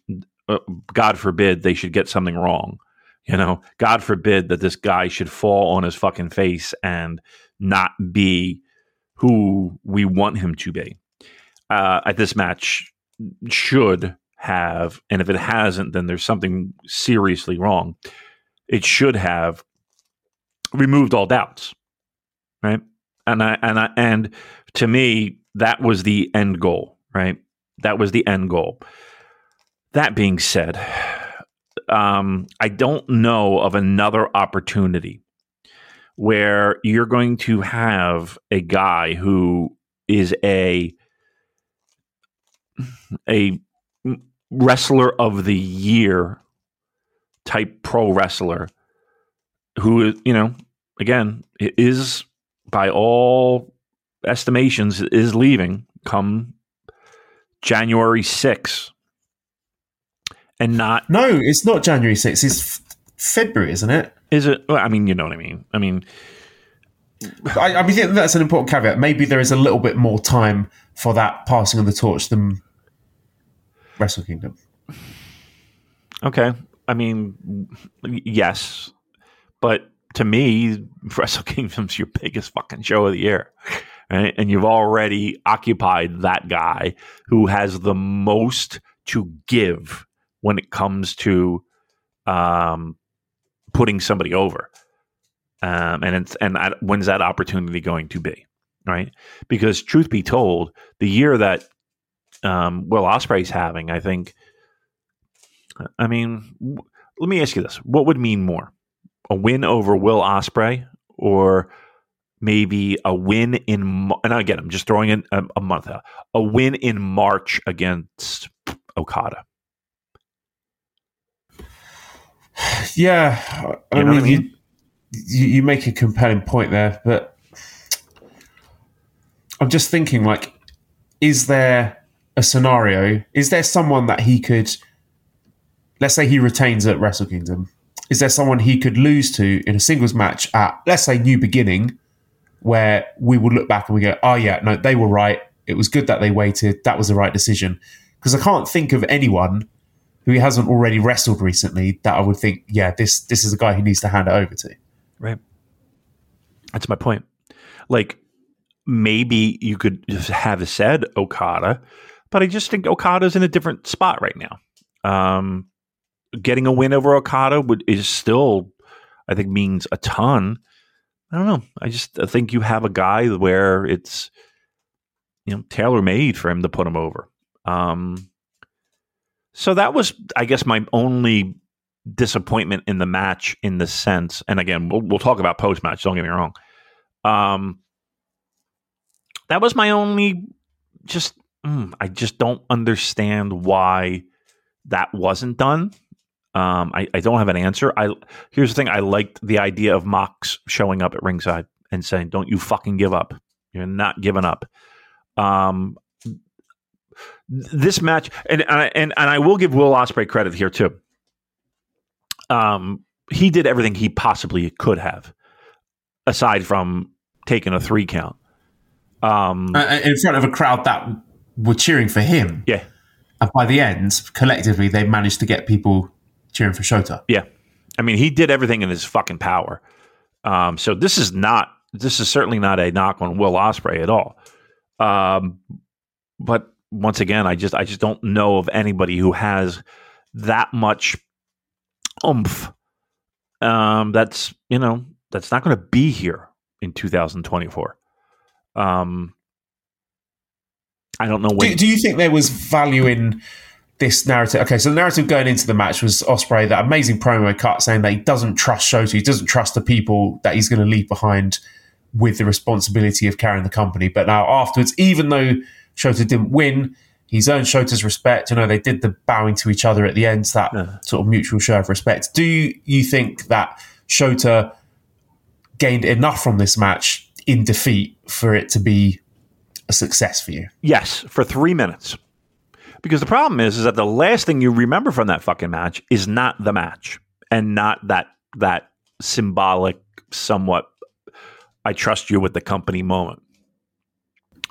uh, 0.48 0.59
God 0.93 1.19
forbid 1.19 1.62
they 1.62 1.74
should 1.74 1.93
get 1.93 2.09
something 2.09 2.36
wrong. 2.36 2.78
You 3.27 3.36
know, 3.36 3.60
God 3.77 4.02
forbid 4.02 4.48
that 4.48 4.60
this 4.60 4.77
guy 4.77 5.09
should 5.09 5.31
fall 5.31 5.77
on 5.77 5.82
his 5.82 5.94
fucking 5.94 6.31
face 6.31 6.73
and 6.82 7.20
not 7.60 7.90
be 8.12 8.62
who 9.16 9.78
we 9.85 10.05
want 10.05 10.39
him 10.39 10.55
to 10.55 10.73
be. 10.73 10.97
Uh, 11.69 12.01
at 12.06 12.16
this 12.16 12.35
match 12.35 12.90
should 13.51 14.16
have, 14.36 15.01
and 15.10 15.20
if 15.20 15.28
it 15.28 15.36
hasn't, 15.36 15.93
then 15.93 16.06
there's 16.06 16.24
something 16.24 16.73
seriously 16.86 17.59
wrong. 17.59 17.97
It 18.69 18.85
should 18.85 19.16
have 19.16 19.62
removed 20.73 21.15
all 21.15 21.27
doubts, 21.27 21.74
right? 22.62 22.81
And 23.27 23.43
I 23.43 23.59
and 23.62 23.78
I 23.78 23.90
and 23.97 24.35
to 24.74 24.86
me, 24.86 25.39
that 25.55 25.81
was 25.81 26.03
the 26.03 26.31
end 26.35 26.61
goal, 26.61 26.99
right? 27.15 27.39
That 27.82 27.99
was 27.99 28.12
the 28.12 28.27
end 28.27 28.51
goal. 28.51 28.81
That 29.93 30.15
being 30.15 30.39
said, 30.39 30.78
um, 31.89 32.47
I 32.61 32.69
don't 32.69 33.09
know 33.09 33.61
of 33.61 33.74
another 33.74 34.28
opportunity 34.35 35.23
where 36.16 36.78
you're 36.82 37.07
going 37.07 37.36
to 37.36 37.61
have 37.61 38.39
a 38.51 38.61
guy 38.61 39.15
who 39.15 39.77
is 40.09 40.35
a 40.45 40.93
a 43.28 43.59
wrestler 44.51 45.12
of 45.20 45.45
the 45.45 45.55
year 45.55 46.40
type 47.45 47.82
pro 47.82 48.11
wrestler 48.11 48.69
who 49.79 50.15
you 50.25 50.33
know 50.33 50.55
again 51.01 51.45
is 51.61 52.25
by 52.71 52.89
all 52.91 53.73
estimations 54.27 55.01
is 55.01 55.35
leaving 55.35 55.87
come 56.05 56.55
January 57.63 58.23
6th 58.23 58.91
and 60.61 60.77
not 60.77 61.09
No, 61.09 61.39
it's 61.43 61.65
not 61.65 61.83
January 61.83 62.15
6th. 62.15 62.45
It's 62.45 62.61
f- 62.63 62.97
February, 63.17 63.73
isn't 63.73 63.91
it? 63.91 64.13
is 64.31 64.47
it 64.47 64.65
well, 64.69 64.79
I 64.79 64.89
mean 64.89 65.07
you 65.07 65.15
know 65.15 65.25
what 65.25 65.33
I 65.33 65.37
mean 65.37 65.65
I 65.73 65.79
mean 65.79 66.05
I, 67.57 67.75
I 67.75 67.83
mean, 67.83 67.97
think 67.97 68.13
that's 68.13 68.37
an 68.37 68.43
important 68.43 68.71
caveat. 68.71 68.99
Maybe 68.99 69.25
there 69.25 69.41
is 69.41 69.51
a 69.51 69.57
little 69.57 69.81
bit 69.81 69.97
more 69.97 70.21
time 70.21 70.71
for 70.95 71.13
that 71.15 71.47
passing 71.47 71.81
of 71.81 71.87
the 71.87 71.93
torch 71.93 72.29
than 72.29 72.63
Wrestle 73.99 74.23
Kingdom. 74.23 74.57
Okay. 76.23 76.53
I 76.87 76.95
mean, 76.95 77.69
yes, 78.05 78.93
but 79.60 79.90
to 80.14 80.24
me, 80.24 80.86
Wrestle 81.16 81.43
Kingdom's 81.44 81.98
your 81.98 82.09
biggest 82.20 82.52
fucking 82.52 82.82
show 82.82 83.06
of 83.06 83.12
the 83.12 83.20
year? 83.20 83.51
And 84.10 84.51
you've 84.51 84.64
already 84.64 85.36
occupied 85.44 86.22
that 86.22 86.48
guy 86.48 86.94
who 87.26 87.47
has 87.47 87.80
the 87.80 87.94
most 87.94 88.80
to 89.06 89.30
give 89.47 90.06
when 90.40 90.56
it 90.56 90.70
comes 90.70 91.14
to 91.16 91.62
um, 92.26 92.97
putting 93.74 94.01
somebody 94.01 94.32
over. 94.32 94.70
Um, 95.62 96.02
and 96.02 96.14
it's, 96.16 96.36
and 96.36 96.56
I, 96.56 96.72
when's 96.80 97.06
that 97.06 97.20
opportunity 97.20 97.80
going 97.80 98.09
to 98.10 98.20
be, 98.20 98.47
right? 98.86 99.12
Because 99.48 99.82
truth 99.82 100.09
be 100.09 100.22
told, 100.22 100.70
the 101.01 101.09
year 101.10 101.36
that 101.36 101.64
um, 102.43 102.89
Will 102.89 103.02
Ospreay's 103.02 103.51
having, 103.51 103.90
I 103.90 104.01
think. 104.01 104.35
I 105.98 106.06
mean, 106.06 106.55
w- 106.60 106.78
let 107.18 107.28
me 107.28 107.40
ask 107.43 107.56
you 107.56 107.62
this: 107.62 107.76
What 107.78 108.06
would 108.06 108.18
mean 108.18 108.43
more, 108.43 108.72
a 109.31 109.35
win 109.35 109.65
over 109.65 109.97
Will 109.97 110.21
Ospreay, 110.21 110.87
or 111.17 111.71
maybe 112.41 112.97
a 113.05 113.15
win 113.15 113.55
in? 113.55 114.11
And 114.25 114.33
again, 114.33 114.59
I'm 114.59 114.71
just 114.71 114.87
throwing 114.87 115.11
in 115.11 115.25
a, 115.33 115.45
a 115.57 115.61
month 115.61 115.89
out. 115.89 116.03
A 116.35 116.43
win 116.43 116.75
in 116.75 117.01
March 117.01 117.61
against 117.67 118.49
Okada. 118.97 119.45
Yeah, 122.95 123.41
I 123.93 123.99
You 123.99 124.05
know 124.05 124.11
mean, 124.13 124.21
I 124.21 124.23
mean? 124.25 124.55
You, 125.13 125.21
you 125.27 125.47
you 125.47 125.63
make 125.63 125.87
a 125.87 125.93
compelling 125.93 126.43
point 126.43 126.71
there, 126.71 127.01
but 127.05 127.37
I'm 129.61 129.69
just 129.69 129.91
thinking, 129.91 130.25
like, 130.25 130.53
is 131.21 131.47
there 131.47 132.05
a 132.37 132.43
scenario? 132.43 133.23
Is 133.33 133.51
there 133.51 133.63
someone 133.63 134.07
that 134.07 134.21
he 134.21 134.41
could 134.41 134.77
let's 136.01 136.15
say 136.15 136.27
he 136.29 136.39
retains 136.39 136.87
at 136.87 136.99
Wrestle 137.01 137.27
Kingdom, 137.27 137.69
is 138.10 138.20
there 138.20 138.28
someone 138.28 138.60
he 138.60 138.78
could 138.78 138.97
lose 138.97 139.30
to 139.32 139.62
in 139.66 139.76
a 139.76 139.80
singles 139.80 140.14
match 140.14 140.52
at, 140.55 140.80
let's 140.86 141.05
say, 141.05 141.18
New 141.18 141.39
Beginning, 141.39 141.98
where 142.60 143.06
we 143.20 143.39
would 143.39 143.52
look 143.52 143.68
back 143.68 143.89
and 143.89 143.94
we 143.94 144.01
go, 144.01 144.16
oh, 144.22 144.35
yeah, 144.35 144.60
no, 144.62 144.76
they 144.76 144.94
were 144.94 145.09
right. 145.09 145.40
It 145.66 145.74
was 145.74 145.89
good 145.89 146.06
that 146.06 146.20
they 146.20 146.30
waited. 146.30 146.82
That 146.85 146.97
was 146.97 147.09
the 147.09 147.14
right 147.14 147.32
decision. 147.32 147.78
Because 148.18 148.35
I 148.35 148.43
can't 148.43 148.66
think 148.66 148.93
of 148.93 149.05
anyone 149.09 149.68
who 150.24 150.32
he 150.32 150.39
hasn't 150.39 150.68
already 150.68 150.98
wrestled 150.98 151.40
recently 151.40 152.01
that 152.02 152.14
I 152.14 152.20
would 152.20 152.36
think, 152.36 152.64
yeah, 152.68 152.94
this 152.97 153.20
this 153.20 153.44
is 153.44 153.52
a 153.52 153.56
guy 153.56 153.72
who 153.72 153.82
needs 153.82 154.01
to 154.01 154.09
hand 154.09 154.28
it 154.28 154.32
over 154.32 154.55
to. 154.55 154.74
Right. 155.18 155.39
That's 156.72 156.89
my 156.89 156.97
point. 156.97 157.24
Like 157.89 158.18
maybe 158.86 159.59
you 159.60 159.78
could 159.78 160.05
just 160.09 160.28
have 160.28 160.68
said 160.68 161.05
Okada, 161.16 161.80
but 162.30 162.43
I 162.43 162.47
just 162.47 162.70
think 162.70 162.86
Okada's 162.86 163.36
in 163.36 163.43
a 163.43 163.48
different 163.48 163.86
spot 163.86 164.20
right 164.20 164.36
now. 164.36 164.59
Um, 165.05 165.66
getting 166.41 166.67
a 166.67 166.73
win 166.73 166.93
over 166.93 167.15
Okada 167.15 167.61
would 167.61 167.85
is 167.87 168.09
still, 168.09 168.71
I 169.29 169.35
think, 169.35 169.49
means 169.49 169.87
a 169.93 169.97
ton. 169.97 170.59
I 171.33 171.37
don't 171.37 171.47
know. 171.47 171.63
I 171.81 171.89
just 171.89 172.19
I 172.19 172.27
think 172.27 172.53
you 172.53 172.61
have 172.61 172.85
a 172.85 172.91
guy 172.91 173.29
where 173.29 173.85
it's 173.85 174.31
you 175.45 175.55
know 175.55 175.63
tailor 175.69 176.03
made 176.03 176.37
for 176.37 176.51
him 176.51 176.63
to 176.63 176.69
put 176.69 176.87
him 176.87 176.97
over. 176.97 177.29
Um, 177.65 178.31
so 179.53 179.75
that 179.75 179.93
was, 179.93 180.15
I 180.37 180.45
guess, 180.45 180.65
my 180.65 180.87
only 180.93 181.57
disappointment 182.15 182.85
in 182.87 182.99
the 182.99 183.07
match 183.07 183.57
in 183.63 183.79
the 183.79 183.87
sense. 183.87 184.43
And 184.49 184.61
again, 184.61 184.89
we'll, 184.89 185.03
we'll 185.03 185.19
talk 185.19 185.41
about 185.41 185.59
post 185.59 185.83
match. 185.83 186.03
Don't 186.03 186.15
get 186.15 186.23
me 186.23 186.29
wrong. 186.29 186.55
Um, 187.25 187.81
that 189.49 189.61
was 189.61 189.75
my 189.75 189.91
only. 189.91 190.45
Just 191.05 191.35
mm, 191.67 191.93
I 192.01 192.09
just 192.09 192.39
don't 192.39 192.63
understand 192.71 193.65
why 193.65 194.23
that 194.87 195.13
wasn't 195.13 195.57
done. 195.57 195.91
Um, 196.55 196.93
I, 196.95 197.07
I 197.12 197.20
don't 197.20 197.39
have 197.39 197.49
an 197.49 197.57
answer. 197.57 197.93
I 197.97 198.15
here's 198.51 198.70
the 198.70 198.75
thing. 198.75 198.89
I 198.89 199.01
liked 199.01 199.39
the 199.47 199.59
idea 199.59 199.95
of 199.95 200.05
Mox 200.05 200.59
showing 200.66 201.03
up 201.03 201.15
at 201.15 201.23
ringside 201.23 201.66
and 201.93 202.05
saying, 202.05 202.31
"Don't 202.31 202.49
you 202.49 202.59
fucking 202.59 202.97
give 202.97 203.12
up. 203.12 203.35
You're 203.73 203.87
not 203.87 204.20
giving 204.20 204.45
up." 204.45 204.65
Um, 205.37 205.97
this 207.49 208.01
match, 208.01 208.31
and 208.47 208.62
and 208.62 208.70
I, 208.70 208.91
and, 208.95 209.15
and 209.16 209.31
I 209.31 209.39
will 209.39 209.57
give 209.57 209.75
Will 209.75 209.93
Ospreay 209.93 210.29
credit 210.29 210.55
here 210.55 210.70
too. 210.70 210.95
Um, 212.51 213.05
he 213.31 213.51
did 213.51 213.66
everything 213.66 213.95
he 213.95 214.09
possibly 214.09 214.70
could 214.70 214.99
have, 214.99 215.35
aside 216.27 216.65
from 216.66 217.12
taking 217.47 217.73
a 217.73 217.81
three 217.81 218.07
count. 218.07 218.37
Um, 219.23 219.75
uh, 219.75 220.01
in 220.03 220.16
front 220.16 220.37
of 220.37 220.45
a 220.45 220.49
crowd 220.49 220.85
that 220.85 221.09
were 221.57 221.75
cheering 221.75 222.09
for 222.09 222.20
him. 222.20 222.62
Yeah. 222.66 222.85
And 223.41 223.51
by 223.55 223.66
the 223.66 223.81
end, 223.81 224.23
collectively, 224.35 224.89
they 224.89 225.05
managed 225.05 225.41
to 225.41 225.47
get 225.47 225.66
people 225.66 226.11
cheering 226.53 226.73
for 226.73 226.83
Shota. 226.83 227.23
Yeah. 227.29 227.45
I 227.99 228.03
mean, 228.03 228.16
he 228.16 228.31
did 228.31 228.51
everything 228.51 228.83
in 228.83 228.89
his 228.89 229.05
fucking 229.05 229.39
power. 229.39 229.81
Um, 230.45 230.79
so 230.79 230.95
this 230.95 231.19
is 231.19 231.33
not, 231.33 231.69
this 231.93 232.20
is 232.20 232.31
certainly 232.31 232.59
not 232.59 232.79
a 232.79 232.93
knock 232.93 233.20
on 233.20 233.39
Will 233.39 233.53
Ospreay 233.53 234.03
at 234.03 234.11
all. 234.11 234.39
Um, 234.99 235.61
but 236.39 236.73
once 236.91 237.20
again, 237.20 237.47
I 237.47 237.55
just, 237.55 237.75
I 237.75 237.85
just 237.85 238.01
don't 238.01 238.23
know 238.23 238.59
of 238.59 238.69
anybody 238.73 239.19
who 239.19 239.33
has 239.33 239.83
that 240.35 240.73
much 240.73 241.16
oomph. 242.25 242.73
Um, 243.61 244.12
that's, 244.12 244.55
you 244.69 244.79
know, 244.79 245.05
that's 245.31 245.51
not 245.51 245.65
going 245.65 245.77
to 245.77 245.83
be 245.83 246.11
here 246.11 246.49
in 246.81 246.93
2024. 246.93 247.97
Um, 248.77 249.35
I 251.20 251.27
don't 251.27 251.43
know 251.43 251.51
when. 251.53 251.70
Do, 251.70 251.77
do, 251.77 251.87
you 251.87 251.97
think 251.97 252.16
there 252.16 252.31
was 252.31 252.49
value 252.49 253.07
in 253.07 253.43
this 253.99 254.27
narrative? 254.27 254.61
Okay, 254.62 254.79
so 254.79 254.91
the 254.91 254.95
narrative 254.95 255.27
going 255.27 255.47
into 255.47 255.66
the 255.66 255.75
match 255.75 256.03
was 256.03 256.23
Ospreay 256.23 256.69
that 256.69 256.85
amazing 256.85 257.19
promo 257.19 257.57
cut 257.57 257.83
saying 257.83 258.03
that 258.03 258.12
he 258.12 258.19
doesn't 258.19 258.55
trust 258.55 258.91
Shota, 258.91 259.12
he 259.12 259.23
doesn't 259.23 259.47
trust 259.47 259.75
the 259.75 259.81
people 259.81 260.41
that 260.45 260.55
he's 260.55 260.69
going 260.69 260.81
to 260.81 260.87
leave 260.87 261.09
behind 261.09 261.59
with 262.15 262.39
the 262.39 262.45
responsibility 262.45 263.27
of 263.27 263.39
carrying 263.39 263.65
the 263.65 263.70
company. 263.70 264.09
But 264.09 264.27
now 264.27 264.49
afterwards, 264.49 264.95
even 264.99 265.29
though 265.29 265.55
Shota 265.97 266.27
didn't 266.27 266.51
win, 266.51 266.97
he's 267.27 267.49
earned 267.49 267.66
Shota's 267.66 268.03
respect. 268.03 268.51
You 268.51 268.57
know, 268.57 268.66
they 268.66 268.79
did 268.79 269.03
the 269.03 269.11
bowing 269.27 269.55
to 269.57 269.70
each 269.70 269.85
other 269.85 270.05
at 270.05 270.15
the 270.15 270.27
end, 270.27 270.47
so 270.47 270.61
that 270.61 270.73
yeah. 270.75 270.99
sort 271.03 271.20
of 271.20 271.27
mutual 271.27 271.61
show 271.61 271.79
of 271.79 271.89
respect. 271.89 272.35
Do 272.35 272.73
you 272.85 273.05
think 273.05 273.47
that 273.47 273.81
Shota 274.09 274.75
gained 275.79 276.05
enough 276.05 276.43
from 276.43 276.59
this 276.59 276.77
match 276.77 277.31
in 277.47 277.65
defeat 277.65 278.16
for 278.27 278.55
it 278.55 278.69
to 278.70 278.81
be 278.81 279.20
a 279.89 279.93
success 279.93 280.41
for 280.41 280.53
you? 280.53 280.69
Yes, 280.83 281.25
for 281.29 281.45
three 281.45 281.75
minutes. 281.75 282.16
Because 283.03 283.20
the 283.20 283.27
problem 283.27 283.61
is, 283.61 283.79
is 283.79 283.85
that 283.85 283.95
the 283.95 284.07
last 284.07 284.47
thing 284.47 284.61
you 284.61 284.70
remember 284.70 285.11
from 285.11 285.29
that 285.29 285.43
fucking 285.43 285.70
match 285.70 286.03
is 286.11 286.27
not 286.27 286.62
the 286.62 286.73
match 286.73 287.20
and 287.51 287.75
not 287.75 288.07
that 288.09 288.27
that 288.57 288.91
symbolic, 289.20 289.99
somewhat 290.33 290.87
I 291.85 291.93
trust 291.93 292.31
you 292.31 292.41
with 292.41 292.55
the 292.55 292.61
company 292.61 293.03
moment. 293.03 293.43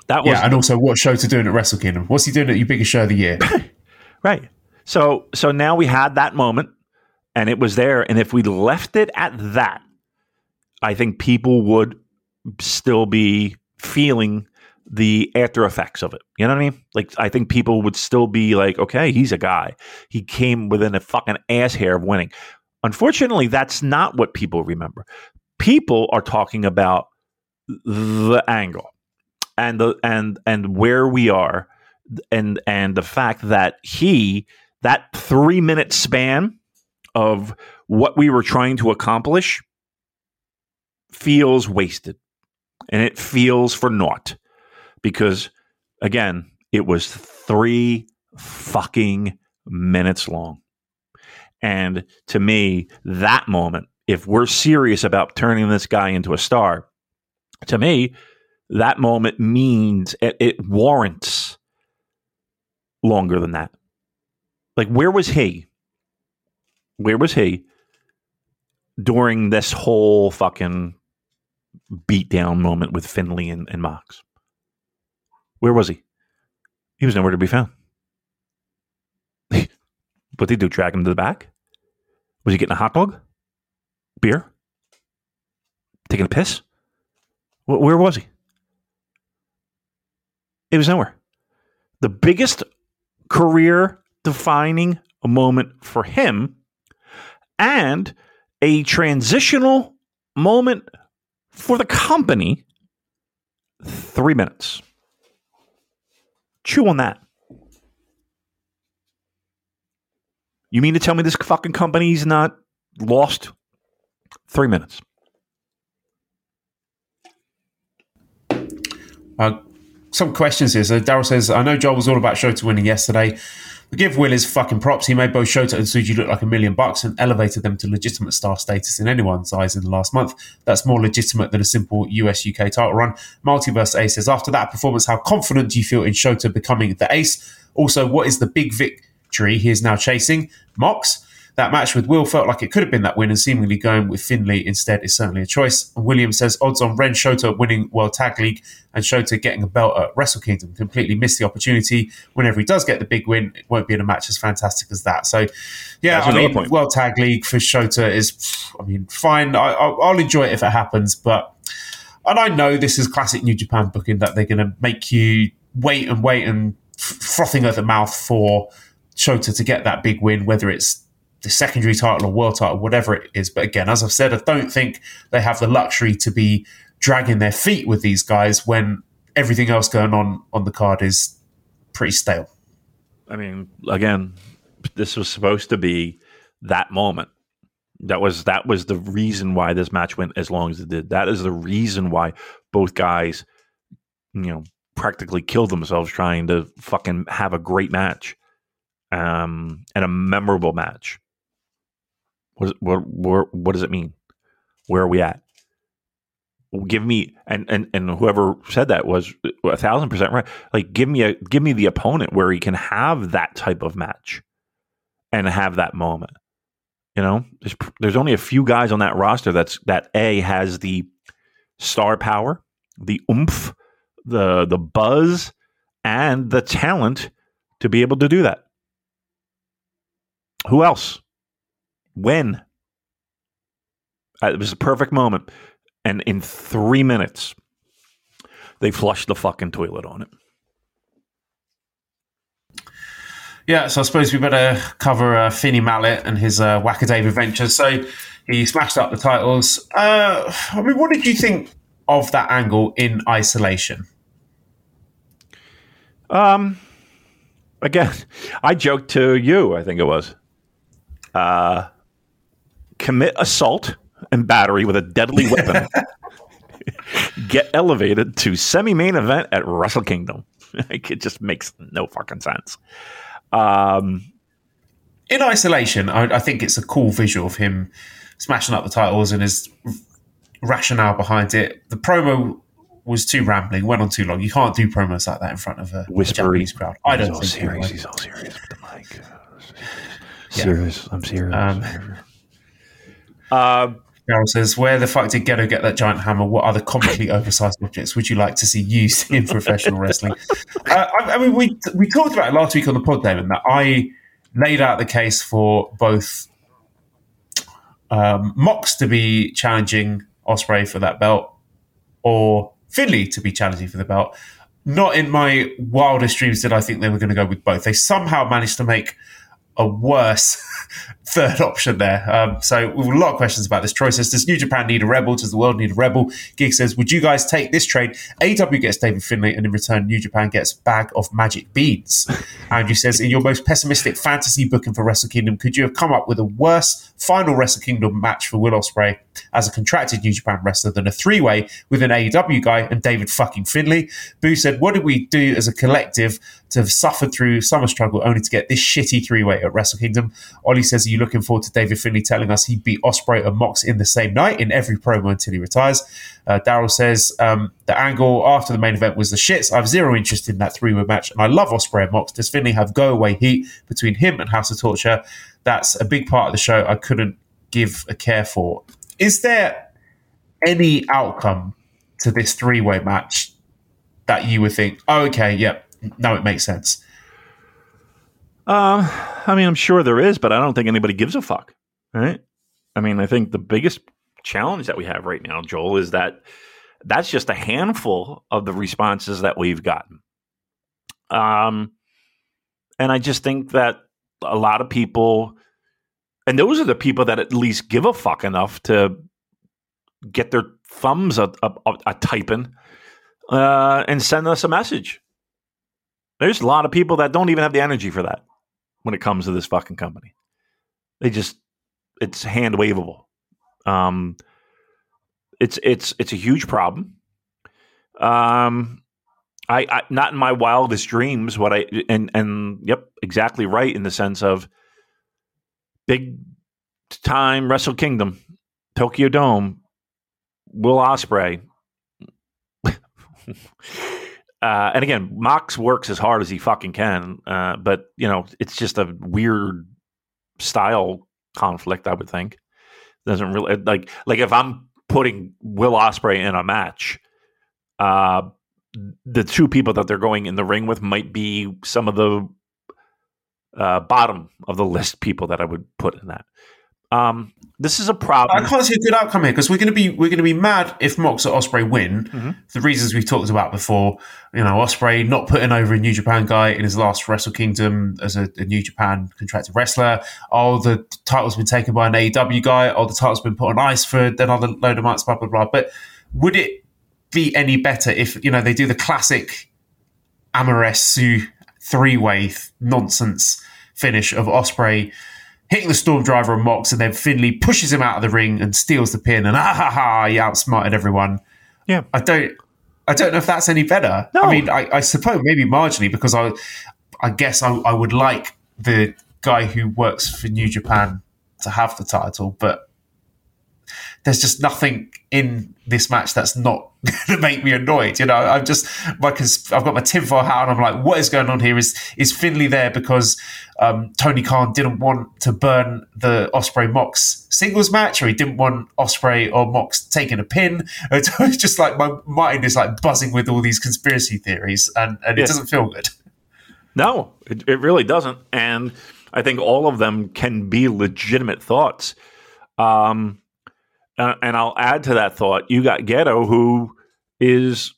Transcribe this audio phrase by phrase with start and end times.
[0.08, 2.06] That was yeah, and also what Shota doing at Wrestle Kingdom?
[2.06, 3.38] What's he doing at your biggest show of the year?
[4.22, 4.48] right.
[4.84, 6.70] So so now we had that moment,
[7.34, 8.08] and it was there.
[8.08, 9.82] And if we left it at that,
[10.82, 11.98] I think people would
[12.60, 14.46] still be feeling
[14.90, 16.22] the after effects of it.
[16.38, 16.82] You know what I mean?
[16.94, 19.76] Like, I think people would still be like, okay, he's a guy.
[20.08, 22.30] He came within a fucking ass hair of winning.
[22.82, 25.04] Unfortunately, that's not what people remember.
[25.58, 27.08] People are talking about
[27.84, 28.88] the angle
[29.58, 31.68] and the and and where we are
[32.30, 34.46] and and the fact that he
[34.82, 36.58] that 3 minute span
[37.14, 37.54] of
[37.88, 39.60] what we were trying to accomplish
[41.10, 42.16] feels wasted
[42.88, 44.36] and it feels for naught
[45.02, 45.50] because
[46.02, 48.06] again, it was three
[48.36, 50.60] fucking minutes long.
[51.62, 56.86] And to me, that moment, if we're serious about turning this guy into a star,
[57.66, 58.14] to me,
[58.70, 61.58] that moment means it, it warrants
[63.02, 63.70] longer than that.
[64.76, 65.66] Like, where was he?
[66.96, 67.64] Where was he
[69.02, 70.94] during this whole fucking
[72.06, 74.22] beatdown moment with Finlay and, and Mox?
[75.60, 76.02] Where was he?
[76.96, 77.70] He was nowhere to be found.
[79.50, 79.68] what
[80.38, 80.68] did he do?
[80.68, 81.48] Drag him to the back?
[82.44, 83.16] Was he getting a hot dog?
[84.20, 84.50] Beer?
[86.08, 86.62] Taking a piss?
[87.66, 88.26] Where was he?
[90.70, 91.14] He was nowhere.
[92.00, 92.62] The biggest
[93.28, 96.56] career defining moment for him
[97.58, 98.14] and
[98.62, 99.94] a transitional
[100.36, 100.88] moment
[101.50, 102.64] for the company
[103.84, 104.82] three minutes.
[106.68, 107.18] Chew on that.
[110.70, 112.56] You mean to tell me this fucking company's not
[113.00, 113.52] lost
[114.50, 115.00] three minutes?
[119.38, 119.60] Uh,
[120.10, 120.84] some questions here.
[120.84, 123.38] So Daryl says, I know Joel was all about Shota winning yesterday.
[123.90, 125.06] But give Will his fucking props.
[125.06, 127.88] He made both Shota and Tsuji look like a million bucks and elevated them to
[127.88, 130.34] legitimate star status in anyone's eyes in the last month.
[130.66, 133.14] That's more legitimate than a simple US UK title run.
[133.46, 137.10] Multiverse Ace says, after that performance, how confident do you feel in Shota becoming the
[137.10, 137.56] ace?
[137.74, 140.50] Also, what is the big victory he is now chasing.
[140.76, 141.24] Mox.
[141.58, 144.06] That match with Will felt like it could have been that win, and seemingly going
[144.06, 145.92] with Finlay instead is certainly a choice.
[145.96, 148.62] And William says odds on Ren Shota winning World Tag League
[148.94, 152.12] and Shota getting a belt at Wrestle Kingdom completely missed the opportunity.
[152.34, 154.92] Whenever he does get the big win, it won't be in a match as fantastic
[154.92, 155.26] as that.
[155.26, 155.48] So,
[156.00, 156.70] yeah, That's I mean, point.
[156.70, 159.56] World Tag League for Shota is, I mean, fine.
[159.56, 161.52] I, I'll, enjoy it if it happens, but
[162.24, 165.50] and I know this is classic New Japan booking that they're going to make you
[165.74, 168.68] wait and wait and f- frothing at the mouth for
[169.16, 171.02] Shota to get that big win, whether it's
[171.42, 173.50] the secondary title or world title, whatever it is.
[173.50, 175.00] But again, as I've said, I don't think
[175.30, 176.66] they have the luxury to be
[176.98, 179.02] dragging their feet with these guys when
[179.36, 181.38] everything else going on on the card is
[181.92, 182.48] pretty stale.
[183.28, 184.34] I mean, again,
[184.94, 186.18] this was supposed to be
[186.62, 187.28] that moment.
[188.00, 191.10] That was that was the reason why this match went as long as it did.
[191.10, 192.32] That is the reason why
[192.72, 193.44] both guys,
[194.34, 198.36] you know, practically killed themselves trying to fucking have a great match,
[199.12, 201.18] um, and a memorable match.
[202.58, 204.12] What what what, what does it mean?
[204.88, 205.40] Where are we at?
[206.86, 209.32] Give me and and and whoever said that was
[209.64, 210.46] a thousand percent right.
[210.72, 213.96] Like, give me a give me the opponent where he can have that type of
[213.96, 214.42] match
[215.32, 216.32] and have that moment.
[217.16, 220.80] You know, there's there's only a few guys on that roster that's that a has
[220.80, 221.06] the
[221.78, 222.62] star power,
[222.98, 223.72] the oomph,
[224.24, 225.52] the the buzz,
[226.04, 227.30] and the talent
[227.80, 228.64] to be able to do that.
[230.68, 231.20] Who else?
[232.20, 232.62] When?
[234.42, 235.50] Uh, it was a perfect moment,
[236.04, 237.54] and in three minutes,
[238.80, 240.28] they flushed the fucking toilet on it.
[243.66, 247.76] Yeah, so I suppose we better cover uh, Finney Mallet and his uh, Wacaday adventures.
[247.76, 248.02] So
[248.46, 249.86] he smashed up the titles.
[249.94, 251.70] Uh, I mean, what did you think
[252.08, 254.06] of that angle in isolation?
[256.30, 256.78] Um,
[257.82, 258.14] again,
[258.62, 259.76] I joked to you.
[259.76, 260.34] I think it was,
[261.34, 261.88] uh,
[262.98, 263.96] commit assault
[264.32, 265.86] and battery with a deadly weapon.
[267.48, 270.44] Get elevated to semi-main event at Wrestle Kingdom.
[270.90, 272.76] like, it just makes no fucking sense.
[273.52, 274.24] Um,
[275.30, 277.90] In isolation, I, I think it's a cool visual of him
[278.38, 279.68] smashing up the titles and his
[280.62, 281.82] rationale behind it.
[281.88, 282.60] The promo
[283.04, 284.40] was too rambling, went on too long.
[284.40, 286.96] You can't do promos like that in front of a, a whispery Japanese crowd.
[287.06, 287.52] I don't he's all think.
[287.52, 287.90] serious.
[287.90, 289.20] He's all serious with the mic.
[290.56, 290.64] Yeah.
[290.64, 291.08] Serious.
[291.10, 291.54] I'm serious.
[291.54, 291.84] Um,
[293.50, 293.92] uh,
[294.28, 296.44] Daryl says, "Where the fuck did Gedo get that giant hammer?
[296.44, 300.34] What other comically oversized objects would you like to see used in professional wrestling?"
[300.86, 303.48] Uh, I, I mean, we we talked about it last week on the pod, Damon,
[303.48, 304.10] that I
[304.54, 306.46] laid out the case for both
[308.10, 311.52] um, Mox to be challenging Ospreay for that belt,
[312.22, 314.36] or Finlay to be challenging for the belt.
[314.86, 317.84] Not in my wildest dreams did I think they were going to go with both.
[317.84, 319.14] They somehow managed to make
[319.78, 320.62] a worse
[321.28, 322.28] third option there.
[322.30, 323.92] Um, so we have a lot of questions about this.
[323.92, 325.36] Troy says, does New Japan need a rebel?
[325.36, 326.30] Does the world need a rebel?
[326.56, 328.16] Gig says, would you guys take this trade?
[328.42, 332.30] AW gets David Finlay and in return New Japan gets bag of magic beads.
[332.70, 336.12] Andrew says, in your most pessimistic fantasy booking for Wrestle Kingdom, could you have come
[336.12, 339.18] up with a worse final Wrestle Kingdom match for Will Ospreay
[339.52, 343.30] as a contracted New Japan wrestler than a three-way with an AEW guy and David
[343.30, 344.08] fucking Finlay?
[344.40, 346.38] Boo said, what did we do as a collective
[346.70, 350.32] to have suffered through summer struggle only to get this shitty three-way at Wrestle Kingdom?
[350.64, 353.56] Ollie says, are you looking forward to David Finlay telling us he beat Ospreay and
[353.56, 356.02] Mox in the same night in every promo until he retires?
[356.46, 359.72] Uh, Daryl says, um, the angle after the main event was the shits.
[359.72, 362.32] I have zero interest in that three-way match and I love Ospreay and Mox.
[362.32, 365.22] Does Finlay have go-away heat between him and House of Torture?
[365.64, 367.36] That's a big part of the show I couldn't
[367.70, 368.82] give a care for.
[369.18, 369.92] Is there
[370.66, 371.74] any outcome
[372.20, 373.52] to this three-way match
[374.26, 375.86] that you would think, oh, okay, yep,
[376.18, 377.04] now it makes sense?
[378.68, 379.08] Um,
[379.46, 381.74] I mean, I'm sure there is, but I don't think anybody gives a fuck,
[382.12, 382.40] right?
[382.94, 384.00] I mean, I think the biggest
[384.44, 386.42] challenge that we have right now, Joel, is that
[387.02, 390.20] that's just a handful of the responses that we've gotten.
[391.30, 391.92] Um,
[392.98, 394.00] and I just think that
[394.42, 395.54] a lot of people,
[396.46, 399.16] and those are the people that at least give a fuck enough to
[400.30, 401.72] get their thumbs a, a,
[402.04, 402.70] a, typing
[403.48, 405.22] uh, and send us a message.
[406.38, 408.44] There's a lot of people that don't even have the energy for that
[409.02, 410.34] when it comes to this fucking company.
[411.20, 411.56] They just
[412.20, 413.24] it's hand waveable.
[413.86, 414.36] Um,
[415.60, 417.14] it's it's it's a huge problem.
[418.20, 419.02] Um,
[419.68, 421.58] I, I not in my wildest dreams.
[421.58, 424.68] What I and and yep, exactly right in the sense of
[426.06, 426.38] big
[427.22, 428.40] time Wrestle Kingdom,
[428.96, 429.80] Tokyo Dome,
[430.72, 431.60] Will Ospreay.
[434.60, 438.46] uh, and again, Mox works as hard as he fucking can, uh, but you know,
[438.58, 439.86] it's just a weird
[440.58, 442.08] style conflict.
[442.08, 442.58] I would think
[443.26, 447.18] doesn't really like like if I'm putting Will Ospreay in a match,
[447.98, 448.42] uh,
[449.24, 452.48] the two people that they're going in the ring with might be some of the
[453.76, 456.46] uh, bottom of the list people that I would put in that.
[457.10, 458.64] Um, this is a problem.
[458.64, 460.42] I can't see a good outcome here because we're going to be we're going to
[460.42, 462.24] be mad if Mox or Ospreay win.
[462.24, 462.50] Mm-hmm.
[462.72, 464.18] The reasons we've talked about before,
[464.52, 468.16] you know, Ospreay not putting over a New Japan guy in his last Wrestle Kingdom
[468.20, 470.20] as a, a New Japan contracted wrestler.
[470.50, 472.92] Oh, the title's been taken by an AEW guy.
[472.92, 475.22] Oh, the title's been put on ice for another load of months.
[475.22, 475.68] Blah blah blah.
[475.72, 475.90] But
[476.34, 476.84] would it
[477.30, 479.70] be any better if you know they do the classic
[480.52, 481.46] Amoresu
[481.80, 483.64] three way nonsense
[483.94, 485.12] finish of Ospreay?
[485.70, 488.60] Hitting the storm driver and Mox, and then Finlay pushes him out of the ring
[488.60, 491.40] and steals the pin, and ah ha ha, he outsmarted everyone.
[491.86, 492.52] Yeah, I don't,
[493.06, 494.28] I don't know if that's any better.
[494.34, 494.42] No.
[494.42, 496.52] I mean, I, I suppose maybe marginally because I,
[497.20, 501.22] I guess I, I would like the guy who works for New Japan
[501.62, 502.87] to have the title, but
[504.24, 508.18] there's just nothing in this match that's not going to make me annoyed.
[508.18, 508.86] You know, I'm just
[509.20, 511.78] like, I've got my tinfoil hat and I'm like, what is going on here?
[511.78, 513.40] Is is Finlay there because
[513.78, 518.56] um, Tony Khan didn't want to burn the Ospreay Mox singles match, or he didn't
[518.56, 520.88] want Ospreay or Mox taking a pin?
[521.10, 525.38] It's just like my mind is like buzzing with all these conspiracy theories, and, and
[525.38, 526.08] it doesn't feel good.
[526.94, 528.38] No, it, it really doesn't.
[528.52, 528.92] And
[529.32, 532.14] I think all of them can be legitimate thoughts.
[532.76, 533.40] Um,
[534.18, 535.70] uh, and I'll add to that thought.
[535.70, 536.94] You got Gedo, who
[537.40, 537.94] is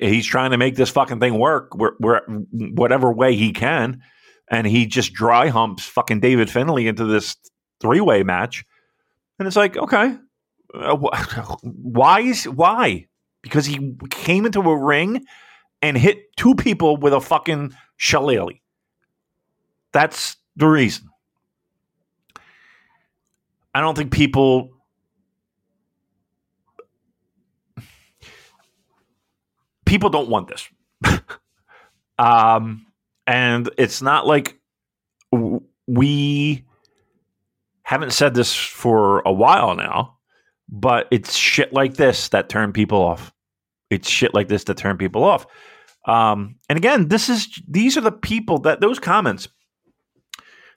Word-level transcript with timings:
he's 0.00 0.26
trying 0.26 0.52
to 0.52 0.58
make 0.58 0.76
this 0.76 0.90
fucking 0.90 1.20
thing 1.20 1.38
work, 1.38 1.74
where, 1.74 1.92
where, 1.98 2.22
whatever 2.50 3.12
way 3.12 3.34
he 3.34 3.52
can, 3.52 4.02
and 4.50 4.66
he 4.66 4.86
just 4.86 5.12
dry 5.12 5.48
humps 5.48 5.84
fucking 5.84 6.20
David 6.20 6.50
Finlay 6.50 6.86
into 6.86 7.04
this 7.04 7.36
three 7.80 8.00
way 8.00 8.22
match. 8.22 8.64
And 9.38 9.46
it's 9.46 9.56
like, 9.56 9.76
okay, 9.76 10.16
uh, 10.74 10.96
wh- 10.96 11.56
why 11.62 12.20
is 12.20 12.44
why? 12.44 13.06
Because 13.42 13.66
he 13.66 13.96
came 14.10 14.46
into 14.46 14.60
a 14.60 14.76
ring 14.76 15.24
and 15.82 15.96
hit 15.96 16.36
two 16.36 16.54
people 16.54 16.96
with 16.96 17.12
a 17.12 17.20
fucking 17.20 17.74
shillelagh. 17.96 18.60
That's 19.92 20.36
the 20.56 20.66
reason. 20.66 21.08
I 23.74 23.80
don't 23.80 23.94
think 23.94 24.10
people. 24.10 24.70
People 29.86 30.10
don't 30.10 30.28
want 30.28 30.48
this. 30.48 30.68
um, 32.18 32.86
and 33.26 33.70
it's 33.78 34.02
not 34.02 34.26
like 34.26 34.60
we 35.86 36.64
haven't 37.82 38.12
said 38.12 38.34
this 38.34 38.54
for 38.54 39.20
a 39.20 39.32
while 39.32 39.74
now, 39.74 40.18
but 40.68 41.06
it's 41.10 41.36
shit 41.36 41.72
like 41.72 41.94
this 41.94 42.28
that 42.30 42.48
turn 42.48 42.72
people 42.72 43.00
off. 43.00 43.32
It's 43.90 44.08
shit 44.08 44.34
like 44.34 44.48
this 44.48 44.64
that 44.64 44.76
turn 44.76 44.98
people 44.98 45.24
off. 45.24 45.46
Um, 46.04 46.56
and 46.68 46.76
again, 46.76 47.08
this 47.08 47.28
is 47.28 47.48
these 47.68 47.96
are 47.96 48.00
the 48.00 48.12
people 48.12 48.58
that 48.60 48.80
those 48.80 48.98
comments. 48.98 49.48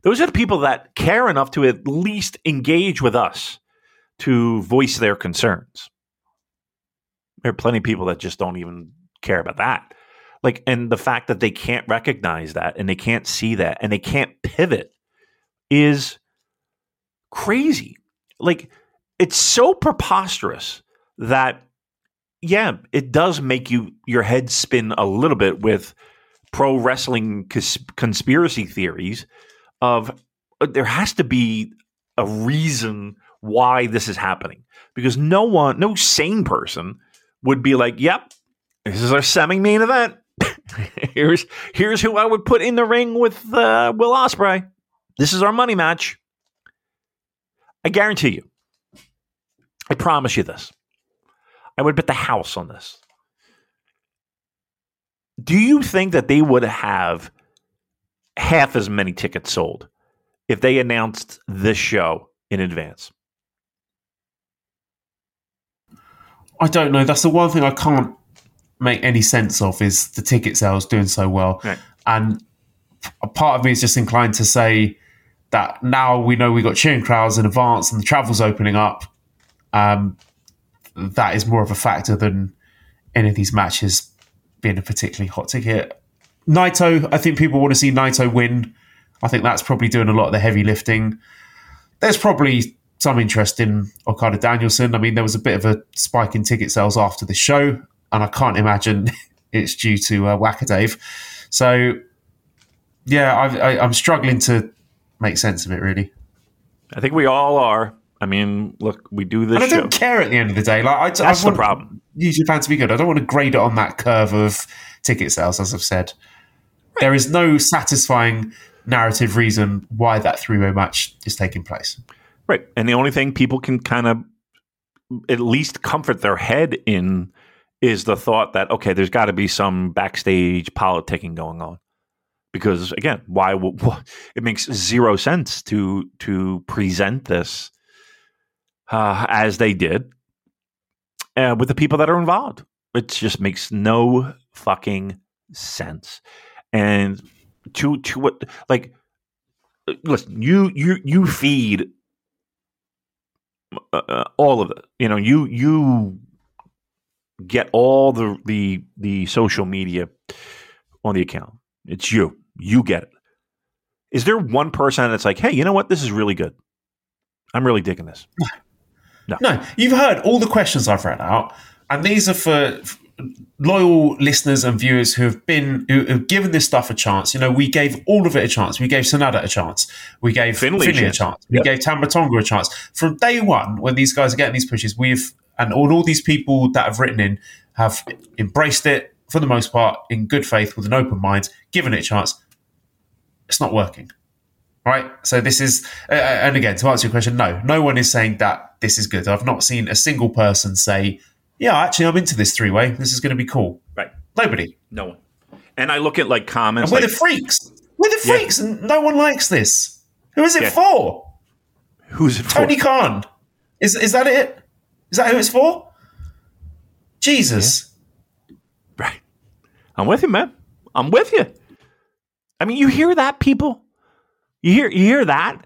Those 0.04 0.22
are 0.22 0.28
the 0.28 0.32
people 0.32 0.60
that 0.60 0.96
care 0.96 1.28
enough 1.30 1.52
to 1.52 1.66
at 1.66 1.88
least 1.88 2.38
engage 2.46 3.02
with 3.02 3.16
us 3.16 3.60
to 4.20 4.62
voice 4.62 4.98
their 4.98 5.16
concerns. 5.16 5.90
There 7.44 7.50
are 7.50 7.56
plenty 7.56 7.80
of 7.80 7.84
people 7.84 8.06
that 8.06 8.20
just 8.20 8.40
don't 8.40 8.58
even 8.58 8.92
care 9.22 9.40
about 9.40 9.58
that. 9.58 9.94
Like, 10.42 10.64
and 10.66 10.90
the 10.90 10.98
fact 10.98 11.28
that 11.28 11.40
they 11.40 11.52
can't 11.52 11.88
recognize 11.88 12.54
that 12.54 12.78
and 12.78 12.88
they 12.88 12.96
can't 12.96 13.28
see 13.28 13.56
that 13.56 13.78
and 13.82 13.92
they 13.92 14.00
can't 14.00 14.42
pivot 14.42 14.92
is 15.70 16.18
crazy. 17.32 17.98
Like, 18.40 18.70
it's 19.18 19.36
so 19.36 19.74
preposterous 19.74 20.82
that 21.18 21.64
yeah, 22.42 22.78
it 22.94 23.12
does 23.12 23.42
make 23.42 23.70
you 23.70 23.92
your 24.08 24.24
head 24.24 24.50
spin 24.50 24.94
a 24.98 25.06
little 25.06 25.36
bit 25.36 25.60
with 25.62 25.94
pro 26.52 26.78
wrestling 26.78 27.48
cons- 27.50 27.78
conspiracy 27.96 28.66
theories 28.66 29.26
of 29.82 30.10
uh, 30.62 30.68
there 30.68 30.86
has 30.86 31.14
to 31.14 31.24
be 31.24 31.74
a 32.18 32.26
reason 32.26 33.16
why 33.42 33.88
this 33.88 34.08
is 34.08 34.18
happening 34.18 34.64
because 34.96 35.18
no 35.18 35.44
one, 35.44 35.80
no 35.80 35.96
sane 35.96 36.44
person 36.44 36.98
would 37.44 37.62
be 37.62 37.76
like, 37.76 38.00
"Yep, 38.00 38.32
this 38.86 39.02
is 39.02 39.12
our 39.12 39.22
semi 39.22 39.60
main 39.60 39.82
event. 39.82 40.16
here's 41.14 41.46
here's 41.74 42.02
who 42.02 42.18
I 42.18 42.26
would 42.26 42.46
put 42.46 42.62
in 42.62 42.76
the 42.76 42.86
ring 42.86 43.18
with 43.18 43.38
uh, 43.54 43.94
Will 43.96 44.12
Ospreay. 44.12 44.70
This 45.18 45.34
is 45.34 45.44
our 45.44 45.52
money 45.52 45.76
match." 45.76 46.18
I 47.84 47.90
guarantee 47.90 48.30
you. 48.30 48.50
I 49.90 49.96
promise 49.96 50.36
you 50.36 50.44
this. 50.44 50.72
I 51.78 51.82
would 51.82 51.96
bet 51.96 52.08
the 52.08 52.14
house 52.14 52.58
on 52.58 52.68
this. 52.68 53.00
Do 55.42 55.58
you 55.58 55.82
think 55.82 56.12
that 56.12 56.28
they 56.28 56.42
would 56.42 56.64
have 56.64 57.32
half 58.38 58.76
as 58.76 58.90
many 58.90 59.14
tickets 59.14 59.52
sold 59.52 59.88
if 60.50 60.60
they 60.60 60.80
announced 60.80 61.40
this 61.48 61.78
show 61.78 62.30
in 62.52 62.60
advance? 62.60 63.12
I 66.60 66.68
don't 66.68 66.92
know. 66.92 67.06
That's 67.06 67.22
the 67.22 67.30
one 67.30 67.50
thing 67.50 67.64
I 67.64 67.72
can't 67.72 68.19
make 68.80 69.04
any 69.04 69.22
sense 69.22 69.62
of 69.62 69.82
is 69.82 70.10
the 70.12 70.22
ticket 70.22 70.58
sales 70.58 70.86
doing 70.86 71.08
so 71.08 71.28
well. 71.28 71.62
Right. 71.64 71.80
And 72.06 72.44
a 73.22 73.28
part 73.28 73.60
of 73.60 73.66
me 73.66 73.72
is 73.72 73.82
just 73.82 73.98
inclined 73.98 74.34
to 74.36 74.46
say 74.46 74.98
that 75.52 75.82
now 75.84 76.20
we 76.20 76.36
know 76.36 76.52
we 76.52 76.62
got 76.62 76.76
cheering 76.76 77.04
crowds 77.04 77.38
in 77.38 77.46
advance 77.46 77.92
and 77.92 78.00
the 78.00 78.06
travel's 78.06 78.42
opening 78.42 78.76
up. 78.76 79.04
Um, 79.74 80.18
that 80.96 81.36
is 81.36 81.46
more 81.46 81.62
of 81.62 81.72
a 81.72 81.76
factor 81.76 82.16
than 82.16 82.54
any 83.16 83.30
of 83.30 83.36
these 83.36 83.54
matches 83.54 84.12
being 84.62 84.78
a 84.78 84.82
particularly 84.82 85.28
hot 85.28 85.48
ticket. 85.48 86.02
Naito, 86.48 87.08
I 87.12 87.18
think 87.18 87.38
people 87.38 87.60
want 87.60 87.72
to 87.72 87.80
see 87.80 87.92
Naito 87.92 88.32
win. 88.32 88.74
I 89.22 89.28
think 89.28 89.44
that's 89.44 89.62
probably 89.62 89.88
doing 89.88 90.10
a 90.10 90.14
lot 90.14 90.28
of 90.28 90.32
the 90.32 90.40
heavy 90.40 90.64
lifting. 90.64 91.20
There's 92.00 92.18
probably 92.18 92.78
some 93.00 93.20
interest 93.20 93.60
in 93.60 93.92
Okada 94.08 94.38
Danielson. 94.38 94.96
I 94.96 94.98
mean, 94.98 95.16
there 95.16 95.24
was 95.24 95.36
a 95.36 95.40
bit 95.40 95.56
of 95.56 95.66
a 95.66 95.82
spike 95.96 96.36
in 96.36 96.44
ticket 96.44 96.72
sales 96.72 96.98
after 96.98 97.26
the 97.26 97.34
show, 97.34 97.82
and 98.12 98.24
I 98.24 98.28
can't 98.28 98.58
imagine 98.58 99.08
it's 99.52 99.76
due 99.76 99.98
to 99.98 100.28
uh, 100.28 100.38
Wackadave. 100.38 100.98
So, 101.50 101.94
yeah, 103.06 103.36
I, 103.36 103.58
I, 103.58 103.84
I'm 103.84 103.94
struggling 103.94 104.40
to 104.40 104.72
make 105.20 105.38
sense 105.38 105.66
of 105.66 105.72
it, 105.72 105.82
really. 105.82 106.12
I 106.94 107.00
think 107.02 107.14
we 107.14 107.26
all 107.26 107.58
are. 107.58 107.94
I 108.22 108.26
mean, 108.26 108.76
look, 108.80 109.08
we 109.12 109.24
do 109.24 109.46
this 109.46 109.56
And 109.56 109.64
I 109.64 109.68
show. 109.68 109.78
don't 109.82 109.92
care 109.94 110.22
at 110.22 110.30
the 110.30 110.38
end 110.38 110.50
of 110.50 110.56
the 110.56 110.62
day. 110.62 110.84
Like, 110.84 110.96
I, 110.96 111.10
That's 111.24 111.46
I 111.46 111.50
the 111.50 111.56
problem. 111.56 112.02
New 112.16 112.32
Japan 112.32 112.60
to 112.60 112.70
be 112.70 112.76
good. 112.76 112.92
I 112.92 112.98
don't 112.98 113.08
want 113.08 113.20
to 113.20 113.26
grade 113.26 113.56
it 113.56 113.60
on 113.60 113.76
that 113.76 113.98
curve 113.98 114.34
of 114.34 114.68
ticket 115.04 115.32
sales, 115.32 115.60
as 115.60 115.74
I've 115.74 115.82
said. 115.82 116.12
There 117.00 117.14
is 117.14 117.32
no 117.32 117.58
satisfying 117.58 118.52
narrative 118.86 119.38
reason 119.38 119.88
why 119.96 120.20
that 120.20 120.38
three-way 120.40 120.72
match 120.72 121.16
is 121.26 121.36
taking 121.36 121.64
place. 121.64 122.00
Right. 122.48 122.68
And 122.76 122.90
the 122.90 122.94
only 122.94 123.12
thing 123.12 123.32
people 123.32 123.60
can 123.60 123.80
kind 123.80 124.08
of 124.08 124.18
at 125.30 125.40
least 125.40 125.82
comfort 125.82 126.22
their 126.22 126.36
head 126.36 126.78
in 126.86 127.32
is 127.82 128.06
the 128.06 128.18
thought 128.18 128.54
that, 128.54 128.72
okay, 128.72 128.94
there's 128.94 129.10
got 129.10 129.26
to 129.26 129.34
be 129.34 129.48
some 129.48 129.92
backstage 129.92 130.74
politicking 130.74 131.36
going 131.36 131.62
on. 131.62 131.80
Because 132.54 132.92
again, 132.94 133.22
why? 133.28 133.52
w- 133.54 133.78
wh- 133.80 134.00
It 134.36 134.44
makes 134.44 134.66
zero 134.72 135.16
sense 135.18 135.62
to 135.64 136.10
to 136.20 136.64
present 136.68 137.26
this 137.26 137.72
uh, 138.92 139.26
as 139.30 139.58
they 139.60 139.74
did 139.74 140.12
uh, 141.38 141.56
with 141.58 141.68
the 141.70 141.76
people 141.76 141.98
that 142.00 142.10
are 142.10 142.20
involved. 142.20 142.64
It 142.96 143.10
just 143.10 143.40
makes 143.40 143.72
no 143.72 144.34
fucking 144.54 145.20
sense. 145.54 146.22
And 146.74 147.22
to 147.76 148.00
to 148.02 148.20
what 148.20 148.44
like 148.70 148.94
listen, 150.04 150.42
you 150.42 150.72
you 150.76 150.98
you 151.04 151.26
feed 151.28 151.90
uh, 153.94 154.02
uh, 154.10 154.24
all 154.38 154.62
of 154.62 154.72
it. 154.72 154.86
You 155.00 155.10
know, 155.10 155.18
you 155.18 155.46
you 155.48 156.19
get 157.46 157.70
all 157.72 158.12
the 158.12 158.38
the 158.46 158.84
the 158.98 159.26
social 159.26 159.66
media 159.66 160.10
on 161.04 161.16
the 161.16 161.22
account. 161.22 161.54
It's 161.86 162.12
you. 162.12 162.38
You 162.60 162.84
get 162.84 163.04
it. 163.04 163.10
Is 164.12 164.26
there 164.26 164.38
one 164.38 164.72
person 164.72 165.10
that's 165.12 165.26
like, 165.26 165.38
hey, 165.38 165.52
you 165.52 165.64
know 165.64 165.74
what? 165.74 165.90
This 165.90 166.04
is 166.04 166.12
really 166.12 166.34
good. 166.34 166.54
I'm 167.54 167.66
really 167.66 167.82
digging 167.82 168.06
this. 168.06 168.28
No. 169.28 169.38
No. 169.42 169.64
You've 169.78 169.98
heard 169.98 170.20
all 170.20 170.40
the 170.40 170.48
questions 170.48 170.88
I've 170.88 171.06
read 171.06 171.22
out, 171.22 171.54
and 171.90 172.04
these 172.04 172.28
are 172.28 172.34
for 172.34 172.82
loyal 173.60 174.16
listeners 174.16 174.64
and 174.64 174.80
viewers 174.80 175.14
who 175.14 175.24
have 175.24 175.46
been 175.46 175.86
who 175.90 176.06
have 176.06 176.28
given 176.28 176.52
this 176.52 176.66
stuff 176.66 176.90
a 176.90 176.94
chance. 176.94 177.34
You 177.34 177.40
know, 177.40 177.52
we 177.52 177.68
gave 177.68 178.02
all 178.06 178.26
of 178.26 178.36
it 178.36 178.44
a 178.44 178.48
chance. 178.48 178.80
We 178.80 178.88
gave 178.88 179.04
Sanada 179.04 179.44
a 179.44 179.48
chance. 179.48 179.92
We 180.22 180.32
gave 180.32 180.58
Finlay, 180.58 180.88
Finlay 180.88 181.06
a 181.06 181.12
chance. 181.12 181.46
We 181.50 181.58
yep. 181.58 181.66
gave 181.66 181.82
Tama 181.82 182.08
Tonga 182.08 182.38
a 182.38 182.44
chance. 182.44 182.74
From 182.94 183.18
day 183.18 183.42
one, 183.42 183.82
when 183.82 183.96
these 183.96 184.14
guys 184.14 184.34
are 184.34 184.38
getting 184.38 184.54
these 184.54 184.70
pushes, 184.70 184.98
we've 184.98 185.34
and 185.60 185.72
all, 185.72 185.94
all 185.94 186.04
these 186.04 186.22
people 186.22 186.72
that 186.72 186.86
have 186.86 187.00
written 187.00 187.20
in 187.20 187.40
have 187.74 188.04
embraced 188.38 188.86
it 188.86 189.14
for 189.30 189.40
the 189.40 189.46
most 189.46 189.72
part 189.72 190.00
in 190.10 190.26
good 190.26 190.46
faith 190.46 190.76
with 190.76 190.86
an 190.88 190.94
open 190.94 191.22
mind, 191.22 191.50
given 191.72 191.94
it 191.94 192.00
a 192.00 192.04
chance. 192.04 192.34
It's 193.48 193.60
not 193.60 193.74
working. 193.74 194.10
Right. 194.86 195.12
So 195.24 195.42
this 195.42 195.62
is, 195.62 195.86
uh, 196.10 196.14
and 196.14 196.56
again, 196.56 196.76
to 196.78 196.88
answer 196.88 197.08
your 197.08 197.12
question, 197.12 197.38
no, 197.38 197.62
no 197.64 197.82
one 197.82 197.98
is 197.98 198.10
saying 198.12 198.38
that 198.38 198.76
this 198.80 198.98
is 198.98 199.06
good. 199.06 199.28
I've 199.28 199.46
not 199.46 199.64
seen 199.64 199.88
a 199.88 199.96
single 199.96 200.30
person 200.30 200.76
say, 200.76 201.20
yeah, 201.60 201.78
actually, 201.78 202.08
I'm 202.08 202.18
into 202.18 202.36
this 202.36 202.56
three 202.56 202.72
way. 202.72 202.92
This 202.92 203.14
is 203.14 203.20
going 203.20 203.32
to 203.32 203.36
be 203.36 203.46
cool. 203.46 203.82
Right. 203.96 204.12
Nobody. 204.38 204.78
No 204.90 205.06
one. 205.06 205.18
And 205.78 205.92
I 205.92 205.98
look 205.98 206.18
at 206.18 206.28
like 206.28 206.48
comments. 206.48 206.92
And 206.92 206.96
we're 206.96 207.02
like, 207.02 207.12
the 207.12 207.16
freaks. 207.16 207.72
We're 207.98 208.10
the 208.10 208.28
freaks, 208.28 208.60
yeah. 208.60 208.66
and 208.66 208.82
no 208.84 209.02
one 209.02 209.18
likes 209.18 209.50
this. 209.50 210.02
Who 210.36 210.44
is 210.44 210.56
it 210.56 210.64
yeah. 210.64 210.70
for? 210.70 211.30
Who's 212.08 212.40
it 212.40 212.48
Tony 212.48 212.78
for? 212.78 212.86
Khan. 212.86 213.24
Is 213.82 213.96
is 213.96 214.14
that 214.14 214.26
it? 214.26 214.58
Is 215.12 215.18
that 215.18 215.32
who 215.32 215.38
it's 215.38 215.50
for? 215.50 215.92
Jesus. 217.20 217.94
Yeah. 218.48 218.56
Right. 218.98 219.22
I'm 219.96 220.08
with 220.08 220.22
you, 220.22 220.30
man. 220.30 220.54
I'm 220.96 221.12
with 221.12 221.32
you. 221.34 221.46
I 222.60 222.66
mean, 222.66 222.78
you 222.78 222.88
hear 222.88 223.14
that, 223.16 223.40
people? 223.40 223.82
You 224.62 224.74
hear 224.74 224.90
you 224.90 225.04
hear 225.04 225.26
that? 225.26 225.64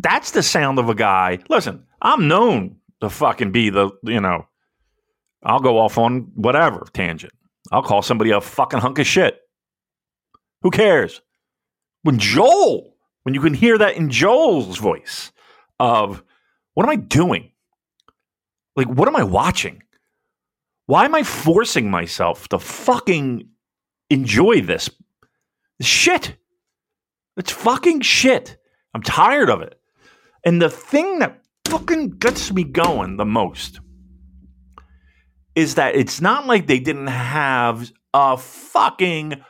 That's 0.00 0.30
the 0.30 0.42
sound 0.42 0.78
of 0.78 0.88
a 0.88 0.94
guy. 0.94 1.38
Listen, 1.48 1.84
I'm 2.00 2.28
known 2.28 2.76
to 3.00 3.10
fucking 3.10 3.50
be 3.50 3.70
the, 3.70 3.90
you 4.04 4.20
know, 4.20 4.46
I'll 5.42 5.60
go 5.60 5.78
off 5.78 5.98
on 5.98 6.30
whatever 6.34 6.86
tangent. 6.92 7.32
I'll 7.72 7.82
call 7.82 8.02
somebody 8.02 8.30
a 8.30 8.40
fucking 8.40 8.78
hunk 8.78 8.98
of 8.98 9.06
shit. 9.06 9.40
Who 10.62 10.70
cares? 10.70 11.20
When 12.02 12.18
Joel, 12.18 12.94
when 13.24 13.34
you 13.34 13.40
can 13.40 13.54
hear 13.54 13.78
that 13.78 13.96
in 13.96 14.10
Joel's 14.10 14.78
voice 14.78 15.32
of, 15.80 16.22
what 16.74 16.84
am 16.84 16.90
I 16.90 16.96
doing? 16.96 17.50
Like, 18.76 18.88
what 18.88 19.08
am 19.08 19.16
I 19.16 19.24
watching? 19.24 19.82
Why 20.86 21.04
am 21.04 21.14
I 21.14 21.22
forcing 21.22 21.90
myself 21.90 22.48
to 22.48 22.58
fucking 22.58 23.48
enjoy 24.10 24.60
this 24.60 24.90
shit? 25.80 26.36
It's 27.36 27.50
fucking 27.50 28.02
shit. 28.02 28.56
I'm 28.94 29.02
tired 29.02 29.50
of 29.50 29.62
it. 29.62 29.78
And 30.44 30.62
the 30.62 30.70
thing 30.70 31.18
that 31.18 31.42
fucking 31.66 32.10
gets 32.18 32.52
me 32.52 32.64
going 32.64 33.16
the 33.16 33.24
most 33.24 33.80
is 35.54 35.74
that 35.74 35.96
it's 35.96 36.20
not 36.20 36.46
like 36.46 36.66
they 36.66 36.78
didn't 36.78 37.08
have 37.08 37.90
a 38.14 38.36
fucking 38.36 39.42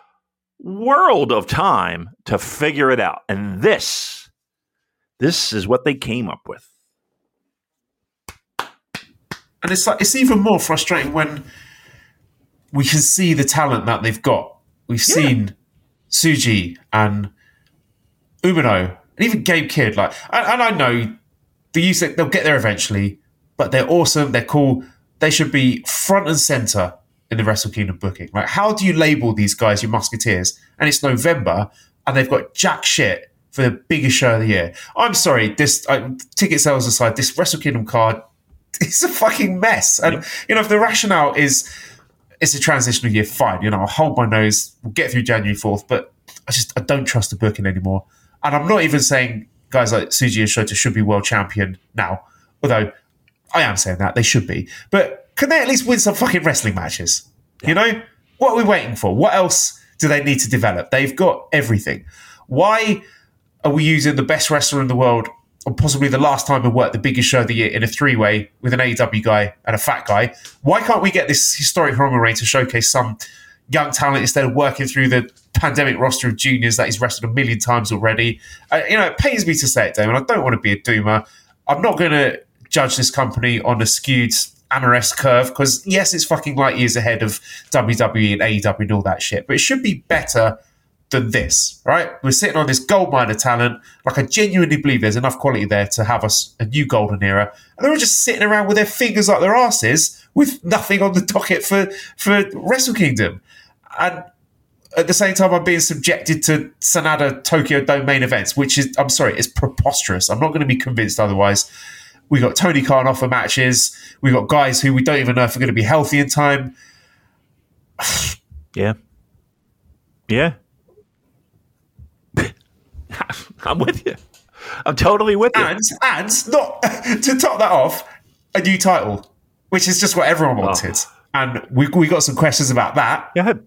world 0.58 1.32
of 1.32 1.46
time 1.46 2.08
to 2.24 2.38
figure 2.38 2.90
it 2.90 3.00
out. 3.00 3.22
And 3.28 3.60
this, 3.60 4.30
this 5.18 5.52
is 5.52 5.68
what 5.68 5.84
they 5.84 5.94
came 5.94 6.28
up 6.28 6.42
with. 6.48 6.66
And 9.66 9.72
it's 9.72 9.84
like 9.84 10.00
it's 10.00 10.14
even 10.14 10.38
more 10.38 10.60
frustrating 10.60 11.12
when 11.12 11.42
we 12.72 12.84
can 12.84 13.00
see 13.00 13.34
the 13.34 13.42
talent 13.42 13.84
that 13.86 14.04
they've 14.04 14.22
got. 14.22 14.58
We've 14.86 15.04
yeah. 15.08 15.14
seen 15.16 15.56
Tsuji 16.08 16.76
and 16.92 17.30
Umino 18.44 18.96
and 19.16 19.26
even 19.26 19.42
Gabe 19.42 19.68
Kidd. 19.68 19.96
Like, 19.96 20.12
and, 20.30 20.46
and 20.46 20.62
I 20.62 20.70
know 20.70 21.16
the 21.72 21.80
use 21.80 21.98
they'll 21.98 22.28
get 22.28 22.44
there 22.44 22.54
eventually, 22.54 23.18
but 23.56 23.72
they're 23.72 23.90
awesome. 23.90 24.30
They're 24.30 24.44
cool 24.44 24.84
they 25.18 25.30
should 25.30 25.50
be 25.50 25.82
front 25.82 26.28
and 26.28 26.38
center 26.38 26.94
in 27.28 27.38
the 27.38 27.42
Wrestle 27.42 27.72
Kingdom 27.72 27.98
booking. 27.98 28.30
Like, 28.32 28.46
how 28.46 28.72
do 28.72 28.86
you 28.86 28.92
label 28.92 29.32
these 29.32 29.54
guys 29.54 29.82
your 29.82 29.90
musketeers? 29.90 30.56
And 30.78 30.88
it's 30.88 31.02
November, 31.02 31.72
and 32.06 32.16
they've 32.16 32.30
got 32.30 32.54
jack 32.54 32.84
shit 32.84 33.32
for 33.50 33.62
the 33.62 33.72
biggest 33.88 34.16
show 34.16 34.34
of 34.34 34.42
the 34.42 34.46
year. 34.46 34.74
I'm 34.96 35.14
sorry, 35.14 35.48
this 35.48 35.84
uh, 35.88 36.10
ticket 36.36 36.60
sales 36.60 36.86
aside, 36.86 37.16
this 37.16 37.36
Wrestle 37.36 37.58
Kingdom 37.58 37.84
card 37.84 38.22
is 38.80 39.02
a 39.02 39.08
fucking 39.08 39.60
mess. 39.60 39.98
And 39.98 40.24
you 40.48 40.54
know, 40.54 40.60
if 40.60 40.68
the 40.68 40.78
rationale 40.78 41.34
is 41.34 41.72
it's 42.40 42.54
a 42.54 42.60
transitional 42.60 43.12
year, 43.12 43.24
fine. 43.24 43.62
You 43.62 43.70
know, 43.70 43.80
I'll 43.80 43.86
hold 43.86 44.16
my 44.16 44.26
nose. 44.26 44.76
We'll 44.82 44.92
get 44.92 45.10
through 45.10 45.22
January 45.22 45.54
fourth, 45.54 45.88
but 45.88 46.12
I 46.48 46.52
just 46.52 46.78
I 46.78 46.82
don't 46.82 47.04
trust 47.04 47.30
the 47.30 47.36
booking 47.36 47.66
anymore. 47.66 48.04
And 48.42 48.54
I'm 48.54 48.68
not 48.68 48.82
even 48.82 49.00
saying 49.00 49.48
guys 49.70 49.92
like 49.92 50.08
Tsuji 50.08 50.36
Yoshida 50.36 50.74
should 50.74 50.94
be 50.94 51.02
world 51.02 51.24
champion 51.24 51.78
now, 51.94 52.22
although 52.62 52.92
I 53.54 53.62
am 53.62 53.76
saying 53.76 53.98
that 53.98 54.14
they 54.14 54.22
should 54.22 54.46
be, 54.46 54.68
but 54.90 55.30
can 55.36 55.48
they 55.48 55.60
at 55.60 55.68
least 55.68 55.86
win 55.86 55.98
some 55.98 56.14
fucking 56.14 56.42
wrestling 56.42 56.74
matches? 56.74 57.28
Yeah. 57.62 57.68
You 57.68 57.74
know, 57.74 58.02
what 58.38 58.50
are 58.52 58.56
we 58.56 58.64
waiting 58.64 58.96
for? 58.96 59.14
What 59.14 59.34
else 59.34 59.80
do 59.98 60.08
they 60.08 60.22
need 60.22 60.40
to 60.40 60.50
develop? 60.50 60.90
They've 60.90 61.14
got 61.14 61.48
everything. 61.52 62.04
Why 62.46 63.02
are 63.64 63.72
we 63.72 63.84
using 63.84 64.16
the 64.16 64.22
best 64.22 64.50
wrestler 64.50 64.80
in 64.80 64.88
the 64.88 64.96
world, 64.96 65.28
possibly 65.74 66.08
the 66.08 66.18
last 66.18 66.46
time 66.46 66.62
we 66.62 66.68
worked 66.68 66.92
the 66.92 66.98
biggest 66.98 67.28
show 67.28 67.40
of 67.40 67.48
the 67.48 67.54
year 67.54 67.68
in 67.68 67.82
a 67.82 67.86
three 67.86 68.14
way 68.14 68.50
with 68.60 68.72
an 68.72 68.80
AEW 68.80 69.22
guy 69.22 69.54
and 69.64 69.74
a 69.74 69.78
fat 69.78 70.06
guy? 70.06 70.34
Why 70.62 70.80
can't 70.80 71.02
we 71.02 71.10
get 71.10 71.28
this 71.28 71.54
historic 71.54 71.98
reign 71.98 72.34
to 72.36 72.44
showcase 72.44 72.90
some 72.90 73.18
young 73.68 73.90
talent 73.90 74.22
instead 74.22 74.44
of 74.44 74.54
working 74.54 74.86
through 74.86 75.08
the 75.08 75.28
pandemic 75.54 75.98
roster 75.98 76.28
of 76.28 76.36
juniors 76.36 76.76
that 76.76 76.86
he's 76.86 77.00
wrestled 77.00 77.30
a 77.30 77.34
million 77.34 77.58
times 77.58 77.90
already? 77.90 78.40
Uh, 78.70 78.82
you 78.88 78.96
know, 78.96 79.06
it 79.06 79.18
pains 79.18 79.46
me 79.46 79.54
to 79.54 79.66
say 79.66 79.88
it, 79.88 79.94
Damon. 79.94 80.14
I 80.14 80.20
don't 80.20 80.44
want 80.44 80.54
to 80.54 80.60
be 80.60 80.72
a 80.72 80.80
doomer. 80.80 81.26
I'm 81.66 81.82
not 81.82 81.98
going 81.98 82.12
to 82.12 82.40
judge 82.68 82.96
this 82.96 83.10
company 83.10 83.60
on 83.62 83.82
a 83.82 83.86
skewed 83.86 84.30
Amares 84.70 85.16
curve 85.16 85.48
because 85.48 85.84
yes, 85.86 86.14
it's 86.14 86.24
fucking 86.24 86.56
light 86.56 86.78
years 86.78 86.96
ahead 86.96 87.22
of 87.22 87.40
WWE 87.70 88.32
and 88.32 88.40
AEW 88.40 88.80
and 88.80 88.92
all 88.92 89.02
that 89.02 89.22
shit, 89.22 89.46
but 89.46 89.54
it 89.56 89.60
should 89.60 89.82
be 89.82 90.04
better 90.08 90.58
than 91.10 91.30
this, 91.30 91.80
right? 91.84 92.10
We're 92.22 92.32
sitting 92.32 92.56
on 92.56 92.66
this 92.66 92.80
gold 92.80 93.12
mine 93.12 93.30
of 93.30 93.38
talent. 93.38 93.80
Like 94.04 94.18
I 94.18 94.22
genuinely 94.22 94.76
believe 94.76 95.00
there's 95.00 95.16
enough 95.16 95.38
quality 95.38 95.64
there 95.64 95.86
to 95.88 96.04
have 96.04 96.24
us 96.24 96.54
a 96.58 96.66
new 96.66 96.86
golden 96.86 97.22
era, 97.22 97.52
and 97.76 97.84
they're 97.84 97.92
all 97.92 97.98
just 97.98 98.24
sitting 98.24 98.42
around 98.42 98.66
with 98.66 98.76
their 98.76 98.86
fingers 98.86 99.28
up 99.28 99.40
their 99.40 99.54
asses 99.54 100.26
with 100.34 100.64
nothing 100.64 101.02
on 101.02 101.12
the 101.12 101.20
docket 101.20 101.64
for 101.64 101.90
for 102.16 102.44
Wrestle 102.54 102.94
Kingdom, 102.94 103.40
and 103.98 104.24
at 104.96 105.06
the 105.06 105.14
same 105.14 105.34
time, 105.34 105.52
I'm 105.52 105.62
being 105.62 105.80
subjected 105.80 106.42
to 106.44 106.70
Sanada 106.80 107.44
Tokyo 107.44 107.84
Dome 107.84 108.06
main 108.06 108.22
events, 108.22 108.56
which 108.56 108.78
is, 108.78 108.94
I'm 108.96 109.10
sorry, 109.10 109.36
it's 109.36 109.46
preposterous. 109.46 110.30
I'm 110.30 110.40
not 110.40 110.48
going 110.48 110.60
to 110.60 110.66
be 110.66 110.76
convinced 110.76 111.20
otherwise. 111.20 111.70
We 112.30 112.40
got 112.40 112.56
Tony 112.56 112.82
Khan 112.82 113.06
offer 113.06 113.28
matches. 113.28 113.94
We 114.22 114.32
got 114.32 114.48
guys 114.48 114.80
who 114.80 114.94
we 114.94 115.02
don't 115.02 115.20
even 115.20 115.36
know 115.36 115.44
if 115.44 115.54
are 115.54 115.58
going 115.58 115.68
to 115.68 115.74
be 115.74 115.82
healthy 115.82 116.18
in 116.18 116.28
time. 116.28 116.74
yeah, 118.74 118.94
yeah. 120.28 120.54
I'm 123.64 123.78
with 123.78 124.06
you. 124.06 124.14
I'm 124.84 124.96
totally 124.96 125.36
with 125.36 125.52
you. 125.56 125.62
And 125.62 125.80
and 126.02 126.48
not 126.48 126.82
to 127.22 127.38
top 127.38 127.58
that 127.58 127.70
off, 127.70 128.08
a 128.54 128.60
new 128.60 128.78
title, 128.78 129.30
which 129.68 129.88
is 129.88 130.00
just 130.00 130.16
what 130.16 130.28
everyone 130.28 130.56
wanted. 130.56 130.96
Oh. 130.96 131.12
And 131.34 131.66
we, 131.70 131.86
we 131.88 132.08
got 132.08 132.22
some 132.22 132.34
questions 132.34 132.70
about 132.70 132.94
that. 132.94 133.30
Yeah. 133.36 133.50
Um, 133.50 133.58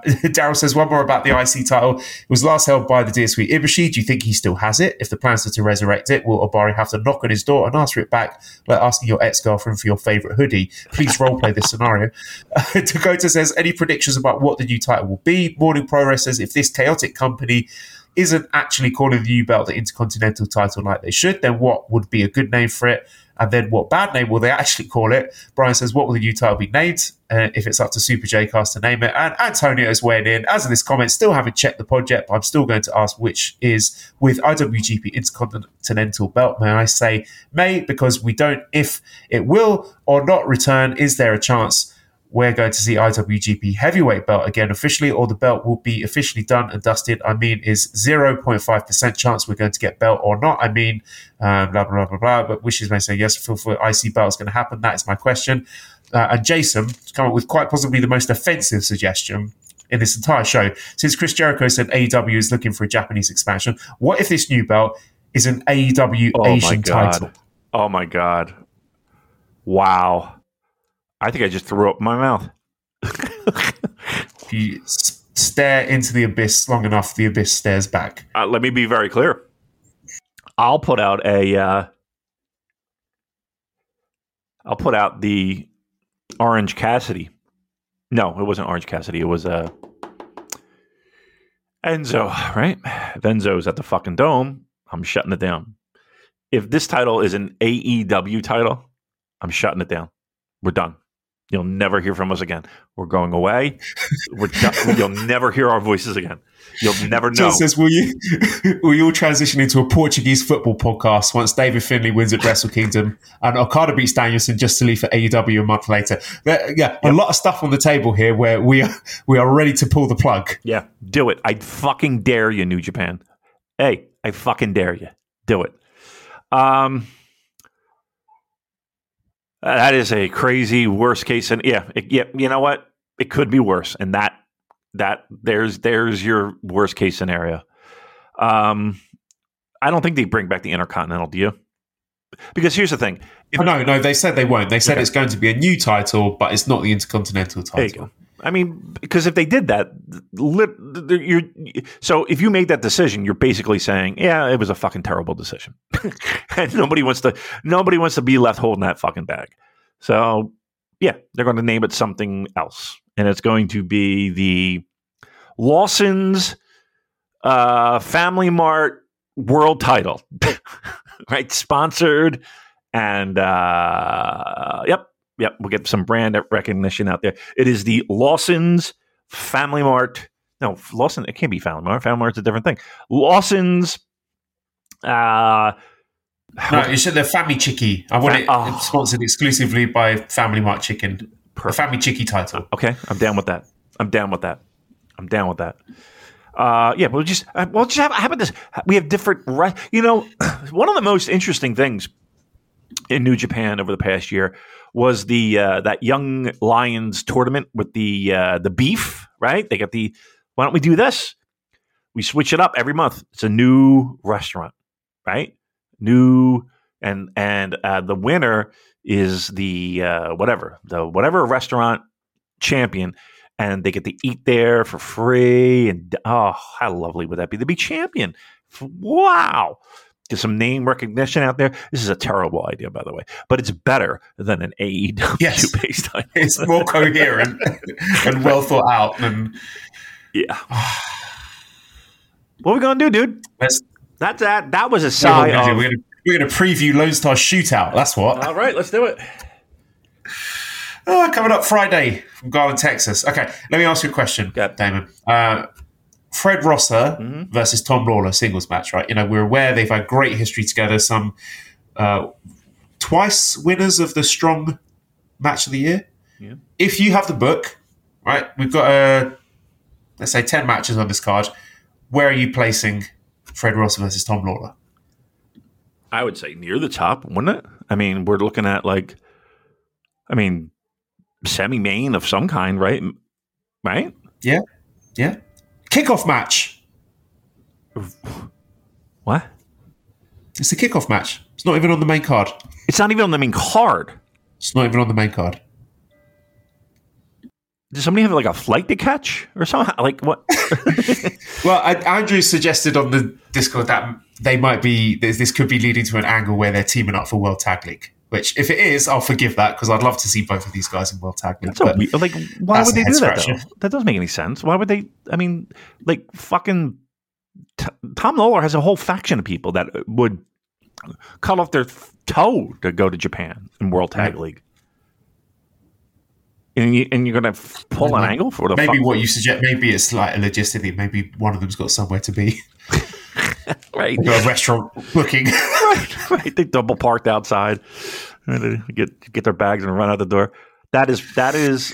Daryl 0.32 0.56
says 0.56 0.74
one 0.74 0.88
more 0.88 1.02
about 1.02 1.24
the 1.24 1.38
IC 1.38 1.66
title. 1.66 1.98
It 1.98 2.30
was 2.30 2.42
last 2.42 2.66
held 2.66 2.88
by 2.88 3.02
the 3.02 3.10
DSW 3.10 3.50
Ibushi. 3.50 3.92
Do 3.92 4.00
you 4.00 4.06
think 4.06 4.22
he 4.22 4.32
still 4.32 4.54
has 4.54 4.80
it? 4.80 4.96
If 4.98 5.10
the 5.10 5.18
plans 5.18 5.46
are 5.46 5.50
to 5.50 5.62
resurrect 5.62 6.08
it, 6.08 6.24
will 6.24 6.48
Obari 6.48 6.74
have 6.74 6.88
to 6.90 6.98
knock 6.98 7.22
on 7.22 7.28
his 7.28 7.44
door 7.44 7.66
and 7.66 7.76
ask 7.76 7.94
for 7.94 8.00
it 8.00 8.08
back, 8.08 8.42
like 8.66 8.80
asking 8.80 9.08
your 9.08 9.22
ex 9.22 9.40
girlfriend 9.40 9.78
for 9.78 9.88
your 9.88 9.98
favorite 9.98 10.36
hoodie? 10.36 10.70
Please 10.92 11.18
roleplay 11.18 11.54
this 11.54 11.68
scenario. 11.68 12.10
Uh, 12.56 12.80
Dakota 12.80 13.28
says, 13.28 13.52
any 13.58 13.74
predictions 13.74 14.16
about 14.16 14.40
what 14.40 14.56
the 14.56 14.64
new 14.64 14.78
title 14.78 15.06
will 15.06 15.22
be? 15.22 15.54
Morning 15.58 15.86
Progress 15.86 16.24
says, 16.24 16.40
if 16.40 16.54
this 16.54 16.70
chaotic 16.70 17.14
company 17.14 17.68
isn't 18.16 18.46
actually 18.52 18.90
calling 18.90 19.22
the 19.22 19.28
new 19.28 19.44
belt 19.44 19.66
the 19.66 19.74
Intercontinental 19.74 20.46
title 20.46 20.82
like 20.82 21.02
they 21.02 21.10
should, 21.10 21.42
then 21.42 21.58
what 21.58 21.90
would 21.90 22.10
be 22.10 22.22
a 22.22 22.28
good 22.28 22.50
name 22.50 22.68
for 22.68 22.88
it? 22.88 23.08
And 23.38 23.50
then 23.50 23.70
what 23.70 23.90
bad 23.90 24.12
name 24.12 24.28
will 24.28 24.40
they 24.40 24.50
actually 24.50 24.88
call 24.88 25.12
it? 25.12 25.34
Brian 25.54 25.74
says, 25.74 25.94
what 25.94 26.06
will 26.06 26.14
the 26.14 26.20
new 26.20 26.32
title 26.34 26.56
be 26.56 26.66
named? 26.68 27.12
Uh, 27.30 27.48
if 27.54 27.66
it's 27.66 27.80
up 27.80 27.90
to 27.92 27.98
Super 27.98 28.26
J 28.26 28.46
Cast 28.46 28.74
to 28.74 28.80
name 28.80 29.02
it. 29.02 29.12
And 29.16 29.34
Antonio 29.40 29.88
is 29.88 30.02
weighing 30.02 30.26
in. 30.26 30.44
As 30.48 30.64
of 30.64 30.70
this 30.70 30.82
comment, 30.82 31.10
still 31.10 31.32
haven't 31.32 31.56
checked 31.56 31.78
the 31.78 31.84
pod 31.84 32.10
yet, 32.10 32.26
but 32.28 32.34
I'm 32.34 32.42
still 32.42 32.66
going 32.66 32.82
to 32.82 32.96
ask 32.96 33.18
which 33.18 33.56
is 33.60 34.12
with 34.20 34.38
IWGP 34.42 35.12
Intercontinental 35.14 36.28
Belt. 36.28 36.60
May 36.60 36.70
I 36.70 36.84
say 36.84 37.26
may, 37.52 37.80
because 37.80 38.22
we 38.22 38.34
don't, 38.34 38.62
if 38.70 39.00
it 39.30 39.46
will 39.46 39.92
or 40.04 40.24
not 40.24 40.46
return, 40.46 40.96
is 40.98 41.16
there 41.16 41.32
a 41.32 41.40
chance 41.40 41.92
we're 42.32 42.52
going 42.52 42.72
to 42.72 42.78
see 42.78 42.94
IWGP 42.94 43.76
heavyweight 43.76 44.26
belt 44.26 44.48
again 44.48 44.70
officially, 44.70 45.10
or 45.10 45.26
the 45.26 45.34
belt 45.34 45.66
will 45.66 45.76
be 45.76 46.02
officially 46.02 46.42
done 46.42 46.70
and 46.70 46.82
dusted. 46.82 47.20
I 47.26 47.34
mean, 47.34 47.60
is 47.62 47.88
0.5% 47.88 49.16
chance 49.16 49.46
we're 49.46 49.54
going 49.54 49.70
to 49.70 49.78
get 49.78 49.98
belt 49.98 50.18
or 50.22 50.40
not. 50.40 50.58
I 50.62 50.72
mean, 50.72 51.02
um, 51.40 51.72
blah, 51.72 51.84
blah, 51.84 52.06
blah, 52.06 52.18
blah, 52.18 52.42
But 52.44 52.64
wishes 52.64 52.90
may 52.90 53.00
say 53.00 53.14
yes, 53.14 53.36
for, 53.36 53.56
for 53.56 53.74
IC 53.74 54.14
belt 54.14 54.28
is 54.28 54.36
going 54.36 54.46
to 54.46 54.52
happen. 54.52 54.80
That 54.80 54.94
is 54.94 55.06
my 55.06 55.14
question. 55.14 55.66
Uh, 56.12 56.28
and 56.32 56.44
Jason 56.44 56.88
come 57.12 57.26
up 57.26 57.34
with 57.34 57.48
quite 57.48 57.68
possibly 57.68 58.00
the 58.00 58.06
most 58.06 58.30
offensive 58.30 58.82
suggestion 58.82 59.52
in 59.90 60.00
this 60.00 60.16
entire 60.16 60.44
show. 60.44 60.70
Since 60.96 61.16
Chris 61.16 61.34
Jericho 61.34 61.68
said 61.68 61.88
AEW 61.88 62.36
is 62.36 62.50
looking 62.50 62.72
for 62.72 62.84
a 62.84 62.88
Japanese 62.88 63.30
expansion, 63.30 63.76
what 63.98 64.20
if 64.20 64.30
this 64.30 64.48
new 64.48 64.66
belt 64.66 64.98
is 65.34 65.44
an 65.44 65.62
AEW 65.66 66.30
Oh 66.34 66.44
my 66.44 66.50
Asian 66.50 66.80
god. 66.80 67.12
title? 67.12 67.30
Oh 67.74 67.88
my 67.90 68.06
god. 68.06 68.54
Wow. 69.66 70.36
I 71.22 71.30
think 71.30 71.44
I 71.44 71.48
just 71.48 71.64
threw 71.64 71.88
up 71.88 72.00
my 72.00 72.16
mouth. 72.18 72.48
You 74.50 74.82
s- 74.82 75.22
stare 75.34 75.82
into 75.84 76.12
the 76.12 76.24
abyss 76.24 76.68
long 76.68 76.84
enough, 76.84 77.14
the 77.14 77.24
abyss 77.24 77.50
stares 77.52 77.86
back. 77.86 78.26
Uh, 78.34 78.46
let 78.46 78.60
me 78.60 78.68
be 78.70 78.84
very 78.84 79.08
clear. 79.08 79.42
I'll 80.58 80.78
put 80.78 81.00
out 81.00 81.24
a. 81.24 81.56
Uh, 81.56 81.86
I'll 84.66 84.76
put 84.76 84.94
out 84.94 85.20
the 85.22 85.66
Orange 86.38 86.76
Cassidy. 86.76 87.30
No, 88.10 88.38
it 88.38 88.44
wasn't 88.44 88.68
Orange 88.68 88.86
Cassidy. 88.86 89.20
It 89.20 89.24
was 89.28 89.46
uh, 89.46 89.70
Enzo, 91.84 92.54
right? 92.54 92.78
If 93.16 93.22
Enzo's 93.22 93.66
at 93.66 93.76
the 93.76 93.82
fucking 93.82 94.16
dome, 94.16 94.66
I'm 94.90 95.02
shutting 95.02 95.32
it 95.32 95.40
down. 95.40 95.74
If 96.50 96.68
this 96.70 96.86
title 96.86 97.20
is 97.22 97.32
an 97.34 97.56
AEW 97.60 98.42
title, 98.42 98.84
I'm 99.40 99.50
shutting 99.50 99.80
it 99.80 99.88
down. 99.88 100.10
We're 100.62 100.72
done. 100.72 100.96
You'll 101.52 101.64
never 101.64 102.00
hear 102.00 102.14
from 102.14 102.32
us 102.32 102.40
again. 102.40 102.64
We're 102.96 103.06
going 103.06 103.32
away. 103.32 103.78
We're 104.32 104.46
done. 104.48 104.96
You'll 104.96 105.10
never 105.10 105.52
hear 105.52 105.68
our 105.68 105.80
voices 105.80 106.16
again. 106.16 106.38
You'll 106.80 106.94
never 107.08 107.30
know. 107.30 107.50
Says, 107.50 107.76
"Will 107.76 107.90
you 107.90 108.18
will 108.82 108.94
you 108.94 109.04
all 109.04 109.12
transition 109.12 109.60
into 109.60 109.78
a 109.78 109.86
Portuguese 109.86 110.42
football 110.42 110.74
podcast 110.74 111.34
once 111.34 111.52
David 111.52 111.82
Finlay 111.82 112.10
wins 112.10 112.32
at 112.32 112.42
Wrestle 112.42 112.70
Kingdom 112.70 113.18
and 113.42 113.58
Okada 113.58 113.94
beats 113.94 114.14
Danielson 114.14 114.56
just 114.56 114.78
to 114.78 114.86
leave 114.86 115.00
for 115.00 115.08
AEW 115.08 115.60
a 115.60 115.64
month 115.64 115.90
later?" 115.90 116.18
There- 116.44 116.74
yeah, 116.76 116.96
a 117.04 117.12
lot 117.12 117.28
of 117.28 117.36
stuff 117.36 117.62
on 117.62 117.68
the 117.70 117.76
table 117.78 118.14
here 118.14 118.34
where 118.34 118.60
we 118.60 118.80
are 118.82 118.94
we 119.26 119.36
are 119.38 119.52
ready 119.54 119.74
to 119.74 119.86
pull 119.86 120.08
the 120.08 120.16
plug. 120.16 120.56
Yeah, 120.64 120.86
do 121.04 121.28
it. 121.28 121.38
I 121.44 121.54
fucking 121.54 122.22
dare 122.22 122.50
you, 122.50 122.64
New 122.64 122.80
Japan. 122.80 123.20
Hey, 123.76 124.06
I 124.24 124.30
fucking 124.30 124.72
dare 124.72 124.94
you. 124.94 125.08
Do 125.46 125.62
it. 125.64 125.74
Um, 126.50 127.06
that 129.62 129.94
is 129.94 130.12
a 130.12 130.28
crazy 130.28 130.86
worst 130.86 131.24
case, 131.26 131.50
and 131.50 131.62
yeah, 131.64 131.90
it, 131.94 132.10
yeah. 132.12 132.24
You 132.34 132.48
know 132.48 132.60
what? 132.60 132.86
It 133.18 133.30
could 133.30 133.50
be 133.50 133.60
worse, 133.60 133.96
and 133.98 134.14
that 134.14 134.32
that 134.94 135.24
there's 135.30 135.78
there's 135.78 136.24
your 136.24 136.54
worst 136.62 136.96
case 136.96 137.16
scenario. 137.16 137.62
Um, 138.38 139.00
I 139.80 139.90
don't 139.90 140.02
think 140.02 140.16
they 140.16 140.24
bring 140.24 140.48
back 140.48 140.62
the 140.62 140.72
Intercontinental. 140.72 141.28
Do 141.28 141.38
you? 141.38 141.58
Because 142.54 142.74
here's 142.74 142.90
the 142.90 142.96
thing. 142.96 143.20
If, 143.50 143.60
Oh, 143.60 143.64
no, 143.64 143.82
no, 143.82 144.00
they 144.00 144.14
said 144.14 144.36
they 144.36 144.44
won't. 144.46 144.70
They 144.70 144.80
said 144.80 144.98
it's 144.98 145.10
going 145.10 145.28
to 145.28 145.36
be 145.36 145.50
a 145.50 145.56
new 145.56 145.78
title, 145.78 146.36
but 146.38 146.52
it's 146.52 146.66
not 146.66 146.82
the 146.82 146.90
Intercontinental 146.90 147.62
title. 147.62 148.10
I 148.42 148.50
mean, 148.50 148.94
because 149.00 149.26
if 149.26 149.34
they 149.34 149.44
did 149.44 149.68
that, 149.68 149.92
you're 150.32 151.42
so 152.00 152.24
if 152.24 152.40
you 152.40 152.50
made 152.50 152.68
that 152.68 152.82
decision, 152.82 153.24
you're 153.24 153.34
basically 153.34 153.78
saying, 153.78 154.16
"Yeah, 154.18 154.48
it 154.48 154.58
was 154.58 154.68
a 154.68 154.74
fucking 154.74 155.04
terrible 155.04 155.34
decision," 155.34 155.74
and 156.56 156.74
nobody 156.74 157.02
wants 157.04 157.20
to 157.20 157.34
nobody 157.62 157.98
wants 157.98 158.16
to 158.16 158.22
be 158.22 158.38
left 158.38 158.58
holding 158.58 158.82
that 158.82 158.98
fucking 158.98 159.26
bag. 159.26 159.50
So, 160.00 160.52
yeah, 160.98 161.14
they're 161.34 161.44
going 161.44 161.56
to 161.56 161.62
name 161.62 161.84
it 161.84 161.92
something 161.92 162.48
else, 162.56 163.00
and 163.16 163.28
it's 163.28 163.40
going 163.40 163.68
to 163.68 163.84
be 163.84 164.30
the 164.30 164.84
Lawson's 165.56 166.56
uh, 167.44 168.00
Family 168.00 168.50
Mart 168.50 169.06
World 169.36 169.80
Title, 169.80 170.20
right? 171.30 171.50
Sponsored, 171.52 172.42
and 172.92 173.38
uh, 173.38 174.82
yep, 174.86 175.06
Yep, 175.42 175.56
we'll 175.60 175.68
get 175.70 175.86
some 175.86 176.04
brand 176.04 176.36
recognition 176.50 177.08
out 177.08 177.20
there. 177.22 177.34
It 177.56 177.66
is 177.68 177.82
the 177.84 178.04
Lawson's 178.08 178.94
Family 179.28 179.82
Mart. 179.82 180.28
No, 180.60 180.78
Lawson. 180.94 181.24
It 181.28 181.34
can't 181.34 181.50
be 181.50 181.58
Family 181.58 181.82
Mart. 181.82 182.02
Family 182.02 182.18
Mart's 182.20 182.38
a 182.38 182.42
different 182.42 182.64
thing. 182.64 182.78
Lawson's. 183.10 183.98
Uh, 185.02 185.72
No, 186.70 186.86
you 186.86 186.96
said 186.96 187.14
the 187.14 187.24
Family 187.24 187.56
Chicky. 187.56 188.06
I 188.10 188.18
want 188.18 188.36
it 188.36 188.46
Oh. 188.48 188.78
sponsored 188.80 189.22
exclusively 189.22 189.86
by 189.86 190.16
Family 190.16 190.60
Mart 190.60 190.82
Chicken. 190.82 191.32
The 191.62 191.72
Family 191.72 191.98
Chicky 191.98 192.24
title. 192.24 192.66
okay, 192.72 192.94
I'm 193.08 193.18
down 193.18 193.36
with 193.36 193.46
that. 193.46 193.64
I'm 193.98 194.10
down 194.10 194.30
with 194.30 194.42
that. 194.42 194.60
I'm 195.18 195.26
down 195.28 195.48
with 195.48 195.58
that. 195.58 195.76
Uh, 196.54 196.94
yeah, 196.98 197.06
we'll 197.08 197.22
just 197.24 197.46
uh, 197.54 197.66
we'll 197.72 197.86
just 197.86 197.96
have 197.98 198.12
how 198.12 198.26
about 198.26 198.38
this? 198.38 198.52
We 198.86 198.94
have 198.96 199.08
different. 199.08 199.42
Re- 199.46 199.74
you 199.90 200.02
know, 200.02 200.20
one 200.70 200.88
of 200.88 200.94
the 200.94 201.00
most 201.02 201.28
interesting 201.28 201.74
things 201.74 202.08
in 203.08 203.24
New 203.24 203.34
Japan 203.36 203.80
over 203.80 203.90
the 203.90 203.96
past 203.98 204.30
year 204.30 204.54
was 204.92 205.26
the 205.26 205.58
uh, 205.58 205.80
that 205.82 206.02
Young 206.02 206.52
Lions 206.60 207.22
tournament 207.22 207.68
with 207.74 207.92
the 207.92 208.34
uh, 208.34 208.58
the 208.58 208.70
beef. 208.70 209.26
Right? 209.40 209.68
They 209.68 209.78
got 209.78 209.92
the. 209.92 210.14
Why 210.54 210.64
don't 210.64 210.74
we 210.74 210.80
do 210.80 210.96
this? 210.96 211.34
We 212.14 212.22
switch 212.22 212.52
it 212.52 212.60
up 212.60 212.74
every 212.76 212.92
month. 212.92 213.24
It's 213.32 213.42
a 213.42 213.48
new 213.48 214.18
restaurant, 214.22 214.74
right? 215.26 215.56
New 215.98 216.64
and 217.00 217.30
and 217.36 217.76
uh, 217.82 218.00
the 218.02 218.14
winner 218.14 218.70
is 219.04 219.48
the 219.48 220.02
uh, 220.02 220.34
whatever 220.34 220.78
the 220.84 221.06
whatever 221.06 221.44
restaurant 221.44 222.02
champion, 222.60 223.14
and 223.58 223.82
they 223.82 223.90
get 223.90 224.04
to 224.04 224.14
eat 224.22 224.44
there 224.44 224.84
for 224.84 224.98
free. 224.98 225.88
And 225.88 226.14
oh, 226.24 226.54
how 226.78 226.92
lovely 226.94 227.26
would 227.26 227.38
that 227.38 227.50
be 227.50 227.58
to 227.58 227.66
be 227.66 227.74
champion? 227.74 228.34
Wow. 228.80 229.78
Get 230.30 230.38
some 230.38 230.56
name 230.56 230.86
recognition 230.88 231.42
out 231.42 231.58
there. 231.58 231.72
This 231.90 232.02
is 232.02 232.08
a 232.08 232.14
terrible 232.16 232.66
idea, 232.72 232.88
by 232.90 233.02
the 233.04 233.12
way, 233.12 233.22
but 233.48 233.58
it's 233.60 233.70
better 233.70 234.20
than 234.38 234.62
an 234.62 234.72
AEW 234.80 235.36
Yes. 235.40 235.70
based 235.82 236.06
title. 236.06 236.30
It's 236.34 236.64
more 236.66 236.84
coherent 236.84 237.60
and 238.26 238.44
well 238.44 238.62
thought 238.62 238.90
out 238.90 239.18
than 239.18 239.52
Yeah. 240.32 240.56
what 242.62 242.72
are 242.72 242.74
we 242.74 242.80
gonna 242.80 242.98
do, 242.98 243.10
dude? 243.10 243.44
let's 243.60 243.80
That's 244.18 244.40
that. 244.40 244.70
That 244.70 244.90
was 244.90 245.04
a 245.04 245.08
we're 245.28 245.46
gonna, 245.52 245.70
of. 245.72 245.76
we're 245.76 245.82
gonna, 245.84 245.96
we're 246.24 246.38
gonna 246.38 246.50
preview 246.50 246.94
Lone 246.94 247.12
Star 247.12 247.34
Shootout. 247.34 247.94
That's 247.94 248.16
what. 248.16 248.46
All 248.46 248.54
right, 248.54 248.74
let's 248.74 248.90
do 248.90 249.04
it. 249.06 249.18
Oh, 251.06 251.28
coming 251.34 251.50
up 251.50 251.64
Friday 251.64 252.22
from 252.36 252.50
Garland, 252.50 252.78
Texas. 252.78 253.26
Okay, 253.26 253.52
let 253.70 253.78
me 253.78 253.84
ask 253.84 254.04
you 254.04 254.10
a 254.10 254.12
question, 254.12 254.52
Yep. 254.54 254.76
Damon. 254.76 255.08
Uh, 255.26 255.66
Fred 256.32 256.64
Rosser 256.64 257.16
Mm-hmm. 257.20 257.52
versus 257.52 257.82
Tom 257.82 258.06
Lawlor 258.06 258.32
singles 258.32 258.68
match, 258.70 258.92
right? 258.92 259.08
You 259.08 259.14
know, 259.14 259.26
we're 259.26 259.42
aware 259.42 259.74
they've 259.74 259.88
had 259.88 260.06
great 260.06 260.36
history 260.36 260.64
together. 260.64 260.98
Some 260.98 261.34
uh, 261.96 262.28
twice 262.98 263.56
winners 263.56 264.00
of 264.00 264.14
the 264.14 264.22
Strong 264.22 264.78
Match 265.38 265.66
of 265.66 265.72
the 265.72 265.78
Year. 265.78 266.08
Yeah. 266.38 266.54
If 266.78 266.98
you 266.98 267.12
have 267.12 267.26
the 267.26 267.34
book, 267.34 267.76
right, 268.24 268.46
we've 268.58 268.72
got 268.72 268.90
uh, 268.90 269.30
let's 270.18 270.32
say 270.32 270.42
ten 270.42 270.66
matches 270.66 270.96
on 270.96 271.08
this 271.08 271.20
card. 271.20 271.48
Where 272.10 272.28
are 272.28 272.32
you 272.32 272.50
placing 272.52 273.04
Fred 273.44 273.76
Rosser 273.76 274.02
versus 274.02 274.24
Tom 274.24 274.44
Lawlor? 274.44 274.74
I 276.10 276.24
would 276.24 276.36
say 276.36 276.54
near 276.54 276.78
the 276.78 276.88
top, 276.88 277.24
wouldn't 277.24 277.56
it? 277.58 277.64
I 277.88 277.94
mean, 277.94 278.24
we're 278.26 278.36
looking 278.38 278.66
at 278.66 278.84
like, 278.84 279.16
I 280.28 280.34
mean, 280.34 280.70
semi 281.46 281.78
main 281.78 282.14
of 282.14 282.26
some 282.26 282.48
kind, 282.48 282.78
right? 282.80 283.02
Right? 283.84 284.14
Yeah, 284.42 284.60
yeah. 285.16 285.36
Kickoff 285.92 286.26
match. 286.26 286.82
What? 289.24 289.44
It's 290.58 290.72
a 290.72 290.76
kickoff 290.76 291.10
match. 291.10 291.42
It's 291.52 291.66
not 291.66 291.76
even 291.76 291.90
on 291.90 292.00
the 292.00 292.06
main 292.06 292.22
card. 292.22 292.48
It's 292.88 292.98
not 292.98 293.10
even 293.10 293.24
on 293.24 293.30
the 293.30 293.36
main 293.36 293.52
card. 293.52 294.18
It's 294.56 294.74
not 294.74 294.86
even 294.86 295.00
on 295.00 295.08
the 295.08 295.14
main 295.14 295.30
card. 295.30 295.60
Does 297.92 298.04
somebody 298.04 298.22
have 298.22 298.32
like 298.32 298.46
a 298.46 298.54
flight 298.54 298.88
to 298.88 298.96
catch 298.96 299.46
or 299.54 299.66
something? 299.66 299.94
Like 300.02 300.22
what? 300.22 300.44
Well, 301.64 301.80
I, 301.84 301.94
Andrew 301.94 302.40
suggested 302.40 302.96
on 302.96 303.10
the 303.10 303.38
Discord 303.52 303.86
that 303.88 304.18
they 304.40 304.56
might 304.56 304.80
be 304.80 305.16
this, 305.16 305.36
this 305.36 305.52
could 305.52 305.68
be 305.68 305.78
leading 305.78 306.04
to 306.06 306.16
an 306.16 306.24
angle 306.24 306.56
where 306.56 306.72
they're 306.72 306.82
teaming 306.82 307.14
up 307.14 307.28
for 307.28 307.36
World 307.36 307.60
Tag 307.60 307.86
League. 307.86 308.10
Which, 308.32 308.58
if 308.58 308.70
it 308.70 308.78
is, 308.78 309.08
I'll 309.08 309.20
forgive 309.20 309.56
that 309.56 309.72
because 309.76 309.90
I'd 309.90 310.02
love 310.02 310.16
to 310.16 310.26
see 310.26 310.40
both 310.40 310.64
of 310.64 310.72
these 310.72 310.88
guys 310.88 311.12
in 311.12 311.20
World 311.20 311.36
Tag 311.36 311.56
League. 311.60 311.74
That's 311.74 311.98
we- 311.98 312.06
like, 312.18 312.32
why 312.60 312.82
would 312.82 312.94
they 312.94 313.04
do 313.04 313.20
that? 313.20 313.44
Though? 313.46 313.58
That 313.80 313.90
doesn't 313.90 314.06
make 314.06 314.16
any 314.16 314.26
sense. 314.26 314.64
Why 314.64 314.74
would 314.74 314.88
they? 314.88 315.04
I 315.30 315.36
mean, 315.36 315.68
like 316.06 316.24
fucking 316.32 316.96
T- 317.76 317.86
Tom 318.16 318.36
Lawlor 318.38 318.62
has 318.62 318.74
a 318.74 318.80
whole 318.80 318.96
faction 318.96 319.38
of 319.38 319.44
people 319.44 319.72
that 319.72 319.94
uh, 319.94 320.02
would 320.06 320.42
cut 321.42 321.60
off 321.60 321.72
their 321.72 321.84
toe 322.24 322.72
to 322.80 322.90
go 322.90 323.10
to 323.10 323.18
Japan 323.18 323.68
in 323.82 323.90
World 323.90 324.12
Tag. 324.12 324.34
League. 324.36 324.62
And, 326.74 326.94
you, 326.94 327.06
and 327.12 327.26
you're 327.26 327.38
going 327.38 327.52
to 327.52 327.60
pull 327.90 328.16
an 328.16 328.24
angle 328.24 328.50
for 328.50 328.66
the 328.66 328.76
maybe 328.76 328.96
fuck? 328.96 329.06
what 329.06 329.18
you 329.18 329.26
suggest, 329.26 329.62
maybe 329.62 329.90
it's 329.90 330.10
like 330.10 330.38
a 330.38 330.40
logistically, 330.40 330.96
maybe 330.96 331.30
one 331.36 331.54
of 331.54 331.60
them's 331.60 331.76
got 331.76 331.90
somewhere 331.90 332.20
to 332.20 332.32
be, 332.32 332.62
right, 333.94 334.18
a 334.18 334.46
restaurant 334.46 334.90
booking. 335.12 335.48
Right, 335.92 336.30
right. 336.30 336.56
They 336.56 336.64
double 336.64 336.96
parked 336.96 337.28
outside, 337.28 337.80
get 338.94 339.32
get 339.32 339.44
their 339.44 339.52
bags 339.52 339.84
and 339.84 339.96
run 339.96 340.10
out 340.10 340.18
the 340.18 340.26
door. 340.26 340.52
That 340.92 341.10
is 341.10 341.34
that 341.34 341.54
is 341.54 341.92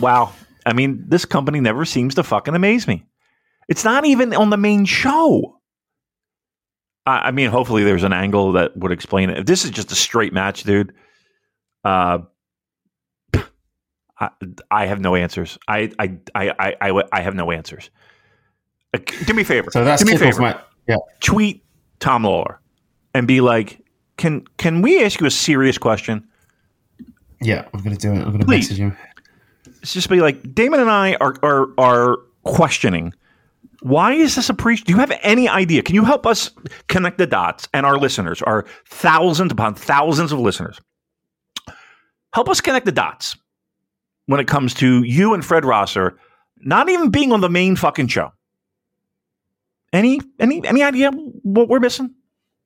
wow. 0.00 0.32
I 0.66 0.72
mean, 0.72 1.04
this 1.08 1.24
company 1.24 1.60
never 1.60 1.84
seems 1.84 2.14
to 2.16 2.22
fucking 2.22 2.54
amaze 2.54 2.86
me. 2.86 3.04
It's 3.68 3.84
not 3.84 4.04
even 4.04 4.34
on 4.34 4.50
the 4.50 4.56
main 4.56 4.84
show. 4.84 5.60
I, 7.06 7.28
I 7.28 7.30
mean, 7.30 7.50
hopefully 7.50 7.84
there's 7.84 8.04
an 8.04 8.12
angle 8.12 8.52
that 8.52 8.76
would 8.76 8.92
explain 8.92 9.30
it. 9.30 9.38
If 9.38 9.46
this 9.46 9.64
is 9.64 9.70
just 9.70 9.92
a 9.92 9.94
straight 9.94 10.32
match, 10.32 10.64
dude, 10.64 10.92
uh, 11.84 12.18
I, 14.20 14.30
I 14.70 14.86
have 14.86 15.00
no 15.00 15.14
answers. 15.14 15.58
I 15.66 15.90
I 15.98 16.18
I 16.34 16.74
I, 16.80 17.02
I, 17.12 17.20
have 17.20 17.34
no 17.34 17.50
answers. 17.50 17.90
Uh, 18.92 18.98
do 19.26 19.32
me 19.32 19.42
a 19.42 19.44
favor. 19.44 19.70
So 19.70 19.84
that's 19.84 20.02
do 20.02 20.10
me 20.10 20.16
a 20.16 20.18
favor. 20.18 20.40
match. 20.42 20.60
Yeah. 20.86 20.96
Tweet 21.20 21.64
Tom 22.00 22.24
Lawlor 22.24 22.58
and 23.18 23.26
be 23.26 23.40
like, 23.40 23.84
"Can 24.16 24.46
can 24.56 24.80
we 24.80 25.02
ask 25.04 25.20
you 25.20 25.26
a 25.26 25.30
serious 25.30 25.76
question?" 25.76 26.26
Yeah, 27.40 27.68
I'm 27.72 27.82
going 27.82 27.96
to 27.96 28.00
do 28.00 28.12
it. 28.12 28.18
I'm 28.18 28.24
going 28.24 28.40
to 28.40 28.46
Please. 28.46 28.70
message 28.70 28.78
him. 28.78 28.96
It's 29.82 29.92
just 29.92 30.08
be 30.08 30.20
like, 30.20 30.54
Damon 30.54 30.80
and 30.80 30.90
I 30.90 31.14
are 31.16 31.34
are 31.42 31.68
are 31.78 32.16
questioning. 32.44 33.12
Why 33.82 34.12
is 34.14 34.34
this 34.34 34.48
a 34.48 34.54
pre? 34.54 34.76
Do 34.76 34.92
you 34.92 34.98
have 34.98 35.12
any 35.22 35.48
idea? 35.48 35.82
Can 35.82 35.94
you 35.94 36.04
help 36.04 36.26
us 36.26 36.50
connect 36.88 37.18
the 37.18 37.26
dots 37.26 37.68
and 37.72 37.86
our 37.86 37.96
listeners, 37.96 38.42
our 38.42 38.64
thousands 38.88 39.52
upon 39.52 39.74
thousands 39.74 40.32
of 40.32 40.40
listeners, 40.40 40.80
help 42.32 42.48
us 42.48 42.60
connect 42.60 42.86
the 42.86 42.92
dots 42.92 43.36
when 44.26 44.40
it 44.40 44.48
comes 44.48 44.74
to 44.74 45.02
you 45.04 45.32
and 45.34 45.44
Fred 45.44 45.64
Rosser 45.64 46.18
not 46.60 46.88
even 46.88 47.10
being 47.10 47.30
on 47.30 47.40
the 47.40 47.48
main 47.48 47.76
fucking 47.76 48.08
show. 48.08 48.32
Any 49.92 50.20
any 50.40 50.66
any 50.66 50.82
idea 50.82 51.12
what 51.42 51.68
we're 51.68 51.78
missing, 51.80 52.14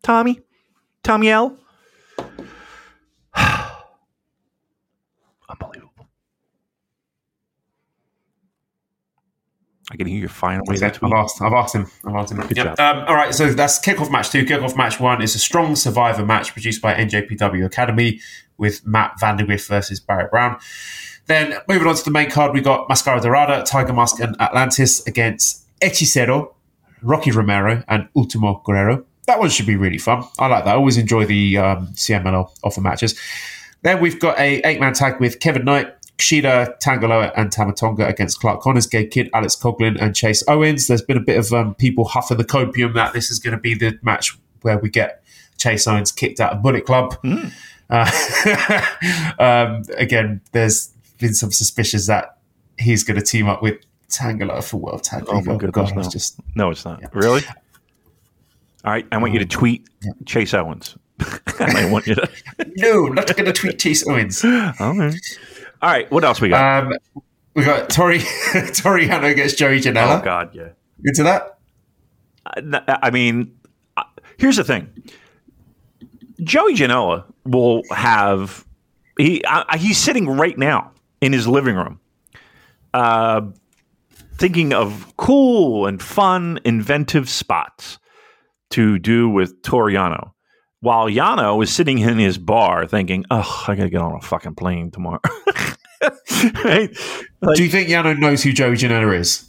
Tommy, 0.02 0.40
Tommy 1.02 1.28
L? 1.30 1.56
Unbelievable. 5.48 6.08
I 9.90 9.96
can 9.96 10.06
hear 10.06 10.20
you 10.20 10.28
firing 10.28 10.60
away 10.66 10.78
that 10.78 10.98
I've 11.02 11.12
asked. 11.12 11.42
I've 11.42 11.52
asked 11.52 11.74
him. 11.74 11.86
I've 12.06 12.14
asked 12.14 12.32
him. 12.32 12.38
Good 12.40 12.56
Yep. 12.56 12.76
job. 12.76 12.80
Um, 12.80 13.04
all 13.08 13.14
right. 13.14 13.34
So 13.34 13.52
that's 13.52 13.78
kickoff 13.78 14.10
match 14.10 14.30
two. 14.30 14.44
Kickoff 14.44 14.76
match 14.76 14.98
one 14.98 15.20
is 15.22 15.34
a 15.34 15.38
strong 15.38 15.76
survivor 15.76 16.24
match 16.24 16.52
produced 16.52 16.80
by 16.80 16.94
NJPW 16.94 17.64
Academy 17.64 18.20
with 18.56 18.86
Matt 18.86 19.14
Vandergrift 19.20 19.68
versus 19.68 20.00
Barrett 20.00 20.30
Brown. 20.30 20.58
Then 21.26 21.54
moving 21.68 21.86
on 21.88 21.94
to 21.94 22.04
the 22.04 22.10
main 22.10 22.30
card, 22.30 22.52
we 22.54 22.60
got 22.60 22.88
Mascara 22.88 23.20
Dorada, 23.20 23.62
Tiger 23.64 23.92
Mask, 23.92 24.18
and 24.20 24.34
Atlantis 24.40 25.06
against 25.06 25.64
Hechicero, 25.80 26.52
Rocky 27.02 27.30
Romero, 27.30 27.82
and 27.86 28.08
Ultimo 28.16 28.60
Guerrero. 28.64 29.04
That 29.26 29.38
one 29.38 29.50
should 29.50 29.66
be 29.66 29.76
really 29.76 29.98
fun. 29.98 30.24
I 30.38 30.48
like 30.48 30.64
that. 30.64 30.72
I 30.72 30.76
always 30.76 30.98
enjoy 30.98 31.26
the 31.26 31.58
um, 31.58 31.88
CMLL 31.88 32.50
offer 32.64 32.80
matches. 32.80 33.18
Then 33.82 34.00
we've 34.00 34.18
got 34.18 34.38
a 34.38 34.60
eight 34.66 34.80
man 34.80 34.94
tag 34.94 35.20
with 35.20 35.40
Kevin 35.40 35.64
Knight, 35.64 35.94
Kushida, 36.18 36.78
Tanga 36.78 37.08
Loa, 37.08 37.32
and 37.36 37.50
Tama 37.50 37.72
Tonga 37.72 38.06
against 38.06 38.40
Clark 38.40 38.60
Connors, 38.60 38.86
Gabe 38.86 39.10
Kidd, 39.10 39.30
Alex 39.34 39.56
Coughlin, 39.56 40.00
and 40.00 40.14
Chase 40.14 40.42
Owens. 40.48 40.86
There's 40.86 41.02
been 41.02 41.16
a 41.16 41.22
bit 41.22 41.38
of 41.38 41.52
um, 41.52 41.74
people 41.74 42.04
huffing 42.04 42.36
the 42.36 42.44
copium 42.44 42.94
that 42.94 43.12
this 43.12 43.30
is 43.30 43.38
going 43.38 43.56
to 43.56 43.60
be 43.60 43.74
the 43.74 43.98
match 44.02 44.36
where 44.62 44.78
we 44.78 44.88
get 44.88 45.22
Chase 45.56 45.86
Owens 45.86 46.12
kicked 46.12 46.40
out 46.40 46.52
of 46.52 46.62
Bullet 46.62 46.86
Club. 46.86 47.16
Uh, 47.90 48.10
um, 49.38 49.82
again, 49.96 50.40
there's 50.52 50.88
been 51.18 51.34
some 51.34 51.52
suspicions 51.52 52.06
that 52.06 52.38
he's 52.78 53.04
going 53.04 53.18
to 53.18 53.24
team 53.24 53.48
up 53.48 53.62
with 53.62 53.78
Tanga 54.08 54.44
Loa 54.44 54.62
for 54.62 54.76
World 54.78 55.02
Tag 55.02 55.24
Oh 55.28 55.40
my 55.42 55.56
goodness, 55.56 55.90
God, 55.90 55.94
no. 55.94 56.00
it's 56.00 56.12
just 56.12 56.40
No, 56.54 56.70
it's 56.70 56.84
not. 56.84 57.02
Really? 57.14 57.42
All 58.84 58.92
right. 58.92 59.06
I 59.12 59.18
want 59.18 59.32
you 59.32 59.38
to 59.38 59.46
tweet. 59.46 59.88
Chase 60.26 60.54
Owens. 60.54 60.96
I 61.60 61.88
want 61.90 62.06
you 62.06 62.16
to. 62.16 62.28
no, 62.76 63.06
not 63.06 63.28
going 63.36 63.46
to 63.46 63.52
tweet 63.52 63.78
Chase 63.78 64.06
Owens. 64.08 64.44
All 64.44 64.50
right. 64.50 65.14
All 65.80 65.90
right. 65.90 66.10
What 66.10 66.24
else 66.24 66.40
we 66.40 66.48
got? 66.48 66.84
Um, 66.84 66.92
we 67.54 67.64
got 67.64 67.90
Tori 67.90 68.18
Toru 68.74 69.06
Yano 69.06 69.30
against 69.30 69.58
Joey 69.58 69.80
Janela. 69.80 70.20
oh 70.20 70.24
God, 70.24 70.54
yeah. 70.54 70.70
Into 71.04 71.22
that? 71.24 71.58
I 72.46 72.98
I 73.02 73.10
mean, 73.10 73.56
uh, 73.96 74.04
here's 74.36 74.56
the 74.56 74.64
thing. 74.64 74.90
Joey 76.42 76.74
Janela 76.74 77.24
will 77.44 77.82
have 77.90 78.66
he 79.18 79.44
I, 79.46 79.76
he's 79.76 79.98
sitting 79.98 80.28
right 80.28 80.56
now 80.56 80.92
in 81.20 81.32
his 81.32 81.46
living 81.46 81.76
room, 81.76 82.00
uh, 82.94 83.42
thinking 84.38 84.72
of 84.72 85.12
cool 85.16 85.86
and 85.86 86.02
fun, 86.02 86.58
inventive 86.64 87.28
spots 87.28 87.98
to 88.72 88.98
do 88.98 89.28
with 89.28 89.62
Toru 89.62 89.92
Yano, 89.92 90.32
while 90.80 91.08
Yano 91.08 91.62
is 91.62 91.72
sitting 91.72 91.98
in 91.98 92.18
his 92.18 92.38
bar 92.38 92.86
thinking, 92.86 93.24
"Oh, 93.30 93.64
I 93.68 93.74
gotta 93.74 93.90
get 93.90 94.00
on 94.02 94.14
a 94.14 94.20
fucking 94.20 94.54
plane 94.56 94.90
tomorrow." 94.90 95.20
right? 96.64 96.90
Like- 97.40 97.56
Do 97.56 97.62
you 97.64 97.70
think 97.70 97.88
Yano 97.88 98.18
knows 98.18 98.42
who 98.42 98.52
Joey 98.52 98.76
Janela 98.76 99.18
is? 99.18 99.48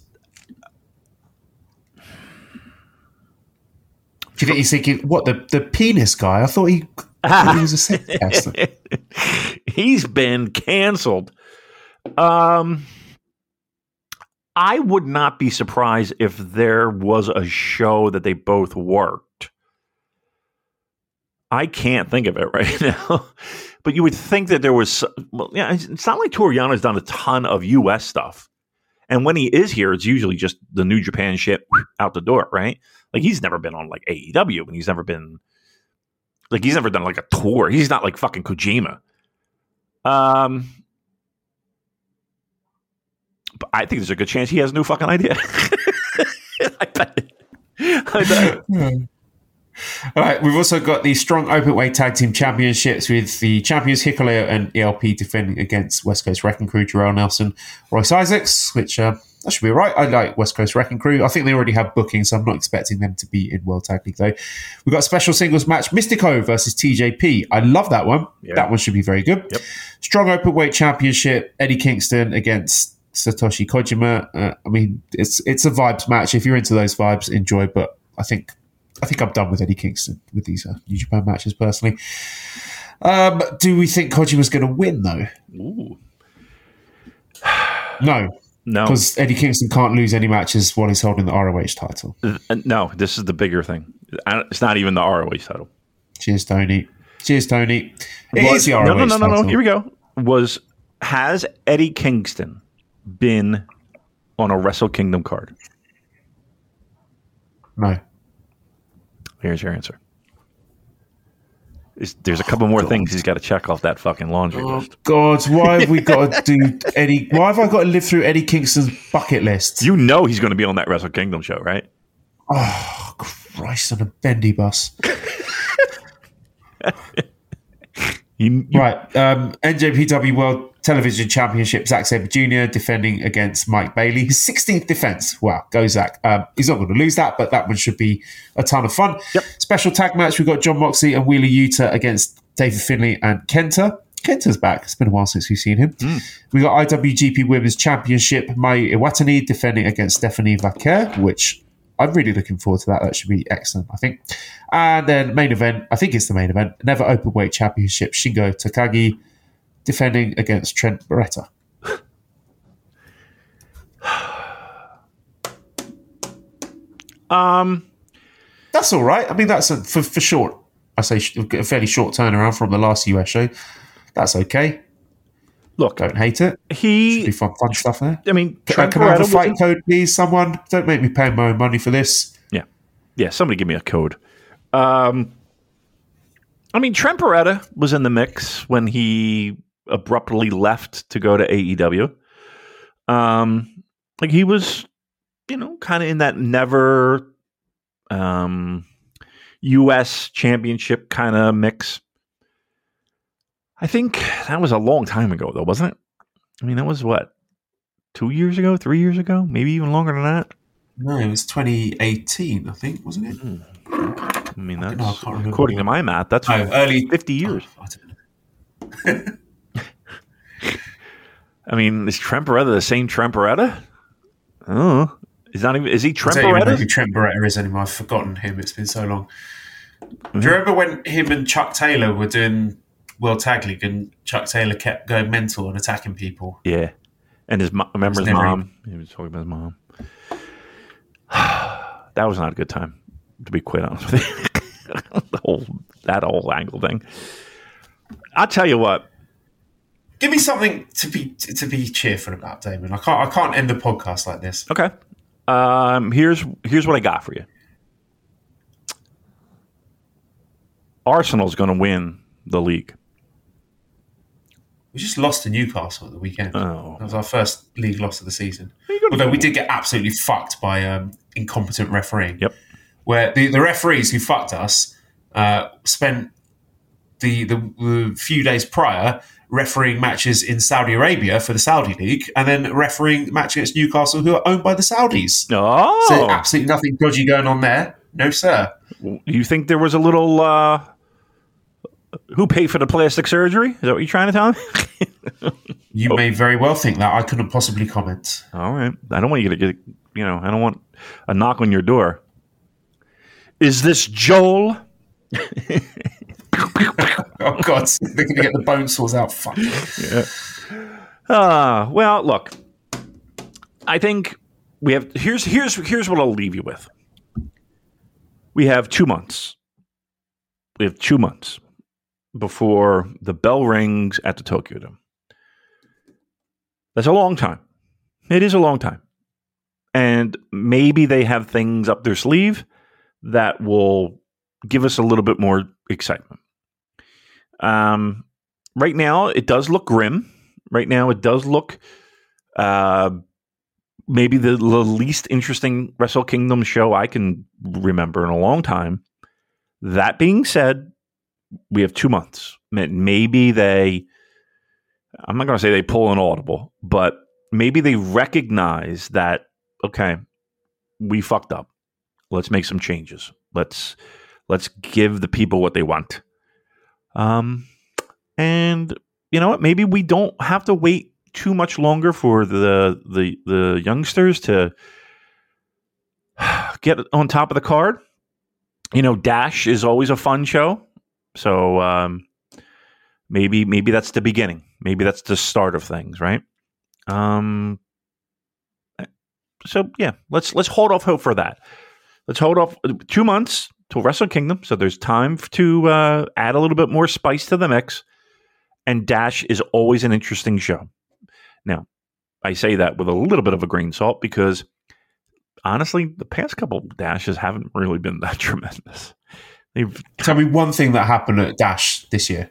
Do 4.36 4.46
you 4.46 4.48
think 4.48 4.58
he's 4.58 4.72
thinking, 4.72 5.00
what, 5.08 5.26
the, 5.26 5.46
the 5.52 5.62
penis 5.62 6.16
guy? 6.16 6.42
I 6.42 6.48
thought 6.48 6.66
he, 6.66 6.78
he 7.28 7.60
was 7.62 7.74
a 7.74 7.78
sex. 7.78 8.48
He's 9.68 10.08
been 10.08 10.50
canceled. 10.50 11.32
Um, 12.18 12.86
I 14.56 14.80
would 14.80 15.06
not 15.06 15.40
be 15.40 15.50
surprised 15.50 16.14
if 16.20 16.38
there 16.38 16.90
was 16.90 17.30
a 17.30 17.46
show 17.46 18.10
that 18.12 18.24
they 18.24 18.34
both 18.34 18.76
worked. 18.76 19.52
I 21.50 21.68
can't 21.68 22.10
think 22.10 22.28
of 22.28 22.38
it 22.38 22.48
right 22.54 22.82
now, 23.10 23.28
but 23.84 23.94
you 23.96 24.04
would 24.04 24.16
think 24.16 24.50
that 24.50 24.62
there 24.62 24.74
was. 24.74 25.04
Well, 25.32 25.52
yeah, 25.54 25.74
it's 25.74 26.08
not 26.08 26.20
like 26.20 26.32
Toru 26.32 26.56
Yano's 26.56 26.82
done 26.82 26.98
a 26.98 27.02
ton 27.02 27.46
of 27.46 27.64
U.S. 27.64 28.06
stuff, 28.06 28.50
and 29.08 29.24
when 29.24 29.36
he 29.36 29.48
is 29.48 29.72
here, 29.72 29.94
it's 29.94 30.06
usually 30.06 30.36
just 30.36 30.58
the 30.74 30.86
New 30.86 31.02
Japan 31.02 31.38
shit 31.38 31.62
out 32.00 32.14
the 32.14 32.22
door, 32.22 32.50
right? 32.52 32.80
Like 33.14 33.22
he's 33.22 33.42
never 33.44 33.60
been 33.60 33.76
on 33.76 33.88
like 33.88 34.04
AEW, 34.10 34.66
and 34.66 34.76
he's 34.76 34.88
never 34.88 35.04
been 35.04 35.38
like 36.50 36.64
he's 36.64 36.76
never 36.76 36.90
done 36.90 37.04
like 37.04 37.20
a 37.20 37.26
tour. 37.32 37.70
He's 37.70 37.90
not 37.90 38.04
like 38.04 38.18
fucking 38.18 38.44
Kojima. 38.44 39.00
Um, 40.06 40.68
I 43.72 43.86
think 43.86 44.02
there's 44.02 44.10
a 44.10 44.16
good 44.16 44.28
chance 44.28 44.50
he 44.50 44.58
has 44.60 44.74
no 44.74 44.84
fucking 44.84 45.08
idea. 45.08 45.36
I 46.80 46.86
bet. 46.94 47.32
I 47.80 48.64
bet. 48.70 49.10
All 50.16 50.24
right, 50.24 50.42
we've 50.44 50.56
also 50.56 50.80
got 50.80 51.04
the 51.04 51.16
strong 51.16 51.50
open 51.50 51.74
weight 51.76 51.94
tag 51.94 52.14
team 52.14 52.32
championships 52.32 53.10
with 53.10 53.40
the 53.40 53.62
champions 53.62 54.04
Hikuleo 54.04 54.48
and 54.48 54.76
ELP 54.76 55.02
defending 55.18 55.60
against 55.60 56.06
West 56.06 56.26
Coast 56.26 56.44
Wrecking 56.44 56.68
Crew, 56.68 56.86
Jorel 56.86 57.16
Nelson, 57.16 57.56
Royce 57.92 58.12
Isaacs, 58.12 58.76
which 58.76 59.00
uh, 59.00 59.16
that 59.44 59.52
should 59.52 59.64
be 59.64 59.70
all 59.70 59.76
right. 59.76 59.94
I 59.98 60.06
like 60.06 60.38
West 60.38 60.56
Coast 60.56 60.76
Wrecking 60.76 61.00
Crew. 61.00 61.24
I 61.24 61.28
think 61.28 61.46
they 61.46 61.54
already 61.54 61.72
have 61.72 61.94
bookings, 61.96 62.30
so 62.30 62.38
I'm 62.38 62.46
not 62.46 62.56
expecting 62.56 63.00
them 63.00 63.16
to 63.16 63.26
be 63.26 63.52
in 63.52 63.64
World 63.66 63.86
Tag 63.86 64.02
League 64.06 64.18
though. 64.18 64.34
We've 64.86 64.92
got 64.92 65.00
a 65.00 65.04
special 65.04 65.34
singles 65.34 65.68
match, 65.68 65.90
Mystico 65.90 66.44
versus 66.46 66.76
TJP. 66.76 67.46
I 67.52 67.60
love 67.60 67.90
that 67.90 68.06
one. 68.06 68.28
Yeah. 68.42 68.56
That 68.56 68.70
one 68.70 68.78
should 68.78 68.94
be 68.94 69.02
very 69.02 69.24
good. 69.24 69.46
Yep. 69.52 69.62
Strong 70.02 70.30
open 70.30 70.54
weight 70.54 70.74
championship, 70.74 71.56
Eddie 71.60 71.78
Kingston 71.78 72.34
against 72.34 72.96
Satoshi 73.14 73.66
Kojima. 73.66 74.28
Uh, 74.34 74.56
I 74.66 74.70
mean, 74.70 75.02
it's 75.14 75.40
it's 75.46 75.66
a 75.66 75.72
vibes 75.72 76.10
match. 76.10 76.34
If 76.36 76.46
you're 76.46 76.56
into 76.56 76.74
those 76.74 76.96
vibes, 76.96 77.32
enjoy. 77.32 77.68
But 77.68 77.98
I 78.18 78.24
think 78.24 78.52
I 79.02 79.06
think 79.06 79.22
I'm 79.22 79.32
done 79.32 79.52
with 79.52 79.62
Eddie 79.62 79.76
Kingston 79.76 80.20
with 80.34 80.46
these 80.46 80.66
uh, 80.66 80.74
New 80.88 80.98
Japan 80.98 81.24
matches 81.26 81.54
personally. 81.54 81.98
Um, 83.02 83.42
do 83.60 83.78
we 83.78 83.88
think 83.88 84.14
Kojima's 84.14 84.50
going 84.50 84.66
to 84.66 84.74
win 84.74 85.04
though? 85.04 85.28
Ooh. 85.56 85.98
No, 88.02 88.40
No, 88.66 88.86
because 88.86 89.18
Eddie 89.18 89.36
Kingston 89.36 89.70
can't 89.70 89.94
lose 89.94 90.14
any 90.14 90.28
matches 90.28 90.76
while 90.76 90.88
he's 90.88 91.02
holding 91.02 91.26
the 91.26 91.32
ROH 91.34 91.76
title. 91.76 92.16
Uh, 92.24 92.38
no. 92.66 92.92
This 92.96 93.18
is 93.18 93.26
the 93.26 93.34
bigger 93.34 93.62
thing. 93.62 93.94
It's 94.28 94.62
not 94.62 94.78
even 94.78 94.94
the 94.94 95.02
ROH 95.02 95.30
title. 95.38 95.70
Cheers, 96.20 96.46
Tony. 96.46 96.88
Cheers, 97.24 97.48
Tony. 97.48 97.94
It 98.34 98.44
is 98.44 98.66
the 98.66 98.74
ROH 98.74 98.86
no, 98.86 98.94
no, 98.94 99.06
no, 99.06 99.18
no, 99.18 99.28
no. 99.28 99.44
Here 99.44 99.58
we 99.58 99.66
go. 99.66 99.92
Was 100.18 100.60
has 101.02 101.46
Eddie 101.68 101.92
Kingston 101.92 102.62
been 103.06 103.66
on 104.40 104.52
a 104.52 104.58
Wrestle 104.58 104.90
Kingdom 104.90 105.24
card? 105.24 105.56
No. 107.78 107.98
Here's 109.42 109.62
your 109.62 109.74
answer. 109.74 110.00
Is- 111.96 112.16
There's 112.24 112.40
a 112.40 112.44
couple 112.44 112.68
more 112.68 112.84
things 112.84 113.12
he's 113.12 113.22
got 113.24 113.36
to 113.36 113.40
check 113.40 113.70
off 113.70 113.82
that 113.82 114.00
fucking 114.00 114.30
laundry 114.30 114.64
Oh 114.64 114.78
list. 114.78 115.02
God, 115.04 115.44
why 115.50 115.80
have 115.82 115.90
we 115.90 116.02
got 116.02 116.46
to 116.46 116.58
do 116.58 116.80
Eddie? 116.96 117.28
Why 117.32 117.48
have 117.48 117.60
I 117.60 117.68
got 117.68 117.82
to 117.84 117.90
live 117.90 118.04
through 118.04 118.24
Eddie 118.24 118.44
Kingston's 118.44 118.90
bucket 119.12 119.44
list? 119.44 119.84
You 119.84 119.96
know 119.96 120.26
he's 120.26 120.40
going 120.40 120.50
to 120.52 120.56
be 120.56 120.64
on 120.64 120.76
that 120.76 120.88
Wrestle 120.88 121.10
Kingdom 121.10 121.42
show, 121.42 121.58
right? 121.58 121.86
Oh, 122.50 123.14
Christ 123.18 123.94
on 123.94 124.02
a 124.02 124.06
bendy 124.06 124.52
bus. 124.52 124.92
You, 128.40 128.66
you- 128.70 128.80
Right. 128.80 129.16
Um, 129.16 129.52
NJPW 129.64 130.36
World 130.36 130.73
Television 130.84 131.30
Championship, 131.30 131.88
Zack 131.88 132.06
Sabre 132.06 132.28
Jr. 132.28 132.70
defending 132.72 133.24
against 133.24 133.70
Mike 133.70 133.96
Bailey. 133.96 134.26
His 134.26 134.38
16th 134.38 134.86
defense. 134.86 135.42
Wow, 135.42 135.66
go 135.72 135.88
Zack. 135.88 136.20
Um, 136.26 136.46
he's 136.58 136.68
not 136.68 136.76
going 136.76 136.90
to 136.90 136.94
lose 136.94 137.16
that, 137.16 137.38
but 137.38 137.52
that 137.52 137.68
one 137.68 137.78
should 137.78 137.96
be 137.96 138.22
a 138.58 138.64
ton 138.64 138.84
of 138.84 138.94
fun. 138.94 139.18
Yep. 139.34 139.44
Special 139.60 139.92
tag 139.92 140.16
match. 140.16 140.38
We've 140.38 140.48
got 140.48 140.62
Jon 140.62 140.78
Moxley 140.78 141.14
and 141.14 141.26
Wheeler 141.26 141.48
Yuta 141.48 141.92
against 141.94 142.38
David 142.58 142.82
Finlay 142.82 143.18
and 143.24 143.40
Kenta. 143.48 143.98
Kenta's 144.24 144.58
back. 144.58 144.84
It's 144.84 144.96
been 144.96 145.08
a 145.08 145.12
while 145.12 145.26
since 145.26 145.50
we've 145.50 145.60
seen 145.60 145.78
him. 145.78 145.96
We've 146.52 146.64
got 146.64 146.88
IWGP 146.88 147.48
Women's 147.48 147.76
Championship. 147.76 148.56
Mai 148.56 148.80
Iwatani 148.80 149.46
defending 149.46 149.86
against 149.86 150.18
Stephanie 150.18 150.58
Vaquer, 150.58 151.18
which 151.18 151.62
I'm 152.00 152.14
really 152.14 152.34
looking 152.34 152.58
forward 152.58 152.82
to 152.82 152.86
that. 152.88 153.02
That 153.04 153.16
should 153.16 153.30
be 153.30 153.50
excellent, 153.50 153.88
I 153.92 153.98
think. 153.98 154.22
And 154.72 155.08
then 155.08 155.36
main 155.36 155.52
event, 155.52 155.86
I 155.92 155.96
think 155.96 156.14
it's 156.14 156.28
the 156.28 156.34
main 156.34 156.50
event, 156.50 156.74
Never 156.84 157.04
Openweight 157.04 157.52
Championship. 157.52 158.14
Shingo 158.14 158.54
Takagi 158.54 159.18
defending 159.84 160.34
against 160.38 160.76
Trent 160.76 161.08
Beretta. 161.08 161.48
Um, 167.30 167.86
That's 168.72 168.94
all 168.94 169.04
right. 169.04 169.30
I 169.30 169.34
mean, 169.36 169.48
that's 169.48 169.72
a, 169.72 169.78
for 169.78 170.04
for 170.04 170.20
short. 170.20 170.56
I 170.98 171.02
say 171.02 171.20
sh- 171.20 171.38
a 171.38 171.64
fairly 171.64 171.88
short 171.88 172.14
turnaround 172.14 172.56
from 172.58 172.72
the 172.72 172.78
last 172.78 173.08
US 173.08 173.30
show. 173.30 173.50
That's 174.14 174.36
okay. 174.36 174.82
look, 175.78 175.98
Don't 175.98 176.16
hate 176.16 176.40
it. 176.42 176.60
Should 176.72 176.78
he. 176.78 177.26
be 177.26 177.32
fun, 177.32 177.54
fun 177.60 177.74
stuff 177.74 178.00
there. 178.00 178.22
I 178.28 178.32
mean, 178.32 178.58
Uh, 178.70 178.74
Trent 178.74 178.94
can 178.94 179.02
I 179.02 179.10
have 179.12 179.22
a 179.22 179.26
FITE 179.26 179.54
code, 179.58 179.82
please? 179.86 180.14
Someone 180.16 180.60
don't 180.70 180.86
make 180.86 181.02
me 181.02 181.10
pay 181.10 181.32
my 181.32 181.50
own 181.50 181.58
money 181.58 181.80
for 181.80 181.90
this. 181.90 182.38
Yeah. 182.52 182.64
Yeah, 183.16 183.30
somebody 183.32 183.56
give 183.58 183.68
me 183.68 183.74
a 183.74 183.82
code. 183.82 184.16
Um 184.72 185.32
I 186.76 186.80
mean 186.80 186.94
Trent 186.94 187.20
Beretta 187.20 187.68
was 187.76 187.94
in 187.94 188.04
the 188.04 188.10
mix 188.12 188.68
when 188.70 188.86
he 188.88 189.58
abruptly 189.88 190.50
left 190.50 191.10
to 191.10 191.20
go 191.20 191.38
to 191.38 191.48
AEW. 191.48 192.14
Um 193.08 193.84
like 194.22 194.32
he 194.32 194.44
was, 194.44 194.86
you 195.50 195.58
know, 195.58 195.78
kind 195.78 196.04
of 196.04 196.10
in 196.10 196.20
that 196.20 196.38
never 196.38 197.34
um 198.10 198.86
US 199.62 200.30
championship 200.30 201.10
kind 201.10 201.36
of 201.36 201.56
mix. 201.56 202.02
I 203.82 203.88
think 203.88 204.20
that 204.48 204.62
was 204.62 204.72
a 204.72 204.78
long 204.78 205.06
time 205.06 205.32
ago 205.32 205.52
though, 205.54 205.64
wasn't 205.64 205.92
it? 205.92 205.98
I 206.62 206.66
mean, 206.66 206.78
that 206.78 206.86
was 206.86 207.04
what? 207.04 207.36
2 208.14 208.30
years 208.30 208.58
ago, 208.58 208.78
3 208.78 209.00
years 209.00 209.18
ago, 209.18 209.46
maybe 209.46 209.72
even 209.72 209.92
longer 209.92 210.14
than 210.14 210.24
that. 210.24 210.54
No, 210.98 211.18
it 211.18 211.28
was 211.28 211.46
2018, 211.48 212.70
I 212.70 212.74
think, 212.74 213.04
wasn't 213.04 213.28
it? 213.28 213.38
I 213.92 214.62
mean, 214.62 214.80
that's 214.80 214.96
know, 214.96 215.18
I 215.26 215.44
according 215.50 215.78
to 215.78 215.84
my 215.84 216.02
math, 216.02 216.30
that's 216.30 216.48
Oh, 216.50 216.70
early 216.72 217.08
50 217.08 217.34
years. 217.34 217.64
Oh, 217.80 217.86
I 221.66 221.72
don't 221.72 221.80
know. 221.80 221.84
I 221.84 221.90
mean, 221.90 222.08
is 222.08 222.18
Trent 222.18 222.46
Beretta 222.46 222.74
the 222.74 222.82
same 222.82 223.08
Trent 223.08 223.34
Beretta? 223.34 223.82
Oh, 224.68 225.18
is 225.54 225.62
not 225.62 225.76
even 225.76 225.88
is 225.88 226.02
he 226.04 226.10
I 226.10 226.14
don't 226.14 226.38
even 226.38 226.66
know 226.66 226.76
who 226.76 226.86
Beretta 226.86 227.46
is 227.46 227.58
anymore. 227.58 227.82
I've 227.82 227.92
forgotten 227.92 228.36
him. 228.38 228.60
It's 228.60 228.72
been 228.72 228.86
so 228.86 229.06
long. 229.06 229.28
Mm-hmm. 230.02 230.40
Do 230.40 230.46
you 230.46 230.52
remember 230.52 230.74
when 230.74 231.04
him 231.06 231.32
and 231.32 231.48
Chuck 231.48 231.74
Taylor 231.74 232.14
were 232.14 232.28
doing 232.28 232.78
World 233.20 233.40
Tag 233.40 233.66
League 233.66 233.84
and 233.84 234.12
Chuck 234.26 234.46
Taylor 234.46 234.76
kept 234.76 235.08
going 235.08 235.30
mental 235.30 235.68
and 235.68 235.78
attacking 235.78 236.16
people? 236.16 236.60
Yeah, 236.64 236.92
and 237.48 237.62
his 237.62 237.72
mo- 237.72 237.90
remember 237.94 238.22
his 238.22 238.28
never- 238.28 238.44
mom. 238.44 238.72
He 238.90 238.98
was 238.98 239.10
talking 239.10 239.28
about 239.28 239.40
his 239.40 239.48
mom. 239.48 239.76
that 242.16 242.26
was 242.26 242.40
not 242.40 242.52
a 242.52 242.56
good 242.56 242.70
time, 242.70 243.00
to 243.46 243.52
be 243.52 243.62
quite 243.62 243.84
honest 243.84 244.12
with 244.12 244.28
you. 244.28 244.92
the 245.32 245.40
whole 245.44 245.66
that 246.04 246.24
whole 246.24 246.52
angle 246.54 246.80
thing. 246.80 247.02
I'll 248.36 248.48
tell 248.48 248.66
you 248.66 248.78
what. 248.78 249.10
Give 250.24 250.32
me 250.32 250.38
something 250.38 250.88
to 250.94 251.10
be 251.10 251.32
to 251.32 251.68
be 251.68 251.86
cheerful 251.90 252.34
about, 252.34 252.62
Damon. 252.62 252.94
I 252.94 252.98
can't 252.98 253.28
I 253.28 253.30
can't 253.30 253.58
end 253.58 253.70
the 253.70 253.74
podcast 253.74 254.26
like 254.26 254.40
this. 254.40 254.66
Okay, 254.72 254.90
um, 255.50 256.14
here's 256.14 256.46
here's 256.64 256.88
what 256.88 256.96
I 256.96 257.02
got 257.02 257.26
for 257.26 257.34
you. 257.34 257.44
Arsenal's 261.06 261.56
going 261.56 261.68
to 261.68 261.78
win 261.78 262.20
the 262.46 262.62
league. 262.62 262.96
We 264.94 265.02
just 265.02 265.18
lost 265.18 265.44
to 265.44 265.50
Newcastle 265.50 266.08
at 266.08 266.14
the 266.14 266.20
weekend. 266.20 266.56
Oh. 266.56 266.96
That 267.00 267.04
was 267.04 267.14
our 267.14 267.22
first 267.22 267.78
league 267.78 268.00
loss 268.00 268.22
of 268.22 268.26
the 268.26 268.32
season. 268.32 268.72
Although 269.12 269.30
we 269.30 269.38
did 269.38 269.54
get 269.54 269.68
absolutely 269.68 270.12
fucked 270.12 270.62
by 270.62 270.88
um, 270.88 271.12
incompetent 271.36 271.90
refereeing. 271.90 272.40
Yep. 272.40 272.56
Where 273.04 273.34
the, 273.34 273.48
the 273.48 273.60
referees 273.60 274.10
who 274.10 274.20
fucked 274.20 274.54
us 274.54 274.96
uh, 275.36 275.68
spent 275.84 276.32
the, 277.20 277.44
the 277.44 277.56
the 277.78 278.16
few 278.18 278.42
days 278.42 278.64
prior 278.64 279.22
refereeing 279.54 280.02
matches 280.02 280.42
in 280.42 280.60
Saudi 280.60 280.94
Arabia 280.94 281.40
for 281.40 281.54
the 281.54 281.60
Saudi 281.60 281.94
league, 281.94 282.24
and 282.36 282.48
then 282.48 282.74
refereeing 282.74 283.32
match 283.32 283.56
against 283.56 283.76
Newcastle, 283.76 284.22
who 284.22 284.34
are 284.36 284.42
owned 284.48 284.64
by 284.64 284.74
the 284.74 284.82
Saudis. 284.82 285.46
Oh, 285.52 286.06
So 286.10 286.28
absolutely 286.30 286.68
nothing 286.68 286.98
dodgy 287.00 287.24
going 287.26 287.46
on 287.46 287.62
there. 287.62 288.00
No, 288.16 288.32
sir. 288.32 288.74
you 289.26 289.44
think 289.44 289.68
there 289.68 289.78
was 289.78 289.94
a 289.94 290.00
little 290.00 290.42
uh 290.42 290.84
who 292.36 292.48
paid 292.48 292.68
for 292.72 292.80
the 292.80 292.88
plastic 292.88 293.28
surgery? 293.28 293.70
Is 293.72 293.82
that 293.82 293.94
what 293.94 294.00
you're 294.00 294.08
trying 294.08 294.28
to 294.28 294.34
tell 294.34 294.52
me? 294.52 295.52
You 295.96 296.10
may 296.16 296.32
very 296.32 296.56
well 296.56 296.74
think 296.74 296.98
that. 296.98 297.14
I 297.14 297.22
couldn't 297.22 297.50
possibly 297.52 297.86
comment. 297.86 298.44
All 298.52 298.74
right. 298.74 298.92
I 299.12 299.20
don't 299.20 299.30
want 299.30 299.44
you 299.44 299.50
to 299.50 299.56
get 299.56 299.76
you 300.16 300.26
know, 300.26 300.40
I 300.42 300.50
don't 300.50 300.60
want 300.62 300.82
a 301.28 301.34
knock 301.36 301.62
on 301.62 301.72
your 301.72 301.84
door. 301.84 302.24
Is 303.60 303.84
this 303.84 304.08
Joel? 304.08 304.76
Oh 307.40 307.60
God, 307.62 307.88
they're 308.02 308.26
going 308.26 308.36
to 308.36 308.42
get 308.42 308.54
the 308.54 308.64
bone 308.64 308.88
saws 308.88 309.16
out. 309.16 309.32
Fuck. 309.32 309.58
Uh 311.30 311.88
well, 311.92 312.24
look. 312.24 312.52
I 313.88 313.98
think 313.98 314.36
we 314.82 314.94
have 314.94 315.12
here's 315.16 315.46
here's 315.46 315.76
here's 315.76 316.10
what 316.10 316.20
I'll 316.20 316.34
leave 316.34 316.56
you 316.56 316.64
with. 316.64 316.90
We 318.54 318.68
have 318.68 318.90
2 318.90 319.06
months. 319.06 319.56
We 320.80 320.86
have 320.86 321.00
2 321.00 321.18
months 321.18 321.60
before 322.38 323.10
the 323.22 323.34
bell 323.34 323.66
rings 323.66 324.20
at 324.24 324.38
the 324.38 324.44
Tokyo 324.44 324.80
Dome. 324.80 325.00
That's 326.96 327.08
a 327.08 327.12
long 327.12 327.36
time. 327.36 327.60
It 328.30 328.44
is 328.44 328.54
a 328.54 328.60
long 328.60 328.80
time. 328.80 329.02
And 329.94 330.38
maybe 330.52 331.06
they 331.06 331.24
have 331.24 331.48
things 331.48 331.88
up 331.88 332.04
their 332.04 332.16
sleeve 332.16 332.66
that 333.24 333.62
will 333.62 334.20
give 334.68 334.86
us 334.86 334.98
a 334.98 335.04
little 335.04 335.24
bit 335.24 335.40
more 335.40 335.64
excitement. 335.90 336.40
Um, 337.64 338.26
right 338.76 338.96
now, 338.96 339.28
it 339.28 339.48
does 339.48 339.70
look 339.70 339.86
grim. 339.86 340.30
Right 340.70 340.88
now, 340.88 341.10
it 341.10 341.22
does 341.22 341.46
look 341.46 341.80
uh, 342.58 343.12
maybe 344.08 344.38
the, 344.38 344.58
the 344.58 344.84
least 344.84 345.28
interesting 345.30 345.94
Wrestle 345.98 346.24
Kingdom 346.24 346.64
show 346.64 346.94
I 346.94 347.08
can 347.08 347.46
remember 347.62 348.24
in 348.24 348.30
a 348.30 348.38
long 348.38 348.62
time. 348.62 349.04
That 349.82 350.20
being 350.20 350.46
said, 350.46 350.92
we 351.70 351.82
have 351.82 351.94
two 351.94 352.10
months. 352.10 352.58
Maybe 352.72 353.52
they, 353.52 354.06
I'm 355.26 355.38
not 355.38 355.48
going 355.48 355.58
to 355.58 355.62
say 355.62 355.72
they 355.72 355.82
pull 355.82 356.12
an 356.12 356.20
audible, 356.20 356.74
but 356.82 357.16
maybe 357.52 357.82
they 357.82 357.96
recognize 357.96 359.10
that, 359.10 359.42
okay, 359.84 360.18
we 361.00 361.22
fucked 361.22 361.54
up. 361.54 361.70
Let's 362.32 362.50
make 362.50 362.66
some 362.66 362.80
changes. 362.80 363.32
Let's 363.54 363.96
let's 364.50 364.68
give 364.68 365.22
the 365.22 365.28
people 365.28 365.62
what 365.62 365.76
they 365.76 365.84
want. 365.84 366.22
Um, 367.16 367.68
and 368.38 368.94
you 369.32 369.40
know 369.40 369.50
what? 369.50 369.62
Maybe 369.62 369.86
we 369.86 370.04
don't 370.04 370.40
have 370.42 370.66
to 370.66 370.74
wait 370.74 371.14
too 371.34 371.54
much 371.54 371.80
longer 371.80 372.14
for 372.14 372.46
the 372.46 373.02
the 373.06 373.38
the 373.46 373.82
youngsters 373.84 374.40
to 374.42 374.72
get 376.82 377.00
on 377.12 377.28
top 377.28 377.52
of 377.52 377.56
the 377.56 377.62
card. 377.62 377.98
You 378.94 379.02
know, 379.02 379.16
Dash 379.16 379.66
is 379.68 379.84
always 379.84 380.10
a 380.10 380.16
fun 380.16 380.46
show, 380.46 380.86
so 381.36 381.80
um, 381.80 382.28
maybe 383.30 383.66
maybe 383.66 383.92
that's 383.92 384.12
the 384.12 384.22
beginning. 384.22 384.64
Maybe 384.82 385.04
that's 385.04 385.24
the 385.24 385.36
start 385.36 385.76
of 385.76 385.84
things, 385.84 386.20
right? 386.20 386.42
Um, 387.08 387.80
so 389.66 389.90
yeah, 389.98 390.12
let's 390.30 390.54
let's 390.54 390.68
hold 390.68 390.92
off 390.92 391.04
hope 391.04 391.22
for 391.22 391.34
that. 391.36 391.60
Let's 392.28 392.40
hold 392.40 392.58
off 392.58 392.76
two 393.08 393.24
months 393.24 393.70
till 393.94 394.02
Wrestle 394.02 394.28
Kingdom, 394.28 394.62
so 394.64 394.76
there's 394.76 394.98
time 394.98 395.38
to 395.52 395.88
uh, 395.88 396.26
add 396.36 396.56
a 396.56 396.60
little 396.60 396.76
bit 396.76 396.90
more 396.90 397.08
spice 397.08 397.46
to 397.46 397.58
the 397.58 397.68
mix. 397.68 398.04
And 398.88 399.06
Dash 399.06 399.44
is 399.44 399.62
always 399.72 400.04
an 400.04 400.12
interesting 400.12 400.58
show. 400.58 400.90
Now, 401.64 401.86
I 402.44 402.54
say 402.54 402.76
that 402.76 402.98
with 402.98 403.08
a 403.08 403.14
little 403.14 403.44
bit 403.44 403.54
of 403.54 403.62
a 403.62 403.68
grain 403.68 403.90
of 403.90 403.96
salt 403.96 404.20
because 404.20 404.66
honestly, 405.64 406.12
the 406.18 406.26
past 406.26 406.58
couple 406.58 406.82
dashes 406.98 407.38
haven't 407.38 407.68
really 407.76 408.00
been 408.00 408.20
that 408.22 408.40
tremendous. 408.40 409.14
They've 409.76 410.04
Tell 410.18 410.36
me 410.36 410.46
one 410.46 410.72
thing 410.72 410.94
that 410.94 411.06
happened 411.06 411.40
at 411.40 411.58
Dash 411.58 412.08
this 412.10 412.32
year. 412.32 412.50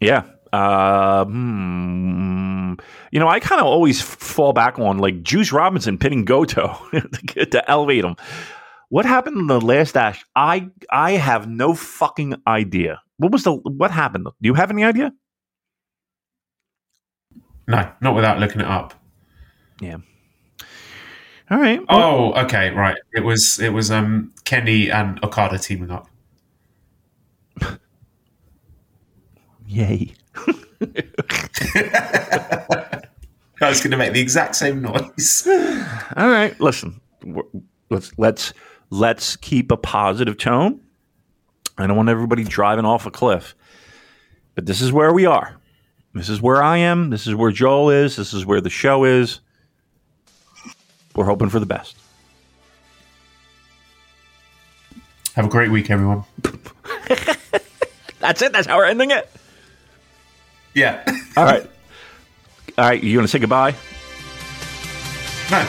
Yeah. 0.00 0.24
Uh, 0.52 1.24
hmm. 1.24 2.74
you 3.12 3.20
know, 3.20 3.28
I 3.28 3.38
kind 3.38 3.60
of 3.60 3.68
always 3.68 4.02
fall 4.02 4.52
back 4.52 4.80
on 4.80 4.98
like 4.98 5.22
Juice 5.22 5.52
Robinson 5.52 5.98
pinning 5.98 6.24
Goto 6.24 6.76
to, 7.28 7.46
to 7.46 7.70
elevate 7.70 8.04
him. 8.04 8.16
What 8.90 9.06
happened 9.06 9.36
in 9.38 9.46
the 9.46 9.60
last 9.60 9.94
dash? 9.94 10.24
I 10.34 10.68
I 10.90 11.12
have 11.12 11.48
no 11.48 11.74
fucking 11.74 12.34
idea. 12.46 13.00
What 13.18 13.30
was 13.32 13.44
the 13.44 13.52
what 13.54 13.90
happened? 13.92 14.24
Do 14.24 14.46
you 14.48 14.54
have 14.54 14.70
any 14.70 14.82
idea? 14.84 15.12
No, 17.68 17.88
not 18.00 18.16
without 18.16 18.40
looking 18.40 18.60
it 18.60 18.66
up. 18.66 18.94
Yeah. 19.80 19.98
All 21.50 21.58
right. 21.58 21.80
well, 21.88 22.32
Oh, 22.34 22.42
okay, 22.44 22.70
right. 22.70 22.96
It 23.12 23.20
was 23.20 23.60
it 23.60 23.68
was 23.72 23.92
um 23.92 24.32
Kenny 24.44 24.90
and 24.90 25.22
Okada 25.24 25.58
teaming 25.58 25.92
up. 25.92 26.08
Yay. 29.68 30.12
I 33.62 33.68
was 33.68 33.80
going 33.80 33.90
to 33.90 33.96
make 33.98 34.14
the 34.14 34.20
exact 34.20 34.56
same 34.56 34.80
noise. 34.82 35.46
All 36.16 36.28
right, 36.28 36.58
listen. 36.60 37.00
Let's 37.90 38.10
let's 38.18 38.52
let's 38.90 39.36
keep 39.36 39.70
a 39.70 39.76
positive 39.76 40.36
tone. 40.36 40.80
I 41.78 41.86
don't 41.86 41.96
want 41.96 42.08
everybody 42.08 42.44
driving 42.44 42.84
off 42.84 43.06
a 43.06 43.10
cliff. 43.10 43.54
But 44.54 44.66
this 44.66 44.80
is 44.80 44.92
where 44.92 45.12
we 45.12 45.26
are. 45.26 45.56
This 46.12 46.28
is 46.28 46.42
where 46.42 46.62
I 46.62 46.78
am. 46.78 47.10
This 47.10 47.26
is 47.26 47.34
where 47.34 47.52
Joel 47.52 47.90
is. 47.90 48.16
This 48.16 48.34
is 48.34 48.44
where 48.44 48.60
the 48.60 48.70
show 48.70 49.04
is. 49.04 49.40
We're 51.14 51.24
hoping 51.24 51.48
for 51.48 51.60
the 51.60 51.66
best. 51.66 51.96
Have 55.34 55.46
a 55.46 55.48
great 55.48 55.70
week, 55.70 55.90
everyone. 55.90 56.24
That's 58.18 58.42
it. 58.42 58.52
That's 58.52 58.66
how 58.66 58.76
we're 58.76 58.86
ending 58.86 59.12
it. 59.12 59.30
Yeah. 60.74 61.02
All 61.36 61.44
right. 61.44 61.68
All 62.76 62.84
right. 62.84 63.02
You 63.02 63.18
want 63.18 63.28
to 63.28 63.32
say 63.32 63.38
goodbye? 63.38 63.74
No. 65.50 65.68